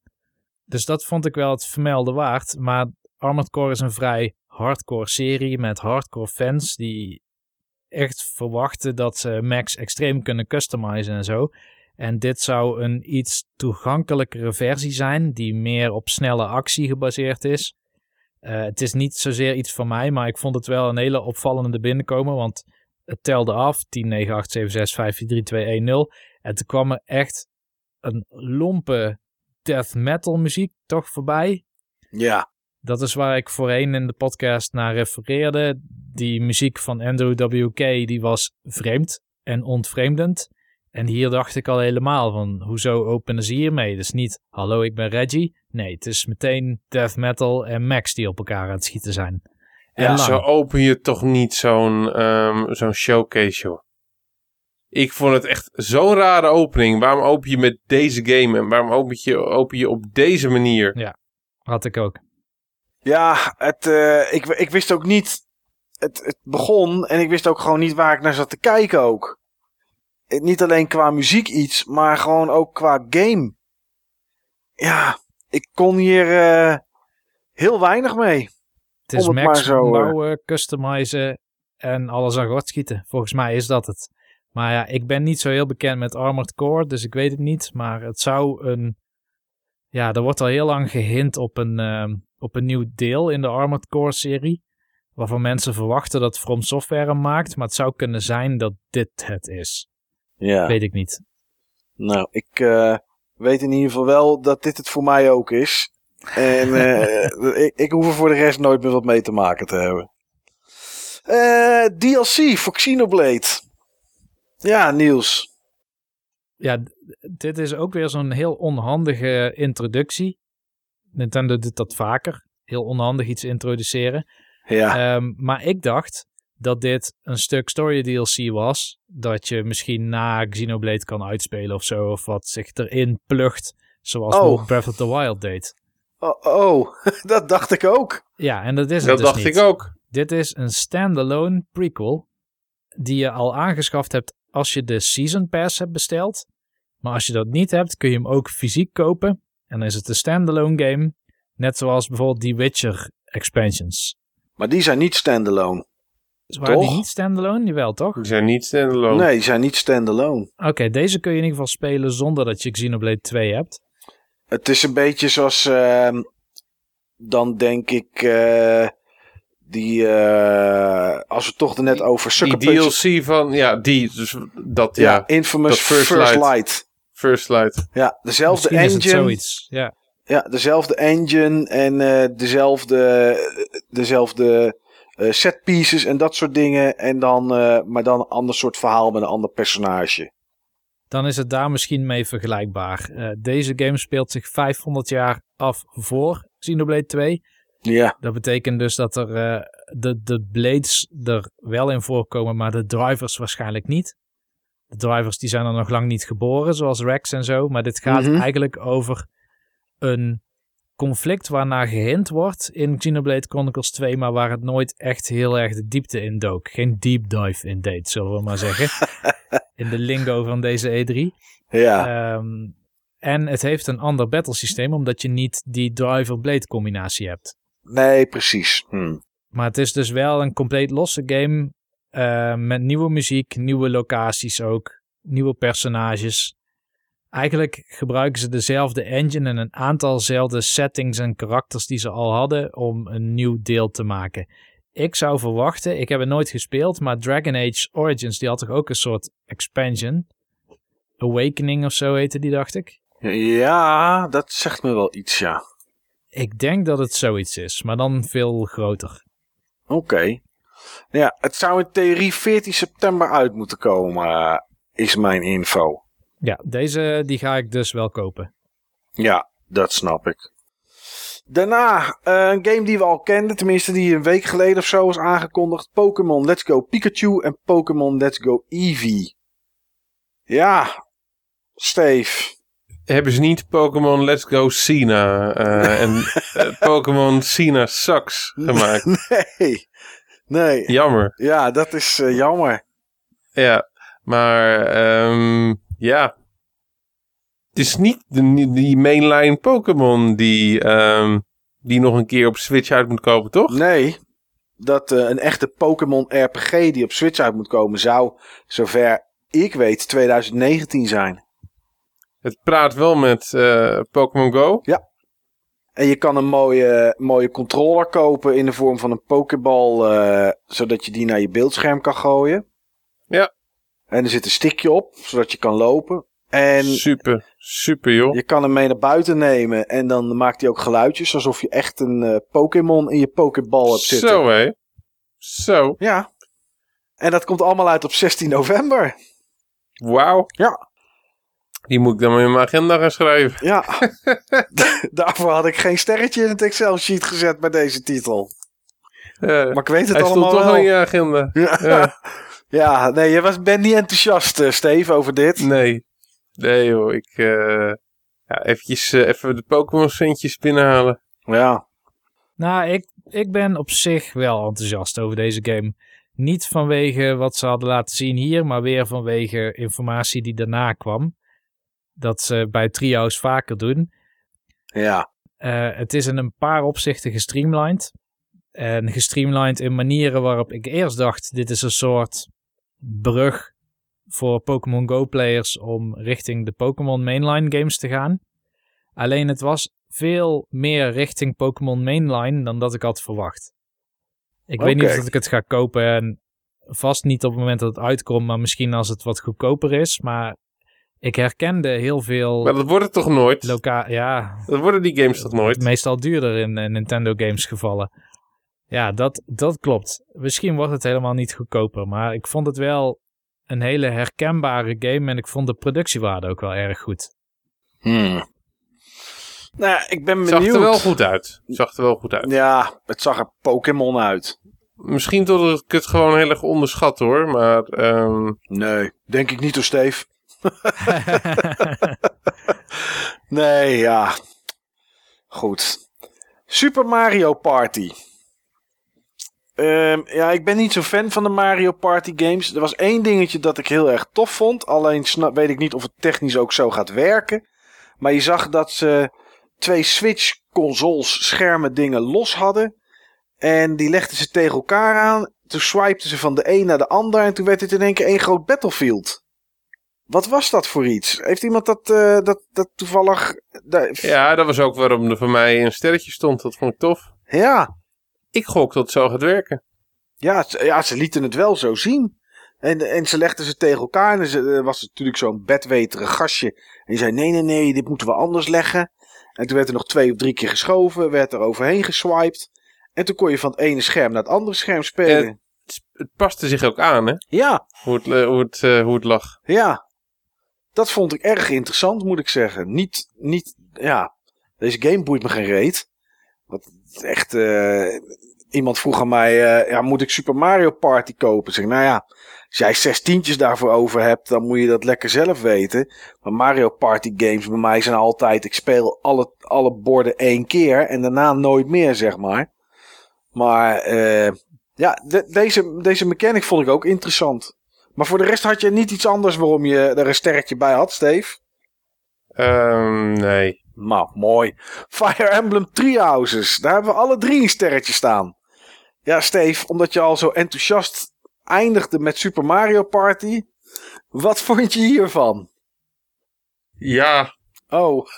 [0.66, 2.56] Dus dat vond ik wel het vermelden waard.
[2.60, 7.22] Maar Armored Core is een vrij hardcore serie met hardcore fans die
[7.88, 11.50] echt verwachten dat ze Max extreem kunnen customizen en zo.
[11.96, 17.76] En dit zou een iets toegankelijkere versie zijn, die meer op snelle actie gebaseerd is.
[18.42, 21.22] Uh, het is niet zozeer iets van mij, maar ik vond het wel een hele
[21.22, 22.64] opvallende binnenkomen, want
[23.06, 26.12] het telde af 10, 9, 8, 7, 6, 5, 4, 3, 2, 1, 0.
[26.46, 27.48] En toen kwam er echt
[28.00, 29.20] een lompe
[29.62, 31.64] death metal muziek toch voorbij.
[32.10, 32.52] Ja.
[32.80, 35.80] Dat is waar ik voorheen in de podcast naar refereerde.
[36.14, 40.48] Die muziek van Andrew WK, die was vreemd en ontvreemdend.
[40.90, 43.96] En hier dacht ik al helemaal van, hoezo openen ze hiermee?
[43.96, 45.58] Dus niet, hallo, ik ben Reggie.
[45.68, 49.42] Nee, het is meteen death metal en Max die op elkaar aan het schieten zijn.
[49.94, 50.20] En ja, lang.
[50.20, 53.85] zo open je toch niet zo'n um, zo'n showcase, joh.
[54.96, 57.00] Ik vond het echt zo'n rare opening.
[57.00, 60.98] Waarom open je met deze game en waarom open je, open je op deze manier?
[60.98, 61.18] Ja,
[61.58, 62.20] had ik ook.
[63.00, 65.40] Ja, het, uh, ik, ik wist ook niet.
[66.00, 69.00] Het, het begon en ik wist ook gewoon niet waar ik naar zat te kijken
[69.00, 69.40] ook.
[70.28, 73.54] Niet alleen qua muziek iets, maar gewoon ook qua game.
[74.74, 76.78] Ja, ik kon hier uh,
[77.52, 78.50] heel weinig mee.
[79.02, 81.40] Het is het Max zo, bouwen, customizen
[81.78, 83.04] en alles aan gort schieten.
[83.08, 84.14] Volgens mij is dat het.
[84.56, 87.40] Maar ja, ik ben niet zo heel bekend met Armored Core, dus ik weet het
[87.40, 87.74] niet.
[87.74, 88.98] Maar het zou een...
[89.90, 93.42] Ja, er wordt al heel lang gehint op een, uh, op een nieuw deel in
[93.42, 94.64] de Armored Core serie.
[95.14, 97.56] Waarvan mensen verwachten dat From Software hem maakt.
[97.56, 99.90] Maar het zou kunnen zijn dat dit het is.
[100.36, 100.68] Ja.
[100.68, 101.22] Weet ik niet.
[101.94, 102.98] Nou, ik uh,
[103.34, 105.90] weet in ieder geval wel dat dit het voor mij ook is.
[106.36, 107.26] En uh,
[107.66, 110.12] ik, ik hoef er voor de rest nooit meer wat mee te maken te hebben.
[111.30, 113.64] Uh, DLC voor Xenoblade.
[114.66, 115.58] Ja, Niels.
[116.56, 116.84] Ja,
[117.32, 120.40] dit is ook weer zo'n heel onhandige introductie.
[121.12, 122.46] Nintendo doet dat vaker.
[122.64, 124.26] Heel onhandig iets introduceren.
[124.68, 125.16] Ja.
[125.16, 126.26] Um, maar ik dacht
[126.58, 129.00] dat dit een stuk story DLC was.
[129.06, 132.12] Dat je misschien na Xenoblade kan uitspelen of zo.
[132.12, 133.74] Of wat zich erin plucht.
[134.02, 134.66] Zoals oh.
[134.66, 135.74] Breath of the Wild deed.
[136.20, 136.88] Oh, oh,
[137.34, 138.24] dat dacht ik ook.
[138.36, 139.56] Ja, en dat is dat het dus dacht niet.
[139.56, 139.94] ik ook.
[140.10, 142.28] Dit is een standalone prequel.
[142.98, 146.46] Die je al aangeschaft hebt als je de Season Pass hebt besteld.
[146.98, 149.30] Maar als je dat niet hebt, kun je hem ook fysiek kopen.
[149.68, 151.14] En dan is het een standalone game.
[151.56, 154.18] Net zoals bijvoorbeeld die Witcher expansions.
[154.56, 155.86] Maar die zijn niet standalone.
[156.46, 156.88] Waren Toch?
[156.88, 157.66] die niet standalone?
[157.66, 158.16] Jawel, toch?
[158.16, 159.24] Die zijn niet standalone.
[159.24, 160.52] Nee, die zijn niet standalone.
[160.56, 163.82] Oké, deze kun je in ieder geval spelen zonder dat je Xenoblade 2 hebt.
[164.46, 165.66] Het is een beetje zoals...
[165.66, 166.10] Uh,
[167.16, 168.22] dan denk ik...
[168.22, 168.88] Uh,
[169.68, 170.02] die...
[170.02, 172.32] Uh, als we toch er net over...
[172.32, 173.52] Sucker die DLC van...
[173.52, 174.12] Ja, die.
[174.16, 175.28] Dus dat, Ja, ja.
[175.28, 176.54] Infamous dat First First, Light.
[176.54, 176.90] Light.
[177.12, 177.88] First Light.
[177.94, 179.22] Ja, dezelfde Misschien is het engine.
[179.22, 179.68] zoiets.
[179.70, 179.94] Ja.
[180.24, 183.36] Ja, dezelfde engine en eh, dezelfde,
[183.90, 184.80] dezelfde
[185.16, 186.98] eh, set pieces en dat soort dingen.
[186.98, 190.32] En dan, eh, maar dan een ander soort verhaal met een ander personage.
[191.08, 193.10] Dan is het daar misschien mee vergelijkbaar.
[193.10, 197.42] Eh, deze game speelt zich 500 jaar af voor Xenoblade 2.
[197.86, 199.62] Ja, Dat betekent dus dat er eh,
[199.98, 204.16] de, de blades er wel in voorkomen, maar de drivers waarschijnlijk niet.
[204.86, 207.68] De drivers die zijn er nog lang niet geboren, zoals Rex en zo.
[207.68, 208.36] Maar dit gaat Mhm.
[208.42, 209.28] eigenlijk over
[210.00, 210.42] een
[210.96, 215.74] conflict waarnaar gehind wordt in Xenoblade Chronicles 2, maar waar het nooit echt heel erg
[215.74, 216.70] de diepte in dook.
[216.70, 218.88] Geen deep dive in deed, zullen we maar zeggen.
[219.76, 221.36] in de lingo van deze E3.
[221.70, 222.68] ja, Ehm,
[223.20, 227.58] en het heeft een ander battlesysteem, omdat je niet die driver-blade combinatie hebt.
[227.90, 228.86] Nee, precies.
[228.90, 229.18] Hm.
[229.50, 231.74] Maar het is dus wel een compleet losse game.
[232.10, 236.56] eh, met nieuwe muziek, nieuwe locaties ook, nieuwe personages.
[237.30, 242.76] Eigenlijk gebruiken ze dezelfde engine en een aantalzelfde settings en karakters die ze al hadden
[242.76, 244.48] om een nieuw deel te maken.
[244.92, 248.70] Ik zou verwachten, ik heb het nooit gespeeld, maar Dragon Age Origins die had toch
[248.70, 250.28] ook een soort expansion?
[251.18, 253.00] Awakening of zo heette die, dacht ik.
[253.60, 255.64] Ja, dat zegt me wel iets, ja.
[256.36, 259.24] Ik denk dat het zoiets is, maar dan veel groter.
[259.88, 260.40] Oké.
[261.10, 264.58] Ja, het zou in theorie 14 september uit moeten komen, eh,
[264.94, 266.04] is mijn info.
[266.38, 268.54] Ja, deze die ga ik dus wel kopen.
[269.12, 270.52] Ja, Dat snap ik.
[271.46, 275.06] Daarna eh, een game die we al kenden, tenminste die een week geleden of zo
[275.06, 275.90] was aangekondigd.
[275.94, 279.36] Pokémon Let's Go Pikachu en Pokémon Let's Go Eevee.
[280.44, 281.06] Ja,
[281.76, 282.56] Steve.
[283.06, 286.16] Hebben ze niet Pokémon Let's Go Cena eh, en
[286.54, 289.06] eh, Pokémon Cena Sucks gemaakt?
[289.58, 289.88] Nee,
[290.48, 290.92] nee.
[290.92, 291.34] Jammer.
[291.36, 292.86] Ja, dat is eh, jammer.
[293.52, 293.90] Ja,
[294.24, 296.36] maar ehm, ja.
[297.70, 301.40] Het is niet de, die mainline Pokémon die, ehm,
[301.80, 303.72] die nog een keer op Switch uit moet komen, toch?
[303.72, 304.18] Nee,
[304.78, 308.32] dat een echte Pokémon RPG die op Switch uit moet komen zou,
[308.68, 311.45] zover ik weet, 2019 zijn.
[312.46, 314.82] Het praat wel met eh, Pokémon Go.
[315.94, 320.52] En je kan een mooie, mooie controller kopen in de vorm van een Pokéball, eh,
[320.66, 322.66] zodat je die naar je beeldscherm kan gooien.
[323.28, 323.54] Ja.
[324.06, 326.26] En er zit een stickje op, zodat je kan lopen.
[326.50, 328.34] En Super, super joh.
[328.34, 331.70] je kan hem mee naar buiten nemen en dan maakt hij ook geluidjes, alsof je
[331.70, 334.30] echt een eh, Pokémon in je Pokéball hebt zitten.
[334.30, 334.72] Zo hé.
[335.38, 336.34] Zo, Ja.
[337.16, 339.16] En dat komt allemaal uit op 16 november.
[339.94, 340.44] wauw.
[340.48, 340.94] Ja.
[341.88, 343.68] Die moet ik dan in mijn agenda gaan schrijven.
[343.68, 343.86] Ja.
[345.12, 348.50] Daarvoor had ik geen sterretje in het Excel-sheet gezet bij deze titel.
[349.40, 350.74] Eh, Maar ik weet het hij allemaal stond toch wel.
[350.74, 351.50] al in je agenda.
[351.54, 351.78] Ja.
[351.82, 352.14] Ja.
[352.68, 355.60] Ja, nee, je was, bent niet enthousiast, eh, Steve, over dit.
[355.60, 356.06] Nee.
[356.54, 357.34] Nee joh, ik...
[357.36, 357.92] eh
[358.48, 361.22] ja, eventjes eh, even de Pokémon centjes binnenhalen.
[361.40, 361.88] Ja.
[362.56, 365.94] Nou, ik, ik ben op zich wel enthousiast over deze game.
[366.34, 371.36] Niet vanwege wat ze hadden laten zien hier, maar weer vanwege informatie die daarna kwam.
[372.18, 374.12] Dat ze bij trio's vaker doen.
[374.86, 375.32] Ja.
[375.58, 378.12] Eh, het is in een paar opzichten gestreamlined.
[378.72, 382.48] En gestreamlined in manieren waarop ik eerst dacht: dit is een soort
[382.98, 383.74] brug
[384.26, 388.40] voor Pokémon Go-players om richting de Pokémon Mainline games te gaan.
[389.14, 393.74] Alleen het was veel meer richting Pokémon Mainline dan dat ik had verwacht.
[394.66, 396.40] Ik weet niet of dat ik het ga kopen en
[396.80, 400.20] vast niet op het moment dat het uitkomt, maar misschien als het wat goedkoper is.
[400.20, 400.58] Maar
[401.26, 403.64] ik herkende heel veel Maar dat wordt het toch nooit?
[403.64, 404.10] lokaal.
[404.10, 405.82] Ja, Dat worden die games toch nooit?
[405.82, 408.12] meestal duurder in eh, Nintendo games gevallen.
[408.88, 410.24] Ja, dat, dat klopt.
[410.32, 413.20] Misschien wordt het helemaal niet goedkoper, maar ik vond het wel
[413.66, 417.36] een hele herkenbare game en ik vond de productiewaarde ook wel erg goed.
[418.00, 418.54] Hmm.
[419.78, 420.76] Nou ik ben Het zag benieuwd.
[420.76, 421.62] er wel goed uit.
[421.66, 422.52] Het zag er wel goed uit.
[422.52, 424.60] Ja, het zag er Pokémon uit.
[424.96, 427.48] Misschien tot ik het gewoon heel erg onderschat hoor.
[427.48, 430.26] Maar ehm, Nee, denk ik niet hoor, Steve.
[433.48, 434.36] Nee, ja.
[435.48, 436.10] Goed.
[436.66, 438.12] Super Mario Party.
[439.76, 442.74] Ehm, ja, ik ben niet zo fan van de Mario Party games.
[442.74, 444.86] Er was één dingetje dat ik heel erg tof vond.
[444.86, 447.68] Alleen weet ik niet of het technisch ook zo gaat werken.
[448.18, 449.30] Maar je zag dat ze
[449.78, 452.96] twee Switch consoles schermen dingen los hadden.
[453.58, 455.54] En die legden ze tegen elkaar aan.
[455.68, 457.42] Toen swipten ze van de een naar de ander.
[457.42, 459.45] En toen werd het in één keer één groot Battlefield.
[460.26, 461.40] Wat was dat voor iets?
[461.44, 463.54] Heeft iemand dat, eh, dat, dat toevallig...
[464.12, 466.62] ja, dat was ook waarom er voor mij een sterretje stond.
[466.62, 467.20] Dat vond ik tof.
[467.46, 467.96] ja,
[468.52, 469.84] Ik gok dat het zo gaat werken.
[470.36, 472.38] Ja, ze- ja, ze lieten het wel zo zien.
[472.78, 474.40] En, en ze legden ze tegen elkaar.
[474.40, 476.68] En er was natuurlijk zo'n bedweterig gastje.
[476.74, 479.12] En die zei: Nee, nee, nee, dit moeten we anders leggen.
[479.54, 481.30] En toen werd er nog twee of drie keer geschoven.
[481.30, 482.70] Werd er overheen geswiped.
[483.14, 485.60] En toen kon je van het ene scherm naar het andere scherm spelen.
[485.86, 487.34] Het, het paste zich ook aan, hè?
[487.48, 489.44] ja, Hoe het, eh, hoe het, eh, hoe het lag.
[489.64, 490.04] ja.
[490.96, 492.92] Dat vond ik erg interessant, moet ik zeggen.
[492.94, 494.34] Niet, niet, ja.
[494.78, 496.10] Deze game boeit me geen reet.
[496.66, 496.92] Wat
[497.22, 497.54] echt.
[497.54, 498.20] eh,
[498.70, 501.74] iemand vroeg aan mij: eh, ja, moet ik Super Mario Party kopen?
[501.74, 502.26] Zeg, nou ja.
[502.68, 506.14] Als jij zes tientjes daarvoor over hebt, dan moet je dat lekker zelf weten.
[506.42, 508.66] Maar Mario Party games bij mij zijn altijd...
[508.66, 512.74] Ik speel alle, alle borden één keer en daarna nooit meer, zeg maar.
[513.52, 514.52] Maar eh,
[514.94, 517.78] ja, de- deze, deze mechanic vond ik ook interessant.
[518.16, 520.94] Maar voor de rest had je niet iets anders waarom je er een sterretje bij
[520.94, 521.58] had, Steve?
[522.48, 523.84] Ehm, nee.
[523.94, 524.74] Nou, mooi.
[525.10, 526.78] Fire Emblem Treehouses.
[526.78, 528.58] Daar hebben we alle drie een sterretje staan.
[529.22, 533.62] Ja, Steve, omdat je al zo enthousiast eindigde met Super Mario Party.
[534.30, 535.70] Wat vond je hiervan?
[536.98, 537.56] Ja,
[537.90, 538.28] Oh,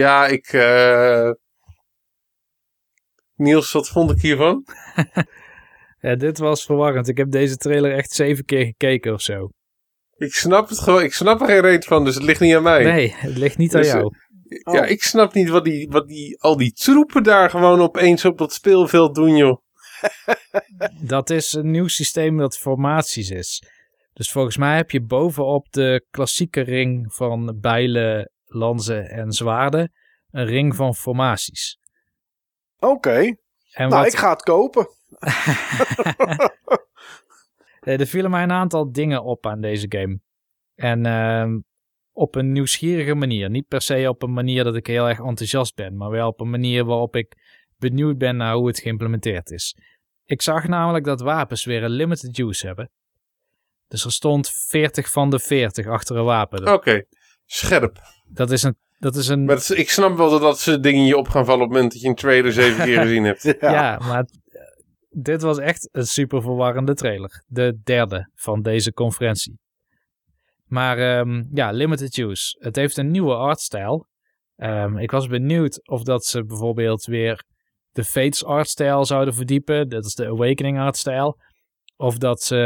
[0.00, 0.46] ja, ik...
[0.52, 1.30] eh,
[3.34, 4.66] Niels, wat vond ik hiervan?
[6.06, 7.08] Ja, dit was verwarrend.
[7.08, 9.48] Ik heb deze trailer echt zeven keer gekeken of zo.
[10.16, 11.02] Ik snap het gewoon.
[11.02, 12.84] Ik snap er geen reet van, dus het ligt niet aan mij.
[12.84, 14.14] Nee, het ligt niet aan Dus, jou.
[14.72, 14.90] Ja, Oh.
[14.90, 18.52] ik snap niet wat die, wat die, al die troepen daar gewoon opeens op dat
[18.52, 19.60] speelveld doen, joh.
[21.14, 23.62] Dat is een nieuw systeem dat formaties is.
[24.12, 29.92] Dus volgens mij heb je bovenop de klassieke ring van bijlen, lanzen en zwaarden
[30.30, 31.78] een ring van formaties.
[32.78, 33.34] Oké,
[33.72, 34.88] nou wat, ik ga het kopen.
[37.80, 40.20] Eh, er vielen mij een aantal dingen op aan deze game.
[40.74, 41.58] En ehm,
[42.12, 43.50] op een nieuwsgierige manier.
[43.50, 46.40] Niet per se op een manier dat ik heel erg enthousiast ben, maar wel op
[46.40, 47.34] een manier waarop ik
[47.76, 49.76] benieuwd ben naar hoe het geïmplementeerd is.
[50.24, 52.90] Ik zag namelijk dat wapens weer een limited use hebben.
[53.88, 56.72] Dus er stond 40 van de 40 achter een wapen.
[56.72, 57.04] Oké,
[57.44, 57.98] scherp.
[58.24, 58.76] dat is een.
[58.98, 61.44] Dat is een Maar is- ik snap wel dat dat soort dingen je op gaan
[61.44, 63.42] vallen op het moment dat je een trailer zeven keer gezien hebt.
[63.60, 63.70] Ja.
[63.72, 64.40] Ja, maar het-
[65.18, 67.44] dit was echt een super verwarrende trailer.
[67.46, 69.58] De derde van deze conferentie.
[70.64, 72.56] Maar ehm, ja, limited use.
[72.58, 74.06] Het heeft een nieuwe artstijl.
[74.56, 77.44] Ehm, ik was benieuwd of dat ze bijvoorbeeld weer
[77.92, 79.88] de Fates artstijl zouden verdiepen.
[79.88, 81.38] Dat is de Awakening artstijl.
[81.96, 82.58] Of dat ze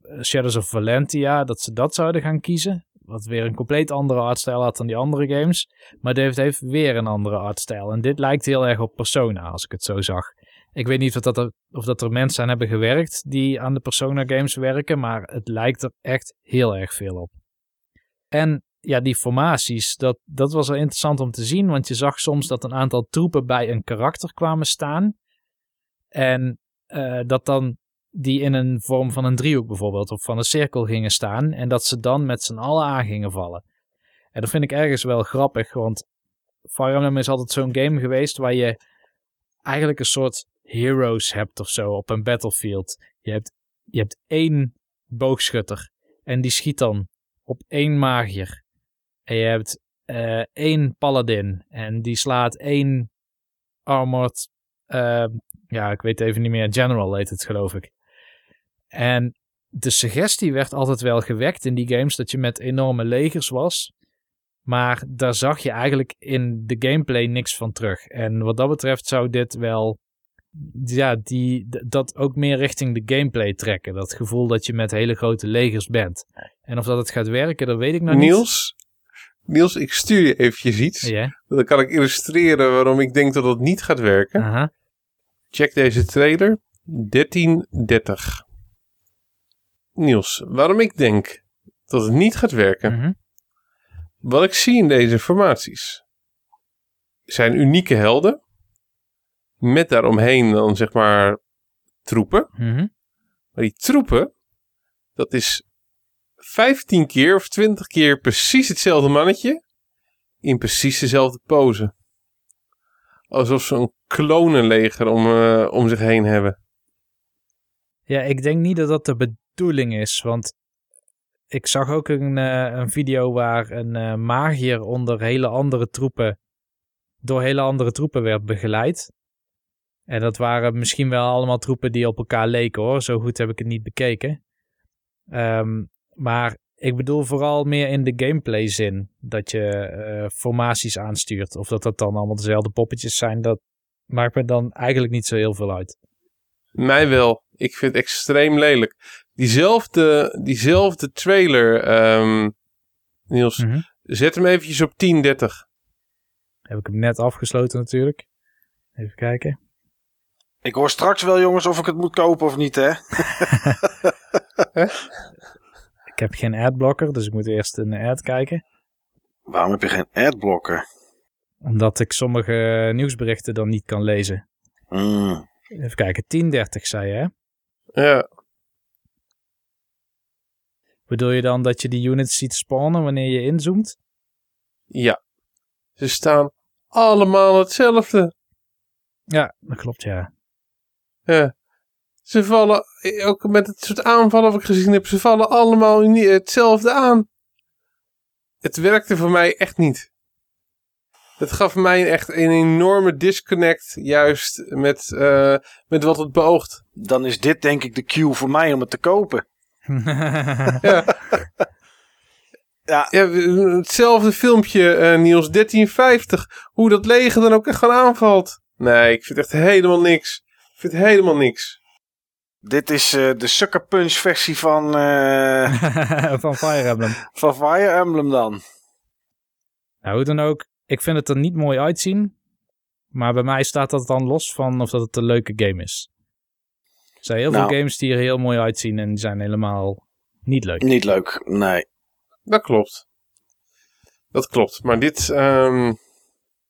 [0.00, 2.86] eh, Shadows of Valentia, dat ze dat zouden gaan kiezen.
[2.92, 5.68] Wat weer een compleet andere artstijl had dan die andere games.
[6.00, 7.92] Maar dit heeft weer een andere artstijl.
[7.92, 10.24] En dit lijkt heel erg op Persona, als ik het zo zag.
[10.76, 13.74] Ik weet niet of dat, er, of dat er mensen aan hebben gewerkt die aan
[13.74, 17.30] de Persona games werken, maar het lijkt er echt heel erg veel op.
[18.28, 22.18] En ja, die formaties, dat, dat was wel interessant om te zien, want je zag
[22.18, 25.14] soms dat een aantal troepen bij een karakter kwamen staan.
[26.08, 27.76] En eh, dat dan
[28.10, 31.52] die in een vorm van een driehoek bijvoorbeeld, of van een cirkel gingen staan.
[31.52, 33.64] En dat ze dan met z'n allen aan gingen vallen.
[34.30, 36.06] En dat vind ik ergens wel grappig, want
[36.62, 38.80] Fire is altijd zo'n game geweest waar je
[39.62, 42.96] eigenlijk een soort heroes hebt of zo op een battlefield.
[43.20, 43.52] Je hebt,
[43.84, 45.90] je hebt één boogschutter
[46.24, 47.08] en die schiet dan
[47.44, 48.62] op één magier.
[49.22, 53.10] En je hebt eh, één paladin en die slaat één
[53.82, 54.48] armored,
[54.86, 55.26] eh,
[55.66, 57.90] ja ik weet even niet meer, general heet het geloof ik.
[58.88, 59.34] En
[59.68, 63.92] de suggestie werd altijd wel gewekt in die games dat je met enorme legers was.
[64.66, 68.06] Maar daar zag je eigenlijk in de gameplay niks van terug.
[68.06, 69.98] En wat dat betreft zou dit wel.
[70.84, 73.94] Ja, die, dat ook meer richting de gameplay trekken.
[73.94, 76.24] Dat gevoel dat je met hele grote legers bent.
[76.62, 78.24] En of dat het gaat werken, dat weet ik nog niet.
[78.24, 78.74] Niels,
[79.42, 81.12] Niels, ik stuur je eventjes iets.
[81.46, 84.72] Dan kan ik illustreren waarom ik denk dat het niet gaat werken.
[85.50, 86.58] Check deze trailer.
[86.82, 88.44] 1330.
[89.92, 91.42] Niels, waarom ik denk
[91.84, 92.92] dat het niet gaat werken.
[92.92, 93.12] Mhm.
[94.16, 96.04] Wat ik zie in deze formaties
[97.24, 98.42] zijn unieke helden.
[99.56, 101.38] Met daaromheen dan zeg maar
[102.02, 102.48] troepen.
[102.52, 102.86] Mhm.
[103.52, 104.32] Maar die troepen,
[105.14, 105.62] dat is
[106.36, 109.64] 15 keer of 20 keer precies hetzelfde mannetje.
[110.40, 111.94] In precies dezelfde pose.
[113.28, 116.60] Alsof ze een klonenleger om, eh, om zich heen hebben.
[118.02, 120.22] Ja, ik denk niet dat dat de bedoeling is.
[120.22, 120.54] Want
[121.46, 126.38] ik zag ook een, eh, een video waar een eh, magier onder hele andere troepen.
[127.20, 129.12] door hele andere troepen werd begeleid.
[130.06, 133.02] En dat waren misschien wel allemaal troepen die op elkaar leken hoor.
[133.02, 134.44] Zo goed heb ik het niet bekeken.
[135.30, 139.10] Ehm, maar ik bedoel vooral meer in de gameplay zin.
[139.18, 141.56] Dat je eh, formaties aanstuurt.
[141.56, 143.40] Of dat dat dan allemaal dezelfde poppetjes zijn.
[143.40, 143.60] Dat
[144.04, 145.98] maakt me dan eigenlijk niet zo heel veel uit.
[146.70, 147.42] Mij wel.
[147.52, 148.94] Ik vind het extreem lelijk.
[149.32, 152.50] Diezelfde, diezelfde trailer, ehm,
[153.24, 153.80] Niels, Mhm.
[154.02, 155.66] zet hem eventjes op 1030.
[156.62, 158.26] Heb ik hem net afgesloten natuurlijk.
[158.92, 159.60] Even kijken.
[160.66, 162.90] Ik hoor straks wel jongens of ik het moet kopen of niet hè.
[166.04, 168.64] Ik heb geen adblocker, dus ik moet eerst een ad kijken.
[169.42, 170.86] Waarom heb je geen adblocker?
[171.58, 174.48] Omdat ik sommige nieuwsberichten dan niet kan lezen.
[174.88, 175.48] Mm.
[175.68, 177.26] Even kijken, 1030 zei je hè?
[178.02, 178.28] Ja,
[181.06, 183.96] Bedoel je dan dat je die units ziet spawnen wanneer je inzoomt?
[184.86, 185.24] ja.
[185.92, 186.50] Ze staan
[186.86, 188.34] allemaal hetzelfde.
[189.24, 190.35] Ja, dat klopt ja.
[191.26, 191.54] Ja.
[192.22, 196.10] Ze vallen, eh, ook met het soort aanvallen wat ik gezien heb, ze vallen allemaal
[196.10, 197.28] hetzelfde aan.
[198.60, 200.10] Het werkte voor mij echt niet.
[201.36, 205.56] Het gaf mij echt een enorme disconnect, juist met, eh,
[205.86, 206.82] met wat het beoogt.
[206.92, 209.46] Dan is dit denk ik de cue voor mij om het te kopen.
[210.82, 211.04] Ja.
[212.82, 213.08] Ja.
[213.10, 213.28] Ja,
[213.76, 216.46] hetzelfde filmpje, eh, Niels, 1350.
[216.72, 218.60] Hoe dat leger dan ook echt gewoon aanvalt.
[218.76, 220.44] Nee, ik vind echt helemaal niks.
[220.76, 221.80] Ik vind helemaal niks.
[222.60, 227.12] Dit is eh, de Sucker Punch versie van, eh, Van Fire Emblem.
[227.32, 228.60] van Fire Emblem dan.
[230.00, 230.66] Nou, hoe dan ook.
[230.86, 232.36] Ik vind het er niet mooi uitzien.
[233.06, 236.10] Maar bij mij staat dat dan los van of dat het een leuke game is.
[237.14, 237.68] Er zijn heel Nou.
[237.68, 240.06] veel games die er heel mooi uitzien en die zijn helemaal
[240.40, 240.82] Niet leuk.
[240.82, 241.86] Niet leuk, nee.
[242.42, 243.06] Dat klopt.
[244.28, 244.82] Dat klopt.
[244.82, 245.92] Maar dit, ehm,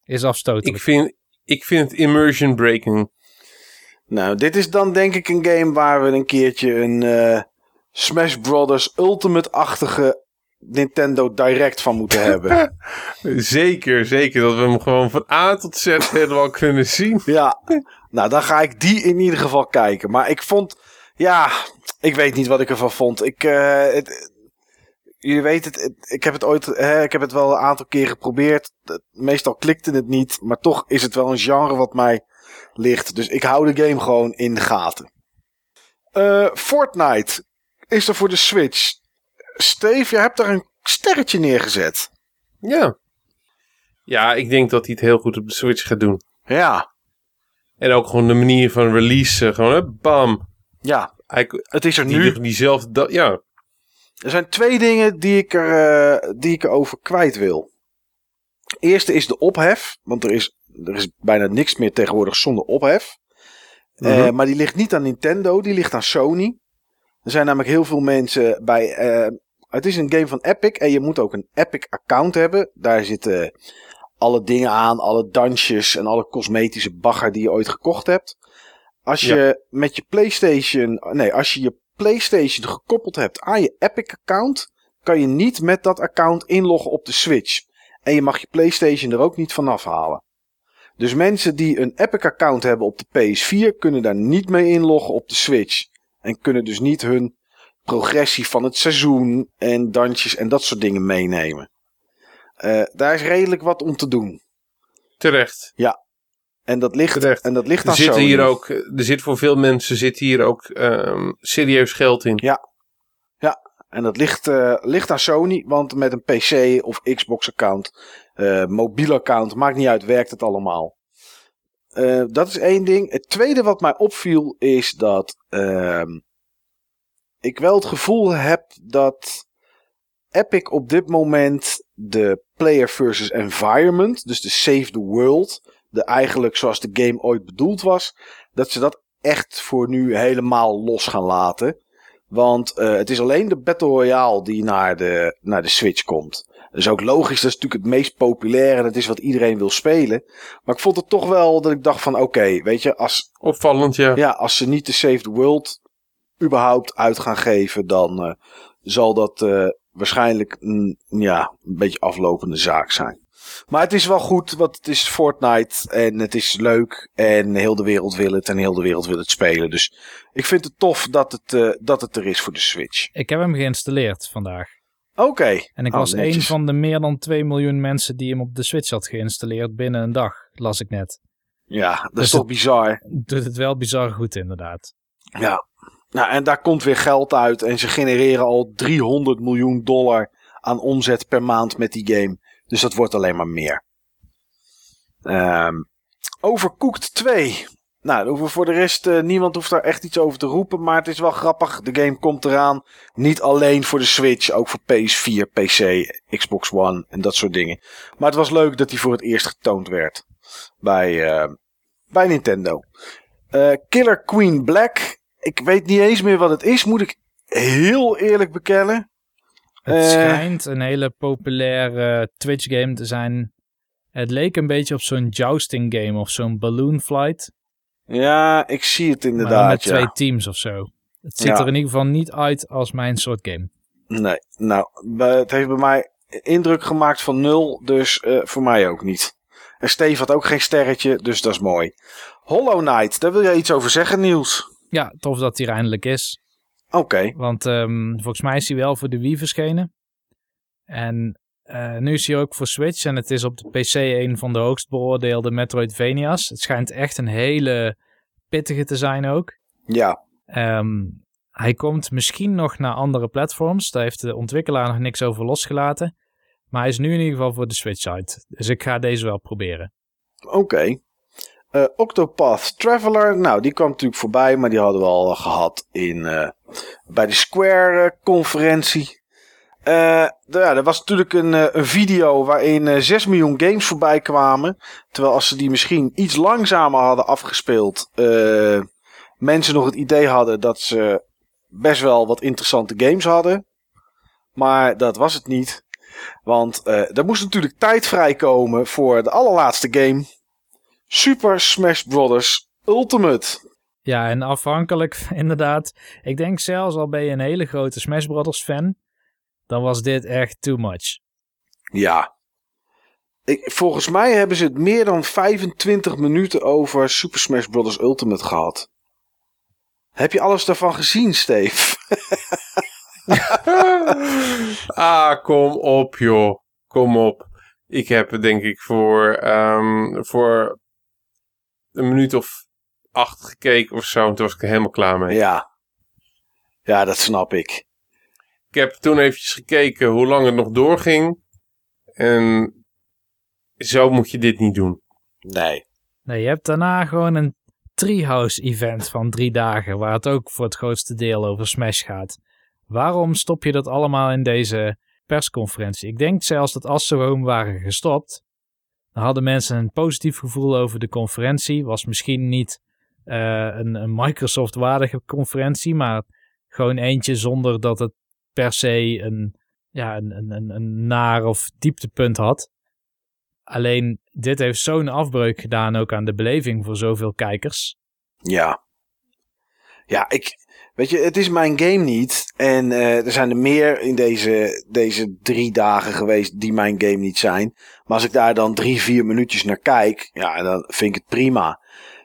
[0.05, 0.77] Is afstotelijk.
[0.77, 1.13] ik, vind,
[1.45, 3.11] ik vind het immersion breaking.
[4.07, 7.41] Nou, dit is dan denk ik een game waar we een keertje een eh,
[7.93, 10.25] Smash Brothers Ultimate-achtige
[10.59, 12.77] Nintendo Direct van moeten hebben.
[13.37, 14.41] Zeker, zeker.
[14.41, 17.21] Dat we hem gewoon van A tot Z helemaal kunnen zien.
[17.25, 17.61] ja,
[18.11, 20.11] nou dan ga ik die in ieder geval kijken.
[20.11, 20.77] Maar ik vond,
[21.15, 21.51] ja,
[22.01, 23.25] ik weet niet wat ik ervan vond.
[23.25, 24.33] Ik, eh, het,
[25.19, 27.87] jullie weten het, het- ik heb het ooit, hè, ik heb het wel een aantal
[27.87, 28.71] keer geprobeerd.
[29.11, 32.21] Meestal klikte het niet, maar toch is het wel een genre wat mij
[32.79, 33.17] ligt.
[33.17, 35.13] Dus ik hou de game gewoon in de gaten.
[36.11, 37.45] Eh, Fortnite
[37.89, 38.93] is er voor de Switch.
[39.57, 42.11] Steve, jij hebt daar een sterretje neergezet.
[42.61, 42.99] Ja.
[44.05, 46.21] Ja, ik denk dat hij het heel goed op de Switch gaat doen.
[46.45, 46.95] Ja,
[47.79, 49.55] En ook gewoon de manier van release.
[49.55, 50.49] Gewoon, hè, bam.
[50.81, 51.15] ja,
[51.63, 52.33] het is er die, nu.
[52.33, 53.41] diezelfde, ja.
[54.17, 57.71] Er zijn twee dingen die ik, er, eh, die ik erover kwijt wil.
[58.79, 59.97] Eerste is de ophef.
[60.03, 63.17] Want er is, er is bijna niks meer tegenwoordig zonder ophef.
[63.95, 64.35] Eh, Mhm.
[64.35, 66.59] maar die ligt niet aan Nintendo, die ligt aan Sony.
[67.23, 68.93] Er zijn namelijk heel veel mensen bij.
[68.95, 69.29] eh,
[69.69, 72.71] het is een game van Epic en je moet ook een Epic-account hebben.
[72.75, 73.53] Daar zitten
[74.19, 78.37] alle dingen aan, alle dansjes en alle cosmetische bagger die je ooit gekocht hebt.
[79.03, 84.71] Als je met je PlayStation, nee, als je je PlayStation gekoppeld hebt aan je Epic-account,
[85.03, 87.61] kan je niet met dat account inloggen op de Switch.
[88.03, 90.23] En je mag je PlayStation er ook niet van afhalen.
[90.97, 95.29] Dus mensen die een Epic-account hebben op de PS4 kunnen daar niet mee inloggen op
[95.29, 95.85] de Switch.
[96.21, 97.37] En kunnen dus niet hun
[97.83, 101.71] progressie van het seizoen en dansjes en dat soort dingen meenemen.
[102.55, 104.41] Eh, daar is redelijk wat om te doen.
[105.17, 105.73] Terecht.
[106.65, 107.43] En dat ligt, Terecht.
[107.43, 108.25] en dat ligt Er aan zit Sony.
[108.25, 112.39] hier ook, er zit voor veel mensen zit hier ook ehm, serieus geld in.
[113.89, 117.93] En dat ligt, eh, ligt aan Sony, want met een PC of Xbox account,
[118.69, 120.97] mobiel account, maakt niet uit, werkt het allemaal.
[121.97, 123.11] Eh, dat is één ding.
[123.11, 126.19] Het tweede wat mij opviel is dat ehm,
[127.41, 129.47] ik wel het gevoel heb dat
[130.31, 136.57] Epic op dit moment de player versus environment, dus de save the world, de eigenlijk
[136.57, 138.17] zoals de game ooit bedoeld was,
[138.53, 141.81] dat ze dat echt voor nu helemaal los gaan laten.
[142.29, 146.49] Want eh, het is alleen de Battle Royale die naar de, naar de Switch komt.
[146.77, 148.83] Dat is ook logisch, dat is natuurlijk het meest populaire.
[148.83, 150.23] Dat is wat iedereen wil spelen.
[150.65, 153.97] Maar ik vond het toch wel dat ik dacht van oké, weet je, als, Opvallend,
[153.97, 154.17] ja.
[154.17, 155.81] ja, als ze niet de Save the World
[156.43, 158.33] überhaupt uit gaan geven, dan eh,
[158.81, 163.21] zal dat eh, waarschijnlijk een, ja, een beetje aflopende zaak zijn.
[163.67, 167.75] Maar het is wel goed, want het is Fortnite en het is leuk en heel
[167.75, 169.71] de wereld wil het en heel de wereld wil het spelen.
[169.71, 169.97] Dus
[170.33, 173.09] ik vind het tof dat het, eh, dat het er is voor de Switch.
[173.13, 174.76] Ik heb hem geïnstalleerd vandaag.
[175.17, 175.59] Oké.
[175.75, 176.37] En ik Oh, was netjes.
[176.37, 179.77] een van de meer dan 2 miljoen mensen die hem op de Switch had geïnstalleerd
[179.77, 181.21] binnen een dag, las ik net.
[181.65, 183.03] Ja, dat is Dus toch het- bizar.
[183.25, 184.95] Doet het wel bizar goed inderdaad.
[185.19, 185.67] Ja.
[186.11, 187.63] Nou, en daar komt weer geld uit.
[187.63, 190.31] En ze genereren al 300 miljoen dollar
[190.61, 192.39] aan omzet per maand met die game.
[192.67, 193.85] Dus dat wordt alleen maar meer.
[195.23, 195.75] Ehm
[196.41, 197.67] Overcooked 2.
[198.07, 200.83] Nou, hoeven voor de rest, eh, niemand hoeft daar echt iets over te roepen.
[200.83, 201.81] Maar het is wel grappig.
[201.81, 202.83] De game komt eraan.
[203.15, 207.79] Niet alleen voor de Switch, ook voor PS4, PC, Xbox One en dat soort dingen.
[208.19, 210.25] Maar het was leuk dat hij voor het eerst getoond werd
[210.79, 211.53] bij, eh,
[212.07, 212.81] bij Nintendo.
[213.49, 215.19] Eh, Killer Queen Black.
[215.39, 219.11] Ik weet niet eens meer wat het is, moet ik heel eerlijk bekennen.
[219.83, 223.53] Het schijnt een hele populaire Twitch game te zijn.
[224.11, 227.55] Het leek een beetje op zo'n jousting game of zo'n balloon flight.
[228.07, 229.71] Ja, ik zie het maar inderdaad.
[229.71, 229.91] met ja.
[229.91, 230.87] twee teams of zo.
[231.23, 231.59] Het ziet Ja.
[231.61, 233.69] er in ieder geval niet uit als mijn soort game.
[234.07, 236.11] Nee, nou, het heeft bij mij
[236.43, 239.35] indruk gemaakt van nul, dus eh, voor mij ook niet.
[239.79, 241.93] En Steve had ook geen sterretje, dus dat is mooi.
[242.43, 244.71] Hollow Knight, daar wil jij iets over zeggen, Niels?
[244.91, 246.41] Ja, tof dat hij er eindelijk is.
[246.91, 249.93] Oké, Want ehm, volgens mij is hij wel voor de Wii verschenen.
[250.85, 253.05] En eh, nu is hij ook voor Switch.
[253.05, 256.49] En het is op de PC een van de hoogst beoordeelde Metroidvania's.
[256.49, 257.97] Het schijnt echt een hele
[258.49, 259.53] pittige te zijn ook.
[259.87, 260.25] ja.
[260.47, 261.05] Ehm,
[261.51, 263.91] hij komt misschien nog naar andere platforms.
[263.91, 266.17] Daar heeft de ontwikkelaar nog niks over losgelaten.
[266.69, 268.45] Maar hij is nu in ieder geval voor de Switch uit.
[268.49, 269.93] Dus ik ga deze wel proberen.
[270.51, 270.99] Oké.
[271.71, 276.27] Eh, Octopath Traveler, nou die kwam natuurlijk voorbij, maar die hadden we al gehad in,
[276.27, 276.49] eh,
[277.05, 279.21] bij de Square-conferentie.
[279.87, 283.85] Eh d- ja, er was natuurlijk een, eh, een video waarin eh 6 miljoen games
[283.85, 284.77] voorbij kwamen.
[285.11, 288.81] Terwijl als ze die misschien iets langzamer hadden afgespeeld, eh,
[289.37, 291.25] mensen nog het idee hadden dat ze
[291.67, 293.67] best wel wat interessante games hadden.
[294.53, 295.85] Maar dat was het niet.
[296.43, 300.25] Want uh, er moest natuurlijk tijd vrijkomen voor de allerlaatste game.
[301.07, 302.69] Super Smash Bros.
[302.85, 303.47] Ultimate.
[304.03, 305.93] Ja, en afhankelijk inderdaad.
[306.23, 308.95] Ik denk zelfs al ben je een hele grote Smash Brothers fan.
[309.67, 311.19] Dan was dit echt too much.
[311.93, 312.37] Ja.
[313.45, 318.01] Ik, volgens mij hebben ze het meer dan 25 minuten over Super Smash Bros.
[318.01, 318.91] Ultimate gehad.
[320.11, 321.97] Heb je alles daarvan gezien, Steve?
[324.87, 326.61] ah, kom op joh.
[326.87, 327.49] Kom op.
[327.87, 330.79] Ik heb denk ik voor, um, voor
[331.93, 332.67] een minuut of
[333.11, 334.29] acht gekeken of zo.
[334.29, 335.37] En toen was ik er helemaal klaar mee.
[335.37, 335.71] Ja.
[336.83, 337.87] Ja, dat snap ik.
[338.77, 341.39] Ik heb toen eventjes gekeken hoe lang het nog doorging.
[342.05, 342.75] En
[343.77, 345.01] zo moet je dit niet doen.
[345.39, 345.85] Nee.
[346.23, 347.55] Nee, je hebt daarna gewoon een
[347.95, 349.99] Treehouse event van drie dagen.
[349.99, 352.39] Waar het ook voor het grootste deel over Smash gaat.
[352.87, 356.09] Waarom stop je dat allemaal in deze persconferentie?
[356.09, 358.45] Ik denk zelfs dat als ze gewoon waren gestopt.
[359.13, 361.85] Dan hadden mensen een positief gevoel over de conferentie.
[361.85, 362.81] Was misschien niet
[363.25, 363.37] uh,
[363.73, 366.23] een, een Microsoft-waardige conferentie, maar
[366.67, 368.13] gewoon eentje zonder dat het
[368.57, 369.55] per se een,
[369.91, 372.71] ja, een, een, een naar of dieptepunt had.
[373.65, 377.97] Alleen dit heeft zo'n afbreuk gedaan ook aan de beleving voor zoveel kijkers.
[378.37, 378.85] Ja.
[380.07, 380.57] Ja, ik,
[380.95, 382.53] weet je, het is mijn game niet.
[382.57, 387.17] En uh, er zijn er meer in deze, deze drie dagen geweest die mijn game
[387.17, 387.73] niet zijn.
[387.75, 391.31] Maar als ik daar dan drie, vier minuutjes naar kijk, ja, dan vind ik het
[391.31, 391.81] prima.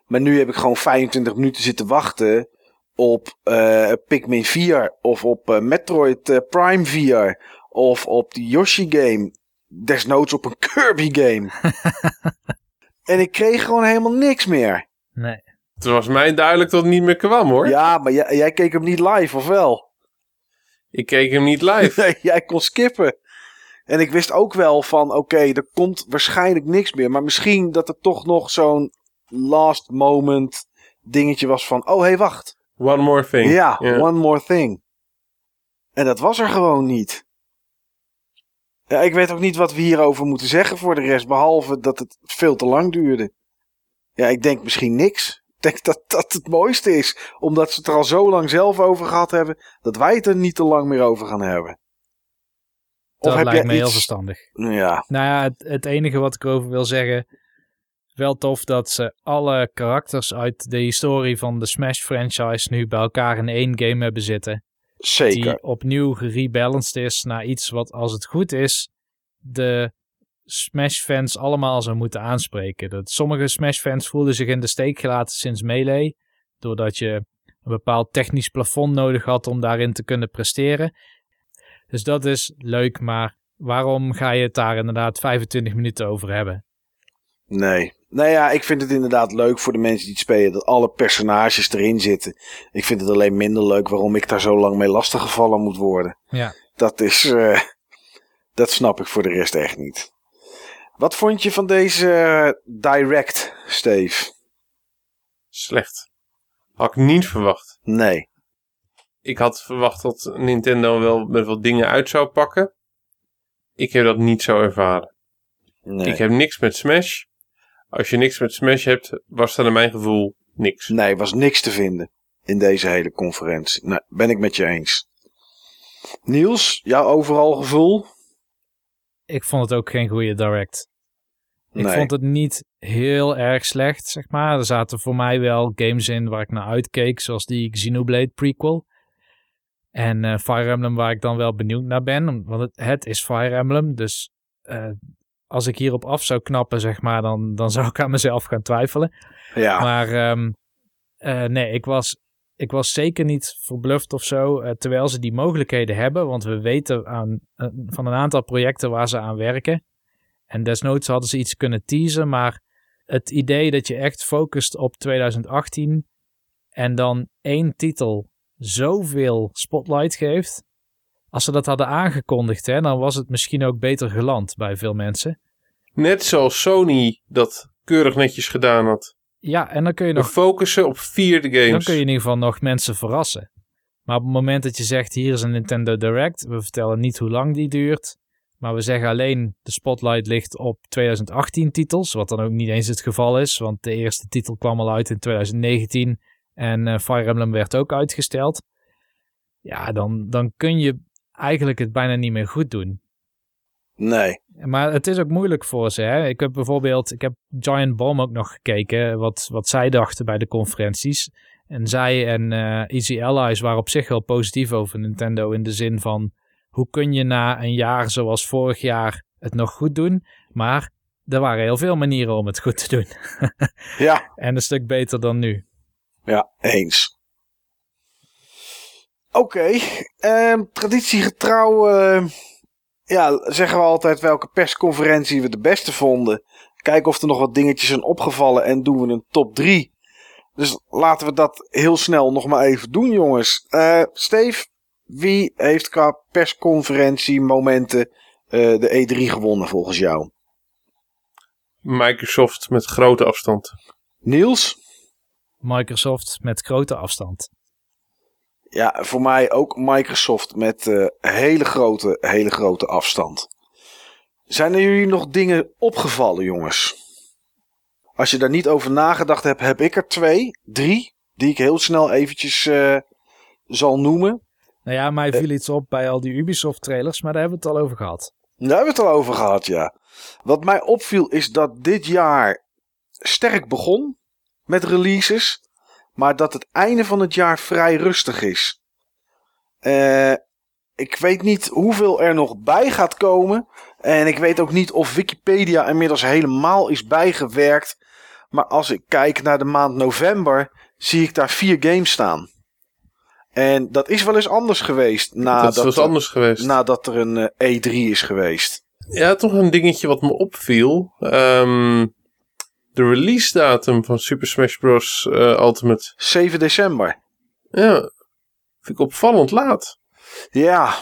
[0.06, 2.50] Maar nu heb ik gewoon 25 minuten zitten wachten
[2.95, 8.86] op uh, Pikmin 4 of op uh, Metroid uh, Prime 4 of op de Yoshi
[8.90, 9.34] game.
[9.68, 11.50] Desnoods op een Kirby game.
[13.14, 14.88] en ik kreeg gewoon helemaal niks meer.
[15.14, 15.42] Nee.
[15.74, 17.68] Het was mij duidelijk dat het niet meer kwam hoor.
[17.68, 19.92] Ja, maar jij, jij keek hem niet live, of wel?
[20.90, 21.94] Ik keek hem niet live.
[22.02, 23.16] nee, jij kon skippen.
[23.84, 27.11] En ik wist ook wel van, oké, okay, er komt waarschijnlijk niks meer.
[27.11, 28.92] Maar misschien dat er toch nog zo'n
[29.28, 30.66] last moment
[31.02, 32.58] dingetje was van, oh hey, wacht.
[32.82, 33.51] One more thing.
[33.51, 34.01] Ja, yeah.
[34.01, 34.82] one more thing.
[35.93, 37.26] En dat was er gewoon niet.
[38.85, 42.00] Ja, ik weet ook niet wat we hierover moeten zeggen voor de rest, behalve dat
[42.00, 43.34] het veel te lang duurde.
[44.14, 45.43] Ja, ik denk misschien niks.
[45.48, 48.80] Ik denk dat dat het mooiste is, omdat ze het er al zo lang zelf
[48.80, 51.80] over gehad hebben, dat wij het er niet te lang meer over gaan hebben.
[53.18, 53.82] Dat of lijkt me iets...
[53.82, 54.38] heel verstandig.
[54.53, 55.06] Ja.
[55.08, 57.27] Nou ja, het, het enige wat ik erover wil zeggen,
[58.14, 62.99] wel tof dat ze alle karakters uit de historie van de Smash franchise nu bij
[62.99, 64.64] elkaar in één game hebben zitten.
[64.98, 65.41] Zeker.
[65.41, 68.90] Die opnieuw gerebalanced is naar iets wat, als het goed is,
[69.38, 69.91] de
[70.45, 72.90] Smash-fans allemaal zou moeten aanspreken.
[72.90, 76.15] Dat sommige Smash-fans voelden zich in de steek gelaten sinds Melee,
[76.59, 80.95] doordat je een bepaald technisch plafond nodig had om daarin te kunnen presteren.
[81.88, 86.65] Dus dat is leuk, maar waarom ga je het daar inderdaad 25 minuten over hebben?
[87.45, 87.91] Nee.
[88.11, 90.90] Nou ja, ik vind het inderdaad leuk voor de mensen die het spelen dat alle
[90.90, 92.38] personages erin zitten.
[92.72, 96.17] Ik vind het alleen minder leuk waarom ik daar zo lang mee lastiggevallen moet worden.
[96.25, 96.53] Ja.
[96.75, 97.59] Dat is, uh,
[98.53, 100.11] dat snap ik voor de rest echt niet.
[100.95, 104.33] Wat vond je van deze uh, Direct, Steve?
[105.49, 106.11] Slecht.
[106.73, 107.80] Had ik niet verwacht.
[107.81, 108.30] Nee.
[109.22, 112.73] Ik had verwacht dat Nintendo wel met wat dingen uit zou pakken.
[113.75, 115.15] Ik heb dat niet zo ervaren.
[115.81, 116.07] Nee.
[116.07, 117.23] Ik heb niks met Smash.
[117.92, 120.90] Als je niks met Smash hebt, was er naar mijn gevoel niks.
[120.90, 122.10] Nee, was niks te vinden
[122.44, 123.88] in deze hele conferentie.
[123.88, 125.08] Nee, ben ik met je eens.
[126.22, 128.06] Niels, jouw overal gevoel?
[129.26, 130.90] Ik vond het ook geen goede direct.
[131.72, 131.95] Ik Nee.
[131.95, 134.58] vond het niet heel erg slecht, zeg maar.
[134.58, 138.86] Er zaten voor mij wel games in waar ik naar uitkeek, zoals die Xenoblade prequel.
[139.92, 143.24] En eh, Fire Emblem waar ik dan wel benieuwd naar ben, want het, het is
[143.24, 143.95] Fire Emblem.
[143.95, 144.30] Dus
[144.61, 144.90] eh,
[145.52, 148.62] als ik hierop af zou knappen, zeg maar, dan, dan zou ik aan mezelf gaan
[148.62, 149.14] twijfelen.
[149.54, 150.52] Ja, Maar ehm,
[151.18, 152.18] eh, nee, ik was,
[152.56, 154.60] ik was zeker niet verbluft of zo.
[154.62, 156.28] eh, terwijl ze die mogelijkheden hebben.
[156.28, 159.84] Want we weten aan, eh, van een aantal projecten waar ze aan werken.
[160.46, 162.30] En desnoods hadden ze iets kunnen teasen.
[162.30, 162.62] Maar
[163.06, 166.06] het idee dat je echt focust op 2018.
[166.70, 170.64] En dan één titel zoveel spotlight geeft.
[171.30, 174.94] Als ze dat hadden aangekondigd, hè, dan was het misschien ook beter geland bij veel
[174.94, 175.41] mensen.
[175.94, 179.16] Net zoals Sony dat keurig netjes gedaan had.
[179.38, 181.86] Ja, en dan kun je We nog focussen op vier de Dan games.
[181.86, 183.52] kun je in ieder geval nog mensen verrassen.
[184.02, 187.18] Maar op het moment dat je zegt, hier is een Nintendo Direct, we vertellen niet
[187.18, 188.18] hoe lang die duurt,
[188.58, 192.88] maar we zeggen alleen de spotlight ligt op 2018 titels, wat dan ook niet eens
[192.88, 196.20] het geval is, want de eerste titel kwam al uit in 2019
[196.53, 198.64] en eh, Fire Emblem werd ook uitgesteld.
[199.60, 201.00] ja, dan, dan kun je
[201.32, 203.02] eigenlijk het bijna niet meer goed doen.
[203.95, 204.41] Nee.
[204.56, 206.02] Maar het is ook moeilijk voor ze.
[206.02, 206.28] Hè?
[206.28, 210.38] Ik heb bijvoorbeeld, ik heb Giant Bomb ook nog gekeken, wat, wat zij dachten bij
[210.38, 211.30] de conferenties.
[211.68, 215.72] En zij en eh, Easy Allies waren op zich wel positief over Nintendo in de
[215.72, 216.32] zin van,
[216.70, 220.26] hoe kun je na een jaar zoals vorig jaar het nog goed doen?
[220.50, 220.92] Maar
[221.26, 223.06] er waren heel veel manieren om het goed te doen.
[223.98, 225.66] Ja, en een stuk beter dan nu.
[226.24, 227.20] ja, eens.
[229.32, 229.80] Oké,
[230.18, 232.26] ehm, traditiegetrouw eh,
[233.11, 236.43] ja, zeggen we altijd welke persconferentie we de beste vonden.
[236.75, 239.91] Kijken of er nog wat dingetjes zijn opgevallen en doen we een top 3.
[240.53, 243.65] Dus laten we dat heel snel nog maar even doen, jongens.
[243.69, 244.65] Eh Steve,
[245.03, 248.09] wie heeft qua persconferentie momenten
[248.48, 250.30] eh, de E3 gewonnen volgens jou?
[251.80, 253.72] Microsoft met grote afstand.
[254.19, 254.77] Niels?
[255.57, 257.49] Microsoft met grote afstand.
[258.74, 263.48] Ja, voor mij ook Microsoft met eh, hele grote, hele grote afstand.
[264.45, 266.95] Zijn er jullie nog dingen opgevallen, jongens?
[268.14, 271.80] Als je daar niet over nagedacht hebt, heb ik er twee, drie, die ik heel
[271.80, 272.98] snel eventjes eh,
[273.66, 274.41] zal noemen.
[274.83, 277.67] Nou ja, mij viel iets op bij al die Ubisoft trailers, maar daar hebben we
[277.67, 278.33] het al over gehad.
[278.56, 279.95] Daar hebben we het al over gehad, ja.
[280.43, 282.64] Wat mij opviel is dat dit jaar
[283.11, 284.17] sterk begon
[284.64, 285.61] met releases,
[286.14, 288.81] maar dat het einde van het jaar vrij rustig is.
[289.80, 290.33] Eh,
[290.95, 293.67] ik weet niet hoeveel er nog bij gaat komen.
[293.99, 297.98] En ik weet ook niet of Wikipedia inmiddels helemaal is bijgewerkt.
[298.49, 302.49] Maar als ik kijk naar de maand november, zie ik daar vier games staan.
[303.51, 306.65] En dat is wel eens anders geweest nadat, dat was anders geweest.
[306.65, 308.83] nadat er een eh, E3 is geweest.
[309.09, 311.14] Ja, toch een dingetje wat me opviel.
[311.19, 312.06] Ehm,
[312.94, 315.28] de release datum van Super Smash Bros.
[315.32, 316.14] eh, Ultimate.
[316.16, 317.22] 7 december.
[317.70, 318.00] Ja,
[318.82, 320.00] vind ik opvallend laat.
[320.50, 320.94] Ja,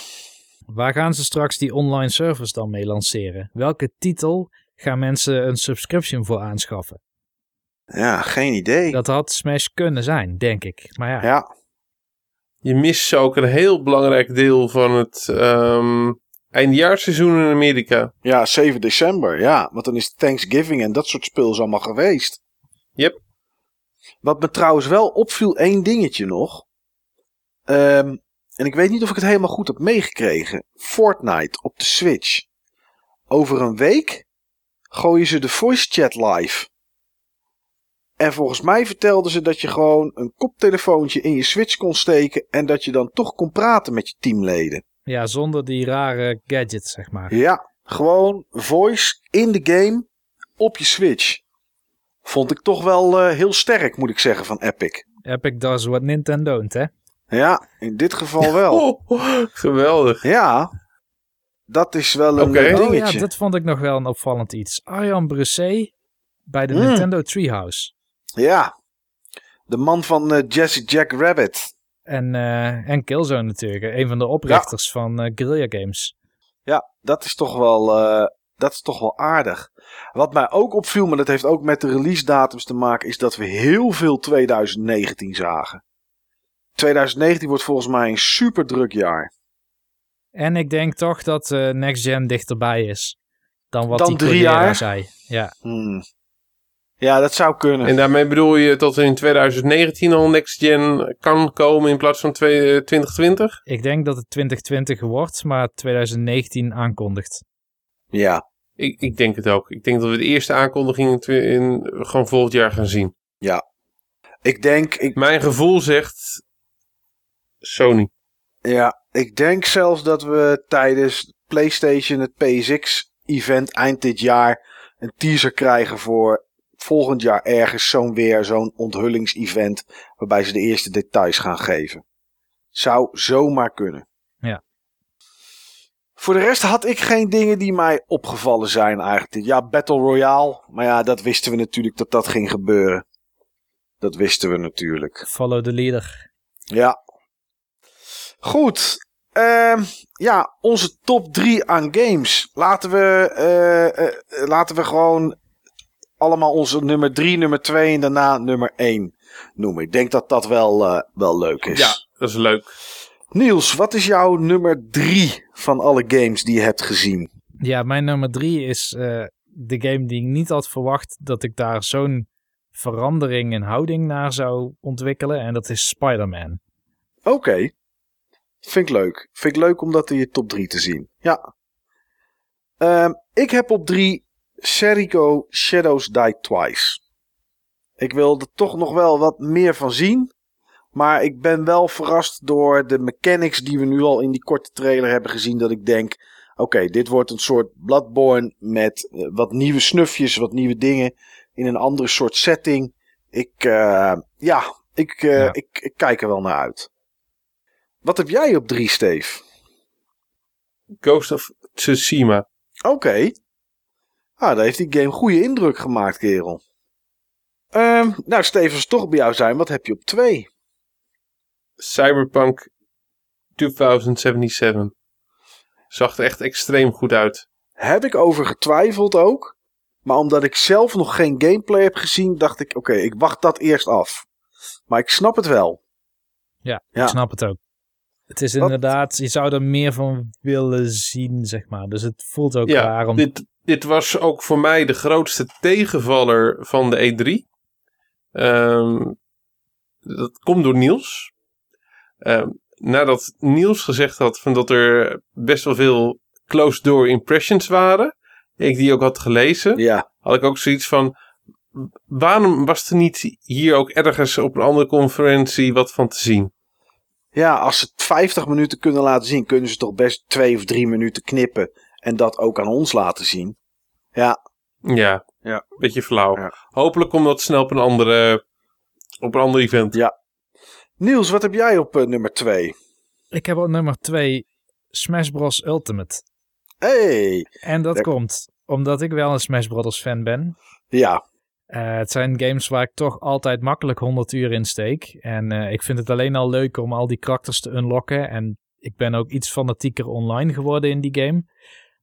[0.66, 3.50] Waar gaan ze straks die online service dan mee lanceren?
[3.54, 7.02] Welke titel gaan mensen een subscription voor aanschaffen?
[7.86, 8.92] ja geen idee.
[8.92, 10.86] Dat had Smash kunnen zijn, denk ik.
[10.98, 11.56] Maar ja, Ja,
[12.58, 16.12] Je mist ook een heel belangrijk deel van het ehm
[16.50, 18.14] eindejaarsseizoen in Amerika.
[18.22, 19.40] ja, 7 december.
[19.40, 22.42] Ja, want dan is Thanksgiving en dat soort spul is allemaal geweest.
[22.94, 23.22] Yep.
[24.20, 26.66] Wat me trouwens wel opviel, één dingetje nog.
[27.64, 28.18] Ehm,
[28.56, 30.64] en ik weet niet of ik het helemaal goed heb meegekregen.
[30.74, 32.42] Fortnite op de Switch.
[33.26, 34.26] Over een week
[34.82, 36.68] gooien ze de voice chat live.
[38.16, 42.46] En volgens mij vertelden ze dat je gewoon een koptelefoontje in je Switch kon steken.
[42.50, 44.84] En dat je dan toch kon praten met je teamleden.
[45.10, 47.36] Ja, zonder die rare gadgets, zeg maar.
[47.36, 50.06] Ja, gewoon voice in de game
[50.58, 51.38] op je Switch.
[52.22, 55.04] Vond ik toch wel eh, heel sterk, moet ik zeggen, van Epic.
[55.22, 56.86] Epic does what Nintendo don't, hè?
[57.28, 59.02] Ja, in dit geval wel.
[59.06, 60.24] Oh, geweldig.
[60.24, 60.72] Ja,
[61.66, 62.60] dat is wel een Oké.
[62.60, 63.14] eh, Oh dingetje.
[63.14, 64.82] ja, dat vond ik nog wel een opvallend iets.
[64.84, 65.92] Arjan Brusset
[66.44, 66.84] bij de Hmm.
[66.86, 67.94] Nintendo Treehouse.
[68.26, 68.80] Ja,
[69.66, 71.76] de man van eh, Jesse Jack Rabbit.
[72.10, 76.16] En, eh, en Killzone natuurlijk, een van de oprichters van eh, Guerrilla Games.
[76.64, 79.70] Ja, dat is toch wel, eh, dat is toch wel aardig.
[80.12, 83.18] Wat mij ook opviel, maar dat heeft ook met de release datums te maken, is
[83.18, 85.84] dat we heel veel 2019 zagen.
[86.74, 89.34] 2019 wordt volgens mij een super druk jaar.
[90.32, 93.18] En ik denk toch dat Next Gen dichterbij is
[93.68, 94.76] dan wat Dan die drie jaar?
[94.76, 95.08] zei.
[95.28, 96.02] Ja, Hmm.
[97.02, 97.88] Ja, dat zou kunnen.
[97.88, 102.20] En daarmee bedoel je dat er in 2019 al Next Gen kan komen in plaats
[102.20, 103.62] van twee- eh, 2020?
[103.64, 107.44] ik denk dat het 2020 wordt, maar 2019 aankondigt.
[108.10, 109.70] Ja, Ik, ik denk het ook.
[109.70, 113.16] Ik denk dat we de eerste aankondiging in, in gewoon volgend jaar gaan zien.
[114.42, 116.44] ik denk, ik, Mijn gevoel zegt
[117.58, 118.10] Sony.
[118.62, 124.68] ja, ik denk zelfs dat we tijdens PlayStation het PSX-event eind dit jaar
[125.00, 126.48] een teaser krijgen voor
[126.84, 129.84] volgend jaar ergens zo'n weer zo'n onthullingsevent
[130.16, 132.06] waarbij ze de eerste details gaan geven.
[132.70, 134.08] Zou zomaar kunnen.
[134.38, 134.64] Ja.
[136.14, 139.46] Voor de rest had ik geen dingen die mij opgevallen zijn eigenlijk.
[139.46, 140.64] Ja, Battle Royale.
[140.68, 143.06] Maar ja, dat wisten we natuurlijk dat dat ging gebeuren.
[143.98, 145.26] Dat wisten we natuurlijk.
[145.28, 146.32] Follow the leader.
[146.58, 147.04] Ja.
[148.40, 148.98] Goed.
[149.32, 149.84] Ehm,
[150.14, 152.50] ja, onze top 3 aan games.
[152.54, 154.14] Laten we, eh, eh,
[154.48, 155.39] laten we gewoon
[156.20, 159.16] allemaal onze nummer 3, nummer 2 en daarna nummer 1
[159.54, 159.84] noemen.
[159.84, 161.80] Ik denk dat dat wel, eh, wel leuk is.
[161.80, 162.74] Ja, dat is leuk.
[163.30, 167.30] Niels, wat is jouw nummer 3 van alle games die je hebt gezien?
[167.58, 171.56] Ja, mijn nummer drie is eh, de game die ik niet had verwacht dat ik
[171.56, 172.28] daar zo'n
[172.72, 175.40] verandering in houding naar zou ontwikkelen.
[175.40, 176.60] En dat is Spider-Man.
[177.24, 177.72] Oké.
[178.60, 179.30] Vind ik leuk.
[179.32, 181.10] Vind ik leuk om dat in je top 3 te zien.
[181.18, 181.56] Ja.
[182.78, 184.26] Ehm, ik heb op 3
[184.60, 187.00] Serico Shadows Die Twice.
[187.96, 190.32] Ik wil er toch nog wel wat meer van zien.
[190.92, 194.72] Maar ik ben wel verrast door de mechanics die we nu al in die korte
[194.74, 195.58] trailer hebben gezien.
[195.58, 196.16] Dat ik denk,
[196.56, 201.14] oké, dit wordt een soort Bloodborne met eh, wat nieuwe snufjes, wat nieuwe dingen.
[201.54, 202.94] In een andere soort setting.
[203.30, 204.64] Ik, uh, ja,
[204.94, 205.54] ik, uh, ja.
[205.54, 206.92] Ik, ik, kijk er wel naar uit.
[208.00, 209.42] Wat heb jij op drie, Steve?
[211.00, 212.50] Ghost of Tsushima.
[212.82, 212.94] Oké.
[212.96, 213.36] Okay.
[214.40, 216.62] Ah, daar heeft die game goede indruk gemaakt, kerel.
[217.76, 220.50] Um, nou, Steve, als toch bij jou zijn, wat heb je op twee?
[221.76, 222.70] Cyberpunk
[223.56, 224.90] 2077.
[225.88, 227.48] Zag er echt extreem goed uit.
[227.72, 229.58] Heb ik over getwijfeld ook.
[230.00, 233.60] Maar omdat ik zelf nog geen gameplay heb gezien, dacht ik: oké, ik wacht dat
[233.60, 234.26] eerst af.
[234.86, 235.84] Maar ik snap het wel.
[236.58, 237.04] Ja, ja.
[237.04, 237.58] ik snap het ook.
[238.26, 241.88] Het is inderdaad, je zou er meer van willen zien, zeg maar.
[241.88, 243.16] Dus het voelt ook ja, raar om...
[243.16, 247.48] Dit, dit was ook voor mij de grootste tegenvaller van de E3.
[248.32, 249.20] Um,
[250.00, 251.32] dat komt door Niels.
[252.18, 258.16] Um, nadat Niels gezegd had van dat er best wel veel closed door impressions waren.
[258.56, 259.78] Ik die ook had gelezen.
[259.78, 260.12] Ja.
[260.20, 261.16] Had ik ook zoiets van.
[262.06, 266.54] Waarom was er niet hier ook ergens op een andere conferentie wat van te zien?
[267.30, 270.66] Ja, als ze het 50 minuten kunnen laten zien, kunnen ze toch best twee of
[270.66, 271.72] drie minuten knippen.
[272.00, 273.58] En dat ook aan ons laten zien.
[274.12, 274.38] Ja.
[274.82, 275.66] Ja, ja.
[275.78, 276.38] beetje flauw.
[276.38, 276.54] Ja.
[276.70, 278.46] Hopelijk komt dat snel op een andere,
[279.20, 279.94] op een ander event.
[279.94, 280.20] Ja.
[280.96, 282.76] Niels, wat heb jij op uh, nummer 2?
[283.28, 284.46] Ik heb op nummer 2
[284.90, 285.66] Smash Bros.
[285.66, 286.24] Ultimate.
[286.78, 287.46] Hey!
[287.60, 290.02] En dat komt omdat ik wel een Smash Bros.
[290.02, 290.58] fan ben.
[290.88, 291.28] Ja.
[291.68, 295.18] Uh, het zijn games waar ik toch altijd makkelijk 100 uur in steek.
[295.20, 298.30] En uh, ik vind het alleen al leuk om al die karakters te unlocken.
[298.30, 301.44] En ik ben ook iets fanatieker online geworden in die game.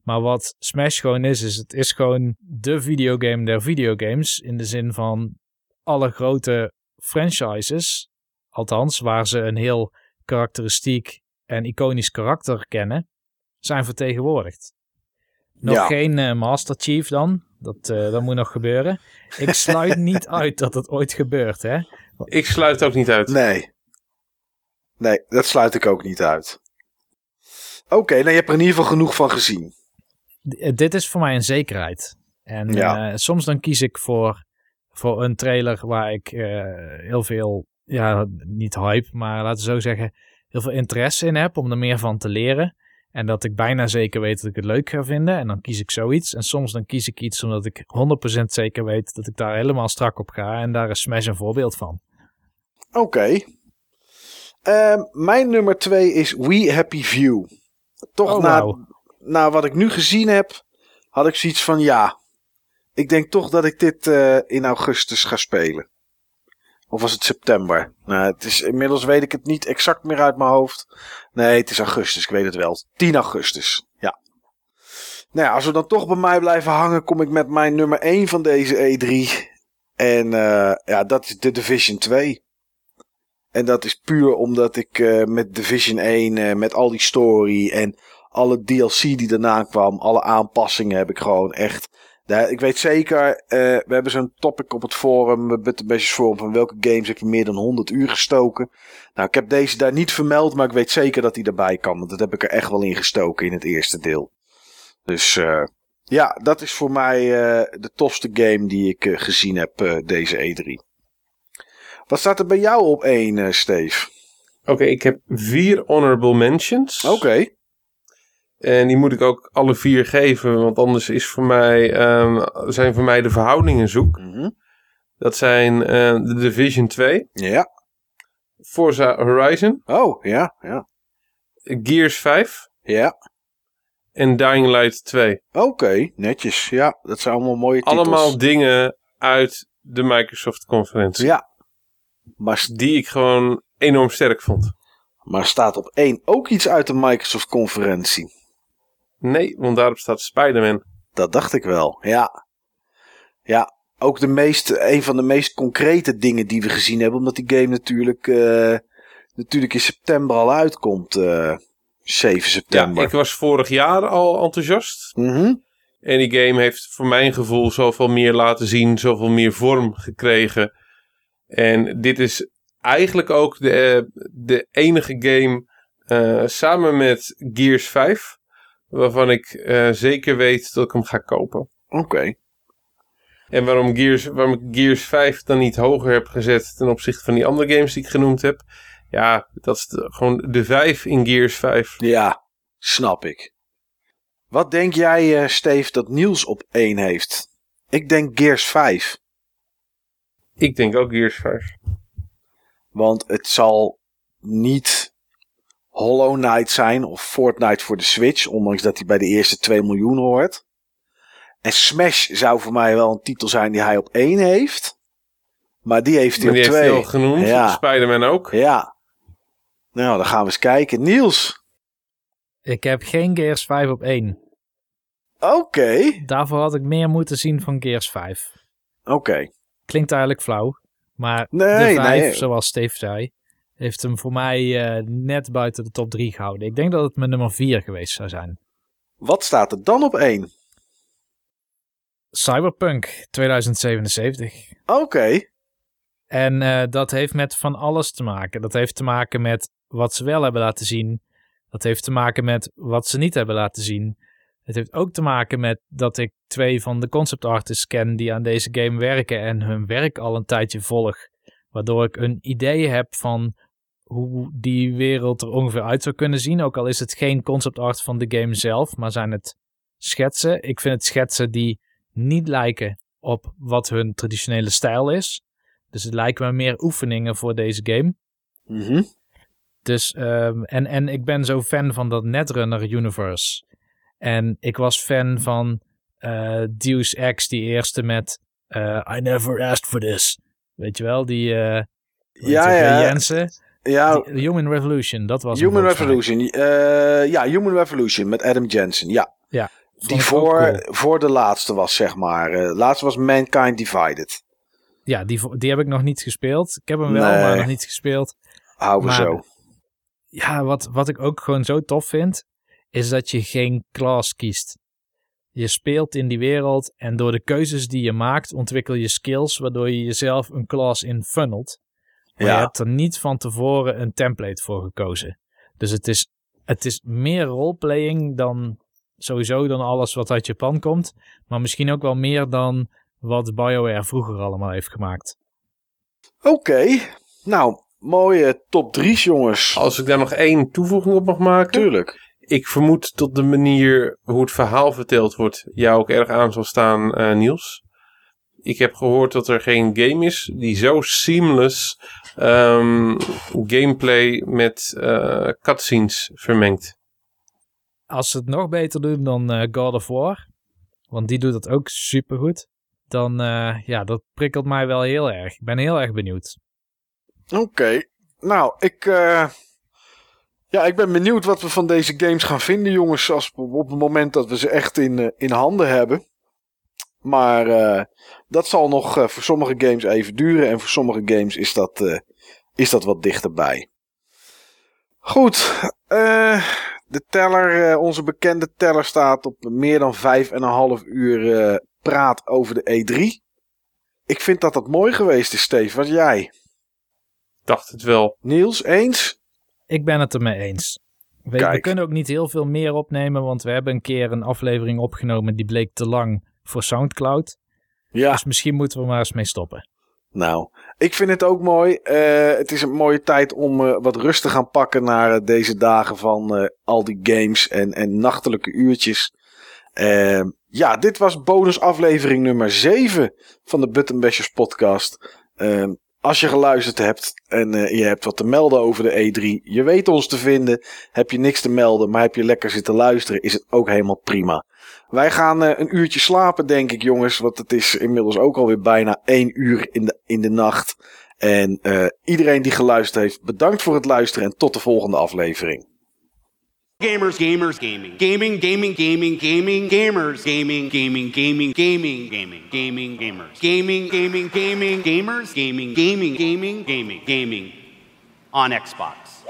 [0.07, 4.39] Maar wat Smash gewoon is, is het is gewoon de videogame der videogames.
[4.39, 5.35] In de zin van
[5.83, 8.09] alle grote franchises,
[8.49, 9.93] althans waar ze een heel
[10.25, 13.09] karakteristiek en iconisch karakter kennen,
[13.59, 14.73] zijn vertegenwoordigd.
[15.53, 15.87] Nog Ja.
[15.87, 19.01] geen eh, Master Chief dan, dat, eh, dat moet nog gebeuren.
[19.37, 21.79] Ik sluit niet uit dat het ooit gebeurt, hè.
[22.25, 23.29] Ik sluit ook niet uit.
[23.29, 23.73] Nee.
[24.97, 26.61] Nee, dat sluit ik ook niet uit.
[27.89, 29.75] Oké, nou je hebt er in ieder geval genoeg van gezien.
[30.49, 32.17] Eh, dit is voor mij een zekerheid.
[32.43, 33.11] En Ja.
[33.11, 34.45] eh, soms dan kies ik voor,
[34.91, 36.63] voor een trailer waar ik eh,
[36.99, 40.13] heel veel, ja, niet hype, maar laten we zo zeggen,
[40.49, 42.75] heel veel interesse in heb om er meer van te leren.
[43.11, 45.37] En dat ik bijna zeker weet dat ik het leuk ga vinden.
[45.39, 46.35] En dan kies ik zoiets.
[46.35, 49.89] En soms dan kies ik iets omdat ik 100% zeker weet dat ik daar helemaal
[49.89, 50.61] strak op ga.
[50.61, 52.01] En daar is Smash een voorbeeld van.
[52.93, 53.39] Oké.
[54.63, 57.45] Ehm, mijn nummer twee is We Happy View.
[58.15, 58.87] Toch Oh, na, wauw.
[59.27, 60.65] Na wat ik nu gezien heb,
[61.09, 62.19] had ik zoiets van ja.
[62.95, 65.89] Ik denk toch dat ik dit eh, in augustus ga spelen.
[66.89, 67.93] Of was het september?
[68.05, 70.87] Nou, het is, inmiddels weet ik het niet exact meer uit mijn hoofd.
[71.33, 72.79] Nee, het is augustus, ik weet het wel.
[72.97, 74.19] 10 augustus, ja.
[75.33, 77.99] Nou ja, als we dan toch bij mij blijven hangen, kom ik met mijn nummer
[77.99, 79.45] 1 van deze E3.
[79.97, 82.45] En eh, ja, dat is The Division 2.
[83.51, 87.71] En dat is puur omdat ik eh, met Division 1, eh, met al die story
[87.71, 87.99] en
[88.37, 91.89] alle DLC die daarna kwam, alle aanpassingen heb ik gewoon echt.
[92.49, 96.53] ik weet zeker, eh, we hebben zo'n topic op het forum, het Bitterbash forum, van
[96.53, 98.71] welke games heb je meer dan 100 uur gestoken.
[99.15, 101.99] Nou, ik heb deze daar niet vermeld, maar ik weet zeker dat hij erbij kan,
[101.99, 104.33] want dat heb ik er echt wel in gestoken in het eerste deel.
[105.05, 105.65] Dus eh,
[106.05, 110.95] ja, dat is voor mij eh, de tofste game die ik gezien heb deze E3.
[112.07, 114.09] Wat staat er bij jou op één, Steve?
[114.65, 117.05] Oké, ik heb vier honorable mentions.
[117.05, 117.47] Oké.
[118.59, 122.95] En die moet ik ook alle vier geven, want anders is voor mij, ehm, zijn
[122.95, 124.19] voor mij de verhoudingen zoek.
[124.19, 124.51] Mhm.
[125.19, 127.67] Dat zijn eh, The Division 2, Ja.
[128.61, 130.89] Forza Horizon, Oh, ja, ja.
[131.63, 133.15] Gears 5 Ja.
[134.13, 135.43] en Dying Light 2.
[135.53, 136.69] Oké, netjes.
[136.69, 137.99] Ja, dat zijn allemaal mooie titels.
[137.99, 141.25] Allemaal dingen uit de Microsoft-conferentie.
[141.27, 141.49] Ja.
[142.37, 144.73] Maar, Die ik gewoon enorm sterk vond.
[145.23, 148.36] maar staat op één ook iets uit de Microsoft-conferentie?
[149.31, 150.83] Nee, want daarop staat Spider-Man.
[151.13, 152.47] Dat dacht ik wel, ja.
[153.43, 157.19] Ja, ook de meest, een van de meest concrete dingen die we gezien hebben.
[157.19, 158.79] Omdat die game natuurlijk, eh,
[159.35, 161.17] natuurlijk in september al uitkomt.
[161.17, 161.57] eh
[162.03, 163.05] 7 Ja, september.
[163.05, 165.17] ik was vorig jaar al enthousiast.
[165.17, 165.55] Mhm.
[166.01, 170.73] En die game heeft voor mijn gevoel zoveel meer laten zien, zoveel meer vorm gekregen.
[171.47, 172.49] En dit is
[172.81, 175.65] eigenlijk ook de, eh, de enige game
[176.07, 178.37] eh, samen met Gears 5.
[178.89, 181.69] Waarvan ik eh, zeker weet dat ik hem ga kopen.
[181.89, 182.35] Oké.
[183.49, 187.35] En waarom, Gears, waarom ik Gears 5 dan niet hoger heb gezet ten opzichte van
[187.35, 188.63] die andere games die ik genoemd heb.
[189.11, 191.95] Ja, dat is de- gewoon de 5 in Gears 5.
[192.01, 192.43] Ja,
[192.79, 193.55] snap ik.
[194.49, 197.49] Wat denk jij, eh Steve, dat Niels op 1 heeft?
[197.89, 199.19] Ik denk Gears 5.
[200.55, 201.75] Ik denk ook Gears 5.
[202.91, 203.99] Want het zal
[204.41, 205.15] niet
[205.97, 208.47] Hollow Knight zijn of Fortnite voor de Switch.
[208.47, 210.65] Ondanks dat hij bij de eerste 2 miljoen hoort.
[211.61, 214.99] En Smash zou voor mij wel een titel zijn die hij op 1 heeft.
[215.83, 217.03] Maar die heeft hij Maar die op heeft hij 2.
[217.05, 217.47] al genoemd.
[217.47, 217.69] Ja.
[217.69, 218.51] Spider-Man ook.
[218.53, 218.97] Ja.
[219.93, 221.03] Nou, dan gaan we eens kijken.
[221.03, 221.65] Niels.
[222.63, 224.39] Ik heb geen Gears 5 op 1.
[225.39, 226.23] Oké.
[226.27, 228.53] Daarvoor had ik meer moeten zien van Gears 5.
[229.05, 229.51] Oké.
[229.85, 230.79] Klinkt eigenlijk flauw.
[231.15, 232.35] Maar Nee, de 5, nee.
[232.35, 233.33] zoals Steve zei,
[233.77, 236.67] heeft hem voor mij eh, net buiten de top 3 gehouden.
[236.67, 238.59] Ik denk dat het mijn nummer 4 geweest zou zijn.
[239.17, 240.51] Wat staat er dan op 1?
[242.31, 244.73] Cyberpunk 2077.
[244.87, 245.41] Oké.
[246.27, 248.61] En eh, dat heeft met van alles te maken.
[248.61, 251.21] Dat heeft te maken met wat ze wel hebben laten zien.
[251.71, 254.17] Dat heeft te maken met wat ze niet hebben laten zien.
[254.63, 258.33] Het heeft ook te maken met dat ik twee van de concept artists ken die
[258.33, 261.17] aan deze game werken en hun werk al een tijdje volg.
[261.71, 263.55] Waardoor ik een idee heb van
[264.07, 266.63] hoe die wereld er ongeveer uit zou kunnen zien.
[266.63, 269.57] Ook al is het geen concept art van de game zelf, maar zijn het
[269.99, 270.63] schetsen.
[270.63, 271.81] Ik vind het schetsen die
[272.13, 275.43] niet lijken op wat hun traditionele stijl is.
[275.91, 278.15] Dus het lijken me meer oefeningen voor deze game.
[278.65, 279.03] Mhm.
[279.83, 283.65] Dus, ehm, en, en ik ben zo fan van dat Netrunner universe.
[284.19, 285.81] En ik was fan van
[286.17, 290.39] eh Deus Ex, die eerste met eh, I never asked for this.
[290.75, 291.87] Weet je wel, die hoe
[292.33, 293.01] Ja, ja.
[293.01, 293.51] Jensen.
[293.91, 295.83] Ja, Die- Human Revolution, dat was Human.
[295.83, 296.49] Revolution.
[296.49, 299.09] eh, ja, Human Revolution met Adam Jensen.
[299.09, 299.35] Ja,
[299.99, 300.95] Vond die voor, cool.
[300.95, 302.51] voor de laatste was, zeg maar.
[302.51, 304.43] Eh, de laatste was Mankind Divided.
[305.05, 306.77] Ja, die, die heb ik nog niet gespeeld.
[306.83, 307.43] Ik heb hem wel, Nee.
[307.43, 308.35] maar nog niet gespeeld.
[308.75, 309.41] Houden we Maar- zo.
[310.29, 312.45] Ja, wat, wat ik ook gewoon zo tof vind,
[312.91, 314.79] is dat je geen class kiest.
[315.51, 319.59] Je speelt in die wereld en door de keuzes die je maakt ontwikkel je skills,
[319.59, 321.79] waardoor je jezelf een class in funnelt.
[322.37, 325.39] Maar je Ja, hebt er niet van tevoren een template voor gekozen.
[325.77, 326.31] Dus het is,
[326.65, 328.79] het is meer roleplaying dan
[329.17, 331.15] sowieso dan alles wat uit Japan komt.
[331.47, 335.37] Maar misschien ook wel meer dan wat BioWare vroeger allemaal heeft gemaakt.
[336.43, 336.87] oké.
[337.45, 339.77] Nou, mooie top 3, jongens.
[339.77, 341.73] Als ik daar nog één toevoeging op mag maken.
[341.73, 342.35] Tuurlijk.
[342.39, 346.65] Ik vermoed dat de manier hoe het verhaal verteld wordt jou ook erg aan zal
[346.65, 347.85] staan, eh, Niels.
[348.63, 351.99] Ik heb gehoord dat er geen game is die zo seamless
[352.37, 353.19] ehm,
[353.67, 356.97] gameplay met eh, cutscenes vermengt.
[358.07, 360.49] Als ze het nog beter doen dan eh, God of War,
[361.09, 362.69] want die doet dat ook supergoed,
[363.09, 365.53] dan eh, ja, dat prikkelt mij wel heel erg.
[365.53, 366.59] Ik ben heel erg benieuwd.
[367.55, 368.03] Oké.
[368.41, 369.49] Nou, ik, eh,
[370.69, 373.31] ja, ik ben benieuwd wat we van deze games gaan vinden, jongens.
[373.31, 376.27] Als, op het moment dat we ze echt in, in handen hebben.
[377.27, 378.05] Maar eh,
[378.49, 380.69] dat zal nog eh, voor sommige games even duren.
[380.69, 382.19] En voor sommige games is dat, eh,
[382.75, 383.91] is dat wat dichterbij.
[385.19, 385.81] Goed.
[386.07, 386.67] eh,
[387.07, 391.61] de teller, eh, onze bekende teller staat op meer dan vijf en een half uur
[391.61, 393.45] eh, praat over de E3.
[394.25, 395.97] Ik vind dat dat mooi geweest is, Steve.
[395.97, 396.53] Wat jij?
[397.65, 398.37] Dacht het wel.
[398.41, 399.41] Niels, eens?
[399.87, 401.01] Ik ben het ermee eens.
[401.43, 404.99] We, kunnen ook niet heel veel meer opnemen, want we hebben een keer een aflevering
[404.99, 407.57] opgenomen die bleek te lang voor Soundcloud.
[408.11, 409.89] Ja, Dus misschien moeten we maar eens mee stoppen.
[410.31, 410.69] nou.
[410.99, 411.95] Ik vind het ook mooi.
[411.95, 415.41] Eh, het is een mooie tijd om eh, wat rust te gaan pakken naar eh,
[415.45, 419.33] deze dagen van al die games en, en nachtelijke uurtjes.
[420.67, 423.33] Ja, dit was bonusaflevering nummer 7
[423.65, 425.41] van de Button Bashers podcast.
[426.21, 430.09] Als je geluisterd hebt en je hebt wat te melden over de E3, je weet
[430.09, 430.85] ons te vinden.
[431.13, 434.21] Heb je niks te melden, maar heb je lekker zitten luisteren, is het ook helemaal
[434.25, 434.65] prima.
[435.09, 437.39] Wij gaan eh, een uurtje slapen, denk ik, jongens.
[437.39, 440.97] Want het is inmiddels ook alweer bijna één uur in de, in de nacht.
[441.37, 444.49] En eh, iedereen die geluisterd heeft, bedankt voor het luisteren.
[444.49, 445.87] En tot de volgende aflevering.
[446.99, 448.15] Gamers, gamers, gaming.
[448.17, 453.59] Gaming, gaming, gaming, gaming, gamers, gaming, gaming, gaming, gaming, gaming, gaming, gamers.
[453.61, 457.73] Gaming, gaming, gaming, gamers, gaming, gaming, gaming, gaming, gaming
[458.51, 459.45] on Xbox.